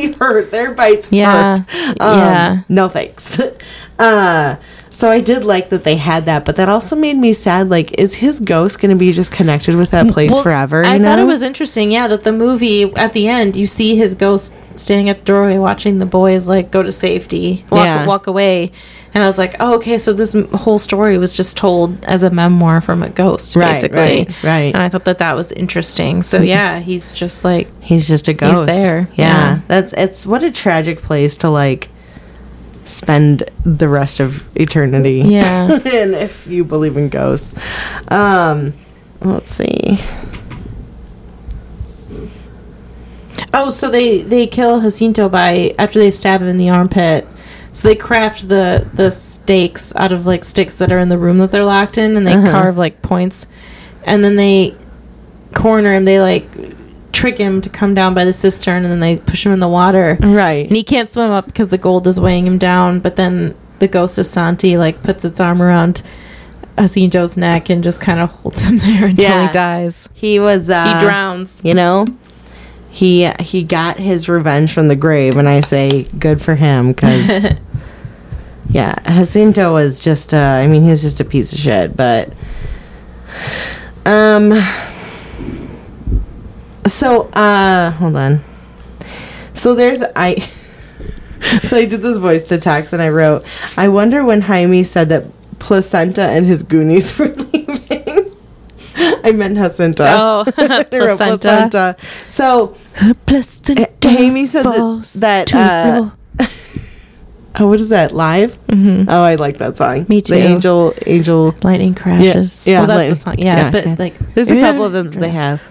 really 0.08 0.14
hurt. 0.20 0.52
Their 0.52 0.74
bites 0.74 1.12
Yeah. 1.12 1.58
hurt. 1.60 2.02
Um, 2.02 2.18
Yeah. 2.20 2.56
No 2.70 2.88
thanks. 2.90 3.40
Uh, 3.98 4.58
so 4.90 5.10
I 5.10 5.22
did 5.22 5.46
like 5.46 5.70
that 5.70 5.86
they 5.86 5.96
had 5.96 6.26
that, 6.26 6.44
but 6.44 6.58
that 6.58 6.68
also 6.68 6.98
made 6.98 7.16
me 7.16 7.32
sad. 7.32 7.70
Like, 7.70 7.98
is 7.98 8.16
his 8.16 8.42
ghost 8.42 8.82
going 8.82 8.90
to 8.90 8.98
be 8.98 9.14
just 9.14 9.32
connected 9.32 9.78
with 9.78 9.92
that 9.92 10.10
place 10.10 10.32
Well, 10.32 10.44
forever? 10.44 10.84
I 10.84 10.96
you 10.98 11.02
thought 11.02 11.18
it 11.18 11.24
was 11.24 11.42
interesting, 11.42 11.92
yeah, 11.94 12.10
that 12.10 12.26
the 12.26 12.34
movie 12.34 12.94
at 12.96 13.14
the 13.14 13.30
end 13.30 13.56
you 13.56 13.66
see 13.68 13.96
his 13.96 14.14
ghost 14.14 14.54
standing 14.78 15.10
at 15.10 15.20
the 15.20 15.26
doorway 15.26 15.58
watching 15.58 16.00
the 16.00 16.06
boys 16.06 16.48
like 16.48 16.72
go 16.72 16.84
to 16.84 16.92
safety, 16.92 17.66
walk 17.72 17.84
Yeah. 17.86 18.06
walk 18.06 18.28
away. 18.28 18.72
And 19.14 19.24
I 19.24 19.28
was 19.28 19.38
like, 19.38 19.56
oh, 19.62 19.76
okay, 19.78 19.98
so 19.98 20.12
this 20.12 20.36
m- 20.36 20.50
whole 20.50 20.78
story 20.78 21.18
was 21.18 21.38
just 21.38 21.56
told 21.56 22.04
as 22.04 22.22
a 22.22 22.30
memoir 22.30 22.82
from 22.82 23.02
a 23.02 23.10
ghost, 23.10 23.56
Right, 23.56 23.72
basically. 23.76 23.98
right, 23.98 24.44
right. 24.44 24.74
And 24.76 24.84
I 24.84 24.90
thought 24.90 25.06
that 25.06 25.20
that 25.20 25.36
was 25.38 25.54
interesting. 25.54 26.22
So 26.22 26.42
yeah, 26.42 26.80
he's 26.82 27.14
just 27.14 27.46
like, 27.46 27.70
He's 27.82 28.10
just 28.10 28.28
a 28.28 28.34
ghost. 28.34 28.68
there, 28.68 29.08
Yeah. 29.16 29.26
yeah. 29.54 29.60
That's 29.70 29.94
it's 29.94 30.28
what 30.28 30.44
a 30.44 30.52
tragic 30.52 31.02
place 31.02 31.38
to 31.38 31.50
like 31.50 31.88
spend 32.84 33.44
the 33.64 33.88
rest 33.88 34.20
of 34.20 34.44
eternity. 34.58 35.22
Yeah. 35.26 35.72
and 35.86 36.14
if 36.14 36.46
you 36.48 36.66
believe 36.66 36.98
in 36.98 37.08
ghosts. 37.10 37.56
Um 38.10 38.74
let's 39.22 39.54
see. 39.56 39.98
Oh, 43.58 43.70
so 43.70 43.90
they 43.90 44.22
they 44.22 44.46
kill 44.48 44.82
Jacinto 44.82 45.30
by 45.30 45.74
after 45.80 45.98
they 46.00 46.12
stab 46.12 46.42
him 46.42 46.48
in 46.50 46.58
the 46.58 46.70
armpit. 46.70 47.26
So 47.72 47.88
they 47.88 47.96
craft 47.96 48.48
the 48.50 48.88
the 48.94 49.10
stakes 49.12 49.94
out 49.96 50.12
of 50.12 50.26
like 50.26 50.44
sticks 50.44 50.76
that 50.76 50.92
are 50.92 51.00
in 51.00 51.10
the 51.10 51.18
room 51.18 51.38
that 51.40 51.52
they're 51.52 51.66
locked 51.66 51.98
in, 51.98 52.16
and 52.18 52.26
they 52.28 52.34
Uh-huh. 52.34 52.52
carve 52.52 52.78
like 52.78 53.02
points, 53.02 53.48
and 54.04 54.24
then 54.24 54.36
they 54.36 54.76
corner 55.54 55.94
him. 55.94 56.06
They 56.06 56.20
like 56.22 56.48
trick 57.12 57.38
him 57.38 57.62
to 57.62 57.70
come 57.70 57.94
down 57.94 58.14
by 58.14 58.26
the 58.26 58.34
cistern, 58.34 58.84
and 58.84 58.92
then 58.92 59.00
they 59.00 59.18
push 59.18 59.46
him 59.46 59.54
in 59.54 59.60
the 59.62 59.70
water, 59.70 60.18
Right. 60.22 60.68
and 60.68 60.76
he 60.76 60.84
can't 60.84 61.10
swim 61.10 61.32
up 61.32 61.46
because 61.46 61.70
the 61.70 61.78
gold 61.78 62.08
is 62.08 62.20
weighing 62.20 62.46
him 62.46 62.58
down. 62.58 63.00
But 63.00 63.16
then 63.16 63.56
the 63.80 63.88
ghost 63.88 64.18
of 64.18 64.28
Santi 64.28 64.78
like 64.78 65.02
puts 65.02 65.24
its 65.24 65.40
arm 65.40 65.62
around 65.62 66.02
Jacinto's 66.78 67.38
neck 67.38 67.70
and 67.70 67.84
just 67.84 68.02
kind 68.02 68.20
of 68.20 68.30
holds 68.32 68.62
him 68.64 68.78
there 68.80 69.06
until 69.12 69.30
Yeah. 69.30 69.48
he 69.48 69.54
dies. 69.54 70.10
He 70.14 70.40
was 70.40 70.70
uh 70.70 71.00
he 71.00 71.06
drowns. 71.06 71.62
you 71.64 71.74
know 71.74 72.06
he 72.96 73.30
he 73.42 73.62
got 73.62 74.00
his 74.00 74.30
revenge 74.30 74.72
from 74.72 74.88
the 74.88 74.96
grave 74.96 75.36
and 75.36 75.50
i 75.50 75.60
say 75.60 76.04
good 76.18 76.42
for 76.42 76.56
him 76.56 76.94
because 76.94 77.46
yeah 78.70 78.96
jacinto 79.06 79.74
was 79.74 80.00
just 80.00 80.34
uh 80.34 80.38
i 80.38 80.66
mean 80.66 80.82
he 80.82 80.90
was 80.90 81.02
just 81.02 81.20
a 81.20 81.26
piece 81.26 81.52
of 81.52 81.60
shit 81.60 81.98
but 81.98 82.34
um 84.06 84.54
so 86.88 87.24
uh 87.34 87.92
hold 87.92 88.16
on. 88.16 88.42
So 89.54 89.76
there's 89.76 90.02
i 90.16 90.36
so 91.64 91.76
i 91.76 91.84
did 91.84 92.02
this 92.02 92.18
voice 92.18 92.46
to 92.46 92.58
text 92.58 92.94
and 92.94 93.02
i 93.02 93.10
wrote 93.10 93.46
i 93.76 93.90
wonder 93.90 94.24
when 94.24 94.40
jaime 94.40 94.84
said 94.84 95.10
that 95.10 95.26
placenta 95.60 96.22
and 96.22 96.46
his 96.46 96.64
goonies 96.64 97.20
were 97.20 97.28
leaving. 97.28 98.32
I 98.98 99.34
meant 99.34 99.58
jacinta. 99.58 100.06
Oh, 100.08 100.46
wrote 100.58 100.90
placenta. 101.18 101.98
so 102.28 102.78
Placenta 103.26 103.90
Amy 104.08 104.46
said 104.46 104.64
that, 104.64 104.76
falls 104.76 105.14
that 105.14 105.48
to 105.48 105.58
uh, 105.58 106.10
oh, 107.60 107.68
what 107.68 107.80
is 107.82 107.90
that 107.90 108.12
live? 108.14 108.58
Mhm. 108.68 109.06
Oh, 109.10 109.22
I 109.24 109.36
like 109.36 109.58
that 109.58 109.76
song. 109.78 110.06
Me 110.08 110.22
too. 110.22 110.34
The 110.36 110.40
angel, 110.42 110.94
angel. 111.06 111.54
Lightning 111.64 111.94
crashes. 111.96 112.66
Yeah, 112.66 112.74
yeah, 112.74 112.80
well, 112.80 112.88
that's 112.88 112.98
lightning- 112.98 113.10
the 113.10 113.16
song. 113.16 113.36
Yeah, 113.40 113.58
yeah, 113.58 113.72
but 113.72 113.86
yeah. 113.86 113.96
like, 114.00 114.18
There's 114.34 114.50
a 114.52 114.60
couple 114.60 114.84
of 114.86 114.94
them 114.94 115.12
that 115.12 115.20
they 115.20 115.30
have. 115.30 115.62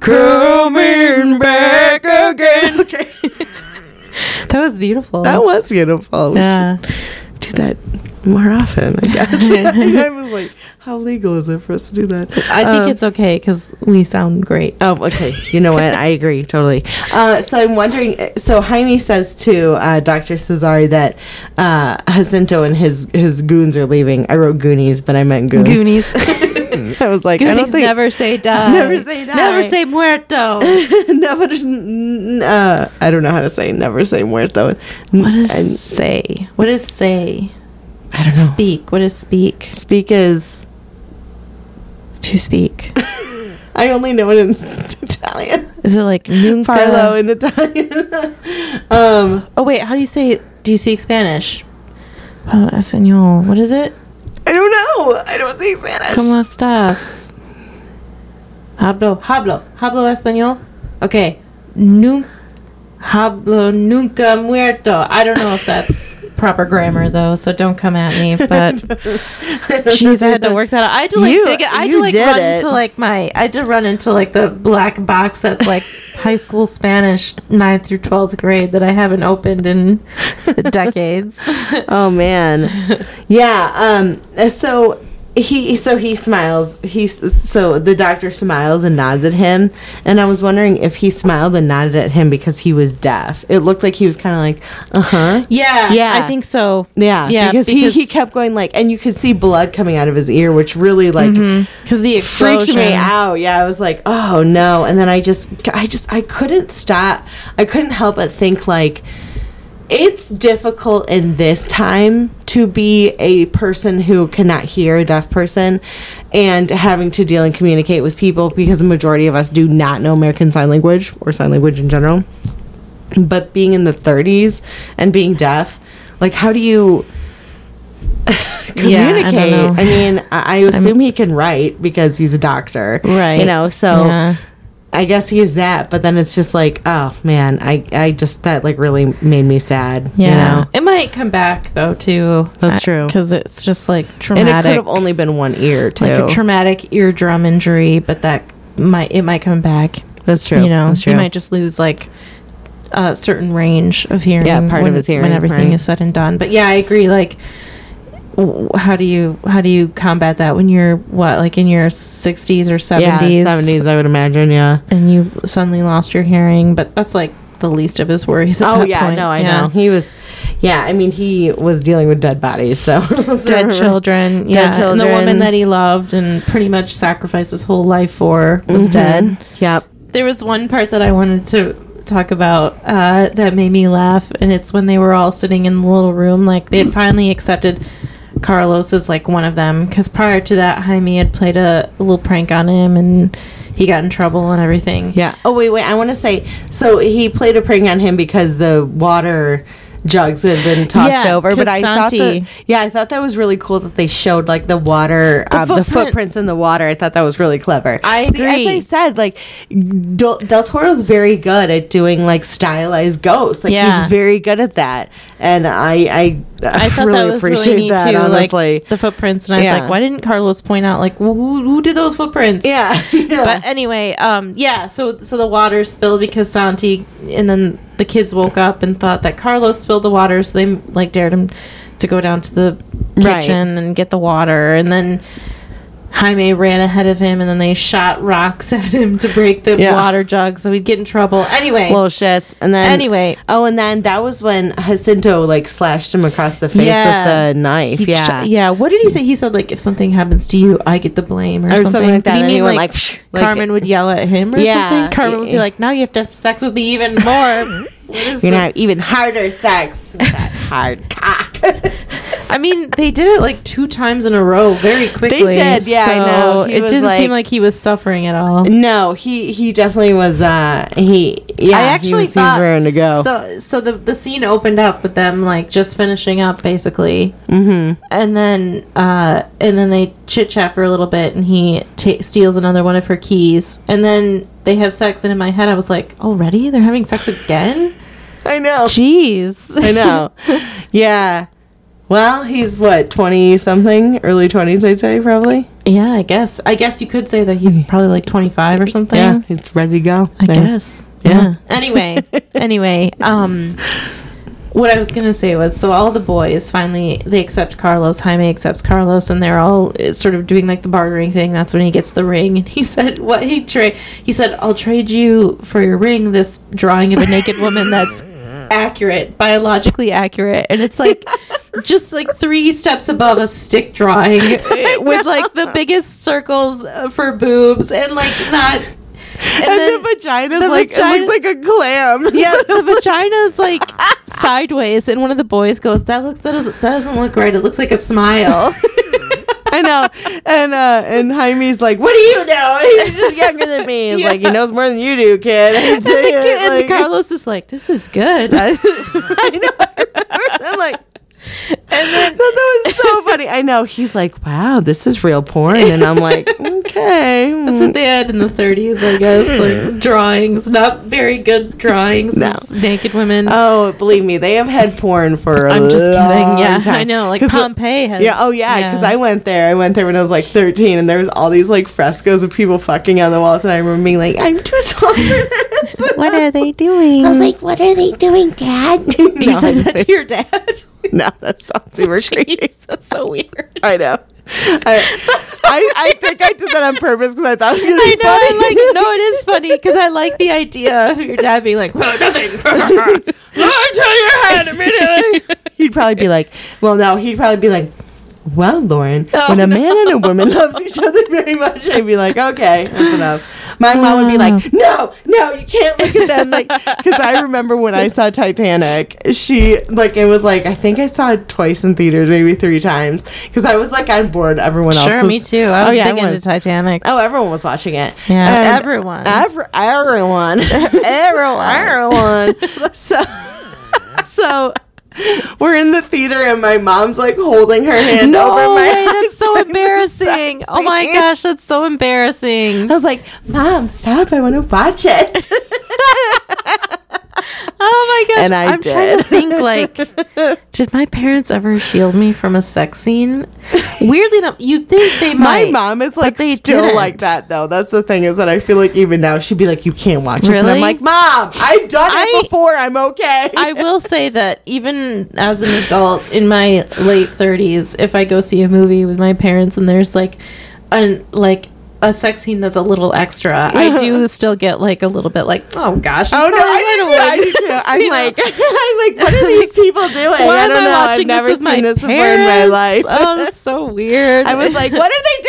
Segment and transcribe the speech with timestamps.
[0.00, 2.80] Coming back again.
[2.84, 3.08] Okay,
[4.50, 5.22] That was beautiful.
[5.22, 6.34] that was beautiful.
[6.36, 6.76] Yeah.
[6.78, 7.76] should do that
[8.26, 8.96] more often.
[9.02, 9.32] I guess.
[9.96, 12.30] I was like, how legal is it for us to do that?
[12.50, 14.76] I think Um, it's okay because we sound great.
[14.80, 15.32] Oh, okay.
[15.50, 15.82] You know what?
[15.94, 16.84] I agree totally.
[17.12, 18.16] Uh, so I'm wondering.
[18.36, 20.34] So Jaime says to uh, Dr.
[20.34, 21.16] Casares that
[21.58, 24.26] uh, Jacinto and his his goons are leaving.
[24.30, 25.68] I wrote Goonies, but I meant goons.
[25.68, 26.12] Goonies.
[27.00, 28.72] I was like, I don't Goonies think never say die.
[28.72, 29.34] Never say die.
[29.34, 30.58] Never say muerto.
[31.08, 31.44] never.
[32.44, 34.74] Uh, I don't know how to say never say muerto.
[35.10, 36.48] what does And- say?
[36.56, 37.50] What does say?
[38.14, 38.44] I don't know.
[38.44, 38.92] Speak.
[38.92, 39.68] What is speak?
[39.72, 40.66] Speak is.
[42.22, 42.92] To speak.
[43.76, 45.70] I only know it in Italian.
[45.82, 46.72] Is it like nunca?
[46.72, 47.90] Parlo in Italian.
[48.90, 50.40] um, Oh wait, how do you say?
[50.62, 51.64] Do you speak Spanish?
[52.46, 53.44] Oh, español.
[53.46, 53.92] What is it?
[54.46, 55.22] I don't know.
[55.26, 56.14] I don't speak Spanish.
[56.14, 57.30] ¿Cómo estás?
[58.78, 60.58] Hablo, hablo, hablo español.
[61.02, 61.38] Okay.
[61.74, 62.24] Nu,
[63.00, 65.04] hablo nunca muerto.
[65.10, 68.36] I don't know if that's proper grammar though, so don't come at me.
[68.48, 68.74] But
[69.96, 70.90] jeez, I had to work that out.
[70.90, 71.72] I had to like You- dig it.
[71.72, 72.56] I had to like run it.
[72.56, 73.30] into like my.
[73.34, 75.82] I had to run into like the black box that's like
[76.16, 79.96] high school Spanish, ninth through twelfth grade that I haven't opened in
[80.70, 81.40] decades.
[81.88, 82.70] oh man
[83.28, 85.00] yeah um so
[85.36, 89.68] he so he smiles he's so the doctor smiles and nods at him
[90.04, 93.44] and i was wondering if he smiled and nodded at him because he was deaf
[93.48, 94.62] it looked like he was kind of like
[94.96, 96.12] uh-huh Yeah, Yeah.
[96.14, 96.86] I think so.
[96.94, 100.06] yeah Yeah, because, he, he kept going like and you could see blood coming out
[100.06, 103.34] of his ear which really like because the explosion freaked me out.
[103.34, 104.84] Yeah, I was like, oh no.
[104.84, 107.26] And then I just, I just, I couldn't stop.
[107.58, 109.02] I couldn't help but think like,
[109.88, 115.80] it's difficult in this time to be a person who cannot hear a deaf person
[116.32, 120.00] and having to deal and communicate with people because the majority of us do not
[120.00, 122.22] know American Sign Language or sign language in general.
[123.20, 124.62] But being in the 30s
[124.96, 125.80] and being deaf,
[126.20, 127.04] like how do you
[128.76, 129.78] Yeah, I communicate?
[129.80, 133.40] I, mean, I, I assume he can write because he's a doctor, Right.
[133.40, 134.36] You know, so Yeah.
[134.94, 135.90] I guess he is that.
[135.90, 139.58] But then it's just like, oh man, I I just that like really made me
[139.58, 140.10] sad.
[140.16, 140.70] Yeah, you know?
[140.72, 142.50] it might come back though too.
[142.60, 143.06] That's true.
[143.06, 144.54] because it's just like traumatic.
[144.54, 146.06] and it could have only been one ear too.
[146.06, 148.44] like a traumatic eardrum injury, but that
[148.76, 149.96] might it might come back.
[150.24, 150.62] That's true.
[150.62, 151.16] You know, That's he true.
[151.16, 152.08] might just lose like
[152.92, 154.46] a certain range of hearing.
[154.46, 155.74] Yeah, part of when, his hearing, when everything right.
[155.74, 156.38] is said and done.
[156.38, 157.08] But yeah, I agree.
[157.08, 157.42] Like, w-
[158.76, 162.70] how do you how do you combat that when you're what like in your sixties
[162.70, 163.44] or 70s yeah, seventies?
[163.44, 163.86] seventies.
[163.86, 164.50] I would imagine.
[164.50, 164.78] Yeah.
[164.90, 166.74] and you suddenly lost your hearing.
[166.74, 168.60] But that's like the least of his worries.
[168.60, 169.16] At Oh that yeah, point.
[169.16, 169.60] no, I Yeah.
[169.62, 169.68] know.
[169.68, 170.12] He was.
[170.60, 172.78] Yeah, I mean, he was dealing with dead bodies.
[172.80, 173.00] So
[173.46, 174.48] dead children.
[174.48, 178.12] Yeah, Dead and the woman that he loved and pretty much sacrificed his whole life
[178.12, 178.72] for Mm-hmm.
[178.72, 179.36] was dead.
[179.56, 179.86] Yep.
[180.12, 181.74] There was one part that I wanted to
[182.04, 185.80] talk about uh, that made me laugh, and it's when they were all sitting in
[185.80, 187.84] the little room, like they had finally accepted
[188.44, 189.86] Carlos is like one of them.
[189.86, 193.34] Because prior to that, Jaime had played a, a little prank on him, and
[193.74, 195.12] he got in trouble and everything.
[195.14, 195.34] Yeah.
[195.44, 195.84] Oh wait, wait.
[195.84, 196.46] I want to say.
[196.70, 199.64] So he played a prank on him because the water
[200.06, 201.54] jugs had been tossed Yeah, over.
[201.56, 202.46] But I thought that.
[202.66, 205.64] Yeah, I thought that was really cool that they showed like the water, The uh,
[205.64, 206.86] the footprints in the water.
[206.86, 208.00] I thought that was really clever.
[208.04, 208.66] I See, as.
[208.66, 209.38] I said, like
[209.70, 213.64] Del, Del Toro's very good at doing like stylized ghosts.
[213.64, 214.00] Like Yeah.
[214.02, 217.82] he's very good at that, and I I, I thought really that was appreciate really
[217.84, 218.10] neat that.
[218.10, 218.74] too, honestly.
[218.80, 219.48] like the footprints.
[219.48, 219.80] And I was Yeah.
[219.80, 222.64] like, why didn't Carlos point out like who, who did those footprints?
[222.64, 223.00] yeah.
[223.12, 223.44] yeah.
[223.44, 224.86] But anyway, um, yeah.
[224.86, 229.22] So so the water spilled because Santi, and then the kids woke up and thought
[229.22, 231.48] that Carlos spilled the water, so they like dared him
[232.00, 232.78] to go down to the
[233.16, 233.40] Right.
[233.42, 235.20] kitchen and get the water, and then.
[236.14, 239.76] Jaime ran ahead of him, and then they shot rocks at him to break the
[239.76, 239.94] Yeah.
[239.94, 241.44] water jug, so he'd get in trouble.
[241.50, 242.54] Anyway, little shits.
[242.60, 243.36] And then Anyway.
[243.48, 247.46] oh, and then that was when Jacinto like slashed him across the face Yeah.
[247.48, 247.98] with the knife.
[247.98, 248.70] he yeah, ch- yeah.
[248.70, 249.24] What did he say?
[249.24, 252.08] He said like if something happens to you, I get the blame, or, Or something
[252.10, 254.58] like that, Did he and mean like, "Psh," like- Carmen would yell at him, or
[254.60, 254.88] Yeah.
[254.90, 255.16] something?
[255.16, 257.64] Carmen would be like, "Now you have to have sex with me even more."
[258.12, 261.58] You're gonna have even harder sex with that hard cock.
[262.50, 265.54] I mean, they did it like two times in a row, very quickly.
[265.54, 266.64] did, yeah, I know.
[266.64, 268.64] He it didn't like- seem like he was suffering at all.
[268.64, 270.40] no, he he definitely was.
[270.40, 273.22] uh He yeah, I actually he was, thought he to go.
[273.22, 278.02] So, so the the scene opened up with them like just finishing up basically, mm-hmm.
[278.10, 282.12] and then uh, and then they chit chat for a little bit, and he ta
[282.20, 285.24] steals another one of her keys, and then they have sex.
[285.24, 287.94] And in my head, I was like, already they're having sex again?
[288.46, 288.84] I know.
[288.84, 289.74] Jeez.
[289.82, 290.32] I know.
[290.92, 291.46] yeah.
[292.08, 295.68] Well, he's what twenty something, early twenties, I'd say probably.
[295.86, 296.60] yeah, I guess.
[296.66, 299.18] I guess you could say that he's probably like twenty five or something.
[299.18, 300.30] Yeah, he's ready to go.
[300.38, 301.02] I guess.
[301.24, 301.30] Yeah.
[301.30, 301.54] Yeah.
[301.70, 302.18] Anyway,
[302.54, 303.76] anyway, um
[304.72, 308.18] what I was going to say was so all the boys finally they accept Carlos,
[308.20, 311.52] Jaime accepts Carlos and they're all uh, sort of doing like the bartering thing.
[311.52, 314.74] That's when he gets the ring and he said what he trade he said I'll
[314.74, 318.22] trade you for your ring this drawing of a naked woman that's
[318.70, 321.24] accurate, biologically accurate and it's like
[321.82, 324.40] just like three steps above a stick drawing
[325.04, 328.80] with like the biggest circles uh, for boobs and like not
[329.36, 332.24] and, And then- the vagina's the like vagina- it looks like a clam.
[332.34, 333.82] yeah, the vagina's like
[334.26, 337.52] sideways, and one of the boys goes, "That looks that doesn't, that doesn't look right.
[337.54, 338.72] It looks like a smile."
[339.66, 340.40] I know.
[340.46, 342.78] And uh and Jaime's like, What do you know?
[342.80, 344.10] He's just younger than me.
[344.14, 345.74] He's like, he knows more than you do, kid.
[345.74, 350.64] I'd and, say the kid- and like- Carlos is like, "This is good." I know.
[350.68, 351.00] I'm like
[351.70, 353.48] and then that was so funny.
[353.48, 353.84] I know.
[353.84, 355.76] He's like, Wow, this is real porn.
[355.76, 357.52] And I'm like, Okay.
[357.64, 359.92] that's what they had in the 30s, I guess, hmm.
[359.94, 362.52] like drawings, not very good drawings No.
[362.52, 363.48] of naked women.
[363.50, 366.58] Oh, believe me, they have had porn for a I'm just kidding.
[366.58, 366.94] Yeah, time.
[366.94, 367.28] I know.
[367.28, 368.22] Like Pompeii has.
[368.22, 369.68] Yeah, oh yeah, because I went there.
[369.68, 372.42] I went there when I was like 13, and there was all these like frescoes
[372.42, 375.20] of people fucking on the walls, and I remember being like, "I'm too small for
[375.20, 377.24] this." What are they doing?
[377.26, 380.82] I was like, "What are they doing, Dad?" no, said that to your dad.
[381.12, 381.60] no, that
[381.92, 382.56] sounds super creepy.
[382.86, 383.70] That's so weird.
[383.82, 384.18] I know.
[384.46, 384.80] I,
[385.64, 388.04] I, I think I did that on purpose because I thought it was gonna I
[388.04, 388.30] be know.
[388.30, 388.46] funny.
[388.50, 388.94] I like.
[388.94, 392.18] No, it is funny because I like the idea of your dad being like, "Well,
[392.18, 395.56] nothing." I tell your head immediately.
[395.76, 396.52] he'd probably be like,
[396.82, 397.90] "Well, no." He'd probably be like,
[398.54, 402.06] well, Lauren, oh, when a man and a woman loves each other very much, I'd
[402.06, 403.42] be like, okay, that's enough.
[403.80, 406.50] My mom would be like, no, no, you can't look at them.
[406.50, 410.98] Like, because I remember when I saw Titanic, she, like, it was like, I think
[410.98, 414.58] I saw it twice in theaters, maybe three times, because I was like on board.
[414.58, 415.64] Everyone else Sure, me too.
[415.64, 416.40] I oh, was oh, yeah, big I into.
[416.40, 417.02] Titanic.
[417.06, 418.14] Oh, everyone was watching it.
[418.28, 419.26] Yeah, And everyone.
[419.26, 420.60] Every, everyone.
[421.04, 422.54] everyone.
[422.54, 422.92] Everyone.
[422.94, 423.22] so,
[424.22, 424.72] so
[425.60, 429.04] we're in the theater and my mom's like holding her hand no over my way,
[429.06, 430.62] that's so embarrassing.
[430.68, 432.90] Oh my gosh, that's so embarrassing.
[432.90, 434.32] I was like, Mom, stop.
[434.32, 437.00] I want to watch it.
[437.36, 438.44] Oh my gosh.
[438.44, 439.26] And I am trying to did.
[439.26, 443.46] think like did my parents ever shield me from a sex scene?
[444.00, 446.96] Weirdly enough, you'd think they my mom is like they still didn't.
[446.96, 447.66] like that though.
[447.66, 450.22] That's the thing is that I feel like even now she'd be like, You can't
[450.22, 450.56] watch this.
[450.56, 452.74] And I'm like, Mom, I've done it before.
[452.74, 453.50] I'm okay.
[453.56, 458.40] I will say that even as an adult in my late 30s, if I go
[458.40, 460.38] see a movie with my parents and there's like
[460.92, 461.68] an like
[462.08, 465.44] a sex scene that's a little extra, I do still get like a little bit
[465.44, 467.18] like, oh gosh, Oh no, I do too.
[467.18, 467.80] I do too.
[467.84, 470.32] I'm like, I'm like, what are these people doing?
[470.32, 470.90] I don't I know.
[470.94, 473.04] I've never this seen this before in my life.
[473.08, 474.46] Oh, that's so weird.
[474.46, 475.42] I was like, what are they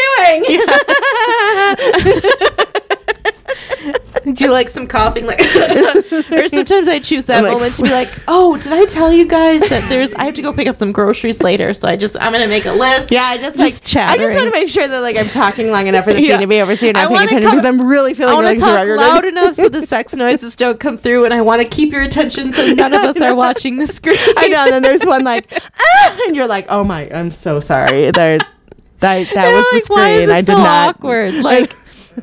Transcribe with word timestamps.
doing? 3.93 4.01
Do 4.33 4.43
you 4.45 4.51
like 4.51 4.67
some 4.69 4.87
coughing 4.87 5.25
like 5.25 5.39
or 6.31 6.47
sometimes 6.47 6.87
i 6.87 6.99
choose 6.99 7.25
that 7.27 7.37
I'm 7.39 7.43
like- 7.45 7.53
moment 7.53 7.75
to 7.75 7.83
be 7.83 7.89
like 7.91 8.09
oh 8.27 8.57
did 8.57 8.73
i 8.73 8.85
tell 8.85 9.11
you 9.13 9.27
guys 9.27 9.61
that 9.69 9.85
there's 9.89 10.13
i 10.15 10.23
have 10.25 10.35
to 10.35 10.41
go 10.41 10.51
pick 10.53 10.67
up 10.67 10.75
some 10.75 10.91
groceries 10.91 11.41
later 11.43 11.73
so 11.73 11.87
i 11.87 11.95
just 11.95 12.17
i'm 12.19 12.31
gonna 12.31 12.47
make 12.47 12.65
a 12.65 12.71
list 12.71 13.11
Yeah, 13.11 13.23
I 13.23 13.37
just 13.37 13.57
Just 13.57 13.95
like 13.95 14.09
I 14.09 14.17
just 14.17 14.35
want 14.35 14.47
to 14.47 14.51
make 14.51 14.69
sure 14.69 14.87
that 14.87 14.99
like 15.01 15.17
I'm 15.17 15.27
talking 15.27 15.69
long 15.71 15.87
enough 15.87 16.05
for 16.05 16.13
the 16.13 16.21
Yeah. 16.25 16.33
scene 16.35 16.41
to 16.41 16.47
be 16.47 16.61
over 16.61 16.75
so 16.75 16.85
you're 16.87 16.97
I 16.97 17.03
not 17.03 17.09
paying 17.11 17.23
attention 17.39 17.49
because 17.51 17.65
I'm 17.65 17.87
really 17.87 18.11
I 18.11 18.13
feeling 18.15 18.33
want 18.35 18.45
like 18.45 18.57
to 18.57 18.61
talk 18.63 18.87
loud 18.87 19.25
enough 19.25 19.55
so 19.55 19.69
the 19.69 19.81
sex 19.81 20.15
noises 20.15 20.55
don't 20.55 20.79
come 20.79 20.97
through, 20.97 21.25
and 21.25 21.33
I 21.33 21.41
want 21.41 21.61
to 21.61 21.67
keep 21.67 21.91
your 21.91 22.01
attention 22.01 22.51
so 22.51 22.65
none 22.73 22.93
of 22.93 23.01
us 23.01 23.21
are 23.21 23.35
watching 23.35 23.77
the 23.77 23.87
screen. 23.87 24.17
I 24.37 24.47
know. 24.47 24.63
And 24.63 24.73
then 24.73 24.81
there's 24.83 25.05
one 25.05 25.23
like, 25.23 25.51
ah, 25.79 26.17
and 26.27 26.35
you're 26.35 26.47
like, 26.47 26.65
oh 26.69 26.83
my, 26.83 27.09
I'm 27.13 27.31
so 27.31 27.59
sorry. 27.59 28.11
There, 28.11 28.37
that 28.39 28.47
that 28.99 29.35
And 29.37 29.55
was 29.55 29.65
the 29.71 29.75
like, 29.75 29.89
why 29.89 30.09
is 30.11 30.15
screen. 30.23 30.29
it 30.29 30.33
I 30.33 30.41
did 30.41 30.45
so 30.47 30.57
not. 30.57 30.95
awkward. 30.95 31.33
Like, 31.35 31.73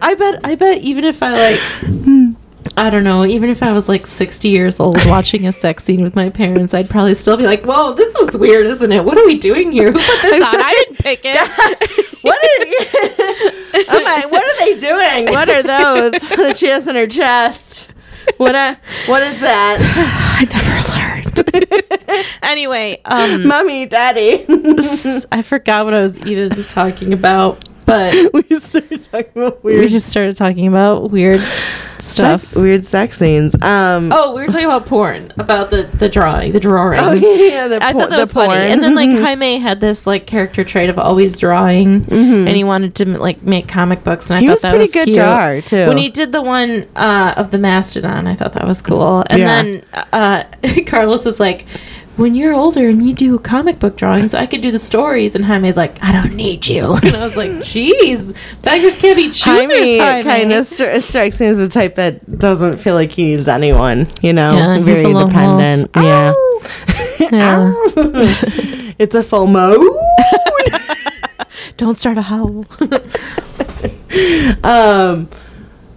I 0.00 0.14
bet, 0.14 0.40
I 0.44 0.54
bet, 0.54 0.78
even 0.78 1.04
if 1.04 1.22
I 1.22 1.32
like, 1.32 2.72
I 2.76 2.88
don't 2.90 3.04
know, 3.04 3.24
even 3.24 3.50
if 3.50 3.62
I 3.62 3.72
was 3.72 3.88
like 3.88 4.06
sixty 4.06 4.48
years 4.48 4.80
old 4.80 4.96
watching 5.06 5.46
a 5.46 5.52
sex 5.52 5.84
scene 5.84 6.02
with 6.02 6.16
my 6.16 6.30
parents, 6.30 6.72
I'd 6.74 6.88
probably 6.88 7.14
still 7.14 7.36
be 7.36 7.44
like, 7.44 7.64
"Whoa, 7.66 7.92
this 7.94 8.14
is 8.16 8.36
weird, 8.36 8.66
isn't 8.66 8.90
it? 8.92 9.04
What 9.04 9.18
are 9.18 9.26
we 9.26 9.38
doing 9.38 9.70
here? 9.72 9.92
Who 9.92 9.98
put 9.98 10.22
this 10.22 10.42
on? 10.42 10.54
I 10.56 10.72
didn't 10.84 10.98
pick 10.98 11.20
it." 11.24 12.08
What 12.22 12.38
are 12.38 12.66
you? 12.66 12.78
I'm 13.88 14.04
like, 14.04 14.30
what 14.30 14.44
are 14.44 14.58
they 14.64 14.78
doing? 14.78 15.26
What 15.34 15.48
are 15.48 15.62
those? 15.62 16.12
that 16.36 16.56
she 16.56 16.68
has 16.68 16.86
in 16.86 16.94
her 16.94 17.06
chest. 17.08 17.92
What 18.36 18.54
a, 18.54 18.78
what 19.06 19.22
is 19.24 19.40
that? 19.40 19.78
I 20.38 20.44
never 20.46 22.22
learned. 22.22 22.38
anyway, 22.44 23.00
um, 23.04 23.48
Mommy, 23.48 23.86
daddy. 23.86 24.46
I 25.32 25.42
forgot 25.42 25.84
what 25.84 25.94
I 25.94 26.02
was 26.02 26.24
even 26.26 26.50
talking 26.66 27.12
about, 27.12 27.68
but 27.84 28.14
we 28.32 28.58
started 28.60 29.04
talking 29.04 29.32
about 29.42 29.64
weird. 29.64 29.80
we 29.80 29.88
just 29.88 30.08
started 30.08 30.36
talking 30.36 30.66
about 30.68 31.10
weird 31.10 31.40
stuff. 31.98 32.42
sex, 32.44 32.54
weird 32.54 32.84
sex 32.84 33.18
scenes. 33.18 33.54
Um, 33.62 34.10
Oh, 34.12 34.34
we 34.34 34.42
were 34.42 34.46
talking 34.48 34.64
about 34.66 34.86
porn, 34.86 35.32
about 35.38 35.70
the 35.70 35.82
the 35.94 36.08
drawing, 36.08 36.52
the 36.52 36.60
drawing. 36.60 36.98
oh 36.98 37.12
yeah, 37.12 37.68
the, 37.68 37.78
porn 37.80 37.82
I 37.82 37.92
thought 37.92 38.10
that 38.10 38.16
the 38.16 38.22
was 38.22 38.32
funny. 38.32 38.54
And 38.72 38.82
then 38.82 38.94
like 38.94 39.10
Jaime 39.10 39.58
had 39.58 39.80
this 39.80 40.06
like 40.06 40.26
character 40.26 40.64
trait 40.64 40.90
of 40.90 40.98
always 40.98 41.38
drawing, 41.38 42.04
and 42.10 42.48
he 42.48 42.64
wanted 42.64 42.94
to 42.96 43.18
like 43.18 43.42
make 43.42 43.68
comic 43.68 44.04
books, 44.04 44.30
and 44.30 44.38
I 44.38 44.40
He 44.40 44.46
thought 44.46 44.52
was 44.52 44.62
that 44.62 44.70
pretty 44.70 44.82
was 44.84 44.90
pretty 44.92 45.12
good 45.12 45.14
cute. 45.14 45.26
drawer, 45.26 45.60
too. 45.60 45.88
When 45.88 45.96
he 45.98 46.08
did 46.08 46.32
the 46.32 46.42
one 46.42 46.86
uh, 46.96 47.34
of 47.36 47.50
the 47.50 47.58
mastodon, 47.58 48.26
I 48.26 48.34
thought 48.34 48.52
that 48.54 48.66
was 48.66 48.82
cool. 48.82 49.24
And 49.30 49.38
Yeah. 49.40 49.62
then 49.62 49.84
uh, 50.12 50.44
Carlos 50.86 51.26
is 51.26 51.38
like. 51.40 51.66
When 52.16 52.34
you're 52.34 52.52
older 52.52 52.88
and 52.90 53.06
you 53.08 53.14
do 53.14 53.38
comic 53.38 53.78
book 53.78 53.96
drawings, 53.96 54.34
I 54.34 54.44
could 54.44 54.60
do 54.60 54.70
the 54.70 54.78
stories. 54.78 55.34
And 55.34 55.44
Jaime's 55.46 55.78
like, 55.78 55.96
I 56.02 56.12
don't 56.12 56.34
need 56.34 56.66
you. 56.66 56.94
And 57.02 57.16
I 57.16 57.24
was 57.26 57.36
like, 57.36 57.50
Jeez, 57.52 58.36
beggars 58.62 58.96
can't 58.98 59.16
be 59.16 59.30
choosers. 59.30 59.42
Jaime 59.70 59.98
Jaime. 59.98 60.22
kind 60.22 60.52
of 60.52 60.64
stri- 60.66 61.00
strikes 61.00 61.40
me 61.40 61.46
as 61.46 61.58
a 61.58 61.68
type 61.68 61.94
that 61.96 62.38
doesn't 62.38 62.78
feel 62.78 62.94
like 62.94 63.12
he 63.12 63.36
needs 63.36 63.48
anyone. 63.48 64.06
You 64.20 64.34
know, 64.34 64.52
Yeah, 64.54 64.76
he's 64.76 64.84
very 64.84 65.04
a 65.04 65.08
independent. 65.18 65.96
wolf. 65.96 66.04
Yeah, 66.04 66.32
Yeah. 67.32 67.72
it's 68.98 69.14
a 69.14 69.22
full 69.22 69.46
mode. 69.46 69.80
Don't 71.78 71.94
start 71.94 72.18
a 72.18 72.22
howl. 72.22 72.66
um, 74.64 75.28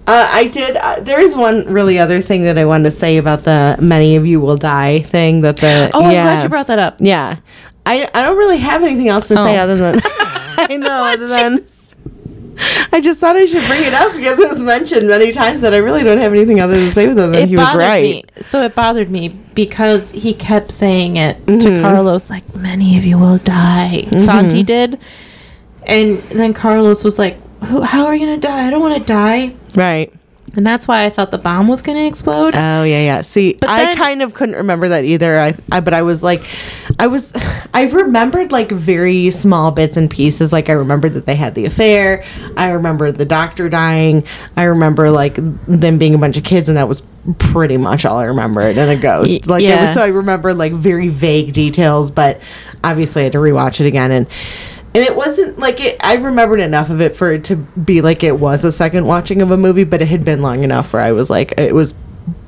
uh, 0.07 0.29
I 0.31 0.47
did. 0.47 0.77
Uh, 0.77 0.99
there 1.01 1.19
is 1.19 1.35
one 1.35 1.65
really 1.65 1.97
other 1.99 2.21
thing 2.21 2.43
that 2.43 2.57
I 2.57 2.65
wanted 2.65 2.83
to 2.85 2.91
say 2.91 3.17
about 3.17 3.43
the 3.43 3.77
"many 3.81 4.15
of 4.15 4.25
you 4.25 4.39
will 4.39 4.57
die" 4.57 5.01
thing. 5.01 5.41
That 5.41 5.57
the 5.57 5.89
Oh, 5.93 6.03
I'm 6.05 6.11
yeah, 6.11 6.23
glad 6.23 6.43
you 6.43 6.49
brought 6.49 6.67
that 6.67 6.79
up. 6.79 6.97
yeah. 6.99 7.37
I 7.85 8.09
I 8.13 8.23
don't 8.23 8.37
really 8.37 8.57
have 8.57 8.83
anything 8.83 9.09
else 9.09 9.27
to 9.29 9.35
say 9.37 9.57
Oh. 9.57 9.61
other 9.63 9.75
than 9.77 9.99
I 10.57 10.77
know 10.77 11.03
other 11.03 11.27
than. 11.27 11.65
I 12.93 13.01
just 13.01 13.19
thought 13.19 13.35
I 13.35 13.45
should 13.45 13.65
bring 13.67 13.83
it 13.83 13.93
up 13.93 14.13
because 14.13 14.39
it 14.39 14.47
was 14.49 14.61
mentioned 14.61 15.07
many 15.09 15.33
times 15.33 15.59
that 15.61 15.73
I 15.73 15.77
really 15.77 16.03
don't 16.05 16.19
have 16.19 16.31
anything 16.31 16.61
other 16.61 16.75
to 16.75 16.91
say 16.93 17.05
other 17.09 17.27
than 17.29 17.49
he 17.49 17.57
was 17.57 17.75
right. 17.75 18.01
Me. 18.01 18.23
So 18.41 18.61
it 18.61 18.73
bothered 18.73 19.09
me 19.11 19.27
because 19.53 20.11
he 20.11 20.33
kept 20.33 20.71
saying 20.71 21.17
it 21.17 21.35
Mm-hmm. 21.45 21.59
to 21.59 21.81
Carlos, 21.81 22.29
like, 22.29 22.55
many 22.55 22.97
of 22.97 23.03
you 23.03 23.17
will 23.17 23.39
die. 23.39 24.07
Santi 24.19 24.63
did. 24.63 24.99
And 25.83 26.19
then 26.29 26.53
Carlos 26.53 27.03
was 27.03 27.19
like, 27.19 27.37
Who, 27.65 27.81
how 27.81 28.05
are 28.05 28.15
you 28.15 28.25
going 28.25 28.39
to 28.39 28.47
die? 28.47 28.65
I 28.67 28.69
don't 28.69 28.79
want 28.81 28.95
to 28.95 29.03
die. 29.03 29.53
Right. 29.75 30.13
And 30.55 30.65
that's 30.65 30.87
why 30.87 31.03
I 31.03 31.09
thought 31.09 31.31
the 31.31 31.37
bomb 31.37 31.67
was 31.67 31.81
going 31.81 31.97
to 31.97 32.05
explode. 32.05 32.55
Oh 32.55 32.83
yeah, 32.83 33.01
yeah. 33.01 33.21
See, 33.21 33.53
But 33.59 33.69
I 33.69 33.85
then- 33.85 33.97
kind 33.97 34.21
of 34.21 34.33
couldn't 34.33 34.55
remember 34.55 34.89
that 34.89 35.03
either. 35.03 35.37
I, 35.39 35.55
I, 35.71 35.81
but 35.81 35.93
I 35.93 36.03
was 36.03 36.23
like, 36.23 36.47
I 36.97 37.07
was, 37.07 37.33
I 37.73 37.89
remembered 37.89 38.51
like 38.51 38.71
very 38.71 39.31
small 39.31 39.71
bits 39.71 39.97
and 39.97 40.09
pieces. 40.09 40.53
Like 40.53 40.69
I 40.69 40.73
remembered 40.73 41.13
that 41.15 41.25
they 41.25 41.35
had 41.35 41.55
the 41.55 41.65
affair. 41.65 42.23
I 42.55 42.69
remember 42.69 43.11
the 43.11 43.25
doctor 43.25 43.67
dying. 43.67 44.25
I 44.55 44.63
remember 44.63 45.11
like 45.11 45.35
them 45.35 45.97
being 45.97 46.15
a 46.15 46.19
bunch 46.19 46.37
of 46.37 46.45
kids, 46.45 46.69
and 46.69 46.77
that 46.77 46.87
was 46.87 47.01
pretty 47.37 47.75
much 47.75 48.05
all 48.05 48.17
I 48.17 48.25
remembered. 48.25 48.77
And 48.77 48.91
a 48.91 49.01
ghost. 49.01 49.47
Like 49.47 49.63
it 49.63 49.67
yeah. 49.67 49.81
was. 49.81 49.93
So 49.93 50.03
I 50.03 50.07
remember 50.07 50.53
like 50.53 50.71
very 50.71 51.09
vague 51.09 51.51
details, 51.51 52.11
but 52.11 52.39
obviously 52.83 53.21
I 53.21 53.25
had 53.25 53.33
to 53.33 53.39
rewatch 53.39 53.81
it 53.81 53.87
again 53.87 54.11
and. 54.11 54.27
And 54.95 55.03
it 55.03 55.15
wasn't 55.15 55.59
like 55.59 55.83
it. 55.83 55.97
I 56.01 56.15
remembered 56.15 56.61
enough 56.61 56.89
of 56.89 57.01
it 57.01 57.15
for 57.15 57.31
it 57.33 57.43
to 57.45 57.55
be 57.57 58.01
like 58.01 58.23
it 58.23 58.39
was 58.39 58.63
a 58.63 58.71
second 58.71 59.05
watching 59.05 59.41
of 59.41 59.51
a 59.51 59.57
movie, 59.57 59.83
but 59.83 60.01
it 60.01 60.07
had 60.07 60.23
been 60.23 60.41
long 60.41 60.63
enough 60.63 60.93
where 60.93 61.01
I 61.01 61.11
was 61.11 61.29
like, 61.29 61.53
it 61.57 61.75
was 61.75 61.93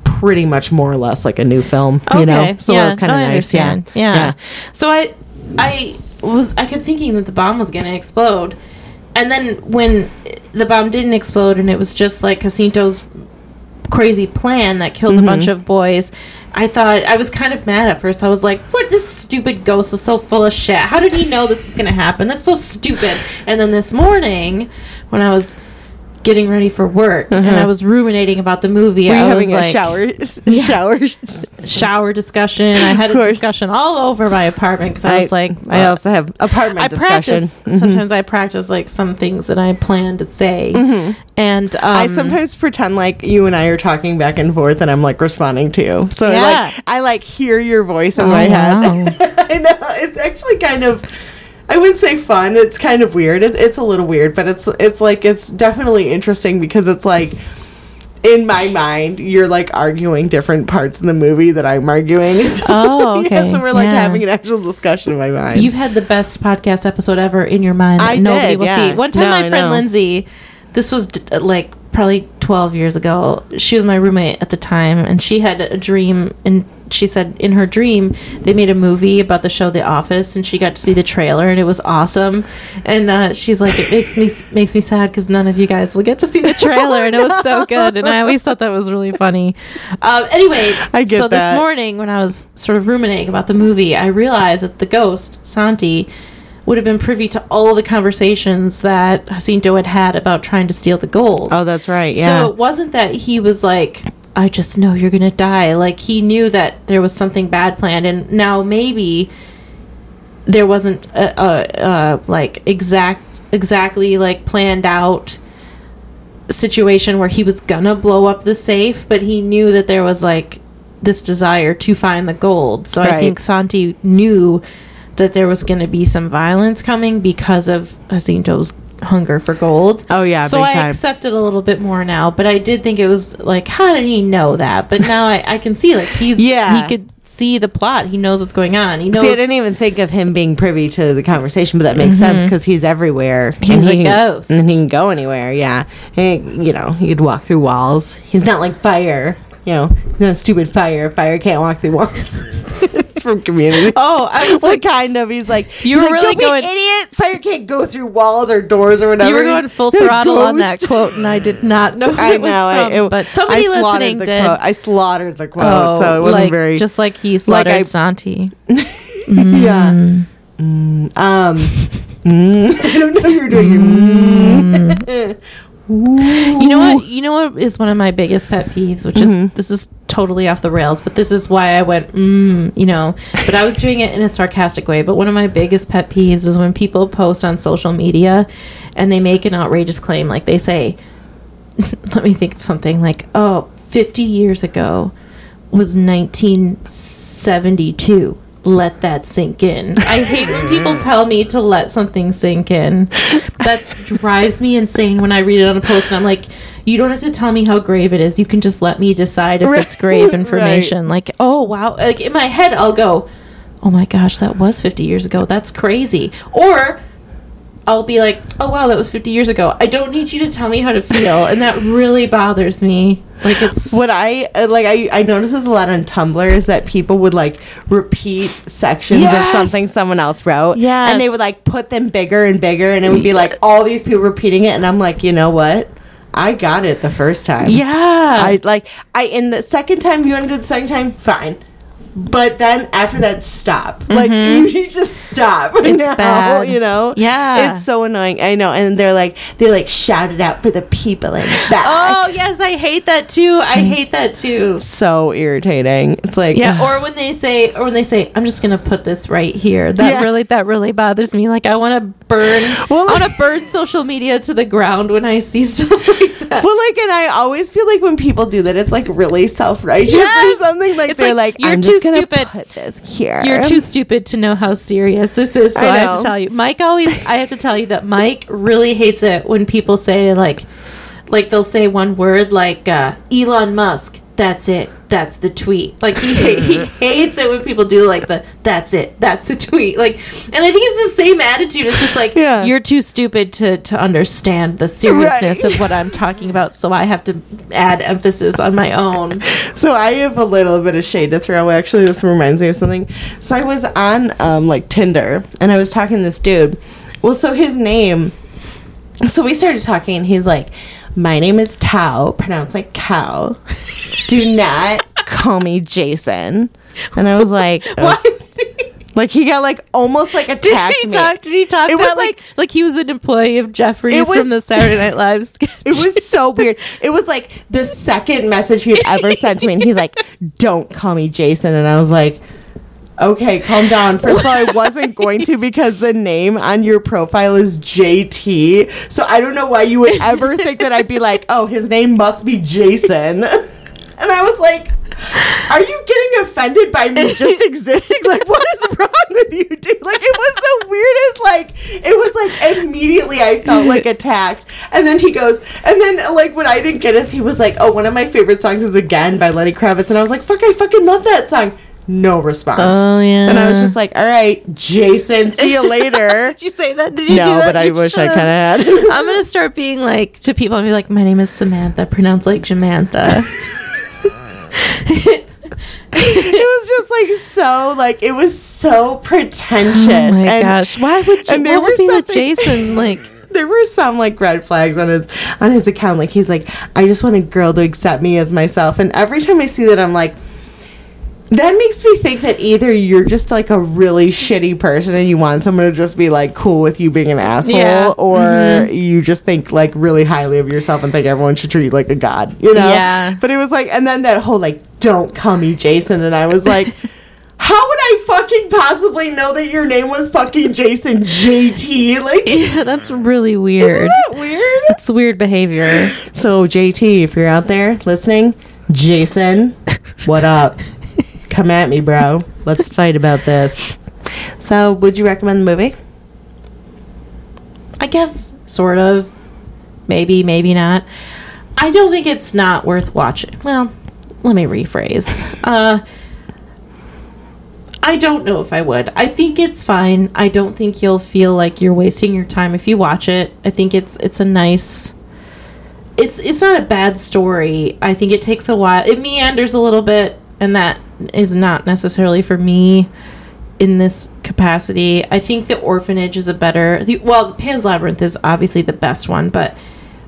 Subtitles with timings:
[0.04, 2.56] pretty much more or less like a new film, you know.
[2.58, 2.80] So yeah.
[2.80, 3.54] that was kind of no, nice.
[3.54, 3.70] Yeah.
[3.70, 3.92] understand.
[3.94, 4.32] Yeah.
[4.72, 5.14] So I,
[5.58, 8.56] I was, I kept thinking that the bomb was going to explode,
[9.14, 10.10] and then when
[10.52, 13.04] the bomb didn't explode and it was just like Jacinto's
[13.90, 15.24] crazy plan that killed Mm-hmm.
[15.24, 16.12] a bunch of boys.
[16.54, 18.22] I thought I was kind of mad at first.
[18.22, 18.90] I was like, "What?
[18.90, 20.76] This stupid ghost is so full of shit.
[20.76, 22.28] How did he know this was going to happen?
[22.28, 23.16] That's so stupid."
[23.46, 24.70] And then this morning,
[25.10, 25.56] when I was
[26.22, 29.18] getting ready for work and I was ruminating about the movie, Uh-huh.
[29.18, 30.08] Were I having was a like, shower?
[30.62, 30.98] Shower.
[31.66, 32.74] shower discussion.
[32.76, 36.28] I had a discussion all over my apartment because I was like, I also have
[36.40, 37.42] apartment I discussion.
[37.44, 37.62] Mm-hmm.
[37.64, 37.80] practice.
[37.80, 40.72] Sometimes I practice like some things that I plan to say,
[41.36, 44.90] and um, I sometimes pretend like you and I are talking back and forth, and
[44.90, 46.08] I'm like responding to you.
[46.10, 46.42] So Yeah.
[46.74, 48.74] like I like hear your voice in Oh, my head.
[48.74, 49.06] wow.
[49.50, 51.04] I know it's actually kind of.
[51.68, 52.56] I would say fun.
[52.56, 53.42] It's kind of weird.
[53.42, 57.32] It's, it's a little weird, but it's it's like it's definitely interesting because it's like
[58.24, 62.38] in my mind you're like arguing different parts in the movie that I'm arguing.
[62.48, 63.50] So, Oh, yeah, okay.
[63.50, 64.00] so we're like Yeah.
[64.00, 65.60] having an actual discussion in my mind.
[65.60, 68.90] You've had the best podcast episode ever in your mind I nobody did, will yeah.
[68.90, 68.96] see.
[68.96, 69.70] One time, No, my friend.
[69.70, 70.26] Lindsay,
[70.72, 73.44] this was d- like probably 12 years ago.
[73.56, 76.32] She was my roommate at the time, and she had a dream.
[76.44, 80.36] And she said in her dream, they made a movie about the show The Office,
[80.36, 82.44] and she got to see the trailer, and it was awesome.
[82.84, 85.94] And uh, she's like, it makes me makes me sad because none of you guys
[85.94, 87.96] will get to see the trailer, and it was so good.
[87.96, 89.54] And I always thought that was really funny.
[90.00, 91.50] Um, anyway, I get so that.
[91.52, 94.86] this morning when I was sort of ruminating about the movie, I realized that the
[94.86, 96.08] ghost Santi
[96.68, 100.74] would have been privy to all the conversations that Jacinto had had about trying to
[100.74, 101.48] steal the gold.
[101.50, 102.14] oh, that's right.
[102.14, 102.26] Yeah.
[102.26, 104.04] So it wasn't that he was like,
[104.36, 105.72] I just know you're going to die.
[105.72, 108.04] Like he knew that there was something bad planned.
[108.04, 109.30] And now maybe
[110.44, 115.38] there wasn't a, a, a like exact, exactly like planned out
[116.50, 120.22] situation where he was gonna blow up the safe, but he knew that there was
[120.22, 120.60] like
[121.00, 122.86] this desire to find the gold.
[122.86, 124.62] So I think Santi knew
[125.18, 128.72] that there was going to be some violence coming because of Jacinto's
[129.02, 130.04] hunger for gold.
[130.10, 130.90] Oh, yeah, so I time.
[130.90, 132.30] accept it a little bit more now.
[132.32, 134.90] But I did think it was like, how did he know that?
[134.90, 136.82] But now I, I can see like he's Yeah.
[136.82, 138.06] he could see the plot.
[138.06, 138.98] He knows what's going on.
[139.00, 139.20] He knows.
[139.20, 142.16] See, I didn't even think of him being privy to the conversation, but that makes
[142.18, 143.52] sense because he's everywhere.
[143.52, 143.62] Mm-hmm.
[143.64, 144.50] He's a he ghost.
[144.50, 145.52] and he can go anywhere.
[145.52, 145.84] Yeah,
[146.16, 148.14] And, you know, he could walk through walls.
[148.16, 149.36] He's not like fire.
[149.64, 151.10] You know, he's not stupid fire.
[151.10, 152.38] Fire can't walk through walls.
[153.18, 153.92] it's from Community.
[153.96, 155.28] Oh, I was like, kind of.
[155.30, 157.14] He's like, You were like, really "Don't going- an idiot.
[157.14, 159.28] Fire can't go through walls or doors or whatever.
[159.30, 162.14] you were going full throttle on that quote, and I did not know.
[162.18, 162.66] I it was know.
[162.68, 164.44] I, from, it- but somebody I listening the did.
[164.44, 164.60] Quote.
[164.60, 166.78] I slaughtered the quote, Oh, so it wasn't like, very.
[166.78, 168.50] just like he slaughtered I- Santi.
[169.28, 169.92] Yeah.
[170.58, 171.56] Mm, um.
[171.58, 173.28] mm, I don't know.
[173.28, 173.70] You're doing.
[174.90, 175.42] Mm.
[175.90, 177.04] You know what?
[177.06, 179.88] You know what is one of my biggest pet peeves, which is this is
[180.18, 183.14] totally off the rails, but this is why I went, mm, you know.
[183.32, 185.02] But I was doing it in a sarcastic way.
[185.02, 188.48] But one of my biggest pet peeves is when people post on social media
[188.96, 190.96] and they make an outrageous claim, like they say,
[192.16, 195.12] let me think of something like, oh, 50 years ago
[195.70, 198.36] was 1972.
[198.64, 199.96] Let that sink in.
[199.98, 203.06] I hate when people tell me to let something sink in.
[203.64, 206.44] That drives me insane when I read it on a post and I'm like,
[206.84, 208.38] you don't have to tell me how grave it is.
[208.38, 210.34] You can just let me decide if it's grave Right.
[210.40, 211.08] information.
[211.08, 211.96] Like, oh, wow.
[211.96, 213.28] Like in my head, I'll go,
[213.82, 215.44] oh my gosh, that was 50 years ago.
[215.44, 216.32] That's crazy.
[216.52, 217.00] Or
[217.86, 219.76] I'll be like, oh wow, that was 50 years ago.
[219.80, 221.46] I don't need you to tell me how to feel.
[221.46, 223.22] And that really bothers me.
[223.44, 223.92] Like it's.
[223.92, 227.18] What I uh, like, I I notice this a lot on Tumblr is that people
[227.18, 229.46] would like repeat sections Yes!
[229.46, 232.90] of something someone else wrote, Yeah, and they would like put them bigger and bigger,
[232.90, 235.50] and it would be like all these people repeating it, and I'm like, you know
[235.50, 235.88] what?
[236.34, 237.70] I got it the first time.
[237.70, 237.86] Yeah.
[237.88, 241.58] I like I in the second time you want to do the second time, fine.
[242.18, 244.02] But then after that, stop.
[244.08, 245.72] Like you need to stop.
[245.72, 245.86] Mm-hmm.
[245.86, 246.68] It's now, bad.
[246.68, 247.14] You know.
[247.16, 247.70] Yeah.
[247.74, 248.40] It's so annoying.
[248.40, 248.72] I know.
[248.72, 251.84] And they're like they like shout it out for the people in back.
[251.86, 253.60] oh, yes, I hate that too.
[253.62, 254.78] I hate that too.
[254.78, 256.18] so irritating.
[256.24, 259.04] It's like Yeah, or when they say, or when they say, "I'm just gonna put
[259.04, 260.22] this right here," that Yeah.
[260.22, 261.48] really, that really bothers me.
[261.48, 265.10] Like, I want to burn, Well- I want to burn social media to the ground
[265.10, 266.64] when I see stuff like that.
[266.64, 269.84] Well, like, and I always feel like when people do that, it's like really self
[269.84, 270.56] righteous Yes!
[270.60, 270.96] or something.
[270.96, 272.48] Like It's they're like, like, "You're I'm too stupid.
[272.48, 273.42] put this here.
[273.44, 276.38] You're too stupid to know how serious this is, so I I, have to tell
[276.38, 276.50] you.
[276.50, 280.34] Mike always, I have to tell you that Mike really hates it when people say
[280.34, 280.64] like,
[281.28, 284.20] like they'll say one word like uh, Elon Musk.
[284.38, 284.88] That's it.
[285.08, 286.00] That's the tweet.
[286.00, 289.18] Like he he hates it when people do like the that's it.
[289.18, 289.98] That's the tweet.
[289.98, 291.86] Like, and I think it's the same attitude.
[291.86, 292.62] It's just like Yeah.
[292.62, 295.74] you're too stupid to to understand the seriousness Right.
[295.74, 296.72] of what I'm talking about.
[296.72, 297.36] So I have to
[297.72, 299.40] add emphasis on my own.
[299.78, 301.70] So I have a little bit of shade to throw.
[301.70, 303.08] Actually, this reminds me of something.
[303.38, 306.78] So I was on um, like Tinder, and I was talking to this dude.
[307.22, 308.32] Well, so his name.
[309.28, 310.68] So we started talking, and he's like,
[311.18, 313.56] "My name is Tao, pronounced like cow.
[314.28, 316.70] Do not call me Jason."
[317.16, 318.24] And I was like, What?
[318.26, 318.30] Uh,
[319.14, 321.12] like he got like almost like a Did he me.
[321.12, 321.40] talk?
[321.42, 324.28] Did he talk It was about like like he was an employee of Jeffrey's It
[324.28, 325.70] was- from the Saturday Night Live sketch?
[325.84, 326.76] It was so weird.
[327.02, 330.16] It was like the second message he had ever sent to me, and he's like,
[330.58, 332.40] "Don't call me Jason," and I was like.
[333.20, 334.18] Okay, calm down.
[334.18, 339.10] First of all, I wasn't going to because the name on your profile is JT.
[339.10, 341.88] So I don't know why you would ever think that I'd be like, oh, his
[341.88, 343.42] name must be Jason.
[343.44, 344.92] And I was like,
[345.70, 348.18] Are you getting offended by me just existing?
[348.24, 350.02] Like, what is wrong with you, dude?
[350.02, 351.42] Like, it was the weirdest.
[351.42, 351.70] Like,
[352.04, 356.54] it was like immediately I felt like attacked, and then he goes, and then like
[356.54, 358.94] what I didn't get is he was like, "Oh, one of my favorite songs is
[358.94, 361.78] Again by Lenny Kravitz," and I was like, "Fuck, I fucking love that song."
[362.10, 362.80] No response.
[362.80, 363.50] Oh, yeah.
[363.50, 367.14] And I was just like, "All right, Jason, see you later." Did you say that?
[367.14, 367.66] Did you do no, that?
[367.66, 368.80] but I wish I kind of had.
[369.12, 372.46] I'm gonna start being like to people and be like, my name is Samantha, pronounced
[372.46, 373.42] like Jamantha.
[375.10, 375.46] it
[376.10, 380.08] was just like so like it was so pretentious.
[380.08, 381.54] oh my and gosh, why would you?
[381.54, 383.20] and there were be the Jason like?
[383.50, 385.28] there were some like red flags on his
[385.60, 386.18] on his account.
[386.18, 388.98] Like he's like, I just want a girl to accept me as myself.
[388.98, 390.34] And every time I see that, I'm like.
[391.50, 395.38] That makes me think that either you're just like a really shitty person and you
[395.38, 398.12] want someone to just be like cool with you being an asshole, Yeah.
[398.18, 398.92] or mm-hmm.
[398.92, 402.10] you just think like really highly of yourself and think everyone should treat you like
[402.10, 402.86] a god, you know?
[402.86, 403.34] Yeah.
[403.40, 406.48] But it was like, and then that whole like, don't call me Jason, and I
[406.48, 406.88] was like,
[407.56, 412.20] how would I fucking possibly know that your name was fucking Jason JT?
[412.20, 414.02] Like, Yeah, that's really weird.
[414.02, 414.82] isn't that weird?
[414.88, 416.10] That's weird behavior.
[416.32, 418.54] So, JT, if you're out there listening,
[418.92, 419.76] Jason,
[420.26, 420.78] what up?
[421.58, 422.44] Come at me, bro.
[422.66, 423.98] Let's fight about this.
[424.60, 425.96] So, would you recommend the movie?
[427.98, 429.34] I guess sort of.
[430.06, 431.04] Maybe, maybe not.
[431.76, 433.58] I don't think it's not worth watching.
[433.64, 433.92] Well,
[434.44, 435.58] let me rephrase.
[435.64, 436.04] Uh
[438.04, 439.08] I don't know if I would.
[439.16, 440.30] I think it's fine.
[440.36, 443.52] I don't think you'll feel like you're wasting your time if you watch it.
[443.64, 445.12] I think it's it's a nice
[446.16, 447.98] it's it's not a bad story.
[448.00, 449.04] I think it takes a while.
[449.04, 451.00] It meanders a little bit and that
[451.34, 453.08] is not necessarily for me
[453.78, 455.24] in this capacity.
[455.30, 458.92] I think the orphanage is a better the well, the Pan's Labyrinth is obviously the
[458.92, 459.76] best one, but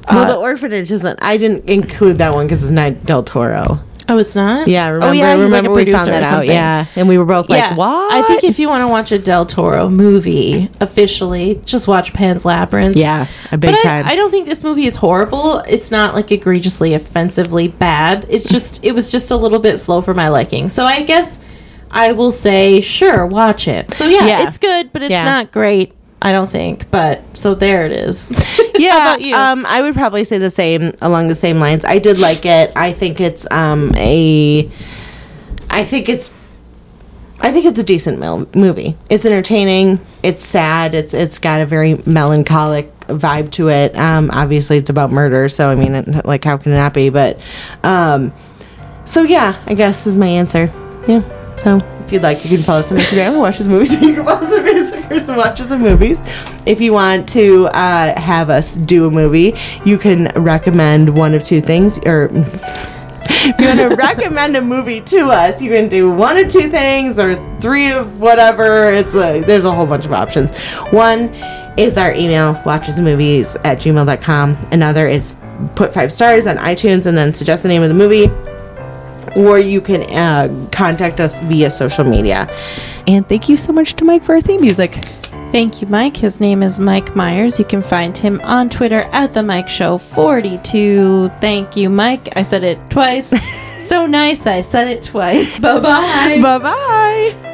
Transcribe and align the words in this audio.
well, 0.09 0.21
uh, 0.21 0.29
the 0.29 0.37
orphanage 0.37 0.91
isn't. 0.91 1.19
I 1.23 1.37
didn't 1.37 1.69
include 1.69 2.19
that 2.19 2.33
one 2.33 2.47
because 2.47 2.63
it's 2.63 2.73
not 2.73 3.05
Del 3.05 3.23
Toro. 3.23 3.81
Oh, 4.11 4.19
it's 4.19 4.35
not. 4.35 4.67
Yeah, 4.67 4.89
oh, 4.89 4.95
remember? 4.95 5.07
Oh, 5.07 5.13
yeah, 5.13 5.35
like 5.35 5.45
remember 5.45 5.71
a 5.71 5.75
we 5.75 5.93
found 5.93 6.11
that 6.11 6.25
out. 6.25 6.47
Yeah, 6.47 6.87
and 6.97 7.09
we 7.09 7.17
were 7.17 7.25
both 7.25 7.49
like, 7.49 7.61
yeah. 7.61 7.77
"What?" 7.77 8.13
I 8.13 8.23
think 8.23 8.43
if 8.43 8.59
you 8.59 8.69
want 8.69 8.83
to 8.83 8.89
watch 8.89 9.13
a 9.13 9.19
Del 9.21 9.47
Toro 9.47 9.89
movie 9.89 10.69
officially, 10.81 11.61
just 11.65 11.87
watch 11.87 12.13
Pan's 12.13 12.45
Labyrinth. 12.45 12.97
yeah, 12.97 13.27
a 13.53 13.59
big 13.59 13.73
But 13.73 13.83
time. 13.83 14.07
I, 14.07 14.13
I 14.13 14.17
don't 14.17 14.33
think 14.33 14.49
this 14.49 14.65
movie 14.65 14.87
is 14.87 14.97
horrible. 14.97 15.59
It's 15.61 15.93
not 15.93 16.15
like 16.15 16.33
egregiously 16.33 16.95
offensively 16.95 17.69
bad. 17.69 18.27
It's 18.29 18.49
hmm. 18.49 18.55
just 18.55 18.85
it 18.85 18.93
was 18.93 19.13
just 19.13 19.31
a 19.31 19.37
little 19.37 19.61
bit 19.61 19.79
slow 19.79 20.03
for 20.03 20.13
my 20.13 20.29
liking. 20.29 20.69
So 20.69 20.85
I 20.85 21.03
guess 21.05 21.45
I 21.91 22.13
will 22.13 22.33
say 22.33 22.81
sure, 22.81 23.25
watch 23.27 23.69
it. 23.69 23.93
So 23.95 24.07
yeah, 24.07 24.27
Yeah. 24.27 24.47
it's 24.47 24.59
good, 24.59 24.93
but 24.93 25.03
it's 25.03 25.13
Yeah. 25.13 25.25
not 25.25 25.53
great. 25.53 25.93
I 26.23 26.33
don't 26.33 26.51
think. 26.51 26.91
But 26.91 27.23
so 27.37 27.55
there 27.55 27.87
it 27.87 27.93
is. 27.93 28.31
yeah, 28.79 28.91
How 28.91 28.99
about 28.99 29.21
you? 29.23 29.35
Um, 29.35 29.65
I 29.67 29.81
would 29.81 29.95
probably 29.95 30.25
say 30.25 30.39
the 30.39 30.51
same 30.51 30.93
along 31.01 31.29
the 31.29 31.35
same 31.35 31.59
lines. 31.59 31.85
I 31.85 31.99
did 31.99 32.19
like 32.19 32.45
it. 32.45 32.73
I 32.77 32.93
think 32.93 33.21
it's 33.21 33.51
um 33.51 33.95
a. 33.97 34.71
I 35.71 35.85
think 35.85 36.09
it's. 36.09 36.35
I 37.43 37.53
think 37.53 37.65
it's 37.65 37.79
a 37.79 37.83
decent 37.85 38.19
mil- 38.19 38.49
movie. 38.55 38.99
It's 39.09 39.25
entertaining. 39.25 39.99
It's 40.23 40.45
sad. 40.45 40.95
It's 40.95 41.15
it's 41.15 41.39
got 41.39 41.63
a 41.63 41.67
very 41.67 42.03
melancholic 42.05 42.93
vibe 43.07 43.51
to 43.53 43.69
it. 43.69 43.97
Um, 43.97 44.31
obviously, 44.33 44.77
it's 44.77 44.91
about 44.91 45.11
murder, 45.11 45.49
so 45.49 45.71
I 45.71 45.75
mean, 45.75 45.95
it, 45.95 46.27
like, 46.27 46.45
how 46.45 46.59
can 46.59 46.73
it 46.73 46.77
not 46.77 46.93
be? 46.95 47.09
But, 47.09 47.39
um, 47.83 48.33
so 49.05 49.23
yeah, 49.23 49.61
I 49.67 49.75
guess 49.75 50.07
is 50.07 50.17
my 50.19 50.27
answer. 50.27 50.71
Yeah. 51.09 51.23
So 51.57 51.79
if 52.05 52.13
you'd 52.13 52.23
like, 52.23 52.45
you 52.45 52.57
can 52.57 52.65
follow 52.65 52.81
us 52.81 52.91
on 52.93 52.99
Instagram 52.99 53.33
and 53.33 53.41
watches 53.41 53.67
movies. 53.69 53.93
you 54.01 54.15
can 54.15 54.25
follow 54.25 54.39
us 54.41 54.53
on 54.53 54.65
Facebook 55.21 55.29
and 55.29 55.37
watches 55.37 55.69
some 55.69 55.83
movies. 55.83 56.23
If 56.67 56.81
you 56.81 56.93
want 56.93 57.29
to 57.31 57.67
uh, 57.69 58.19
have 58.19 58.49
us 58.49 58.77
do 58.77 59.07
a 59.07 59.11
movie, 59.11 59.55
you 59.85 59.99
can 59.99 60.29
recommend 60.37 61.17
one 61.17 61.35
of 61.35 61.43
two 61.43 61.61
things, 61.61 61.99
or 62.07 62.29
if 62.33 63.59
you 63.59 63.67
want 63.67 63.81
to 63.81 63.97
recommend 63.99 64.57
a 64.57 64.63
movie 64.63 65.01
to 65.01 65.29
us, 65.31 65.61
you 65.61 65.71
can 65.71 65.89
do 65.89 66.13
one 66.13 66.37
of 66.37 66.49
two 66.49 66.69
things 66.69 67.19
or 67.19 67.35
three 67.61 67.91
of 67.91 68.21
whatever. 68.21 68.93
It's 68.93 69.15
a, 69.15 69.41
there's 69.41 69.65
a 69.65 69.73
whole 69.73 69.87
bunch 69.87 70.05
of 70.05 70.13
options. 70.13 70.57
One 70.93 71.35
is 71.77 71.99
our 71.99 72.13
email, 72.13 72.55
watchesmovies 72.55 73.57
at 73.65 73.79
gmail.com. 73.79 74.69
Another 74.71 75.09
is 75.09 75.35
put 75.75 75.93
five 75.93 76.13
stars 76.13 76.47
on 76.47 76.57
iTunes 76.57 77.07
and 77.07 77.17
then 77.17 77.35
suggest 77.35 77.63
the 77.63 77.69
name 77.69 77.83
of 77.83 77.89
the 77.89 77.95
movie. 77.95 78.50
Or 79.37 79.59
you 79.59 79.81
can 79.81 80.03
uh, 80.11 80.69
contact 80.71 81.21
us 81.21 81.41
via 81.41 81.71
social 81.71 82.05
media. 82.05 82.49
And 83.07 83.29
thank 83.29 83.49
you 83.49 83.57
so 83.57 83.73
much 83.73 83.95
to 83.97 84.05
Mike 84.05 84.25
for 84.25 84.35
our 84.35 84.41
theme 84.41 84.61
music. 84.61 84.93
Thank 85.53 85.81
you, 85.83 85.89
Mike. 85.89 86.17
His 86.17 86.41
name 86.41 86.63
is 86.63 86.79
Mike 86.79 87.17
Myers. 87.17 87.59
You 87.59 87.65
can 87.65 87.83
find 87.83 88.17
him 88.17 88.41
on 88.45 88.71
Twitter 88.71 89.01
at 89.13 89.33
the 89.33 89.43
Mike 89.43 89.69
Show 89.69 89.99
42. 89.99 91.29
Thank 91.41 91.77
you, 91.77 91.91
Mike. 91.91 92.37
I 92.37 92.43
said 92.43 92.63
it 92.63 92.79
twice. 92.89 93.31
so 93.89 94.07
nice. 94.07 94.47
I 94.47 94.61
said 94.61 94.87
it 94.87 95.03
twice. 95.03 95.59
Bye 95.61 95.81
bye. 95.81 96.39
Bye 96.41 96.59
bye. 96.59 97.50